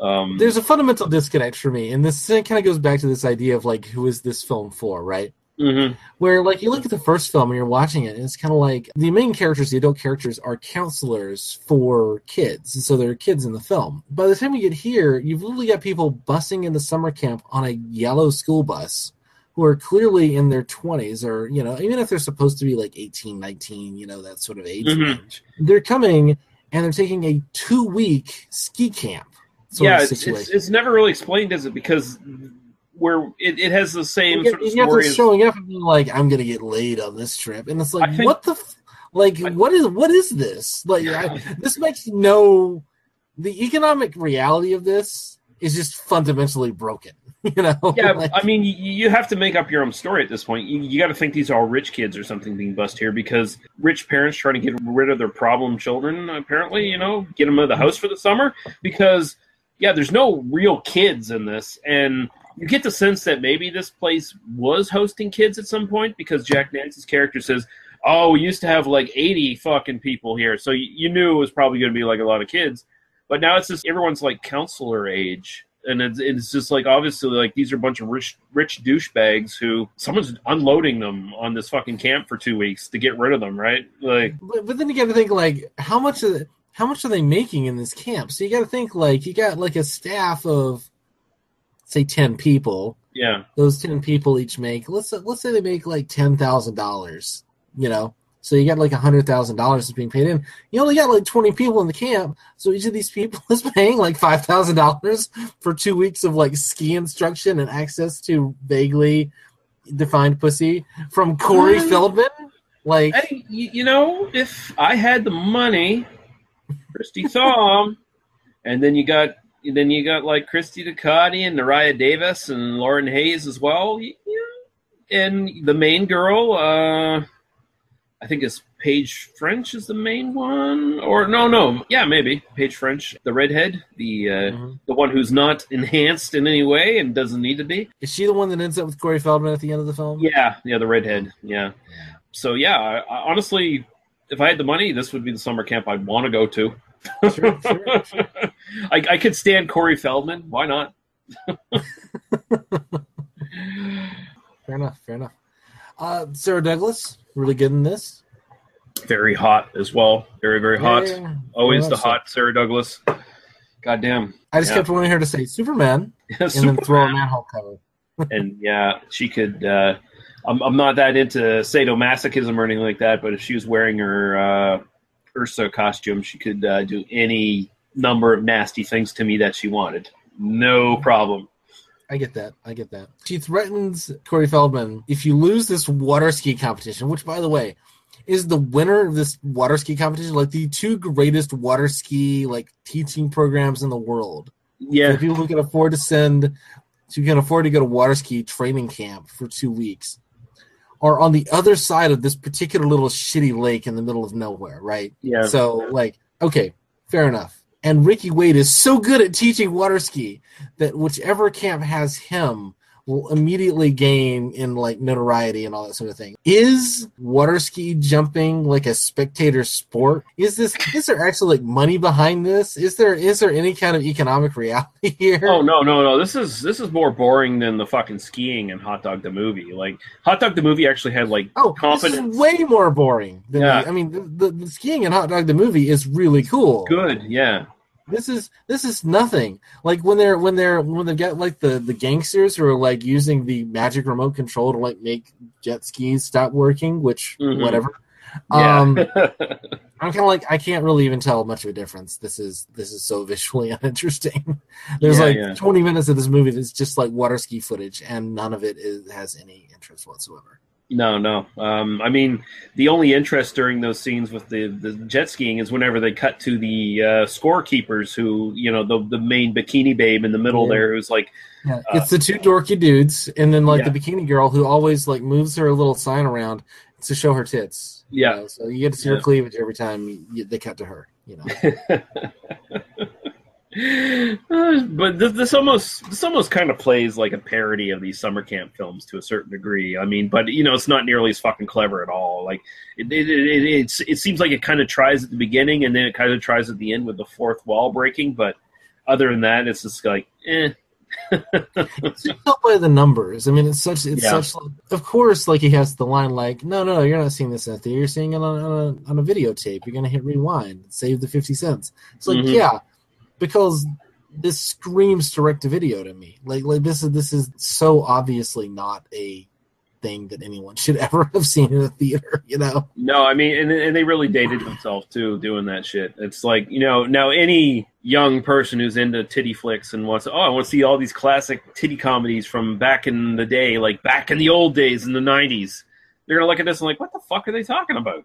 Um, 0.00 0.38
There's 0.38 0.56
a 0.56 0.62
fundamental 0.62 1.06
disconnect 1.08 1.56
for 1.56 1.70
me, 1.70 1.92
and 1.92 2.02
this 2.04 2.26
kind 2.28 2.52
of 2.52 2.64
goes 2.64 2.78
back 2.78 3.00
to 3.00 3.06
this 3.06 3.24
idea 3.24 3.54
of 3.56 3.64
like, 3.66 3.84
who 3.84 4.06
is 4.06 4.22
this 4.22 4.42
film 4.42 4.70
for, 4.70 5.04
right? 5.04 5.32
mhm. 5.60 5.94
Where 6.16 6.42
like 6.42 6.62
you 6.62 6.70
look 6.70 6.86
at 6.86 6.90
the 6.90 6.98
first 6.98 7.30
film 7.30 7.50
and 7.50 7.56
you're 7.56 7.66
watching 7.66 8.04
it, 8.04 8.14
and 8.16 8.24
it's 8.24 8.34
kind 8.36 8.50
of 8.52 8.58
like 8.58 8.88
the 8.96 9.10
main 9.10 9.34
characters, 9.34 9.70
the 9.70 9.76
adult 9.76 9.98
characters, 9.98 10.38
are 10.38 10.56
counselors 10.56 11.58
for 11.66 12.20
kids, 12.26 12.74
and 12.74 12.82
so 12.82 12.96
there 12.96 13.10
are 13.10 13.14
kids 13.14 13.44
in 13.44 13.52
the 13.52 13.60
film. 13.60 14.02
By 14.10 14.26
the 14.26 14.34
time 14.34 14.52
we 14.52 14.60
get 14.60 14.72
here, 14.72 15.18
you've 15.18 15.42
literally 15.42 15.66
got 15.66 15.82
people 15.82 16.10
busing 16.12 16.64
into 16.64 16.80
summer 16.80 17.10
camp 17.10 17.42
on 17.50 17.64
a 17.66 17.70
yellow 17.70 18.30
school 18.30 18.62
bus 18.62 19.12
who 19.60 19.66
are 19.66 19.76
clearly 19.76 20.36
in 20.36 20.48
their 20.48 20.62
20s 20.64 21.22
or 21.22 21.46
you 21.48 21.62
know 21.62 21.78
even 21.80 21.98
if 21.98 22.08
they're 22.08 22.18
supposed 22.18 22.58
to 22.58 22.64
be 22.64 22.74
like 22.74 22.94
18 22.96 23.38
19 23.38 23.98
you 23.98 24.06
know 24.06 24.22
that 24.22 24.40
sort 24.40 24.58
of 24.58 24.64
age 24.64 24.86
Mhm. 24.86 25.04
range 25.18 25.44
they're 25.58 25.82
coming 25.82 26.38
and 26.72 26.82
they're 26.84 26.92
taking 26.92 27.24
a 27.24 27.42
two 27.52 27.84
week 27.84 28.46
ski 28.48 28.88
camp 28.88 29.26
sort 29.68 29.84
yeah, 29.90 30.02
it's, 30.02 30.26
it's 30.26 30.48
it's 30.48 30.70
never 30.70 30.90
really 30.92 31.10
explained, 31.10 31.52
is 31.52 31.66
it? 31.66 31.74
Because 31.74 32.18
where 32.94 33.30
it, 33.38 33.58
it 33.58 33.70
has 33.70 33.92
the 33.92 34.04
same 34.04 34.42
get, 34.42 34.52
sort 34.52 34.62
of 34.62 34.70
story. 34.70 35.06
as- 35.06 35.14
showing 35.14 35.42
up 35.44 35.54
and 35.56 35.68
being 35.68 35.80
like, 35.82 36.08
"I'm 36.12 36.28
gonna 36.30 36.42
get 36.44 36.62
laid 36.62 36.98
on 37.00 37.16
this 37.16 37.36
trip," 37.36 37.68
and 37.68 37.80
it's 37.80 37.92
like, 37.94 38.10
think- 38.16 38.26
what 38.26 38.42
the, 38.42 38.52
f- 38.52 38.74
like, 39.12 39.38
what 39.38 39.72
is 39.72 39.86
what 39.86 40.10
is 40.10 40.30
this? 40.30 40.84
Like, 40.86 41.06
I, 41.06 41.38
this 41.60 41.78
makes 41.78 42.06
no. 42.08 42.82
The 43.38 43.64
economic 43.64 44.16
reality 44.16 44.72
of 44.72 44.82
this 44.84 45.38
is 45.60 45.74
just 45.76 45.94
fundamentally 45.94 46.72
broken. 46.72 47.12
You 47.56 47.62
know? 47.62 47.94
yeah, 47.96 48.12
Like, 48.12 48.30
I 48.34 48.42
mean, 48.42 48.62
you, 48.62 48.74
you 48.74 49.08
have 49.08 49.26
to 49.28 49.36
make 49.36 49.56
up 49.56 49.70
your 49.70 49.82
own 49.82 49.92
story 49.92 50.22
at 50.22 50.28
this 50.28 50.44
point. 50.44 50.68
You, 50.68 50.82
you 50.82 50.98
got 50.98 51.06
to 51.06 51.14
think 51.14 51.32
these 51.32 51.50
are 51.50 51.58
all 51.58 51.66
rich 51.66 51.92
kids 51.92 52.16
or 52.16 52.22
something 52.22 52.54
being 52.54 52.74
bust 52.74 52.98
here 52.98 53.12
because 53.12 53.56
rich 53.78 54.08
parents 54.08 54.36
trying 54.36 54.54
to 54.54 54.60
get 54.60 54.74
rid 54.84 55.08
of 55.08 55.16
their 55.16 55.28
problem 55.28 55.78
children. 55.78 56.28
Apparently, 56.28 56.86
you 56.86 56.98
know, 56.98 57.26
get 57.36 57.46
them 57.46 57.58
out 57.58 57.62
of 57.62 57.68
the 57.70 57.76
house 57.76 57.96
for 57.96 58.08
the 58.08 58.16
summer 58.16 58.54
because 58.82 59.36
yeah, 59.78 59.92
there's 59.92 60.12
no 60.12 60.42
real 60.50 60.82
kids 60.82 61.30
in 61.30 61.46
this, 61.46 61.78
and 61.86 62.28
you 62.58 62.66
get 62.66 62.82
the 62.82 62.90
sense 62.90 63.24
that 63.24 63.40
maybe 63.40 63.70
this 63.70 63.88
place 63.88 64.34
was 64.54 64.90
hosting 64.90 65.30
kids 65.30 65.58
at 65.58 65.66
some 65.66 65.88
point 65.88 66.14
because 66.18 66.44
Jack 66.44 66.72
Nance's 66.72 67.06
character 67.06 67.40
says. 67.40 67.66
Oh, 68.02 68.30
we 68.30 68.40
used 68.40 68.62
to 68.62 68.66
have 68.66 68.86
like 68.86 69.12
80 69.14 69.56
fucking 69.56 70.00
people 70.00 70.34
here. 70.34 70.56
So 70.56 70.70
you, 70.70 70.88
you 70.90 71.10
knew 71.10 71.32
it 71.32 71.38
was 71.38 71.50
probably 71.50 71.80
going 71.80 71.92
to 71.92 71.98
be 71.98 72.02
like 72.02 72.20
a 72.20 72.24
lot 72.24 72.40
of 72.40 72.48
kids. 72.48 72.86
But 73.28 73.42
now 73.42 73.58
it's 73.58 73.68
just 73.68 73.86
everyone's 73.86 74.22
like 74.22 74.40
counselor 74.40 75.06
age 75.06 75.66
and 75.84 76.02
it's, 76.02 76.20
it's 76.20 76.52
just 76.52 76.70
like 76.70 76.86
obviously 76.86 77.30
like 77.30 77.54
these 77.54 77.72
are 77.72 77.76
a 77.76 77.78
bunch 77.78 78.00
of 78.00 78.08
rich 78.08 78.36
rich 78.52 78.82
douchebags 78.84 79.58
who 79.58 79.88
someone's 79.96 80.34
unloading 80.46 81.00
them 81.00 81.32
on 81.34 81.54
this 81.54 81.68
fucking 81.68 81.98
camp 81.98 82.28
for 82.28 82.36
two 82.36 82.58
weeks 82.58 82.88
to 82.88 82.98
get 82.98 83.18
rid 83.18 83.32
of 83.32 83.40
them, 83.40 83.58
right? 83.58 83.88
Like, 84.00 84.34
but, 84.42 84.66
but 84.66 84.78
then 84.78 84.88
you 84.88 84.96
got 84.96 85.06
to 85.06 85.14
think 85.14 85.30
like, 85.30 85.72
how 85.78 85.98
much 85.98 86.22
of 86.22 86.32
the, 86.34 86.46
how 86.72 86.86
much 86.86 87.04
are 87.04 87.08
they 87.08 87.22
making 87.22 87.66
in 87.66 87.76
this 87.76 87.94
camp? 87.94 88.30
So 88.30 88.44
you 88.44 88.50
got 88.50 88.60
to 88.60 88.66
think 88.66 88.94
like 88.94 89.24
you 89.26 89.34
got 89.34 89.58
like 89.58 89.76
a 89.76 89.84
staff 89.84 90.44
of, 90.44 90.88
say, 91.86 92.04
ten 92.04 92.36
people. 92.36 92.96
yeah, 93.14 93.44
those 93.56 93.82
10 93.82 94.00
people 94.02 94.38
each 94.38 94.58
make 94.58 94.88
let's 94.88 95.12
let's 95.12 95.42
say 95.42 95.50
they 95.50 95.60
make 95.60 95.86
like 95.86 96.06
$10,000 96.06 97.42
you 97.76 97.88
know 97.88 98.14
so 98.40 98.56
you 98.56 98.66
got 98.66 98.78
like 98.78 98.92
$100,000 98.92 99.76
that's 99.76 99.92
being 99.92 100.10
paid 100.10 100.26
in 100.26 100.44
you 100.70 100.80
only 100.80 100.94
got 100.94 101.10
like 101.10 101.24
20 101.24 101.52
people 101.52 101.80
in 101.80 101.86
the 101.86 101.92
camp 101.92 102.36
so 102.56 102.72
each 102.72 102.86
of 102.86 102.92
these 102.92 103.10
people 103.10 103.42
is 103.50 103.62
paying 103.62 103.98
like 103.98 104.18
$5,000 104.18 105.50
for 105.60 105.74
2 105.74 105.96
weeks 105.96 106.24
of 106.24 106.34
like 106.34 106.56
ski 106.56 106.96
instruction 106.96 107.60
and 107.60 107.70
access 107.70 108.20
to 108.22 108.54
vaguely 108.66 109.30
defined 109.96 110.38
pussy 110.38 110.84
from 111.10 111.36
Corey 111.36 111.78
Um, 111.78 111.88
Feldman 111.88 112.28
like 112.84 113.14
hey, 113.14 113.44
you, 113.48 113.84
know, 113.84 114.30
if 114.32 114.72
I 114.78 114.94
had 114.94 115.24
the 115.24 115.30
money, 115.30 116.06
Christy 116.94 117.24
Thom, 117.24 117.98
and 118.64 118.82
then 118.82 118.94
you 118.94 119.04
got 119.04 119.36
then 119.64 119.90
you 119.90 120.04
got 120.04 120.24
like 120.24 120.46
Christy 120.46 120.84
Ducati 120.84 121.46
and 121.46 121.58
Naraya 121.58 121.96
Davis 121.96 122.48
and 122.48 122.78
Lauren 122.78 123.06
Hayes 123.06 123.46
as 123.46 123.60
well. 123.60 124.00
And 125.10 125.50
the 125.64 125.74
main 125.74 126.06
girl, 126.06 126.52
uh, 126.52 127.24
I 128.22 128.26
think 128.26 128.42
it's 128.42 128.62
Paige 128.78 129.30
French 129.38 129.74
is 129.74 129.86
the 129.86 129.94
main 129.94 130.34
one, 130.34 131.00
or 131.00 131.26
no, 131.26 131.48
no, 131.48 131.82
yeah, 131.88 132.04
maybe 132.04 132.42
Paige 132.54 132.76
French, 132.76 133.16
the 133.24 133.32
redhead, 133.32 133.82
the 133.96 134.30
uh, 134.30 134.50
the 134.86 134.92
one 134.92 135.10
who's 135.10 135.32
not 135.32 135.64
enhanced 135.70 136.34
in 136.34 136.46
any 136.46 136.62
way 136.62 136.98
and 136.98 137.14
doesn't 137.14 137.40
need 137.40 137.56
to 137.56 137.64
be. 137.64 137.88
is 138.02 138.12
she 138.12 138.26
the 138.26 138.32
one 138.32 138.50
that 138.50 138.60
ends 138.60 138.78
up 138.78 138.84
with 138.86 139.00
Corey 139.00 139.18
Feldman 139.18 139.54
at 139.54 139.60
the 139.60 139.72
end 139.72 139.80
of 139.80 139.86
the 139.86 139.94
film 139.94 140.20
Yeah, 140.20 140.56
yeah, 140.64 140.76
the 140.76 140.86
redhead. 140.86 141.32
Yeah. 141.42 141.72
So 142.32 142.54
yeah, 142.54 142.78
I, 142.78 142.98
I, 142.98 143.30
honestly, 143.30 143.86
if 144.28 144.40
I 144.40 144.48
had 144.48 144.58
the 144.58 144.64
money, 144.64 144.92
this 144.92 145.12
would 145.12 145.24
be 145.24 145.32
the 145.32 145.38
summer 145.38 145.64
camp 145.64 145.88
I'd 145.88 146.04
want 146.04 146.24
to 146.26 146.30
go 146.30 146.46
to. 146.46 146.74
I, 148.92 149.02
I 149.10 149.16
could 149.16 149.34
stand 149.34 149.70
Corey 149.70 149.96
Feldman. 149.96 150.44
Why 150.50 150.66
not? 150.66 150.94
fair 154.66 154.74
enough 154.74 154.98
fair 155.06 155.14
enough 155.14 155.32
uh, 155.98 156.26
Sarah 156.32 156.62
Douglas 156.62 157.18
really 157.34 157.54
good 157.54 157.72
in 157.72 157.82
this 157.82 158.22
Very 159.06 159.34
hot 159.34 159.70
as 159.76 159.94
well. 159.94 160.26
Very 160.40 160.60
very 160.60 160.78
hot. 160.78 161.06
Yeah. 161.06 161.34
Always 161.54 161.88
the 161.88 161.96
so. 161.96 162.02
hot 162.02 162.28
Sarah 162.28 162.54
Douglas. 162.54 163.00
God 163.82 164.00
damn. 164.02 164.34
I 164.52 164.60
just 164.60 164.74
kept 164.74 164.88
wanting 164.88 165.10
her 165.10 165.18
to 165.18 165.26
say 165.26 165.44
Superman 165.44 166.12
and 166.40 166.50
then 166.50 166.76
throw 166.78 167.02
a 167.02 167.12
manhole 167.12 167.46
cover. 167.52 167.78
and 168.30 168.56
yeah, 168.60 169.00
she 169.08 169.28
could. 169.28 169.64
Uh, 169.64 169.96
I'm 170.46 170.62
I'm 170.62 170.76
not 170.76 170.96
that 170.96 171.16
into 171.16 171.38
sadomasochism 171.38 172.56
or 172.56 172.64
anything 172.64 172.82
like 172.82 172.98
that, 172.98 173.22
but 173.22 173.32
if 173.32 173.40
she 173.40 173.54
was 173.54 173.66
wearing 173.66 173.98
her 173.98 174.38
uh, 174.38 174.80
Ursa 175.36 175.70
costume, 175.70 176.22
she 176.22 176.38
could 176.38 176.64
uh, 176.64 176.84
do 176.84 177.04
any 177.10 177.70
number 177.94 178.34
of 178.34 178.44
nasty 178.44 178.84
things 178.84 179.12
to 179.14 179.24
me 179.24 179.38
that 179.38 179.54
she 179.54 179.68
wanted. 179.68 180.10
No 180.38 180.96
problem. 180.96 181.48
I 182.10 182.16
get 182.16 182.34
that. 182.34 182.54
I 182.64 182.74
get 182.74 182.90
that. 182.90 183.08
She 183.24 183.38
threatens 183.38 184.10
Corey 184.24 184.48
Feldman 184.48 185.04
if 185.06 185.24
you 185.24 185.36
lose 185.36 185.68
this 185.68 185.88
water 185.88 186.32
ski 186.32 186.54
competition, 186.54 187.08
which, 187.08 187.24
by 187.24 187.40
the 187.40 187.48
way, 187.48 187.76
is 188.26 188.48
the 188.48 188.56
winner 188.56 189.06
of 189.06 189.14
this 189.14 189.38
water 189.42 189.78
ski 189.78 189.94
competition, 189.94 190.34
like 190.34 190.50
the 190.50 190.68
two 190.68 190.98
greatest 190.98 191.52
water 191.52 191.88
ski 191.88 192.46
like 192.46 192.74
teaching 192.84 193.30
programs 193.30 193.82
in 193.82 193.90
the 193.90 193.96
world. 193.96 194.50
Yeah. 194.78 195.16
People 195.16 195.36
who 195.36 195.46
can 195.46 195.60
afford 195.60 195.92
to 195.92 195.98
send, 195.98 196.56
who 197.14 197.24
can 197.24 197.38
afford 197.38 197.64
to 197.64 197.70
go 197.70 197.78
to 197.78 197.84
water 197.84 198.16
ski 198.16 198.42
training 198.42 198.88
camp 198.88 199.28
for 199.28 199.46
two 199.46 199.70
weeks, 199.70 200.18
are 201.00 201.20
on 201.20 201.32
the 201.32 201.46
other 201.52 201.76
side 201.76 202.10
of 202.10 202.22
this 202.22 202.34
particular 202.34 202.86
little 202.86 203.08
shitty 203.08 203.56
lake 203.56 203.86
in 203.86 203.94
the 203.94 204.02
middle 204.02 204.24
of 204.24 204.34
nowhere, 204.34 204.80
right? 204.82 205.14
Yeah. 205.22 205.46
So, 205.46 205.88
like, 205.90 206.18
okay, 206.42 206.74
fair 207.08 207.28
enough. 207.28 207.59
And 207.82 208.04
Ricky 208.04 208.30
Wade 208.30 208.56
is 208.56 208.70
so 208.70 208.98
good 208.98 209.20
at 209.20 209.34
teaching 209.34 209.72
water 209.72 209.98
ski 209.98 210.42
that 210.76 210.96
whichever 210.96 211.48
camp 211.50 211.82
has 211.82 212.16
him 212.16 212.74
will 213.06 213.28
immediately 213.30 213.90
gain 213.90 214.52
in 214.52 214.74
like 214.74 215.00
notoriety 215.00 215.64
and 215.64 215.74
all 215.74 215.86
that 215.86 215.94
sort 215.94 216.10
of 216.10 216.16
thing. 216.16 216.34
Is 216.44 217.08
water 217.18 217.58
ski 217.58 217.94
jumping 217.94 218.64
like 218.64 218.86
a 218.86 218.94
spectator 218.94 219.64
sport? 219.64 220.24
Is 220.36 220.56
this 220.56 220.74
is 220.94 221.06
there 221.06 221.26
actually 221.26 221.56
like 221.58 221.64
money 221.64 221.98
behind 221.98 222.44
this? 222.46 222.76
Is 222.76 222.96
there 222.96 223.14
is 223.14 223.40
there 223.40 223.50
any 223.50 223.74
kind 223.74 223.96
of 223.96 224.02
economic 224.02 224.56
reality 224.56 225.10
here? 225.18 225.40
Oh 225.44 225.62
no 225.62 225.82
no 225.82 226.02
no! 226.02 226.18
This 226.18 226.34
is 226.36 226.60
this 226.60 226.80
is 226.80 226.90
more 226.92 227.10
boring 227.10 227.58
than 227.58 227.76
the 227.76 227.86
fucking 227.86 228.18
skiing 228.18 228.70
and 228.70 228.80
Hot 228.80 229.02
Dog 229.02 229.22
the 229.22 229.30
movie. 229.30 229.72
Like 229.72 229.98
Hot 230.24 230.40
Dog 230.40 230.54
the 230.54 230.62
movie 230.62 230.86
actually 230.86 231.14
had 231.14 231.28
like 231.28 231.50
Oh, 231.56 231.72
confidence. 231.72 232.16
this 232.26 232.34
is 232.34 232.38
way 232.38 232.58
more 232.68 232.90
boring. 232.90 233.42
Than 233.50 233.62
Yeah. 233.62 233.82
the- 233.82 233.88
I 233.88 233.92
mean, 233.92 234.10
the, 234.12 234.20
the, 234.46 234.52
the 234.52 234.66
skiing 234.70 235.04
and 235.04 235.12
hot 235.14 235.28
dog 235.28 235.46
the 235.46 235.54
movie 235.54 235.88
is 235.90 236.06
really 236.06 236.42
cool. 236.42 236.84
Good, 236.84 237.22
yeah. 237.24 237.66
This 238.10 238.28
is 238.28 238.50
this 238.66 238.84
is 238.84 239.04
nothing. 239.04 239.60
Like 239.84 240.00
when 240.02 240.18
they're 240.18 240.38
when 240.38 240.54
they're 240.56 240.80
when 240.80 241.06
they've 241.06 241.16
got 241.16 241.38
like 241.38 241.58
the 241.60 241.78
the 241.78 241.94
gangsters 241.94 242.56
who 242.56 242.64
are 242.66 242.74
like 242.74 243.04
using 243.04 243.46
the 243.46 243.64
magic 243.64 244.06
remote 244.06 244.34
control 244.34 244.72
to 244.72 244.78
like 244.78 245.00
make 245.00 245.32
jet 245.62 245.84
skis 245.84 246.24
stop 246.24 246.52
working, 246.52 247.02
which 247.02 247.36
Mhm. 247.40 247.62
whatever. 247.62 247.88
Yeah. 248.52 248.80
Um, 248.80 248.96
I'm 250.02 250.12
kind 250.12 250.20
of 250.20 250.26
like 250.26 250.44
I 250.50 250.56
can't 250.56 250.84
really 250.84 251.04
even 251.04 251.20
tell 251.20 251.44
much 251.44 251.64
of 251.64 251.70
a 251.70 251.72
difference. 251.72 252.16
This 252.16 252.38
is 252.38 252.66
this 252.74 252.92
is 252.92 253.02
so 253.02 253.24
visually 253.24 253.70
uninteresting. 253.82 254.60
There's 255.00 255.18
Yeah, 255.18 255.24
like 255.24 255.36
yeah. 255.36 255.54
20 255.54 255.82
minutes 255.82 256.08
of 256.08 256.16
this 256.16 256.28
movie 256.28 256.50
that's 256.52 256.72
just 256.72 256.96
like 256.96 257.10
water 257.10 257.38
ski 257.38 257.60
footage, 257.60 258.02
and 258.08 258.34
none 258.34 258.54
of 258.54 258.62
it 258.64 258.76
is, 258.78 259.10
has 259.10 259.36
any 259.40 259.68
interest 259.74 260.06
whatsoever. 260.06 260.60
No, 260.92 261.18
no. 261.18 261.46
Um, 261.56 262.02
I 262.02 262.08
mean, 262.08 262.44
the 262.74 262.88
only 262.88 263.14
interest 263.14 263.54
during 263.54 263.80
those 263.80 264.00
scenes 264.00 264.32
with 264.32 264.48
the, 264.48 264.66
the 264.66 264.92
jet 265.06 265.30
skiing 265.30 265.58
is 265.58 265.70
whenever 265.70 266.00
they 266.00 266.10
cut 266.10 266.40
to 266.40 266.58
the 266.58 267.02
uh, 267.02 267.06
scorekeepers, 267.26 268.12
who 268.12 268.52
you 268.56 268.72
know, 268.72 268.82
the 268.82 269.06
the 269.08 269.18
main 269.18 269.54
bikini 269.54 269.96
babe 269.96 270.24
in 270.24 270.32
the 270.32 270.38
middle 270.38 270.64
Yeah. 270.64 270.74
there, 270.74 270.94
who's 270.94 271.08
like, 271.08 271.30
Yeah, 271.64 271.76
uh, 271.76 271.82
it's 271.94 272.10
the 272.10 272.18
two 272.18 272.40
dorky 272.40 272.76
dudes, 272.78 273.28
and 273.36 273.54
then 273.54 273.66
like 273.66 273.84
Yeah. 273.84 273.90
the 273.90 274.00
bikini 274.00 274.26
girl 274.26 274.50
who 274.50 274.66
always 274.66 275.06
like 275.06 275.22
moves 275.22 275.54
her 275.56 275.72
little 275.72 275.94
sign 275.94 276.26
around 276.26 276.64
to 277.02 277.14
show 277.14 277.32
her 277.34 277.44
tits. 277.44 278.04
you 278.10 278.22
Yeah. 278.22 278.34
know, 278.36 278.46
so 278.48 278.66
you 278.66 278.80
get 278.80 278.92
to 278.94 278.98
see 278.98 279.08
her 279.10 279.20
cleavage 279.20 279.54
every 279.54 279.74
time 279.74 280.26
you, 280.32 280.42
they 280.44 280.58
cut 280.58 280.76
to 280.78 280.84
her. 280.84 281.06
You 281.26 281.36
know, 281.36 281.44
Uh, 283.76 284.80
but 284.88 285.18
this, 285.18 285.32
this 285.32 285.54
almost 285.54 286.08
this 286.10 286.24
almost 286.24 286.50
kind 286.50 286.70
of 286.70 286.78
plays 286.78 287.16
like 287.16 287.32
a 287.32 287.38
parody 287.38 287.90
of 287.90 288.00
these 288.00 288.18
summer 288.18 288.42
camp 288.42 288.76
films 288.76 289.04
to 289.06 289.16
a 289.18 289.22
certain 289.22 289.50
degree. 289.50 289.96
I 289.96 290.04
mean, 290.04 290.28
but 290.28 290.48
you 290.48 290.64
know, 290.64 290.74
it's 290.74 290.88
not 290.88 291.04
nearly 291.04 291.30
as 291.30 291.38
fucking 291.38 291.68
clever 291.68 292.02
at 292.02 292.08
all. 292.08 292.44
Like 292.44 292.60
it 292.96 293.12
it, 293.12 293.30
it, 293.30 293.46
it, 293.46 293.64
it's, 293.64 294.00
it 294.00 294.18
seems 294.18 294.40
like 294.40 294.50
it 294.50 294.62
kind 294.62 294.80
of 294.80 294.88
tries 294.88 295.22
at 295.24 295.30
the 295.30 295.36
beginning 295.36 295.84
and 295.84 295.94
then 295.94 296.04
it 296.04 296.14
kind 296.14 296.32
of 296.32 296.40
tries 296.40 296.68
at 296.68 296.78
the 296.78 296.92
end 296.92 297.06
with 297.06 297.16
the 297.16 297.24
fourth 297.24 297.64
wall 297.64 297.92
breaking. 297.92 298.34
But 298.34 298.56
other 299.06 299.30
than 299.30 299.42
that, 299.42 299.68
it's 299.68 299.82
just 299.82 300.04
like, 300.04 300.26
eh. 300.46 300.70
it's 301.32 302.22
just 302.22 302.38
not 302.46 302.62
by 302.62 302.76
the 302.78 302.88
numbers. 302.88 303.48
I 303.48 303.50
mean, 303.52 303.66
it's 303.66 303.82
such 303.82 304.06
it's 304.06 304.22
Yeah. 304.22 304.40
such. 304.40 304.62
Of 304.92 305.02
course, 305.02 305.48
like 305.48 305.60
he 305.60 305.70
has 305.70 305.96
the 305.96 306.06
line 306.06 306.30
like, 306.30 306.62
"No, 306.64 306.84
no, 306.84 307.02
you're 307.02 307.18
not 307.18 307.32
seeing 307.32 307.50
this 307.50 307.66
in 307.66 307.72
the 307.72 307.78
theater. 307.80 307.98
You're 307.98 308.06
seeing 308.08 308.32
it 308.32 308.36
on, 308.36 308.60
on 308.60 308.72
a 309.06 309.10
on 309.10 309.18
a 309.18 309.22
videotape. 309.22 309.86
You're 309.86 309.94
gonna 309.94 310.08
hit 310.08 310.22
rewind, 310.24 310.84
save 310.88 311.20
the 311.20 311.26
fifty 311.26 311.54
cents." 311.54 311.90
It's 312.14 312.28
like, 312.28 312.38
Mhm. 312.38 312.54
yeah, 312.54 312.78
because 313.40 313.84
this 314.32 314.60
screams 314.60 315.32
direct 315.32 315.62
to 315.62 315.68
video 315.68 316.04
to 316.04 316.14
me. 316.14 316.38
Like, 316.44 316.64
like 316.64 316.82
this 316.82 317.02
is 317.02 317.10
this 317.10 317.32
is 317.32 317.50
so 317.56 318.02
obviously 318.02 318.68
not 318.68 319.06
a 319.12 319.48
thing 320.02 320.28
that 320.28 320.42
anyone 320.42 320.76
should 320.76 320.96
ever 320.96 321.30
have 321.34 321.46
seen 321.46 321.72
in 321.72 321.82
a 321.82 321.88
theater. 321.88 322.44
You 322.46 322.58
know. 322.58 322.88
No, 322.96 323.24
I 323.24 323.34
mean, 323.34 323.56
and, 323.56 323.72
and 323.72 323.96
they 323.96 324.04
really 324.04 324.28
dated 324.28 324.60
themselves 324.60 325.06
too 325.08 325.38
doing 325.40 325.66
that 325.66 325.84
shit. 325.84 326.14
It's 326.18 326.44
like 326.44 326.70
you 326.70 326.80
know 326.80 327.04
now 327.04 327.30
any 327.30 327.88
young 328.02 328.42
person 328.42 328.78
who's 328.78 328.96
into 328.96 329.24
titty 329.24 329.52
flicks 329.52 329.92
and 329.92 330.06
wants 330.06 330.26
oh 330.26 330.32
I 330.32 330.48
want 330.48 330.64
to 330.64 330.70
see 330.70 330.84
all 330.84 330.96
these 330.96 331.12
classic 331.12 331.74
titty 331.74 331.96
comedies 331.96 332.46
from 332.46 332.78
back 332.78 333.06
in 333.06 333.36
the 333.36 333.46
day, 333.46 333.78
like 333.78 334.02
back 334.02 334.30
in 334.30 334.38
the 334.38 334.48
old 334.48 334.74
days 334.74 335.06
in 335.06 335.12
the 335.12 335.20
'90s. 335.20 335.82
They're 336.26 336.38
gonna 336.38 336.48
look 336.48 336.60
at 336.60 336.66
this 336.66 336.80
and 336.80 336.86
like, 336.86 337.00
what 337.00 337.12
the 337.12 337.20
fuck 337.28 337.48
are 337.48 337.52
they 337.52 337.64
talking 337.64 337.96
about? 337.96 338.24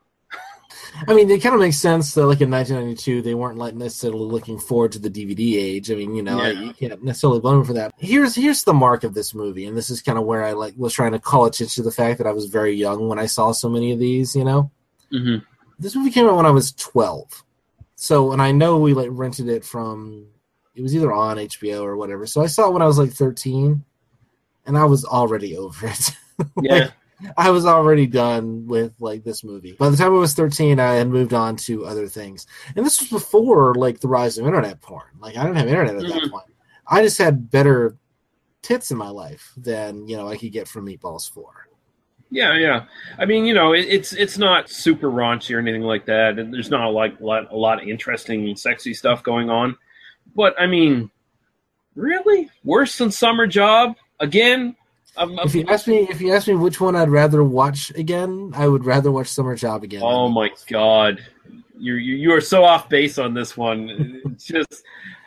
I 1.07 1.13
mean, 1.13 1.29
it 1.29 1.41
kind 1.41 1.55
of 1.55 1.61
makes 1.61 1.77
sense 1.77 2.13
that, 2.13 2.25
like 2.25 2.41
in 2.41 2.49
1992, 2.51 3.21
they 3.21 3.33
weren't 3.33 3.57
like 3.57 3.73
necessarily 3.75 4.25
looking 4.25 4.57
forward 4.59 4.91
to 4.93 4.99
the 4.99 5.09
DVD 5.09 5.55
age. 5.57 5.91
I 5.91 5.95
mean, 5.95 6.15
you 6.15 6.23
know, 6.23 6.41
Yeah. 6.41 6.59
you 6.61 6.73
can't 6.73 7.03
necessarily 7.03 7.39
blame 7.39 7.57
them 7.57 7.65
for 7.65 7.73
that. 7.73 7.93
Here's 7.97 8.35
here's 8.35 8.63
the 8.63 8.73
mark 8.73 9.03
of 9.03 9.13
this 9.13 9.33
movie, 9.33 9.65
and 9.65 9.75
this 9.77 9.89
is 9.89 10.01
kind 10.01 10.17
of 10.17 10.25
where 10.25 10.43
I 10.43 10.53
like 10.53 10.73
was 10.77 10.93
trying 10.93 11.11
to 11.13 11.19
call 11.19 11.45
attention 11.45 11.83
to 11.83 11.89
the 11.89 11.95
fact 11.95 12.17
that 12.17 12.27
I 12.27 12.31
was 12.31 12.45
very 12.45 12.73
young 12.75 13.07
when 13.07 13.19
I 13.19 13.25
saw 13.25 13.51
so 13.51 13.69
many 13.69 13.91
of 13.91 13.99
these. 13.99 14.35
You 14.35 14.43
know, 14.45 14.71
Mm-hmm. 15.13 15.43
this 15.79 15.95
movie 15.95 16.11
came 16.11 16.27
out 16.27 16.35
when 16.37 16.45
I 16.45 16.51
was 16.51 16.71
12, 16.73 17.43
so 17.95 18.31
and 18.31 18.41
I 18.41 18.51
know 18.51 18.77
we 18.79 18.93
like 18.93 19.09
rented 19.11 19.47
it 19.49 19.63
from 19.63 20.27
it 20.75 20.81
was 20.81 20.95
either 20.95 21.13
on 21.13 21.37
HBO 21.37 21.83
or 21.83 21.95
whatever. 21.95 22.25
So 22.27 22.41
I 22.41 22.47
saw 22.47 22.67
it 22.67 22.73
when 22.73 22.81
I 22.81 22.85
was 22.87 22.97
like 22.97 23.11
13, 23.13 23.83
and 24.65 24.77
I 24.77 24.83
was 24.85 25.05
already 25.05 25.55
over 25.57 25.87
it. 25.87 26.11
Yeah. 26.61 26.89
I 27.37 27.49
was 27.49 27.65
already 27.65 28.07
done 28.07 28.67
with 28.67 28.93
like 28.99 29.23
this 29.23 29.43
movie. 29.43 29.73
By 29.73 29.89
the 29.89 29.97
time 29.97 30.13
I 30.13 30.17
was 30.17 30.33
13, 30.33 30.79
I 30.79 30.95
had 30.95 31.09
moved 31.09 31.33
on 31.33 31.55
to 31.57 31.85
other 31.85 32.07
things. 32.07 32.45
And 32.75 32.85
this 32.85 32.99
was 32.99 33.09
before 33.09 33.73
like 33.75 33.99
the 33.99 34.07
rise 34.07 34.37
of 34.37 34.45
internet 34.45 34.81
porn. 34.81 35.07
Like 35.19 35.37
I 35.37 35.43
didn't 35.43 35.57
have 35.57 35.67
internet 35.67 35.95
at 35.95 36.01
that 36.01 36.21
Mhm. 36.23 36.31
point. 36.31 36.45
I 36.87 37.01
just 37.01 37.17
had 37.17 37.49
better 37.49 37.95
tits 38.61 38.91
in 38.91 38.97
my 38.97 39.09
life 39.09 39.53
than, 39.57 40.07
you 40.07 40.17
know, 40.17 40.27
I 40.27 40.37
could 40.37 40.51
get 40.51 40.67
from 40.67 40.85
Meatballs 40.87 41.29
4. 41.31 41.67
Yeah, 42.31 42.57
yeah. 42.57 42.85
I 43.17 43.25
mean, 43.25 43.45
you 43.45 43.53
know, 43.53 43.73
it, 43.73 43.85
it's 43.87 44.11
it's 44.11 44.37
not 44.37 44.69
super 44.69 45.09
raunchy 45.09 45.55
or 45.55 45.59
anything 45.59 45.83
like 45.83 46.05
that. 46.07 46.37
and 46.39 46.53
There's 46.53 46.69
not 46.71 46.89
like 46.89 47.19
lot, 47.21 47.51
a 47.51 47.55
lot 47.55 47.81
of 47.81 47.87
interesting, 47.87 48.55
sexy 48.55 48.93
stuff 48.93 49.23
going 49.23 49.49
on. 49.49 49.77
But 50.35 50.59
I 50.59 50.65
mean, 50.67 51.09
really, 51.95 52.49
worse 52.63 52.97
than 52.97 53.11
Summer 53.11 53.47
Job 53.47 53.95
again? 54.19 54.75
Um, 55.17 55.39
If 55.43 55.55
you 55.55 55.65
ask 55.67 55.87
me 55.87 56.07
if 56.09 56.19
you 56.21 56.33
ask 56.33 56.47
me 56.47 56.55
which 56.55 56.81
one 56.81 56.95
I'd 56.95 57.09
rather 57.09 57.43
watch 57.43 57.91
again, 57.95 58.51
I 58.55 58.67
would 58.67 58.85
rather 58.85 59.11
watch 59.11 59.27
Summer 59.27 59.55
Job 59.55 59.83
again. 59.83 60.01
Oh 60.03 60.27
my 60.29 60.49
god, 60.69 61.19
you're 61.77 61.97
you 61.99 62.15
you 62.15 62.33
are 62.33 62.41
so 62.41 62.63
off 62.63 62.89
base 62.89 63.17
on 63.17 63.33
this 63.33 63.55
one. 63.55 64.21
It's 64.25 64.43
just 64.47 64.83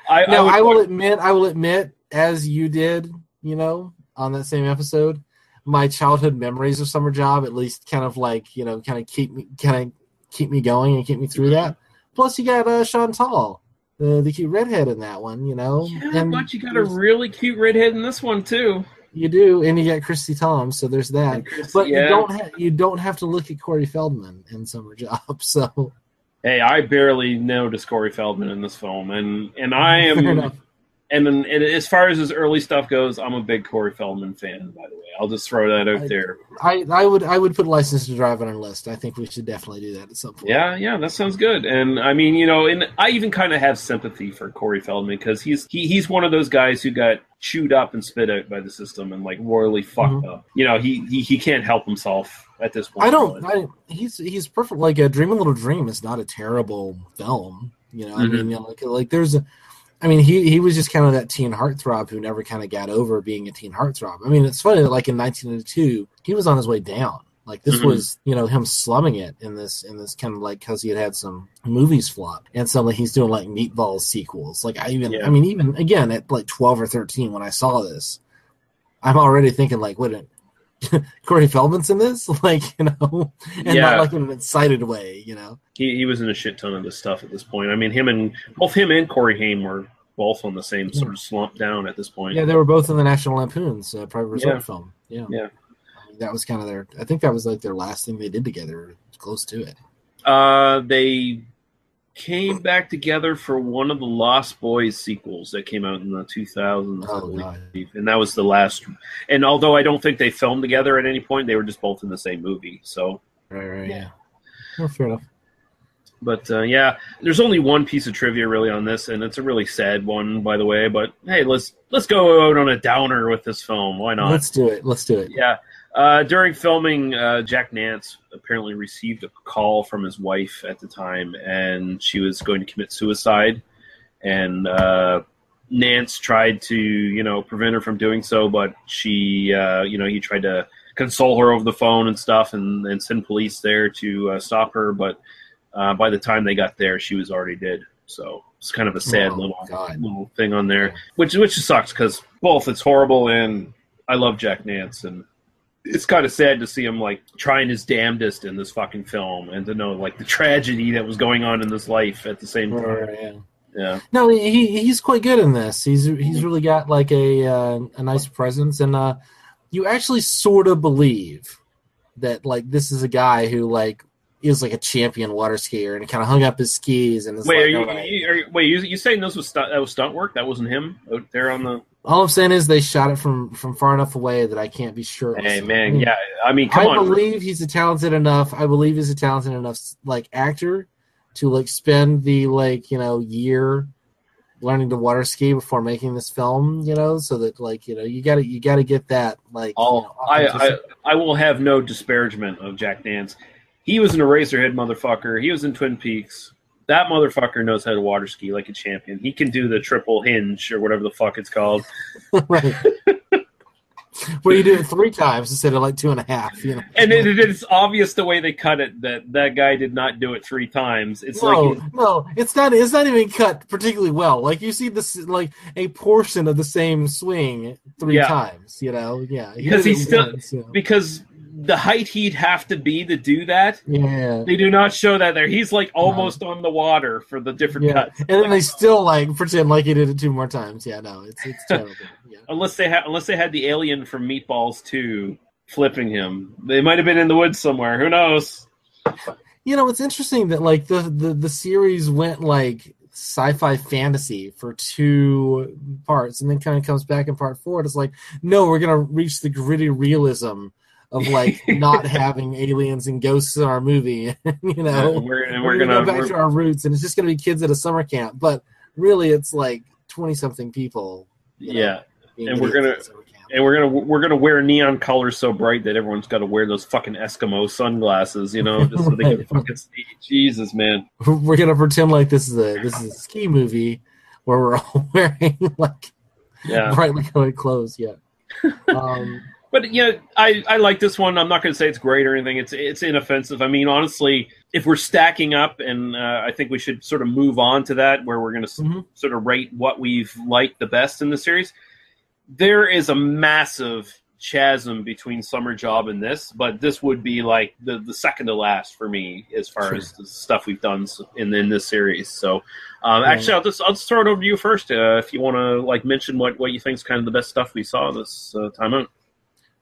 I 0.08 0.24
no, 0.26 0.44
would 0.44 0.54
I, 0.54 0.60
will 0.60 0.74
watch- 0.76 0.84
admit, 0.84 1.18
I 1.18 1.32
will 1.32 1.46
admit, 1.46 1.92
as 2.12 2.46
you 2.48 2.68
did, 2.68 3.10
you 3.42 3.56
know, 3.56 3.94
on 4.16 4.32
that 4.32 4.44
same 4.44 4.64
episode, 4.66 5.22
my 5.64 5.88
childhood 5.88 6.36
memories 6.36 6.80
of 6.80 6.88
Summer 6.88 7.10
Job 7.10 7.44
at 7.44 7.54
least 7.54 7.88
kind 7.90 8.04
of 8.04 8.16
like 8.16 8.56
you 8.56 8.64
know, 8.64 8.80
kind 8.80 8.98
of 9.00 9.06
keep 9.06 9.30
me, 9.32 9.46
kind 9.62 9.86
of 9.86 9.92
keep 10.30 10.50
me 10.50 10.60
going 10.60 10.96
and 10.96 11.06
keep 11.06 11.18
me 11.18 11.26
through 11.26 11.50
that. 11.50 11.76
Plus, 12.14 12.38
you 12.38 12.44
got 12.44 12.66
uh, 12.66 12.84
Chantal, 12.84 13.62
the 13.98 14.20
the 14.20 14.32
cute 14.32 14.50
redhead 14.50 14.88
in 14.88 14.98
that 15.00 15.22
one, 15.22 15.46
you 15.46 15.54
know, 15.54 15.86
Yeah, 15.90 16.10
and 16.20 16.30
but 16.32 16.52
you 16.52 16.60
got 16.60 16.76
a 16.76 16.84
really 16.84 17.28
cute 17.30 17.58
redhead 17.58 17.94
in 17.94 18.02
this 18.02 18.22
one 18.22 18.42
too. 18.44 18.84
You 19.12 19.28
do, 19.28 19.62
and 19.62 19.78
you 19.78 19.90
got 19.92 20.02
Christy 20.04 20.34
Thom, 20.34 20.70
so 20.70 20.86
there's 20.88 21.08
that. 21.10 21.42
But 21.72 21.88
yeah. 21.88 22.02
you 22.02 22.08
don't 22.08 22.30
ha- 22.30 22.50
you 22.56 22.70
don't 22.70 22.98
have 22.98 23.16
to 23.18 23.26
look 23.26 23.50
at 23.50 23.60
Corey 23.60 23.86
Feldman 23.86 24.44
in 24.50 24.66
Summer 24.66 24.94
Job, 24.94 25.20
so 25.42 25.92
Hey, 26.44 26.60
I 26.60 26.82
barely 26.82 27.34
noticed 27.36 27.88
Corey 27.88 28.12
Feldman 28.12 28.48
in 28.50 28.60
this 28.60 28.76
film, 28.76 29.10
and 29.10 29.50
and 29.56 29.74
I 29.74 30.02
Fair 30.14 30.18
am, 30.18 30.26
enough. 30.26 30.56
and, 31.10 31.26
then 31.26 31.44
and 31.46 31.64
as 31.64 31.88
far 31.88 32.08
as 32.08 32.18
his 32.18 32.30
early 32.30 32.60
stuff 32.60 32.88
goes, 32.88 33.18
I'm 33.18 33.34
a 33.34 33.42
big 33.42 33.64
Corey 33.64 33.92
Feldman 33.92 34.34
fan. 34.34 34.70
By 34.70 34.84
the 34.88 34.94
way, 34.94 35.02
I'll 35.18 35.26
just 35.26 35.48
throw 35.48 35.68
that 35.68 35.90
out 35.90 36.02
I- 36.02 36.08
there. 36.08 36.36
I 36.60 36.84
I 36.90 37.06
would 37.06 37.22
I 37.24 37.38
would 37.38 37.56
put 37.56 37.66
a 37.66 37.70
License 37.70 38.06
to 38.06 38.14
Drive 38.14 38.40
on 38.40 38.46
our 38.48 38.54
list. 38.54 38.86
I 38.88 38.94
think 38.94 39.16
we 39.16 39.26
should 39.26 39.46
definitely 39.46 39.80
do 39.80 39.94
that 39.94 40.10
at 40.10 40.16
some 40.16 40.34
point. 40.34 40.48
Yeah, 40.48 40.76
yeah, 40.76 40.96
that 40.98 41.10
sounds 41.10 41.34
good. 41.36 41.64
And 41.64 41.98
I 41.98 42.12
mean, 42.12 42.34
you 42.34 42.46
know, 42.46 42.66
and 42.66 42.88
I 42.98 43.08
even 43.10 43.30
kind 43.32 43.52
of 43.52 43.60
have 43.60 43.78
sympathy 43.78 44.30
for 44.30 44.50
Corey 44.52 44.80
Feldman 44.80 45.18
because 45.18 45.40
he's 45.42 45.66
he, 45.70 45.88
he's 45.88 46.08
one 46.08 46.22
of 46.24 46.30
those 46.30 46.48
guys 46.48 46.82
who 46.82 46.90
got 46.90 47.18
chewed 47.40 47.72
up 47.72 47.94
and 47.94 48.04
spit 48.04 48.30
out 48.30 48.48
by 48.48 48.60
the 48.60 48.70
system 48.70 49.12
and 49.12 49.22
like 49.22 49.38
royally 49.40 49.82
fucked 49.82 50.26
up. 50.26 50.44
You 50.56 50.64
know, 50.64 50.78
he, 50.78 51.06
he 51.06 51.20
he 51.22 51.38
can't 51.38 51.64
help 51.64 51.84
himself 51.84 52.48
at 52.60 52.72
this 52.72 52.88
point. 52.88 53.06
I 53.06 53.10
don't. 53.10 53.44
I, 53.44 53.66
he's 53.86 54.18
he's 54.18 54.48
perfect. 54.48 54.80
Like 54.80 54.98
a 54.98 55.08
Dream 55.08 55.30
a 55.30 55.34
Little 55.34 55.54
Dream 55.54 55.88
is 55.88 56.02
not 56.02 56.18
a 56.18 56.24
terrible 56.24 56.96
film. 57.16 57.72
You 57.92 58.06
know, 58.06 58.16
I 58.16 58.22
Mhm. 58.24 58.30
mean, 58.32 58.50
you 58.50 58.56
know, 58.56 58.62
like 58.62 58.82
like 58.82 59.10
there's 59.10 59.34
a. 59.34 59.44
I 60.00 60.06
mean, 60.08 60.20
he 60.20 60.48
he 60.50 60.60
was 60.60 60.74
just 60.74 60.92
kind 60.92 61.06
of 61.06 61.12
that 61.12 61.28
teen 61.28 61.52
heartthrob 61.52 62.08
who 62.10 62.20
never 62.20 62.42
kind 62.44 62.62
of 62.62 62.70
got 62.70 62.88
over 62.90 63.20
being 63.20 63.48
a 63.48 63.52
teen 63.52 63.72
heartthrob. 63.72 64.18
I 64.24 64.28
mean, 64.28 64.44
it's 64.44 64.60
funny 64.62 64.82
that 64.82 64.90
like 64.90 65.08
in 65.08 65.16
1992 65.16 66.06
he 66.22 66.34
was 66.34 66.46
on 66.46 66.56
his 66.56 66.68
way 66.68 66.80
down. 66.80 67.20
Like 67.48 67.62
this 67.62 67.80
Mhm. 67.80 67.84
was, 67.86 68.18
you 68.24 68.34
know, 68.34 68.46
him 68.46 68.64
slumming 68.66 69.14
it 69.16 69.34
in 69.40 69.54
this 69.56 69.82
in 69.82 69.96
this 69.96 70.14
kind 70.14 70.34
of 70.34 70.40
like 70.42 70.60
because 70.60 70.82
he 70.82 70.90
had 70.90 70.98
had 70.98 71.16
some 71.16 71.48
movies 71.64 72.08
flop, 72.08 72.44
and 72.54 72.68
suddenly 72.68 72.94
he's 72.94 73.12
doing 73.14 73.30
like 73.30 73.48
Meatballs 73.48 74.02
sequels. 74.02 74.64
Like 74.64 74.78
I 74.78 74.90
even, 74.90 75.12
Yeah. 75.12 75.26
I 75.26 75.30
mean, 75.30 75.44
even 75.46 75.74
again 75.76 76.10
at 76.12 76.30
like 76.30 76.46
12 76.46 76.80
or 76.82 76.86
13 76.86 77.32
when 77.32 77.42
I 77.42 77.48
saw 77.50 77.80
this, 77.80 78.20
I'm 79.02 79.16
already 79.16 79.50
thinking 79.50 79.80
like, 79.80 79.98
minute, 79.98 80.28
Corey 81.26 81.46
Feldman's 81.48 81.90
in 81.90 81.98
this, 81.98 82.28
like 82.42 82.62
you 82.78 82.84
know, 82.84 83.32
and 83.56 83.66
Yeah. 83.74 83.80
not 83.80 83.98
like 83.98 84.12
in 84.12 84.24
an 84.24 84.30
excited 84.30 84.82
way, 84.82 85.22
you 85.26 85.34
know. 85.34 85.58
He 85.74 85.96
he 85.96 86.04
was 86.04 86.20
in 86.20 86.28
a 86.28 86.34
shit 86.34 86.58
ton 86.58 86.74
of 86.74 86.82
this 86.84 86.98
stuff 86.98 87.24
at 87.24 87.30
this 87.30 87.42
point. 87.44 87.70
I 87.70 87.76
mean, 87.76 87.90
him 87.90 88.08
and 88.08 88.32
both 88.56 88.74
him 88.74 88.90
and 88.90 89.08
Corey 89.08 89.38
Haim 89.38 89.62
were 89.64 89.86
both 90.16 90.44
on 90.44 90.54
the 90.54 90.62
same 90.62 90.92
sort 90.92 91.12
of 91.12 91.18
slump 91.18 91.54
down 91.54 91.86
at 91.86 91.96
this 91.96 92.08
point. 92.10 92.34
Yeah, 92.34 92.44
they 92.44 92.56
were 92.56 92.64
both 92.64 92.90
in 92.90 92.96
the 92.96 93.04
National 93.04 93.36
Lampoon's 93.36 93.94
uh, 93.94 94.04
Private 94.06 94.26
Resort 94.28 94.56
Yeah. 94.56 94.60
film. 94.60 94.92
Yeah, 95.08 95.26
Yeah. 95.30 95.46
That 96.20 96.32
was 96.32 96.44
kind 96.44 96.60
of 96.60 96.66
their. 96.66 96.86
I 96.98 97.04
think 97.04 97.20
that 97.22 97.32
was 97.32 97.46
like 97.46 97.60
their 97.60 97.74
last 97.74 98.04
thing 98.06 98.18
they 98.18 98.28
did 98.28 98.44
together, 98.44 98.94
close 99.18 99.44
to 99.46 99.62
it. 99.62 99.76
Uh, 100.24 100.80
they 100.80 101.40
came 102.14 102.58
back 102.58 102.90
together 102.90 103.36
for 103.36 103.60
one 103.60 103.90
of 103.92 104.00
the 104.00 104.04
Lost 104.04 104.60
Boys 104.60 104.98
sequels 105.00 105.52
that 105.52 105.66
came 105.66 105.84
out 105.84 106.00
in 106.00 106.10
the 106.10 106.24
2000s, 106.24 107.06
Oh, 107.08 107.20
believe. 107.72 107.88
and 107.94 108.08
that 108.08 108.16
was 108.16 108.34
the 108.34 108.42
last. 108.42 108.84
And 109.28 109.44
although 109.44 109.76
I 109.76 109.82
don't 109.84 110.02
think 110.02 110.18
they 110.18 110.30
filmed 110.30 110.62
together 110.62 110.98
at 110.98 111.06
any 111.06 111.20
point, 111.20 111.46
they 111.46 111.54
were 111.54 111.62
just 111.62 111.80
both 111.80 112.02
in 112.02 112.08
the 112.08 112.18
same 112.18 112.42
movie. 112.42 112.80
So, 112.82 113.20
Right, 113.50 113.66
right, 113.66 113.88
yeah. 113.88 114.08
Well, 114.80 114.88
fair 114.88 115.06
enough. 115.06 115.22
but 116.20 116.50
uh, 116.50 116.62
yeah, 116.62 116.96
there's 117.22 117.38
only 117.40 117.60
one 117.60 117.86
piece 117.86 118.08
of 118.08 118.14
trivia 118.14 118.48
really 118.48 118.68
on 118.70 118.84
this, 118.84 119.08
and 119.08 119.22
it's 119.22 119.38
a 119.38 119.42
really 119.42 119.64
sad 119.66 120.04
one, 120.04 120.42
by 120.42 120.56
the 120.56 120.64
way. 120.66 120.88
But 120.88 121.12
hey, 121.24 121.44
let's 121.44 121.72
let's 121.90 122.06
go 122.06 122.48
out 122.50 122.56
on 122.56 122.68
a 122.68 122.76
downer 122.78 123.30
with 123.30 123.44
this 123.44 123.62
film. 123.62 123.98
Why 124.00 124.14
not? 124.14 124.32
Let's 124.32 124.50
do 124.50 124.68
it. 124.68 124.84
Let's 124.84 125.04
do 125.04 125.18
it. 125.20 125.30
Yeah. 125.34 125.56
Uh, 125.98 126.22
during 126.22 126.54
filming, 126.54 127.12
uh, 127.14 127.42
Jack 127.42 127.72
Nance 127.72 128.18
apparently 128.32 128.74
received 128.74 129.24
a 129.24 129.28
call 129.42 129.82
from 129.82 130.04
his 130.04 130.20
wife 130.20 130.64
at 130.66 130.78
the 130.78 130.86
time, 130.86 131.34
and 131.44 132.00
she 132.00 132.20
was 132.20 132.40
going 132.40 132.60
to 132.64 132.72
commit 132.72 132.92
suicide. 132.92 133.60
And 134.22 134.68
uh, 134.68 135.22
Nance 135.70 136.16
tried 136.18 136.62
to, 136.62 136.76
you 136.76 137.24
know, 137.24 137.42
prevent 137.42 137.74
her 137.74 137.80
from 137.80 137.98
doing 137.98 138.22
so, 138.22 138.48
but 138.48 138.74
she, 138.86 139.52
uh, 139.52 139.82
you 139.82 139.98
know, 139.98 140.06
he 140.06 140.20
tried 140.20 140.42
to 140.42 140.68
console 140.94 141.36
her 141.40 141.50
over 141.50 141.64
the 141.64 141.72
phone 141.72 142.06
and 142.06 142.16
stuff, 142.16 142.52
and, 142.54 142.86
and 142.86 143.02
send 143.02 143.26
police 143.26 143.58
there 143.58 143.88
to 143.90 144.30
uh, 144.30 144.38
stop 144.38 144.72
her. 144.74 144.92
But 144.92 145.20
uh, 145.74 145.94
by 145.94 146.10
the 146.10 146.18
time 146.18 146.44
they 146.44 146.54
got 146.54 146.76
there, 146.78 147.00
she 147.00 147.16
was 147.16 147.32
already 147.32 147.56
dead. 147.56 147.80
So 148.06 148.44
it's 148.58 148.70
kind 148.70 148.88
of 148.88 148.94
a 148.94 149.00
sad 149.00 149.32
Oh, 149.32 149.34
little 149.34 149.66
God. 149.68 150.00
little 150.00 150.30
thing 150.36 150.52
on 150.52 150.68
there, 150.68 150.94
which 151.16 151.34
which 151.34 151.58
sucks 151.58 151.90
because 151.92 152.22
both 152.40 152.68
it's 152.68 152.80
horrible 152.80 153.28
and 153.30 153.74
I 154.08 154.14
love 154.14 154.38
Jack 154.38 154.64
Nance 154.64 155.02
and 155.02 155.24
it's 155.84 156.04
kind 156.06 156.26
of 156.26 156.32
sad 156.32 156.60
to 156.60 156.66
see 156.66 156.84
him 156.84 157.00
like 157.00 157.22
trying 157.38 157.68
his 157.68 157.84
damnedest 157.84 158.44
in 158.44 158.56
this 158.56 158.70
fucking 158.70 159.04
film 159.04 159.48
and 159.50 159.64
to 159.66 159.74
know 159.74 159.92
like 159.92 160.18
the 160.18 160.24
tragedy 160.24 160.90
that 160.92 161.06
was 161.06 161.16
going 161.16 161.44
on 161.44 161.62
in 161.62 161.68
this 161.68 161.88
life 161.88 162.26
at 162.26 162.40
the 162.40 162.46
same 162.46 162.70
time. 162.70 162.82
Right, 162.84 163.18
yeah. 163.20 163.32
Yeah. 163.76 164.00
No, 164.12 164.28
he 164.28 164.66
he's 164.80 165.00
quite 165.00 165.22
good 165.22 165.38
in 165.38 165.52
this. 165.52 165.84
He's 165.84 166.04
he's 166.04 166.42
really 166.42 166.60
got 166.60 166.88
like 166.88 167.12
a 167.12 167.46
uh, 167.46 167.80
a 167.96 168.02
nice 168.02 168.26
presence, 168.26 168.80
and 168.80 168.96
uh, 168.96 169.16
you 169.70 169.86
actually 169.86 170.20
sort 170.22 170.66
of 170.66 170.80
believe 170.80 171.46
that 172.16 172.44
like 172.44 172.68
this 172.68 172.90
is 172.90 173.02
a 173.04 173.08
guy 173.08 173.46
who 173.46 173.70
like 173.70 174.02
is 174.42 174.62
like 174.62 174.72
a 174.72 174.78
champion 174.78 175.32
water 175.32 175.54
skier, 175.54 175.92
and 175.94 176.02
he 176.02 176.08
kind 176.08 176.22
of 176.22 176.28
hung 176.28 176.42
up 176.42 176.58
his 176.58 176.72
skis 176.74 177.26
and 177.26 177.36
Wait, 177.44 177.46
like, 177.46 177.56
are 177.56 177.68
you, 177.68 177.86
right. 177.86 178.08
you- 178.08 178.26
are 178.28 178.34
you- 178.34 178.46
wait, 178.52 178.64
you, 178.66 178.78
you 178.80 178.96
saying 178.96 179.20
this 179.20 179.36
was 179.36 179.46
stunt, 179.48 179.70
that 179.70 179.78
was 179.80 179.90
stunt 179.92 180.14
work? 180.14 180.34
That 180.34 180.46
wasn't 180.46 180.70
him 180.70 180.98
out 181.14 181.24
there 181.30 181.50
on 181.50 181.62
the. 181.62 181.82
All 182.04 182.22
I'm 182.22 182.28
saying 182.28 182.52
is 182.52 182.66
they 182.66 182.80
shot 182.80 183.10
it 183.10 183.16
from 183.16 183.52
from 183.54 183.74
far 183.76 183.92
enough 183.94 184.14
away 184.14 184.46
that 184.46 184.56
I 184.58 184.68
can't 184.68 184.94
be 184.94 185.02
sure. 185.02 185.36
it 185.36 185.44
Hey 185.44 185.58
him. 185.58 185.66
man, 185.66 185.94
Hmm. 185.94 186.00
yeah. 186.00 186.16
I 186.44 186.52
mean, 186.52 186.68
come 186.68 186.86
I 186.86 186.96
on. 186.96 187.04
believe 187.08 187.42
he's 187.42 187.60
a 187.60 187.66
talented 187.66 188.12
enough. 188.12 188.54
I 188.54 188.66
believe 188.66 188.96
he's 188.96 189.10
a 189.10 189.14
talented 189.14 189.52
enough 189.52 189.78
like 190.04 190.28
actor 190.32 190.86
to 191.34 191.48
like 191.50 191.68
spend 191.68 192.22
the 192.24 192.46
like 192.46 192.90
you 192.90 192.98
know 192.98 193.18
year 193.20 193.88
learning 194.60 194.90
to 194.90 194.96
water 194.96 195.22
ski 195.22 195.52
before 195.52 195.82
making 195.82 196.14
this 196.14 196.30
film. 196.30 196.80
You 196.82 196.94
know, 196.94 197.18
so 197.18 197.36
that 197.38 197.60
like 197.60 197.86
you 197.88 197.94
know 197.96 198.04
you 198.04 198.22
got 198.22 198.36
to 198.36 198.46
you 198.46 198.60
got 198.60 198.76
to 198.76 198.84
get 198.84 199.06
that 199.08 199.38
like. 199.52 199.74
you 199.76 199.84
know, 199.84 200.14
I, 200.28 200.46
I. 200.46 200.78
I 201.04 201.14
will 201.14 201.34
have 201.34 201.60
no 201.60 201.80
disparagement 201.80 202.58
of 202.60 202.76
Jack 202.76 203.04
Nance. 203.04 203.36
He 203.82 203.98
was 204.00 204.14
an 204.14 204.20
Eraserhead 204.20 204.74
motherfucker. 204.74 205.42
He 205.42 205.50
was 205.50 205.64
in 205.64 205.72
Twin 205.74 205.96
Peaks. 205.96 206.52
That 206.88 207.06
motherfucker 207.06 207.64
knows 207.64 207.84
how 207.84 207.92
to 207.92 208.00
water 208.00 208.26
ski 208.26 208.52
like 208.52 208.68
a 208.68 208.72
champion. 208.72 209.18
He 209.18 209.30
can 209.32 209.50
do 209.50 209.68
the 209.68 209.78
triple 209.78 210.22
hinge 210.22 210.72
or 210.72 210.80
whatever 210.80 211.02
the 211.02 211.10
fuck 211.10 211.36
it's 211.38 211.50
called. 211.50 211.84
right. 212.48 212.74
Where 214.42 214.56
you 214.56 214.64
do 214.64 214.74
it 214.74 214.84
three 214.86 215.10
times 215.12 215.50
instead 215.52 215.74
of 215.74 215.82
like 215.82 215.96
two 215.96 216.10
and 216.10 216.18
a 216.18 216.24
half. 216.26 216.64
You 216.64 216.76
know. 216.76 216.82
And 216.96 217.12
it, 217.12 217.24
it 217.26 217.38
is 217.38 217.64
obvious 217.70 218.14
the 218.14 218.24
way 218.24 218.40
they 218.40 218.52
cut 218.52 218.80
it 218.80 219.00
that 219.02 219.30
that 219.32 219.54
guy 219.54 219.76
did 219.76 219.94
not 219.94 220.18
do 220.18 220.34
it 220.34 220.44
three 220.44 220.66
times. 220.66 221.22
It's 221.22 221.40
no, 221.40 221.60
like 221.60 221.94
no, 221.94 222.26
it's 222.36 222.56
not. 222.56 222.72
It's 222.72 222.92
not 222.92 223.06
even 223.06 223.28
cut 223.30 223.68
particularly 223.68 224.10
well. 224.10 224.40
Like 224.40 224.60
you 224.60 224.72
see 224.72 224.88
this, 224.88 225.14
like 225.16 225.52
a 225.76 225.88
portion 225.88 226.48
of 226.48 226.56
the 226.56 226.64
same 226.64 227.06
swing 227.06 227.78
three 228.00 228.16
Yeah. 228.16 228.26
times. 228.26 228.82
You 228.82 228.90
know, 228.90 229.20
yeah, 229.28 229.54
he 229.54 229.64
because 229.64 229.84
did 229.84 229.90
it 229.90 229.94
he's 229.96 230.06
still 230.06 230.26
once, 230.26 230.52
you 230.52 230.60
know. 230.60 230.68
because 230.72 231.22
the 231.60 231.76
height 231.76 232.06
he'd 232.06 232.34
have 232.34 232.68
to 232.68 232.76
be 232.76 233.04
to 233.04 233.16
do 233.16 233.44
that. 233.46 233.82
Yeah. 233.86 234.44
They 234.46 234.56
do 234.56 234.70
not 234.70 234.92
show 234.92 235.18
that 235.18 235.34
there. 235.34 235.48
He's 235.48 235.72
like 235.72 235.90
almost 235.92 236.42
on 236.42 236.62
the 236.62 236.70
water 236.70 237.20
for 237.22 237.40
the 237.40 237.52
different 237.52 237.88
Yeah, 237.88 238.04
cuts. 238.04 238.20
and 238.20 238.28
then 238.28 238.50
they 238.50 238.60
still 238.60 239.02
like 239.02 239.34
pretend 239.34 239.68
like 239.68 239.84
he 239.86 239.94
did 239.94 240.08
it 240.08 240.18
two 240.20 240.30
more 240.32 240.46
times. 240.46 240.86
Yeah, 240.86 241.00
no, 241.00 241.22
it's 241.22 241.44
it's 241.44 241.64
terrible. 241.68 241.92
Unless 242.48 242.76
they 242.76 242.88
had 242.88 243.02
unless 243.06 243.26
they 243.26 243.36
had 243.36 243.50
the 243.52 243.66
alien 243.66 244.04
from 244.04 244.28
Meatballs 244.28 244.84
2 244.84 245.36
flipping 245.66 246.08
him. 246.08 246.54
They 246.64 246.80
might 246.80 246.98
have 246.98 247.04
been 247.04 247.18
in 247.18 247.28
the 247.28 247.36
woods 247.36 247.58
somewhere. 247.58 247.98
Who 247.98 248.08
knows? 248.08 248.66
You 249.64 249.76
know, 249.76 249.88
it's 249.88 250.00
interesting 250.00 250.48
that 250.48 250.62
like 250.62 250.86
the 250.86 251.02
the 251.02 251.34
the 251.34 251.48
series 251.48 252.08
went 252.08 252.40
like 252.40 252.94
sci-fi 253.12 253.76
fantasy 253.76 254.50
for 254.52 254.74
two 254.74 255.76
parts, 256.06 256.40
and 256.40 256.48
then 256.48 256.60
kind 256.60 256.78
of 256.78 256.84
comes 256.86 257.04
back 257.04 257.26
in 257.26 257.34
part 257.36 257.58
four. 257.58 257.80
And 257.80 257.86
it's 257.86 257.96
like, 257.96 258.12
no, 258.42 258.66
we're 258.68 258.78
gonna 258.78 258.96
reach 258.96 259.40
the 259.40 259.48
gritty 259.50 259.88
realism 259.90 260.68
of 261.12 261.26
like 261.28 261.60
not 261.68 262.06
having 262.06 262.54
aliens 262.54 263.06
and 263.06 263.20
ghosts 263.22 263.56
in 263.56 263.62
our 263.64 263.80
movie. 263.80 264.36
you 264.62 264.82
know, 264.82 265.16
And 265.16 265.24
we're- 265.24 265.52
and 265.54 265.62
we're, 265.62 265.76
we're 265.76 265.78
gonna, 265.78 265.94
gonna- 265.94 266.00
go 266.00 266.12
back 266.12 266.16
we're- 266.18 266.28
to 266.28 266.34
our 266.34 266.50
roots, 266.50 266.84
and 266.84 266.92
it's 266.92 267.02
just 267.02 267.16
gonna 267.16 267.28
be 267.28 267.36
kids 267.36 267.62
at 267.62 267.70
a 267.70 267.74
summer 267.74 268.04
camp. 268.04 268.38
But 268.38 268.62
really, 268.96 269.30
it's 269.30 269.52
like 269.54 269.82
twenty 270.08 270.34
something 270.34 270.72
people. 270.72 271.26
you 271.58 271.72
know, 271.74 271.80
Yeah. 272.36 272.50
And 272.52 272.60
we're 272.60 272.72
gonna 272.72 272.90
at 272.90 273.04
summer 273.04 273.22
camp. 273.22 273.46
and 273.52 273.64
we're 273.64 273.74
gonna 273.74 273.88
we're 273.88 274.20
gonna 274.20 274.36
wear 274.36 274.62
neon 274.62 274.98
colors 274.98 275.36
so 275.38 275.52
bright 275.52 275.82
that 275.84 275.96
everyone's 275.96 276.26
got 276.28 276.38
to 276.38 276.46
wear 276.46 276.66
those 276.68 276.84
fucking 276.84 277.14
Eskimo 277.14 277.68
sunglasses, 277.68 278.54
you 278.54 278.62
know, 278.62 278.84
just 278.84 279.02
so 279.04 279.10
they 279.10 279.36
can 279.36 279.44
fucking 279.52 279.76
see. 279.76 280.04
Jesus, 280.22 280.72
man. 280.74 281.08
we're 281.26 281.56
gonna 281.56 281.74
pretend 281.74 282.10
like 282.12 282.28
this 282.28 282.48
is 282.48 282.56
a 282.56 282.80
this 282.82 282.94
is 283.00 283.06
a 283.12 283.14
ski 283.18 283.48
movie 283.48 284.02
where 284.44 284.58
we're 284.58 284.76
all 284.76 285.08
wearing 285.14 285.58
like 285.78 286.12
Yeah. 286.64 286.94
brightly 286.94 287.22
colored 287.24 287.56
clothes. 287.56 287.98
Yeah. 287.98 288.12
Um, 288.88 289.42
But 289.70 289.92
yeah, 289.92 290.12
I, 290.36 290.64
I 290.66 290.78
like 290.78 290.98
this 290.98 291.18
one. 291.18 291.36
I'm 291.36 291.48
not 291.48 291.62
going 291.62 291.72
to 291.74 291.76
say 291.76 291.88
it's 291.88 291.98
great 291.98 292.26
or 292.26 292.34
anything. 292.34 292.56
It's 292.56 292.72
it's 292.72 293.02
inoffensive. 293.02 293.60
I 293.60 293.68
mean, 293.68 293.86
honestly, 293.86 294.48
if 294.72 294.86
we're 294.86 294.96
stacking 294.96 295.52
up, 295.52 295.80
and 295.80 296.16
uh, 296.16 296.42
I 296.46 296.52
think 296.52 296.70
we 296.70 296.78
should 296.78 297.04
sort 297.04 297.20
of 297.20 297.28
move 297.28 297.58
on 297.58 297.84
to 297.84 297.94
that, 297.96 298.24
where 298.24 298.40
we're 298.40 298.52
going 298.52 298.64
to 298.64 298.68
Mm-hmm. 298.68 299.00
sort 299.14 299.32
of 299.34 299.44
rate 299.46 299.70
what 299.74 300.00
we've 300.00 300.34
liked 300.46 300.78
the 300.78 300.86
best 300.86 301.20
in 301.20 301.28
the 301.30 301.36
series. 301.36 301.72
There 302.48 302.88
is 302.88 303.10
a 303.10 303.14
massive 303.14 304.10
chasm 304.40 305.02
between 305.02 305.42
Summer 305.42 305.74
Job 305.74 306.08
and 306.08 306.22
this, 306.22 306.52
but 306.52 306.80
this 306.80 307.02
would 307.02 307.22
be 307.22 307.42
like 307.42 307.74
the, 307.84 307.98
the 307.98 308.14
second 308.14 308.46
to 308.46 308.54
last 308.54 308.96
for 308.96 309.08
me 309.08 309.46
as 309.54 309.68
far 309.68 309.88
Sure. 309.88 309.96
as 309.96 310.12
the 310.12 310.24
stuff 310.24 310.64
we've 310.66 310.80
done 310.80 311.06
in 311.36 311.52
in 311.52 311.68
this 311.68 311.86
series. 311.86 312.28
So, 312.30 312.62
um, 313.02 313.22
Yeah. 313.22 313.32
actually, 313.32 313.52
I'll 313.54 313.62
just 313.62 313.82
I'll 313.82 313.92
just 313.92 314.08
throw 314.08 314.20
it 314.22 314.26
over 314.28 314.40
to 314.40 314.46
you 314.46 314.56
first 314.56 314.90
uh, 314.90 315.18
if 315.18 315.32
you 315.32 315.40
want 315.40 315.56
to 315.56 315.80
like 315.82 316.04
mention 316.06 316.38
what 316.38 316.58
what 316.58 316.72
you 316.72 316.80
think 316.80 316.94
is 316.94 317.02
kind 317.02 317.18
of 317.18 317.24
the 317.26 317.30
best 317.32 317.50
stuff 317.50 317.74
we 317.74 317.82
saw 317.82 318.10
this 318.12 318.54
uh, 318.56 318.70
time 318.70 318.94
out. 318.94 319.10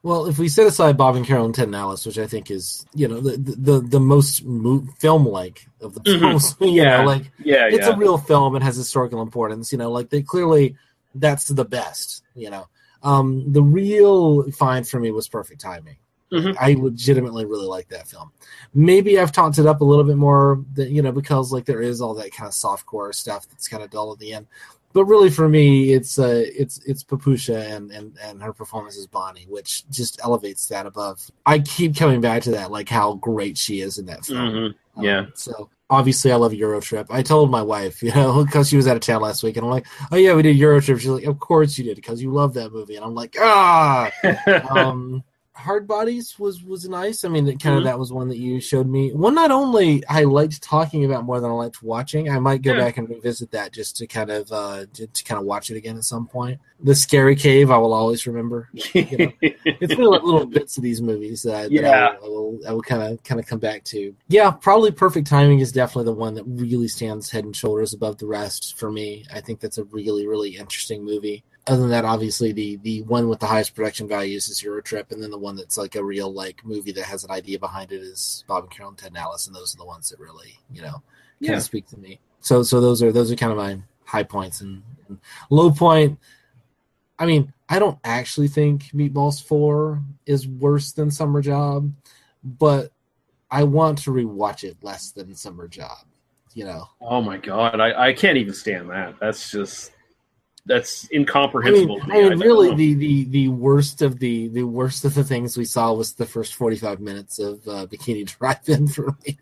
Well, 0.07 0.27
if 0.27 0.39
we 0.39 0.49
set 0.49 0.67
aside 0.67 0.97
Bob 0.97 1.17
and 1.17 1.27
Carol 1.27 1.47
and 1.47 1.55
Ted 1.55 1.67
and 1.67 1.75
Alice, 1.75 2.07
which 2.07 2.19
I 2.19 2.27
think 2.27 2.51
is 2.51 2.87
you 2.95 3.09
know 3.09 3.21
the 3.21 3.37
the, 3.39 3.81
the 3.81 4.01
most 4.01 4.45
mo- 4.45 4.87
film 4.99 5.27
like 5.27 5.67
of 5.81 5.95
the 5.95 6.01
Mhm. 6.01 6.21
films, 6.21 6.57
you 6.61 6.69
Yeah. 6.83 6.99
know, 6.99 7.05
like 7.07 7.31
Yeah, 7.45 7.67
it's 7.69 7.87
yeah. 7.87 7.95
a 7.95 7.97
real 7.97 8.17
film 8.17 8.55
and 8.55 8.63
has 8.65 8.77
historical 8.77 9.21
importance. 9.23 9.73
You 9.73 9.79
know, 9.79 9.91
like 9.91 10.11
they 10.11 10.23
clearly 10.23 10.77
that's 11.15 11.49
the 11.49 11.65
best. 11.65 12.23
You 12.35 12.51
know, 12.51 12.67
um, 13.03 13.53
the 13.53 13.63
real 13.63 14.51
find 14.53 14.87
for 14.89 15.01
me 15.01 15.11
was 15.11 15.29
Perfect 15.29 15.61
Timing. 15.61 15.97
Mhm. 16.33 16.57
I 16.61 16.75
legitimately 16.75 17.45
really 17.45 17.67
like 17.69 17.89
that 17.89 18.09
film. 18.09 18.33
Maybe 18.75 19.19
I've 19.19 19.31
talked 19.31 19.59
it 19.59 19.67
up 19.67 19.81
a 19.81 19.85
little 19.85 20.03
bit 20.03 20.17
more, 20.17 20.61
that, 20.75 20.91
you 20.91 21.01
know, 21.01 21.13
because 21.13 21.53
like 21.53 21.67
there 21.67 21.81
is 21.81 22.01
all 22.01 22.15
that 22.15 22.33
kind 22.33 22.49
of 22.49 22.53
softcore 22.53 23.15
stuff 23.15 23.49
that's 23.49 23.69
kind 23.69 23.81
of 23.83 23.91
dull 23.91 24.13
at 24.13 24.19
the 24.19 24.33
end. 24.35 24.47
But 24.97 25.05
really, 25.05 25.29
for 25.29 25.47
me, 25.47 25.93
it's 25.93 26.19
uh, 26.19 26.47
it's 26.47 26.79
it's 26.87 27.05
Papusha 27.05 27.71
and, 27.71 27.91
and 27.91 28.17
and 28.23 28.43
her 28.43 28.55
performance 28.55 28.97
as 28.97 29.07
Bonnie, 29.07 29.45
which 29.47 29.87
just 29.91 30.19
elevates 30.25 30.69
that 30.69 30.87
above. 30.87 31.31
I 31.45 31.59
keep 31.59 31.95
coming 31.95 32.23
back 32.23 32.43
to 32.45 32.53
that, 32.53 32.71
like 32.71 32.89
how 32.89 33.13
great 33.17 33.59
she 33.59 33.83
is 33.83 33.99
in 33.99 34.07
that 34.07 34.25
film. 34.25 34.39
Mhm. 34.39 34.75
Yeah. 35.03 35.27
So 35.35 35.69
obviously, 35.91 36.33
I 36.33 36.37
love 36.37 36.53
Eurotrip. 36.53 37.09
I 37.11 37.21
told 37.21 37.51
my 37.51 37.61
wife, 37.61 38.03
you 38.03 38.11
know, 38.15 38.43
because 38.43 38.71
she 38.71 38.79
was 38.79 38.89
out 38.89 38.97
of 38.97 39.03
town 39.03 39.21
last 39.21 39.43
week, 39.43 39.59
and 39.59 39.67
I'm 39.67 39.71
like, 39.71 39.87
"Oh 40.11 40.17
yeah, 40.17 40.33
we 40.33 40.41
did 40.41 40.57
Eurotrip." 40.57 40.99
She's 40.99 41.11
like, 41.11 41.25
"Of 41.25 41.41
course 41.41 41.77
you 41.77 41.85
did, 41.85 41.97
because 41.97 42.23
you 42.23 42.33
love 42.33 42.55
that 42.55 42.73
movie." 42.73 42.97
And 42.97 43.05
I'm 43.05 43.15
like, 43.15 43.37
"Ah." 43.39 44.11
um, 44.71 45.23
Hard 45.57 45.89
Bodies 45.89 46.39
was 46.39 46.63
was 46.63 46.87
nice. 46.89 47.25
I 47.25 47.29
mean, 47.29 47.49
it 47.49 47.59
kind 47.61 47.77
of 47.77 47.83
Mhm. 47.83 47.87
that 47.87 47.99
was 47.99 48.13
one 48.13 48.29
that 48.29 48.37
you 48.37 48.61
showed 48.61 48.87
me. 48.87 49.13
One 49.15 49.35
not 49.35 49.51
only 49.51 50.05
I 50.07 50.25
liked 50.25 50.61
talking 50.63 51.05
about 51.07 51.25
more 51.25 51.41
than 51.41 51.51
I 51.51 51.55
liked 51.55 51.83
watching. 51.83 52.29
I 52.29 52.39
might 52.39 52.61
go 52.63 52.73
Yeah. 52.75 52.81
back 52.81 52.99
and 52.99 53.09
revisit 53.09 53.51
that 53.53 53.73
just 53.73 53.97
to 53.97 54.07
kind 54.07 54.31
of 54.31 54.53
uh 54.53 54.85
to, 54.93 55.07
to 55.07 55.25
kind 55.25 55.41
of 55.41 55.47
watch 55.47 55.71
it 55.71 55.77
again 55.77 55.97
at 55.97 56.05
some 56.05 56.27
point. 56.27 56.61
The 56.85 56.95
Scary 56.95 57.35
Cave, 57.37 57.71
I 57.71 57.79
will 57.79 57.95
always 57.95 58.27
remember. 58.27 58.69
You 58.95 59.17
know, 59.19 59.33
it's 59.41 59.97
really 59.97 60.11
like 60.11 60.23
little 60.23 60.45
bits 60.47 60.77
of 60.77 60.83
these 60.83 61.01
movies 61.01 61.43
that, 61.45 61.65
that 61.65 61.73
Yeah. 61.73 62.09
I 62.21 62.25
I 62.25 62.29
will, 62.29 62.59
I 62.69 62.73
will 62.73 62.83
kind 62.83 63.03
of 63.03 63.23
kind 63.25 63.41
of 63.41 63.47
come 63.47 63.59
back 63.59 63.83
to. 63.85 64.15
Yeah, 64.29 64.51
probably 64.51 64.91
Perfect 64.93 65.27
Timing 65.27 65.61
is 65.61 65.73
definitely 65.73 66.05
the 66.13 66.19
one 66.19 66.35
that 66.35 66.45
really 66.45 66.89
stands 66.89 67.31
head 67.31 67.45
and 67.47 67.57
shoulders 67.57 67.95
above 67.95 68.19
the 68.19 68.27
rest 68.27 68.79
for 68.79 68.91
me. 68.93 69.25
I 69.33 69.41
think 69.41 69.61
that's 69.61 69.79
a 69.79 69.85
really 69.85 70.27
really 70.27 70.57
interesting 70.57 71.03
movie. 71.05 71.45
Other 71.69 71.81
than 71.81 71.91
that, 71.91 72.05
obviously 72.05 72.53
the 72.53 72.77
the 72.77 73.03
one 73.03 73.29
with 73.29 73.41
the 73.41 73.47
highest 73.47 73.75
production 73.75 74.07
values 74.07 74.49
is 74.49 74.63
Euro 74.63 74.81
Trip, 74.81 75.11
and 75.11 75.21
then 75.23 75.31
the 75.31 75.39
one 75.39 75.57
that's 75.57 75.77
like 75.77 75.97
a 75.97 76.05
real 76.05 76.33
like 76.33 76.65
movie 76.65 76.93
that 76.93 77.05
has 77.05 77.25
an 77.25 77.31
idea 77.33 77.59
behind 77.59 77.91
it 77.91 78.03
is 78.03 78.45
Bob 78.47 78.65
and 78.65 78.73
Carol 78.73 78.91
and 78.91 78.99
Ted 78.99 79.09
and 79.09 79.19
Alice, 79.19 79.47
and 79.49 79.57
those 79.57 79.75
are 79.75 79.79
the 79.79 79.85
ones 79.85 80.09
that 80.11 80.21
really 80.21 80.59
you 80.73 80.83
know 80.83 80.93
kind 80.93 81.03
Yeah. 81.41 81.57
of 81.57 81.63
speak 81.65 81.87
to 81.89 81.99
me. 81.99 82.21
so 82.41 82.63
so 82.63 82.81
those 82.81 83.03
are 83.03 83.11
those 83.11 83.33
are 83.33 83.37
kind 83.37 83.51
of 83.51 83.59
my 83.59 83.81
high 84.05 84.23
points 84.23 84.61
and, 84.61 84.83
and 85.09 85.19
low 85.51 85.71
point. 85.73 86.19
I 87.19 87.27
mean, 87.27 87.53
I 87.69 87.79
don't 87.81 87.99
actually 88.05 88.49
think 88.49 88.85
Meatballs 88.93 89.43
Four 89.43 90.03
is 90.27 90.47
worse 90.47 90.93
than 90.93 91.11
Summer 91.11 91.41
Job, 91.41 91.91
but 92.45 92.93
I 93.51 93.65
want 93.65 93.99
to 94.05 94.11
rewatch 94.11 94.63
it 94.65 94.77
less 94.83 95.11
than 95.11 95.35
Summer 95.35 95.67
Job. 95.67 95.99
You 96.55 96.65
know, 96.67 96.89
Oh 97.01 97.21
my 97.21 97.39
god, 97.39 97.81
I, 97.81 98.09
I 98.09 98.13
can't 98.13 98.37
even 98.39 98.55
stand 98.55 98.89
that. 98.91 99.17
That's 99.21 99.51
just 99.51 99.93
that's 100.67 101.05
I 101.05 101.15
mean, 101.15 101.21
incomprehensible. 101.23 102.01
to 102.01 102.07
me. 102.07 102.15
I 102.15 102.29
mean, 102.29 102.39
really, 102.41 102.71
know. 102.71 102.77
the, 102.77 102.95
the 102.95 103.25
the 103.25 103.49
worst 103.49 104.03
of 104.03 104.19
the 104.19 104.49
the 104.49 104.65
worst 104.65 105.05
of 105.05 105.15
the 105.15 105.25
things 105.25 105.57
we 105.57 105.65
saw 105.65 105.93
was 105.93 106.15
the 106.15 106.27
first 106.27 106.55
forty 106.55 106.77
five 106.77 107.01
minutes 107.01 107.39
of 107.39 107.67
uh, 107.69 107.87
Bikini 107.87 108.27
Drive-In 108.27 108.89
for 108.89 109.17
me. 109.25 109.39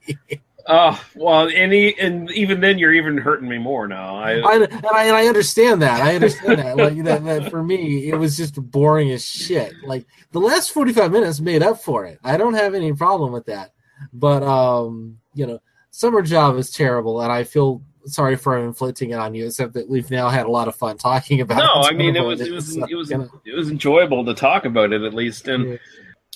Oh 0.67 1.03
well, 1.15 1.49
and, 1.49 1.73
he, 1.73 1.95
and 1.99 2.31
even 2.31 2.61
then, 2.61 2.79
you're 2.79 2.95
even 2.95 3.19
hurting 3.19 3.49
me 3.49 3.59
more 3.59 3.87
now. 3.87 4.17
I, 4.17 4.39
I, 4.39 4.55
and 4.55 4.87
I 4.87 5.05
and 5.05 5.17
I 5.17 5.27
understand 5.27 5.83
that. 5.83 6.01
I 6.01 6.15
understand 6.15 6.59
that. 6.59 6.77
Like 6.77 7.03
that, 7.05 7.25
that 7.25 7.51
for 7.51 7.63
me, 7.63 8.09
it 8.09 8.17
was 8.17 8.37
just 8.37 8.55
boring 8.55 9.11
as 9.11 9.25
shit. 9.25 9.75
Like 9.85 10.07
the 10.33 10.41
last 10.41 10.71
forty 10.71 10.93
five 10.93 11.13
minutes 11.13 11.41
made 11.41 11.63
up 11.63 11.83
for 11.83 12.07
it. 12.07 12.19
I 12.25 12.37
don't 12.37 12.55
have 12.55 12.75
any 12.75 12.93
problem 12.93 13.33
with 13.33 13.47
that. 13.47 13.73
But 14.13 14.43
um, 14.43 15.19
you 15.35 15.47
know, 15.47 15.61
summer 15.91 16.23
job 16.23 16.57
is 16.57 16.71
terrible, 16.71 17.21
and 17.21 17.31
I 17.31 17.45
feel 17.45 17.83
sorry 18.06 18.36
for 18.36 18.59
inflicting 18.59 19.10
it 19.10 19.14
on 19.18 19.35
you. 19.35 19.47
Except 19.47 19.72
that 19.74 19.89
we've 19.89 20.10
now 20.10 20.28
had 20.28 20.47
a 20.47 20.51
lot 20.51 20.68
of 20.68 20.74
fun 20.74 20.97
talking 20.98 21.40
about. 21.40 21.59
no, 21.59 21.64
how 21.66 21.82
I 21.89 21.93
mean 21.93 22.16
it 22.16 22.24
was 22.24 22.40
it 22.40 22.52
was 22.52 22.76
it 22.76 22.94
was 22.94 23.10
know? 23.10 23.28
it 23.44 23.55
was 23.56 23.70
enjoyable 23.70 24.24
to 24.24 24.35
talk 24.35 24.64
about 24.64 24.93
it 24.93 25.02
at 25.02 25.14
least, 25.14 25.48
and 25.48 25.70
Yeah. 25.72 25.76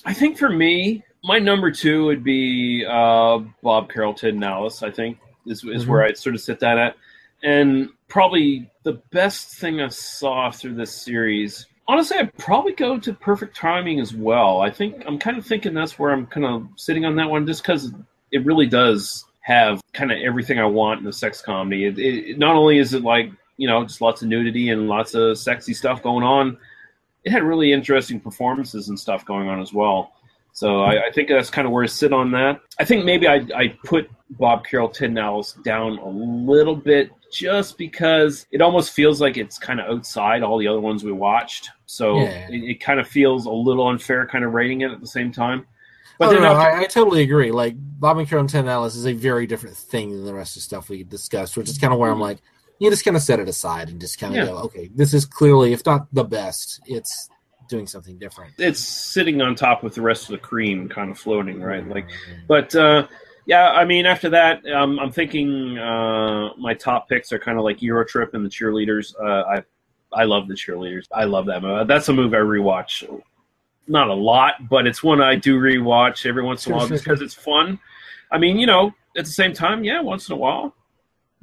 I 0.05 0.15
think 0.15 0.39
for 0.39 0.49
me, 0.49 1.03
my 1.25 1.39
number 1.39 1.71
two 1.71 2.05
would 2.07 2.23
be 2.23 2.85
uh, 2.89 3.39
Bob 3.63 3.91
Carrollton 3.93 4.43
Alice. 4.43 4.83
I 4.83 4.91
think 4.91 5.19
is 5.47 5.65
is 5.65 5.85
Mhm. 5.85 5.89
where 5.89 6.03
I'd 6.05 6.17
sort 6.19 6.35
of 6.35 6.41
sit 6.41 6.61
that 6.61 6.79
at, 6.79 6.97
and 7.43 7.89
probably 8.09 8.71
the 8.85 8.95
best 9.11 9.57
thing 9.59 9.81
I 9.81 9.89
saw 9.89 10.51
through 10.51 10.75
this 10.75 10.93
series. 10.95 11.67
Honestly, 11.89 12.19
I'd 12.19 12.37
probably 12.37 12.73
go 12.73 12.99
to 12.99 13.13
Perfect 13.15 13.57
Timing 13.57 13.99
as 13.99 14.15
well. 14.15 14.61
I 14.61 14.71
think 14.71 15.03
I'm 15.07 15.19
kind 15.19 15.37
of 15.39 15.47
thinking 15.47 15.73
that's 15.75 15.99
where 15.99 16.11
I'm 16.13 16.27
kind 16.27 16.45
of 16.47 16.69
sitting 16.77 17.05
on 17.05 17.17
that 17.17 17.29
one, 17.31 17.47
just 17.47 17.63
because 17.63 17.93
it 18.31 18.45
really 18.45 18.67
does 18.67 19.25
have 19.49 19.81
kind 19.95 20.13
of 20.13 20.19
everything 20.19 20.59
I 20.61 20.67
want 20.67 21.01
in 21.01 21.07
a 21.07 21.13
sex 21.13 21.41
comedy. 21.41 21.87
It, 21.87 21.99
it, 21.99 22.39
not 22.39 22.55
only 22.55 22.77
is 22.77 22.93
it 22.93 23.03
like 23.03 23.31
you 23.57 23.67
know 23.67 23.83
just 23.83 24.03
lots 24.03 24.21
of 24.21 24.29
nudity 24.29 24.69
and 24.69 24.89
lots 24.89 25.15
of 25.15 25.39
sexy 25.39 25.73
stuff 25.73 26.03
going 26.03 26.23
on, 26.23 26.59
it 27.25 27.33
had 27.33 27.43
really 27.43 27.73
interesting 27.73 28.21
performances 28.21 28.91
and 28.91 29.01
stuff 29.01 29.25
going 29.25 29.49
on 29.49 29.59
as 29.59 29.73
well. 29.73 30.13
So 30.53 30.83
I, 30.83 31.07
I 31.07 31.11
think 31.13 31.29
that's 31.31 31.49
kind 31.49 31.67
of 31.67 31.73
where 31.73 31.83
I 31.83 31.87
sit 31.87 32.13
on 32.13 32.31
that. 32.33 32.61
I 32.79 32.85
think 32.85 33.07
maybe 33.07 33.27
I 33.27 33.37
I 33.57 33.79
put 33.85 34.11
Bob 34.31 34.67
Carol 34.67 34.91
Ted 34.91 35.09
and 35.09 35.19
Alice 35.19 35.55
down 35.65 35.97
a 35.99 36.09
little 36.09 36.77
bit 36.77 37.11
just 37.33 37.79
because 37.79 38.47
it 38.51 38.61
almost 38.61 38.93
feels 38.93 39.19
like 39.19 39.39
it's 39.39 39.59
kind 39.59 39.81
of 39.81 39.87
outside 39.89 40.43
all 40.43 40.59
the 40.59 40.69
other 40.69 40.81
ones 40.81 41.05
we 41.05 41.13
watched. 41.13 41.71
So 41.87 42.21
Yeah. 42.21 42.49
it, 42.51 42.65
it 42.73 42.81
kind 42.81 43.01
of 43.01 43.09
feels 43.09 43.47
a 43.47 43.51
little 43.51 43.89
unfair, 43.89 44.27
kind 44.27 44.45
of 44.45 44.53
rating 44.53 44.83
it 44.83 44.91
at 44.91 45.01
the 45.01 45.07
same 45.07 45.33
time. 45.33 45.67
But 46.19 46.35
oh, 46.35 46.41
no, 46.41 46.53
I, 46.53 46.81
I 46.81 46.85
totally 46.87 47.23
agree. 47.23 47.53
Like 47.53 47.75
Bob 47.79 48.19
and 48.19 48.29
Carol 48.29 48.41
and 48.43 48.51
Ten 48.51 48.69
Alice 48.69 48.97
is 48.97 49.07
a 49.07 49.13
very 49.13 49.47
different 49.47 49.77
thing 49.77 50.11
than 50.11 50.25
the 50.25 50.35
rest 50.35 50.53
of 50.57 50.61
the 50.61 50.65
stuff 50.65 50.89
we 50.89 51.05
discussed, 51.05 51.57
which 51.57 51.69
is 51.69 51.79
kind 51.79 51.93
of 51.93 51.99
where 51.99 52.11
I'm 52.11 52.21
like, 52.21 52.39
you 52.81 52.91
just 52.91 53.05
kind 53.05 53.17
of 53.17 53.23
set 53.23 53.41
it 53.41 53.49
aside 53.49 53.89
and 53.89 54.01
just 54.01 54.19
kind 54.19 54.35
of 54.35 54.39
Yeah. 54.39 54.47
go, 54.53 54.57
okay, 54.65 54.91
this 54.95 55.15
is 55.15 55.25
clearly, 55.25 55.73
if 55.73 55.85
not 55.87 56.13
the 56.13 56.25
best, 56.25 56.81
it's 56.87 57.29
doing 57.69 57.87
something 57.87 58.19
different. 58.19 58.55
it's 58.59 58.81
sitting 58.81 59.41
on 59.43 59.55
top 59.55 59.83
with 59.83 59.95
the 59.95 60.01
rest 60.01 60.25
of 60.25 60.31
the 60.33 60.39
cream, 60.39 60.89
kind 60.89 61.11
of 61.11 61.19
floating, 61.19 61.61
right? 61.61 61.87
Like, 61.87 62.09
but 62.49 62.75
uh, 62.75 63.07
yeah, 63.47 63.69
I 63.71 63.85
mean, 63.85 64.07
after 64.07 64.31
that, 64.31 64.65
um, 64.71 64.99
I'm 64.99 65.13
thinking 65.13 65.77
uh, 65.79 66.51
my 66.57 66.75
top 66.75 67.09
picks 67.09 67.33
are 67.33 67.39
kind 67.39 67.59
of 67.59 67.65
like 67.65 67.81
Euro 67.83 68.05
Trip 68.05 68.33
and 68.35 68.45
the 68.45 68.49
Cheerleaders. 68.51 69.15
Uh, 69.23 69.45
I 69.45 69.63
I 70.13 70.25
love 70.25 70.49
the 70.49 70.55
Cheerleaders. 70.55 71.07
I 71.13 71.25
love 71.25 71.47
that 71.47 71.63
movie. 71.63 71.85
That's 71.87 72.09
a 72.09 72.13
movie 72.13 72.37
I 72.37 72.41
rewatch. 72.41 73.05
Not 73.89 74.09
a 74.09 74.15
lot, 74.15 74.69
but 74.69 74.87
it's 74.87 75.03
one 75.03 75.21
I 75.23 75.35
do 75.37 75.59
rewatch 75.59 76.27
every 76.27 76.43
once 76.43 76.67
in 76.67 76.73
a 76.73 76.77
while 76.77 76.89
because 76.89 77.23
it's 77.23 77.35
fun. 77.35 77.79
I 78.31 78.39
mean, 78.39 78.59
you 78.59 78.67
know, 78.67 78.95
at 79.17 79.25
the 79.25 79.31
same 79.31 79.55
time, 79.55 79.83
yeah, 79.83 80.01
once 80.03 80.29
in 80.29 80.35
a 80.35 80.37
while, 80.37 80.75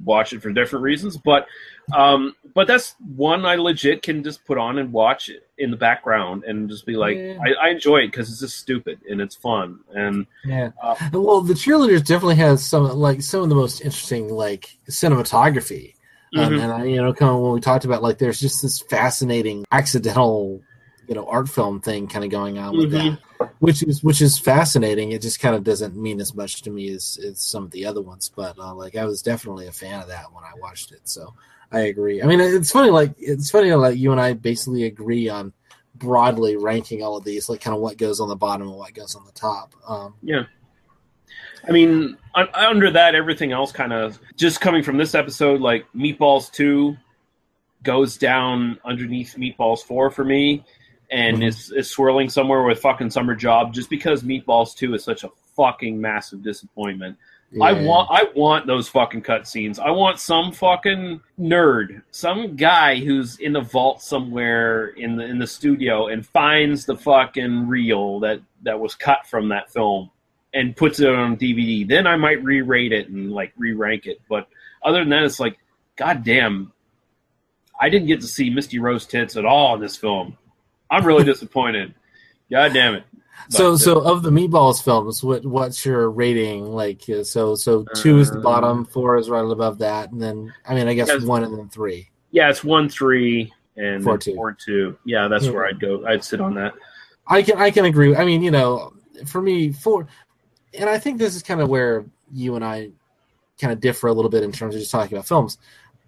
watch 0.03 0.31
it 0.33 0.41
for 0.41 0.51
different 0.51 0.83
reasons. 0.83 1.17
But 1.17 1.47
um, 1.95 2.35
but 2.53 2.67
that's 2.67 2.95
one 3.15 3.45
I 3.45 3.55
legit 3.55 4.01
can 4.03 4.23
just 4.23 4.45
put 4.45 4.57
on 4.57 4.77
and 4.77 4.91
watch 4.93 5.29
it 5.29 5.47
in 5.57 5.71
the 5.71 5.77
background 5.77 6.43
and 6.43 6.69
just 6.69 6.85
be 6.85 6.95
like, 6.95 7.17
Yeah. 7.17 7.37
I, 7.43 7.67
I 7.67 7.69
enjoy 7.69 7.97
it 7.99 8.07
because 8.11 8.29
it's 8.29 8.39
just 8.41 8.57
stupid 8.59 8.99
and 9.09 9.21
it's 9.21 9.35
fun 9.35 9.79
and 9.93 10.25
Yeah. 10.43 10.71
uh, 10.81 10.95
well, 11.13 11.41
the 11.41 11.53
cheerleaders 11.53 12.05
definitely 12.05 12.35
has 12.35 12.63
some 12.63 12.83
like 12.97 13.21
some 13.21 13.41
of 13.43 13.49
the 13.49 13.55
most 13.55 13.81
interesting 13.81 14.29
like 14.29 14.77
cinematography. 14.89 15.93
Um, 16.35 16.53
Mhm. 16.53 16.61
and 16.63 16.71
I, 16.73 16.83
you 16.85 16.97
know, 17.01 17.13
kind 17.13 17.31
of 17.31 17.39
when 17.39 17.53
we 17.53 17.61
talked 17.61 17.85
about 17.85 18.03
like, 18.03 18.17
there's 18.17 18.39
just 18.41 18.61
this 18.61 18.81
fascinating 18.81 19.63
accidental, 19.71 20.61
you 21.07 21.15
know, 21.15 21.25
art 21.27 21.47
film 21.49 21.79
thing 21.81 22.07
kind 22.07 22.23
of 22.25 22.31
going 22.31 22.57
on 22.57 22.77
with 22.77 22.91
Mhm. 22.91 23.19
that, 23.39 23.49
which 23.59 23.83
is 23.83 24.03
which 24.03 24.21
is 24.21 24.37
fascinating. 24.39 25.11
It 25.11 25.21
just 25.21 25.39
kind 25.39 25.55
of 25.55 25.63
doesn't 25.63 25.95
mean 25.95 26.19
as 26.21 26.33
much 26.33 26.61
to 26.63 26.69
me 26.71 26.89
as, 26.91 27.19
as 27.25 27.39
some 27.39 27.63
of 27.63 27.71
the 27.71 27.85
other 27.85 28.01
ones, 28.01 28.31
but 28.35 28.57
uh, 28.59 28.73
like 28.73 28.95
I 28.95 29.05
was 29.05 29.21
definitely 29.21 29.67
a 29.67 29.71
fan 29.71 30.01
of 30.01 30.07
that 30.07 30.31
when 30.33 30.43
I 30.43 30.51
watched 30.59 30.91
it. 30.91 31.01
So 31.03 31.33
I 31.71 31.81
agree. 31.81 32.21
I 32.21 32.25
mean, 32.25 32.39
it's 32.39 32.71
funny, 32.71 32.91
like 32.91 33.13
it's 33.17 33.49
funny, 33.51 33.73
like 33.73 33.97
you 33.97 34.11
and 34.11 34.21
I 34.21 34.33
basically 34.33 34.83
agree 34.83 35.29
on 35.29 35.51
broadly 35.95 36.57
ranking 36.57 37.01
all 37.03 37.17
of 37.17 37.23
these, 37.23 37.47
like 37.49 37.61
kind 37.61 37.75
of 37.75 37.81
what 37.81 37.97
goes 37.97 38.19
on 38.19 38.27
the 38.29 38.35
bottom 38.35 38.67
and 38.67 38.77
what 38.77 38.93
goes 38.93 39.15
on 39.15 39.25
the 39.25 39.31
top. 39.31 39.73
Um, 39.87 40.13
yeah. 40.21 40.43
I 41.67 41.71
mean, 41.71 42.17
un- 42.35 42.49
under 42.53 42.91
that, 42.91 43.15
everything 43.15 43.51
else 43.51 43.71
kind 43.71 43.91
of 43.93 44.19
just 44.35 44.61
coming 44.61 44.83
from 44.83 44.97
this 44.97 45.15
episode, 45.15 45.61
like 45.61 45.85
Meatballs 45.95 46.51
2 46.51 46.95
goes 47.83 48.17
down 48.17 48.79
underneath 48.85 49.35
Meatballs 49.37 49.79
4 49.83 50.09
for 50.11 50.23
me 50.23 50.63
and 51.11 51.37
Mhm. 51.37 51.47
is, 51.47 51.71
is 51.71 51.89
swirling 51.89 52.29
somewhere 52.29 52.63
with 52.63 52.79
fucking 52.79 53.09
Summer 53.09 53.35
Job 53.35 53.73
just 53.73 53.89
because 53.89 54.23
Meatballs 54.23 54.75
2 54.75 54.93
is 54.95 55.03
such 55.03 55.23
a 55.23 55.29
fucking 55.55 55.99
massive 55.99 56.43
disappointment. 56.43 57.17
I 57.61 57.71
want 57.71 58.09
I 58.11 58.23
want 58.35 58.67
those 58.67 58.89
fucking 58.89 59.21
cutscenes. 59.21 59.79
I 59.79 59.91
want 59.91 60.19
some 60.19 60.51
fucking 60.51 61.21
nerd, 61.39 62.01
some 62.11 62.57
guy 62.57 62.97
who's 62.97 63.37
in 63.39 63.53
the 63.53 63.61
vault 63.61 64.01
somewhere 64.01 64.87
in 64.87 65.15
the 65.15 65.23
in 65.25 65.37
the 65.39 65.47
studio 65.47 66.07
and 66.07 66.25
finds 66.25 66.85
the 66.85 66.97
fucking 66.97 67.67
reel 67.67 68.19
that 68.21 68.41
that 68.63 68.77
was 68.79 68.95
cut 68.95 69.25
from 69.27 69.49
that 69.49 69.71
film 69.71 70.09
and 70.53 70.75
puts 70.75 70.99
it 70.99 71.07
on 71.07 71.37
DVD. 71.37 71.87
Then 71.87 72.07
I 72.07 72.17
might 72.17 72.43
re-rate 72.43 72.91
it 72.91 73.07
and 73.09 73.31
like 73.31 73.53
re-rank 73.57 74.05
it. 74.07 74.19
But 74.27 74.47
other 74.83 74.99
than 74.99 75.09
that, 75.09 75.23
it's 75.23 75.39
like, 75.39 75.57
god 75.95 76.23
damn, 76.25 76.73
I 77.79 77.89
didn't 77.89 78.07
get 78.07 78.21
to 78.21 78.27
see 78.27 78.49
Misty 78.49 78.79
Rowe's 78.79 79.05
tits 79.05 79.37
at 79.37 79.45
all 79.45 79.75
in 79.75 79.81
this 79.81 79.95
film. 79.95 80.37
I'm 80.95 81.05
really 81.05 81.23
disappointed. 81.23 81.93
God 82.49 82.73
damn 82.73 82.95
it. 82.95 83.03
So, 83.49 83.73
But, 83.73 83.77
so 83.77 83.99
of 83.99 84.23
the 84.23 84.31
Meatballs 84.31 84.83
films, 84.83 85.23
what 85.23 85.45
what's 85.45 85.85
your 85.85 86.09
rating? 86.09 86.65
Like, 86.65 87.07
uh, 87.09 87.23
so, 87.23 87.55
so 87.55 87.85
two 87.95 88.17
is 88.19 88.31
the 88.31 88.39
Uh, 88.39 88.41
bottom, 88.41 88.85
four 88.85 89.17
is 89.17 89.29
right 89.29 89.43
above 89.43 89.77
that, 89.79 90.11
and 90.11 90.21
then 90.21 90.53
I 90.67 90.73
mean, 90.73 90.87
I 90.87 90.93
guess 90.93 91.21
one 91.23 91.43
and 91.43 91.57
then 91.57 91.69
three. 91.69 92.09
Yeah, 92.31 92.49
it's 92.49 92.63
one 92.63 92.89
three 92.89 93.51
and 93.77 94.03
Four, 94.03 94.17
two. 94.17 94.35
four 94.35 94.53
two. 94.53 94.97
Yeah, 95.05 95.27
that's 95.27 95.45
Yeah. 95.45 95.51
where 95.51 95.65
I'd 95.67 95.79
go. 95.79 96.05
I'd 96.07 96.23
sit 96.23 96.39
on 96.41 96.55
that. 96.55 96.73
I 97.27 97.41
can 97.41 97.57
I 97.57 97.71
can 97.71 97.85
agree. 97.85 98.15
I 98.15 98.23
mean, 98.25 98.41
you 98.41 98.51
know, 98.51 98.93
for 99.25 99.41
me, 99.41 99.71
four, 99.73 100.07
and 100.73 100.89
I 100.89 100.97
think 100.97 101.19
this 101.19 101.35
is 101.35 101.43
kind 101.43 101.59
of 101.61 101.69
where 101.69 102.05
you 102.31 102.55
and 102.55 102.63
I 102.63 102.91
kind 103.59 103.71
of 103.73 103.79
differ 103.79 104.07
a 104.07 104.13
little 104.13 104.31
bit 104.31 104.43
in 104.43 104.51
terms 104.51 104.75
of 104.75 104.81
just 104.81 104.91
talking 104.91 105.15
about 105.17 105.27
films. 105.27 105.57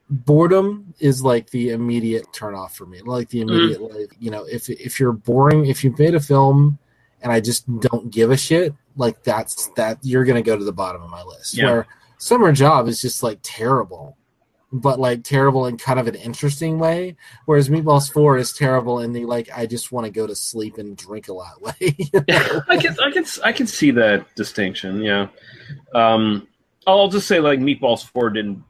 Boredom 0.09 0.93
is 0.99 1.21
like 1.21 1.49
the 1.49 1.71
immediate 1.71 2.31
turn 2.33 2.55
off 2.55 2.75
for 2.75 2.85
me. 2.85 3.01
Like 3.01 3.29
the 3.29 3.41
immediate, 3.41 3.81
like 3.81 4.15
you 4.19 4.31
know, 4.31 4.45
if 4.45 4.69
if 4.69 4.99
you're 4.99 5.11
boring, 5.11 5.65
if 5.65 5.83
you've 5.83 5.99
made 5.99 6.15
a 6.15 6.19
film 6.19 6.79
and 7.21 7.31
I 7.31 7.41
just 7.41 7.67
don't 7.81 8.09
give 8.09 8.31
a 8.31 8.37
shit, 8.37 8.73
like 8.95 9.23
that's 9.23 9.67
that 9.75 9.97
you're 10.03 10.23
gonna 10.23 10.41
go 10.41 10.57
to 10.57 10.63
the 10.63 10.71
bottom 10.71 11.01
of 11.01 11.09
my 11.09 11.23
list. 11.23 11.57
Yeah. 11.57 11.65
Where 11.65 11.87
Summer 12.19 12.53
Job 12.53 12.87
is 12.87 13.01
just 13.01 13.21
like 13.21 13.39
terrible, 13.43 14.17
but 14.71 14.97
like 14.97 15.23
terrible 15.23 15.65
in 15.67 15.77
kind 15.77 15.99
of 15.99 16.07
an 16.07 16.15
interesting 16.15 16.79
way. 16.79 17.17
Whereas 17.45 17.67
Meatballs 17.67 18.11
Four 18.11 18.37
is 18.37 18.53
terrible 18.53 18.99
in 18.99 19.11
the 19.11 19.25
like 19.25 19.49
I 19.55 19.65
just 19.65 19.91
want 19.91 20.05
to 20.05 20.11
go 20.11 20.25
to 20.25 20.35
sleep 20.35 20.77
and 20.77 20.95
drink 20.95 21.27
a 21.27 21.33
lot 21.33 21.61
way. 21.61 21.73
you 21.79 22.09
know? 22.13 22.61
I 22.69 22.77
can 22.77 22.95
I 23.01 23.11
can 23.11 23.25
I 23.43 23.51
can 23.51 23.67
see 23.67 23.91
that 23.91 24.33
distinction. 24.35 25.01
Yeah. 25.01 25.27
Um, 25.93 26.47
I'll 26.85 27.09
just 27.09 27.27
say 27.27 27.41
like 27.41 27.59
Meatballs 27.59 28.05
Four 28.05 28.29
didn't 28.29 28.63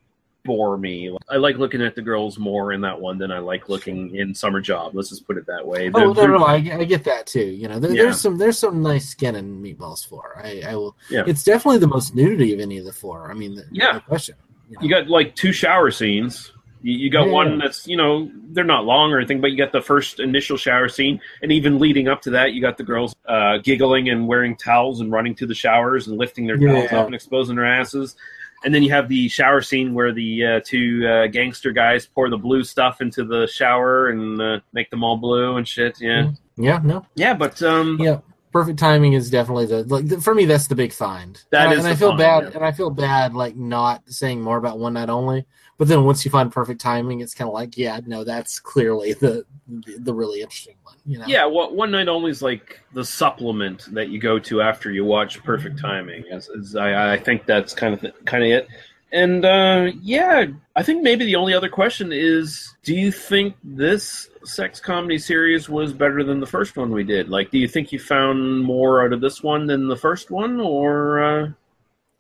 bore 0.48 0.78
me. 0.78 1.16
I 1.30 1.36
like 1.36 1.58
looking 1.58 1.84
at 1.84 1.94
the 1.94 2.02
girls 2.02 2.40
more 2.40 2.74
in 2.74 2.82
that 2.82 3.00
one 3.00 3.20
than 3.20 3.32
I 3.32 3.38
like 3.38 3.70
looking 3.70 4.16
in 4.16 4.34
Summer 4.34 4.60
Job. 4.62 4.96
Let's 4.96 5.10
just 5.10 5.28
put 5.28 5.38
it 5.38 5.46
that 5.46 5.68
way. 5.68 5.92
Oh 5.94 6.12
They're- 6.14 6.28
no, 6.30 6.38
no, 6.40 6.44
I, 6.46 6.56
I 6.56 6.84
get 6.86 7.04
that 7.04 7.28
too. 7.28 7.46
You 7.46 7.68
know, 7.68 7.78
there, 7.78 7.92
Yeah. 7.92 8.04
there's 8.04 8.20
some 8.20 8.40
there's 8.40 8.58
some 8.58 8.82
nice 8.82 9.08
skin 9.08 9.36
in 9.36 9.62
Meatballs 9.62 10.08
Four. 10.08 10.42
I, 10.44 10.64
I 10.70 10.76
will. 10.76 10.96
Yeah. 11.12 11.24
It's 11.28 11.44
definitely 11.44 11.78
the 11.80 11.88
most 11.88 12.16
nudity 12.16 12.54
of 12.54 12.60
any 12.60 12.80
of 12.80 12.86
the 12.86 12.94
four. 12.94 13.30
I 13.30 13.36
mean, 13.36 13.54
the, 13.54 13.66
Yeah. 13.72 13.92
no 13.92 14.00
question. 14.00 14.36
You 14.82 14.90
got 14.90 15.08
like 15.08 15.36
two 15.36 15.52
shower 15.52 15.92
scenes. 15.92 16.52
You, 16.82 16.94
you 16.94 17.10
got 17.10 17.28
Yeah. 17.28 17.34
one 17.34 17.58
that's 17.58 17.88
you 17.88 17.98
know 17.98 18.32
they're 18.52 18.64
not 18.64 18.86
long 18.86 19.12
or 19.12 19.18
anything, 19.18 19.42
but 19.42 19.52
you 19.52 19.58
got 19.58 19.72
the 19.72 19.82
first 19.82 20.20
initial 20.20 20.58
shower 20.58 20.88
scene, 20.90 21.20
and 21.42 21.52
even 21.52 21.80
leading 21.80 22.08
up 22.08 22.22
to 22.24 22.30
that, 22.32 22.54
you 22.54 22.62
got 22.62 22.78
the 22.78 22.84
girls 22.84 23.16
uh, 23.28 23.58
giggling 23.58 24.10
and 24.10 24.28
wearing 24.28 24.56
towels 24.56 25.02
and 25.02 25.12
running 25.12 25.36
to 25.36 25.46
the 25.46 25.56
showers 25.56 26.08
and 26.08 26.18
lifting 26.18 26.46
their 26.48 26.58
towels 26.58 26.88
Yeah. 26.92 27.00
up 27.00 27.06
and 27.08 27.16
exposing 27.16 27.56
their 27.56 27.66
asses. 27.66 28.16
And 28.68 28.76
then 28.76 28.84
you 28.84 28.92
have 28.92 29.08
the 29.08 29.30
shower 29.30 29.62
scene 29.62 29.94
where 29.94 30.12
the 30.12 30.46
uh, 30.46 30.60
two 30.66 31.08
uh, 31.08 31.28
gangster 31.28 31.72
guys 31.72 32.06
pour 32.06 32.30
the 32.30 32.38
blue 32.38 32.66
stuff 32.66 33.00
into 33.00 33.24
the 33.24 33.48
shower 33.48 34.10
and 34.10 34.42
uh, 34.42 34.60
make 34.74 34.90
them 34.90 35.06
all 35.06 35.16
blue 35.16 35.56
and 35.56 35.66
shit. 35.66 36.02
Yeah, 36.02 36.32
Yeah, 36.58 36.82
no. 36.84 37.06
yeah, 37.16 37.34
but 37.34 37.64
um, 37.64 37.98
Yeah, 37.98 38.20
perfect 38.52 38.78
timing 38.78 39.14
is 39.14 39.30
definitely 39.30 39.68
the 39.68 39.84
like 39.86 40.20
for 40.22 40.36
me. 40.36 40.44
That's 40.44 40.68
the 40.68 40.76
big 40.76 40.92
find. 40.92 41.42
That 41.52 41.68
and, 41.68 41.70
I- 41.70 41.72
is 41.72 41.78
and 41.80 41.86
the 41.86 41.92
I 41.92 41.96
feel 41.96 42.10
find, 42.10 42.18
bad, 42.20 42.44
yeah. 42.44 42.50
and 42.58 42.66
I 42.66 42.72
feel 42.74 42.90
bad 42.90 43.34
like 43.34 43.56
not 43.56 44.04
saying 44.12 44.42
more 44.42 44.58
about 44.58 44.80
one 44.80 44.96
night 44.96 45.10
only. 45.10 45.46
But 45.78 45.88
then 45.88 46.06
once 46.06 46.26
you 46.26 46.32
find 46.32 46.52
perfect 46.52 46.82
timing, 46.82 47.20
it's 47.20 47.36
kind 47.36 47.48
of 47.48 47.54
like, 47.54 47.78
yeah, 47.78 48.00
no, 48.06 48.24
that's 48.24 48.60
clearly 48.60 49.14
the 49.14 49.46
the, 49.68 49.98
the 50.00 50.14
really 50.14 50.42
interesting 50.42 50.76
one. 50.84 50.96
You 51.06 51.20
know? 51.20 51.26
yeah. 51.28 51.46
Well, 51.46 51.74
one 51.74 51.92
night 51.92 52.08
only 52.08 52.32
is 52.32 52.42
like 52.42 52.82
the 52.94 53.06
supplement 53.06 53.94
that 53.94 54.10
you 54.10 54.20
go 54.20 54.40
to 54.40 54.62
after 54.62 54.92
you 54.92 55.06
watch 55.06 55.44
Perfect 55.44 55.80
Timing. 55.80 56.24
Is, 56.32 56.50
is 56.50 56.76
I, 56.76 57.14
I 57.14 57.18
think 57.18 57.46
that's 57.46 57.74
kind 57.74 57.94
of 57.94 58.26
kind 58.26 58.44
of 58.44 58.50
it. 58.50 58.68
And 59.12 59.46
uh, 59.46 59.92
yeah, 60.02 60.46
I 60.76 60.84
think 60.84 61.04
maybe 61.04 61.26
the 61.26 61.36
only 61.36 61.54
other 61.54 61.70
question 61.70 62.12
is: 62.12 62.76
Do 62.84 62.96
you 62.96 63.12
think 63.12 63.56
this 63.64 64.30
sex 64.44 64.80
comedy 64.80 65.20
series 65.20 65.70
was 65.70 65.94
better 65.94 66.24
than 66.24 66.40
the 66.40 66.48
first 66.48 66.76
one 66.76 66.92
we 66.92 67.04
did? 67.04 67.30
Like, 67.30 67.52
do 67.52 67.58
you 67.60 67.68
think 67.68 67.92
you 67.92 68.00
found 68.00 68.62
more 68.62 69.06
out 69.06 69.14
of 69.14 69.22
this 69.22 69.44
one 69.44 69.68
than 69.68 69.88
the 69.88 69.96
first 69.96 70.32
one, 70.32 70.60
or? 70.60 71.24
Uh... 71.24 71.52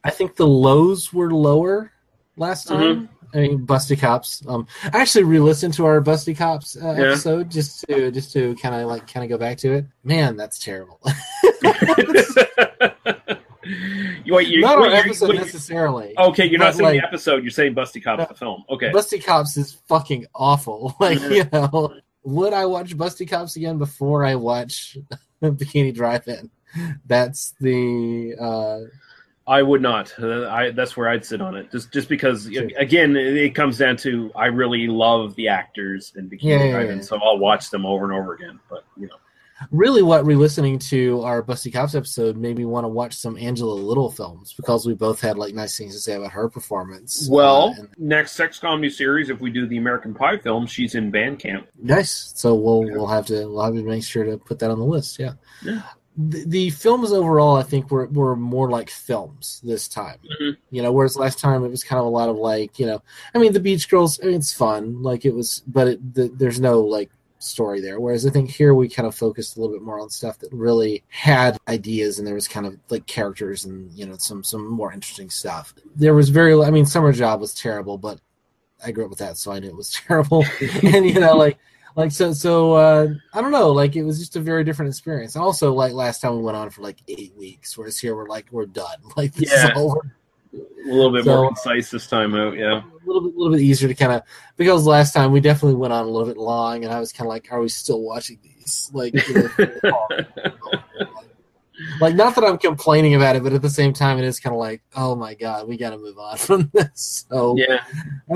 I 0.03 0.11
think 0.11 0.35
the 0.35 0.47
lows 0.47 1.11
were 1.11 1.31
lower 1.31 1.91
last 2.37 2.67
time. 2.67 3.07
Mhm. 3.07 3.09
I 3.33 3.37
mean, 3.39 3.65
Busty 3.65 3.99
Cops. 3.99 4.43
Um, 4.47 4.67
I 4.83 4.99
actually 5.01 5.25
re-listened 5.25 5.73
to 5.75 5.85
our 5.85 6.01
Busty 6.01 6.35
Cops 6.37 6.77
uh, 6.77 6.95
Yeah. 6.97 7.07
episode 7.09 7.51
just 7.51 7.81
to 7.87 8.11
just 8.11 8.31
to 8.33 8.55
kind 8.55 8.75
of 8.75 8.87
like 8.87 9.11
kind 9.11 9.23
of 9.23 9.29
go 9.29 9.37
back 9.37 9.57
to 9.59 9.73
it. 9.73 9.85
Man, 10.03 10.37
that's 10.37 10.59
terrible. 10.59 11.01
You, 14.23 14.33
wait, 14.33 14.47
you, 14.47 14.61
not 14.61 14.79
wait, 14.79 14.93
our 14.93 14.95
episode 14.95 15.29
wait, 15.29 15.39
necessarily. 15.39 16.13
Okay, 16.17 16.45
you're 16.45 16.59
not 16.59 16.73
saying 16.73 16.83
like, 16.83 17.01
the 17.01 17.07
episode. 17.07 17.43
You're 17.43 17.51
saying 17.51 17.75
Busty 17.75 18.03
Cops, 18.03 18.27
the 18.27 18.33
film. 18.35 18.63
Okay. 18.69 18.91
Busty 18.91 19.23
Cops 19.23 19.57
is 19.57 19.73
fucking 19.87 20.25
awful. 20.35 20.95
Like 20.99 21.19
you 21.21 21.45
know, 21.51 21.93
would 22.23 22.53
I 22.53 22.65
watch 22.65 22.95
Busty 22.97 23.29
Cops 23.29 23.55
again 23.55 23.77
before 23.77 24.25
I 24.25 24.35
watch 24.35 24.97
Bikini 25.41 25.93
Drive-In? 25.93 26.49
That's 27.05 27.55
the 27.59 28.35
uh, 28.39 28.79
I 29.47 29.61
would 29.63 29.81
not. 29.81 30.13
Uh, 30.19 30.47
I 30.49 30.71
that's 30.71 30.97
where 30.97 31.07
I'd 31.09 31.23
sit 31.25 31.41
on 31.41 31.55
it. 31.55 31.71
Just 31.71 31.93
just 31.93 32.09
because 32.09 32.47
again, 32.47 33.15
it, 33.15 33.55
comes 33.55 33.77
down 33.77 33.95
to 33.97 34.31
I 34.35 34.47
really 34.47 34.87
love 34.87 35.35
the 35.35 35.47
actors 35.47 36.11
in 36.17 36.29
Bikini 36.29 36.39
Yeah, 36.43 36.63
yeah, 36.65 36.81
yeah. 36.95 37.01
so 37.01 37.17
I'll 37.23 37.37
watch 37.39 37.69
them 37.69 37.85
over 37.85 38.03
and 38.03 38.13
over 38.13 38.33
again. 38.33 38.59
But 38.69 38.83
you 38.97 39.07
know, 39.07 39.15
really 39.71 40.03
what 40.03 40.25
re-listening 40.25 40.79
to 40.79 41.21
our 41.21 41.41
Busty 41.41 41.71
Cops 41.71 41.95
episode 41.95 42.35
made 42.35 42.57
me 42.57 42.65
want 42.65 42.83
to 42.83 42.89
watch 42.89 43.13
some 43.13 43.37
Angela 43.37 43.73
Little 43.73 44.11
films 44.11 44.53
because 44.53 44.85
we 44.85 44.93
both 44.93 45.21
had 45.21 45.37
like 45.37 45.55
nice 45.55 45.77
things 45.77 45.95
to 45.95 46.01
say 46.01 46.15
about 46.15 46.31
her 46.31 46.49
performance. 46.49 47.27
well, 47.31 47.69
Uh, 47.69 47.79
and- 47.79 47.89
next 47.97 48.33
sex 48.33 48.59
comedy 48.59 48.89
series, 48.89 49.29
if 49.29 49.39
we 49.39 49.49
do 49.49 49.65
the 49.65 49.77
American 49.77 50.13
Pie 50.13 50.37
film, 50.39 50.67
she's 50.67 50.93
in 50.93 51.09
Band 51.09 51.39
Camp. 51.39 51.67
nice. 51.81 52.33
So 52.35 52.53
we'll 52.53 52.81
we'll 52.81 53.07
have 53.07 53.25
to 53.27 53.47
we'll 53.47 53.63
have 53.63 53.73
to 53.75 53.81
make 53.83 54.03
sure 54.03 54.25
to 54.25 54.37
put 54.37 54.59
that 54.59 54.69
on 54.71 54.77
the 54.77 54.85
list. 54.85 55.19
Yeah. 55.19 55.33
Yeah. 55.63 55.83
The, 56.17 56.43
the 56.47 56.69
films 56.71 57.11
overall, 57.11 57.55
I 57.57 57.63
think, 57.63 57.91
were 57.91 58.07
were 58.07 58.35
more 58.35 58.69
like 58.71 58.89
films 58.89 59.61
this 59.63 59.87
time. 59.87 60.17
Mhm. 60.41 60.57
You 60.71 60.81
know, 60.81 60.91
whereas 60.91 61.15
last 61.15 61.39
time 61.39 61.63
it 61.63 61.69
was 61.69 61.83
kind 61.83 61.99
of 61.99 62.05
a 62.05 62.09
lot 62.09 62.27
of 62.29 62.37
like, 62.37 62.79
you 62.79 62.87
know, 62.87 63.03
I 63.35 63.37
mean, 63.37 63.53
the 63.53 63.59
Beach 63.59 63.87
Girls. 63.87 64.19
I 64.21 64.25
mean, 64.25 64.35
it's 64.35 64.51
fun, 64.53 65.03
like 65.03 65.25
it 65.25 65.33
was, 65.35 65.61
but 65.67 65.87
it, 65.87 66.13
the, 66.15 66.27
there's 66.29 66.59
no 66.59 66.81
like 66.81 67.11
story 67.39 67.81
there. 67.81 67.99
Whereas 67.99 68.25
I 68.25 68.31
think 68.31 68.49
here 68.49 68.73
we 68.73 68.89
kind 68.89 69.07
of 69.07 69.13
focused 69.13 69.57
a 69.57 69.61
little 69.61 69.75
bit 69.75 69.83
more 69.85 69.99
on 69.99 70.09
stuff 70.09 70.39
that 70.39 70.51
really 70.51 71.03
had 71.09 71.57
ideas, 71.67 72.17
and 72.17 72.27
there 72.27 72.33
was 72.33 72.47
kind 72.47 72.65
of 72.65 72.77
like 72.89 73.05
characters 73.05 73.65
and 73.65 73.91
you 73.91 74.07
know 74.07 74.17
some 74.17 74.43
some 74.43 74.67
more 74.67 74.91
interesting 74.91 75.29
stuff. 75.29 75.75
There 75.95 76.15
was 76.15 76.29
very, 76.29 76.59
I 76.63 76.71
mean, 76.71 76.87
Summer 76.87 77.11
Job 77.13 77.41
was 77.41 77.53
terrible, 77.53 77.99
but 77.99 78.19
I 78.83 78.91
grew 78.91 79.03
up 79.03 79.11
with 79.11 79.19
that, 79.19 79.37
so 79.37 79.51
I 79.51 79.59
knew 79.59 79.67
it 79.69 79.75
was 79.75 79.91
terrible. 80.07 80.43
and 80.81 81.05
you 81.05 81.19
know, 81.19 81.37
like 81.37 81.59
like 81.97 82.11
so 82.11 82.31
so 82.31 82.73
uh 82.73 83.07
I 83.33 83.41
don't 83.41 83.51
know, 83.51 83.71
like 83.71 83.95
it 83.97 84.03
was 84.03 84.19
just 84.19 84.35
a 84.37 84.39
very 84.39 84.63
different 84.63 84.89
experience. 84.89 85.35
And 85.35 85.43
also 85.43 85.73
like 85.73 85.91
last 85.91 86.21
time 86.21 86.37
we 86.37 86.43
went 86.43 86.55
on 86.55 86.69
for 86.69 86.81
like 86.83 86.99
eight 87.09 87.33
weeks, 87.35 87.77
whereas 87.77 87.99
here 87.99 88.15
we're 88.15 88.27
like 88.29 88.45
we're 88.51 88.65
done. 88.67 88.97
Like 89.17 89.33
this 89.33 89.51
Yeah. 89.51 89.73
A 89.75 90.89
little 90.89 91.11
bit 91.11 91.25
So- 91.25 91.35
more 91.35 91.47
concise 91.49 91.91
this 91.91 92.07
time 92.07 92.33
out. 92.35 92.55
Yeah. 92.55 92.81
A 92.83 93.05
little 93.05 93.21
bit, 93.29 93.35
little 93.37 93.51
bit 93.53 93.61
easier 93.61 93.87
to 93.89 93.93
kind 93.95 94.11
of 94.13 94.21
because 94.55 94.85
last 94.85 95.13
time 95.13 95.31
we 95.31 95.39
definitely 95.41 95.75
went 95.75 95.91
on 95.93 96.05
a 96.05 96.09
little 96.09 96.27
bit 96.27 96.37
long, 96.37 96.83
and 96.85 96.93
I 96.93 96.99
was 96.99 97.11
kind 97.11 97.25
of 97.27 97.29
like, 97.29 97.47
"Are 97.51 97.61
we 97.61 97.69
still 97.69 98.01
watching 98.01 98.37
these?" 98.43 98.89
Like, 98.93 99.13
you 99.27 99.33
know, 99.57 99.93
like 101.99 102.15
not 102.15 102.35
that 102.35 102.43
I'm 102.43 102.57
complaining 102.57 103.15
about 103.15 103.35
it, 103.35 103.43
but 103.43 103.53
at 103.53 103.61
the 103.61 103.69
same 103.69 103.93
time, 103.93 104.17
it 104.17 104.25
is 104.25 104.39
kind 104.39 104.53
of 104.53 104.59
like, 104.59 104.81
"Oh 104.95 105.15
my 105.15 105.33
god, 105.33 105.67
we 105.67 105.77
got 105.77 105.91
to 105.91 105.97
move 105.97 106.17
on 106.17 106.37
from 106.47 106.69
this." 106.73 107.25
So 107.29 107.55
Yeah. 107.57 107.83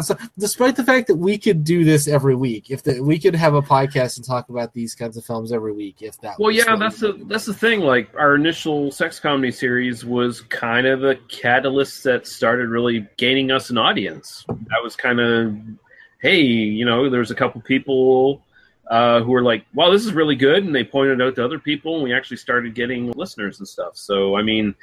so, 0.02 0.18
despite 0.38 0.76
the 0.76 0.84
fact 0.84 1.08
that 1.08 1.16
we 1.16 1.38
could 1.38 1.64
do 1.64 1.84
this 1.84 2.08
every 2.08 2.36
week, 2.36 2.72
if 2.72 2.84
the, 2.84 3.02
we 3.02 3.20
could 3.20 3.36
have 3.36 3.54
a 3.54 3.62
podcast 3.62 4.18
and 4.18 4.26
talk 4.26 4.50
about 4.50 4.74
these 4.74 4.96
kinds 4.96 5.18
of 5.18 5.26
films 5.26 5.52
every 5.52 5.74
week, 5.74 6.02
if 6.02 6.20
that 6.22 6.40
Well, 6.40 6.52
yeah, 6.52 6.76
that's 6.76 7.00
the 7.00 7.14
that's 7.28 7.46
the 7.46 7.54
thing. 7.54 7.82
Like 7.82 8.10
our 8.18 8.36
initial 8.36 8.92
sex 8.92 9.20
comedy 9.20 9.52
series 9.52 10.06
was 10.06 10.42
kind 10.42 10.88
of 10.88 11.04
a 11.04 11.16
catalyst 11.30 12.04
that 12.04 12.28
started 12.28 12.70
really 12.70 13.08
gaining 13.18 13.52
us 13.52 13.70
an 13.70 13.78
audience. 13.78 14.46
That 14.48 14.84
was 14.84 14.96
kind 14.96 15.20
of, 15.20 15.56
hey, 16.22 16.42
you 16.42 16.86
know, 16.86 17.10
there's 17.10 17.32
a 17.32 17.36
couple 17.36 17.62
people 17.62 18.44
uh, 18.91 19.22
who 19.23 19.31
were 19.31 19.41
like, 19.41 19.65
"Wow, 19.73 19.89
this 19.89 20.05
is 20.05 20.13
really 20.13 20.35
good," 20.35 20.63
and 20.63 20.76
they 20.76 20.84
pointed 20.84 21.19
out 21.22 21.35
to 21.38 21.43
other 21.45 21.57
people, 21.57 21.95
and 21.95 22.03
we 22.03 22.13
actually 22.13 22.38
started 22.38 22.76
getting 22.76 23.11
listeners 23.13 23.57
and 23.59 23.68
stuff. 23.68 23.97
So, 23.97 24.35
I 24.35 24.43
mean, 24.43 24.76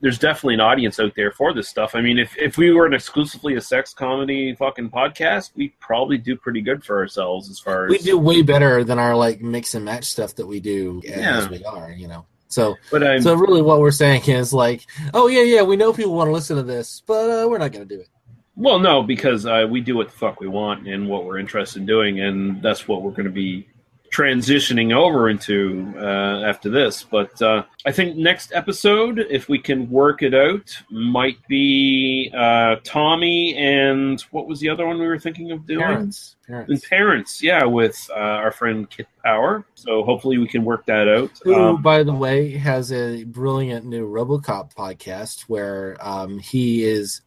there's 0.00 0.18
definitely 0.18 0.54
an 0.54 0.60
audience 0.60 0.98
out 0.98 1.12
there 1.14 1.30
for 1.30 1.52
this 1.54 1.68
stuff. 1.68 1.94
I 1.94 2.00
mean, 2.00 2.18
if 2.18 2.36
if 2.36 2.56
we 2.58 2.72
were 2.72 2.86
an 2.86 2.94
exclusively 2.94 3.54
a 3.54 3.60
sex 3.60 3.94
comedy 3.94 4.54
fucking 4.56 4.90
podcast, 4.90 5.50
we'd 5.54 5.78
probably 5.78 6.18
do 6.18 6.34
pretty 6.34 6.60
good 6.60 6.82
for 6.82 6.96
ourselves 6.98 7.48
as 7.50 7.60
far 7.60 7.86
as 7.86 7.90
we 7.90 7.98
do 7.98 8.18
way 8.18 8.42
better 8.42 8.82
than 8.82 8.98
our 8.98 9.14
like 9.14 9.40
mix 9.42 9.74
and 9.76 9.84
match 9.84 10.04
stuff 10.06 10.34
that 10.36 10.46
we 10.46 10.58
do 10.58 11.00
as 11.06 11.10
Yeah. 11.16 11.48
we 11.50 11.64
are, 11.64 11.92
you 11.92 12.08
know. 12.08 12.24
So, 12.48 12.76
But 12.90 13.02
I'm- 13.02 13.22
so 13.22 13.34
really, 13.34 13.62
what 13.62 13.78
we're 13.80 13.90
saying 13.92 14.22
is 14.26 14.52
like, 14.52 14.82
oh 15.14 15.26
yeah, 15.28 15.42
yeah, 15.42 15.62
we 15.62 15.76
know 15.76 15.92
people 15.92 16.14
want 16.14 16.28
to 16.28 16.32
listen 16.32 16.56
to 16.56 16.62
this, 16.62 17.02
but 17.06 17.30
uh, 17.30 17.48
we're 17.48 17.58
not 17.58 17.70
going 17.72 17.86
to 17.88 17.94
do 17.96 18.00
it. 18.00 18.08
Well, 18.56 18.78
no, 18.78 19.02
because 19.02 19.46
uh, 19.46 19.66
we 19.68 19.80
do 19.80 19.96
what 19.96 20.08
the 20.08 20.16
fuck 20.16 20.40
we 20.40 20.48
want 20.48 20.86
and 20.86 21.08
what 21.08 21.24
we're 21.24 21.38
interested 21.38 21.80
in 21.80 21.86
doing, 21.86 22.20
and 22.20 22.62
that's 22.62 22.86
what 22.86 23.02
we're 23.02 23.10
going 23.10 23.24
to 23.24 23.30
be 23.30 23.66
transitioning 24.12 24.94
over 24.94 25.30
into 25.30 25.92
uh, 25.96 26.42
after 26.44 26.68
this. 26.68 27.02
But 27.02 27.40
uh, 27.40 27.64
I 27.86 27.92
think 27.92 28.16
next 28.16 28.52
episode, 28.52 29.18
if 29.30 29.48
we 29.48 29.58
can 29.58 29.90
work 29.90 30.22
it 30.22 30.34
out, 30.34 30.76
might 30.90 31.38
be 31.48 32.30
uh, 32.36 32.76
Tommy 32.84 33.56
and 33.56 34.20
what 34.30 34.46
was 34.46 34.60
the 34.60 34.68
other 34.68 34.86
one 34.86 35.00
we 35.00 35.06
were 35.06 35.18
thinking 35.18 35.50
of 35.50 35.66
doing? 35.66 35.80
Parents, 35.80 36.36
parents. 36.46 36.70
And 36.70 36.82
parents, 36.82 37.42
yeah, 37.42 37.64
with 37.64 37.98
uh, 38.14 38.18
our 38.18 38.52
friend 38.52 38.88
Kit 38.90 39.08
Power. 39.24 39.64
So 39.74 40.04
hopefully 40.04 40.36
we 40.36 40.46
can 40.46 40.62
work 40.62 40.84
that 40.86 41.08
out. 41.08 41.30
Who, 41.42 41.54
Um, 41.54 41.82
by 41.82 42.02
the 42.02 42.12
way, 42.12 42.50
has 42.50 42.92
a 42.92 43.24
brilliant 43.24 43.86
new 43.86 44.06
RoboCop 44.06 44.74
podcast 44.74 45.42
where 45.42 45.96
um, 46.00 46.38
he 46.38 46.84
is 46.84 47.22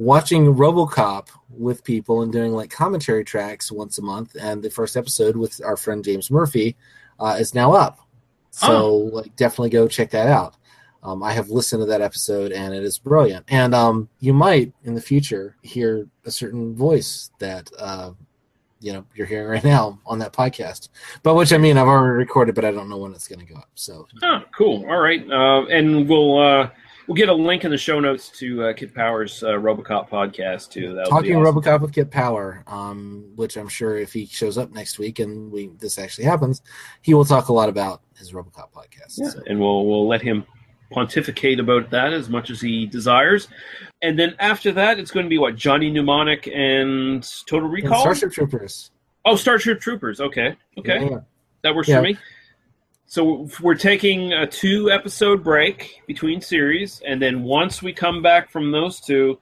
watching 0.00 0.54
RoboCop 0.54 1.28
with 1.50 1.84
people 1.84 2.22
and 2.22 2.32
doing 2.32 2.52
like 2.54 2.70
commentary 2.70 3.22
tracks 3.22 3.70
once 3.70 3.98
a 3.98 4.02
month. 4.02 4.34
And 4.40 4.62
the 4.62 4.70
first 4.70 4.96
episode 4.96 5.36
with 5.36 5.60
our 5.62 5.76
friend 5.76 6.02
James 6.02 6.30
Murphy 6.30 6.74
uh, 7.18 7.36
is 7.38 7.54
now 7.54 7.74
up. 7.74 8.00
So 8.50 8.94
like, 8.96 9.36
definitely 9.36 9.68
go 9.68 9.86
check 9.88 10.10
that 10.12 10.26
out. 10.26 10.56
Um, 11.02 11.22
I 11.22 11.34
have 11.34 11.50
listened 11.50 11.82
to 11.82 11.86
that 11.86 12.00
episode 12.00 12.50
and 12.50 12.74
it 12.74 12.82
is 12.82 12.98
brilliant. 12.98 13.44
And 13.48 13.74
um, 13.74 14.08
you 14.20 14.32
might 14.32 14.72
in 14.84 14.94
the 14.94 15.02
future 15.02 15.56
hear 15.60 16.08
a 16.24 16.30
certain 16.30 16.74
voice 16.74 17.30
that 17.38 17.70
uh, 17.78 18.12
you 18.80 18.94
know 18.94 19.04
you're 19.14 19.26
hearing 19.26 19.48
right 19.48 19.64
now 19.64 19.98
on 20.06 20.18
that 20.20 20.32
podcast. 20.32 20.88
But 21.22 21.34
which 21.34 21.52
I 21.52 21.58
mean, 21.58 21.76
I've 21.76 21.88
already 21.88 22.16
recorded, 22.16 22.54
but 22.54 22.64
I 22.64 22.70
don't 22.70 22.88
know 22.88 22.96
when 22.96 23.12
it's 23.12 23.28
going 23.28 23.46
to 23.46 23.52
go 23.52 23.58
up. 23.58 23.68
So 23.74 24.06
Oh, 24.22 24.40
cool. 24.56 24.86
All 24.88 25.00
right, 25.00 25.22
uh, 25.30 25.66
and 25.66 26.08
we'll 26.08 26.38
uh, 26.38 26.70
we'll 27.10 27.16
get 27.16 27.28
a 27.28 27.34
link 27.34 27.64
in 27.64 27.72
the 27.72 27.76
show 27.76 27.98
notes 27.98 28.28
to 28.28 28.62
uh, 28.62 28.72
Kit 28.72 28.94
Power's 28.94 29.42
uh, 29.42 29.48
RoboCop 29.48 30.08
podcast 30.08 30.70
too. 30.70 30.94
That'll 30.94 31.10
talking 31.10 31.34
awesome. 31.34 31.60
RoboCop 31.60 31.80
with 31.80 31.92
Kit 31.92 32.08
Power, 32.08 32.62
um, 32.68 33.32
which 33.34 33.56
I'm 33.56 33.66
sure 33.66 33.96
if 33.98 34.12
he 34.12 34.26
shows 34.26 34.56
up 34.56 34.70
next 34.70 34.96
week 35.00 35.18
and 35.18 35.50
we 35.50 35.70
this 35.80 35.98
actually 35.98 36.26
happens, 36.26 36.62
he 37.02 37.12
will 37.12 37.24
talk 37.24 37.48
a 37.48 37.52
lot 37.52 37.68
about 37.68 38.02
his 38.16 38.30
RoboCop 38.30 38.70
podcast. 38.72 39.14
Yeah, 39.16 39.30
So, 39.30 39.40
and 39.48 39.58
we'll 39.58 39.86
we'll 39.86 40.06
let 40.06 40.22
him 40.22 40.46
pontificate 40.92 41.58
about 41.58 41.90
that 41.90 42.12
as 42.12 42.28
much 42.28 42.48
as 42.48 42.60
he 42.60 42.86
desires. 42.86 43.48
And 44.02 44.16
then 44.16 44.36
after 44.38 44.70
that, 44.70 45.00
it's 45.00 45.10
going 45.10 45.26
to 45.26 45.30
be 45.30 45.38
what 45.38 45.56
Johnny 45.56 45.90
Mnemonic 45.90 46.46
and 46.54 47.28
Total 47.46 47.64
and 47.66 47.72
Recall. 47.74 48.02
Starship 48.02 48.30
Troopers. 48.30 48.92
Oh, 49.24 49.34
Starship 49.34 49.80
Troopers. 49.80 50.20
Okay, 50.20 50.56
okay, 50.78 51.08
Yeah. 51.10 51.18
that 51.62 51.74
works 51.74 51.88
Yeah. 51.88 51.96
for 51.96 52.02
me. 52.02 52.16
So 53.10 53.48
we're 53.60 53.74
taking 53.74 54.32
a 54.34 54.46
two 54.46 54.92
episode 54.92 55.42
break 55.42 56.00
between 56.06 56.40
series, 56.40 57.02
and 57.04 57.20
then 57.20 57.42
once 57.42 57.82
we 57.82 57.92
come 57.92 58.22
back 58.22 58.52
from 58.52 58.70
those 58.70 59.00
two, 59.00 59.36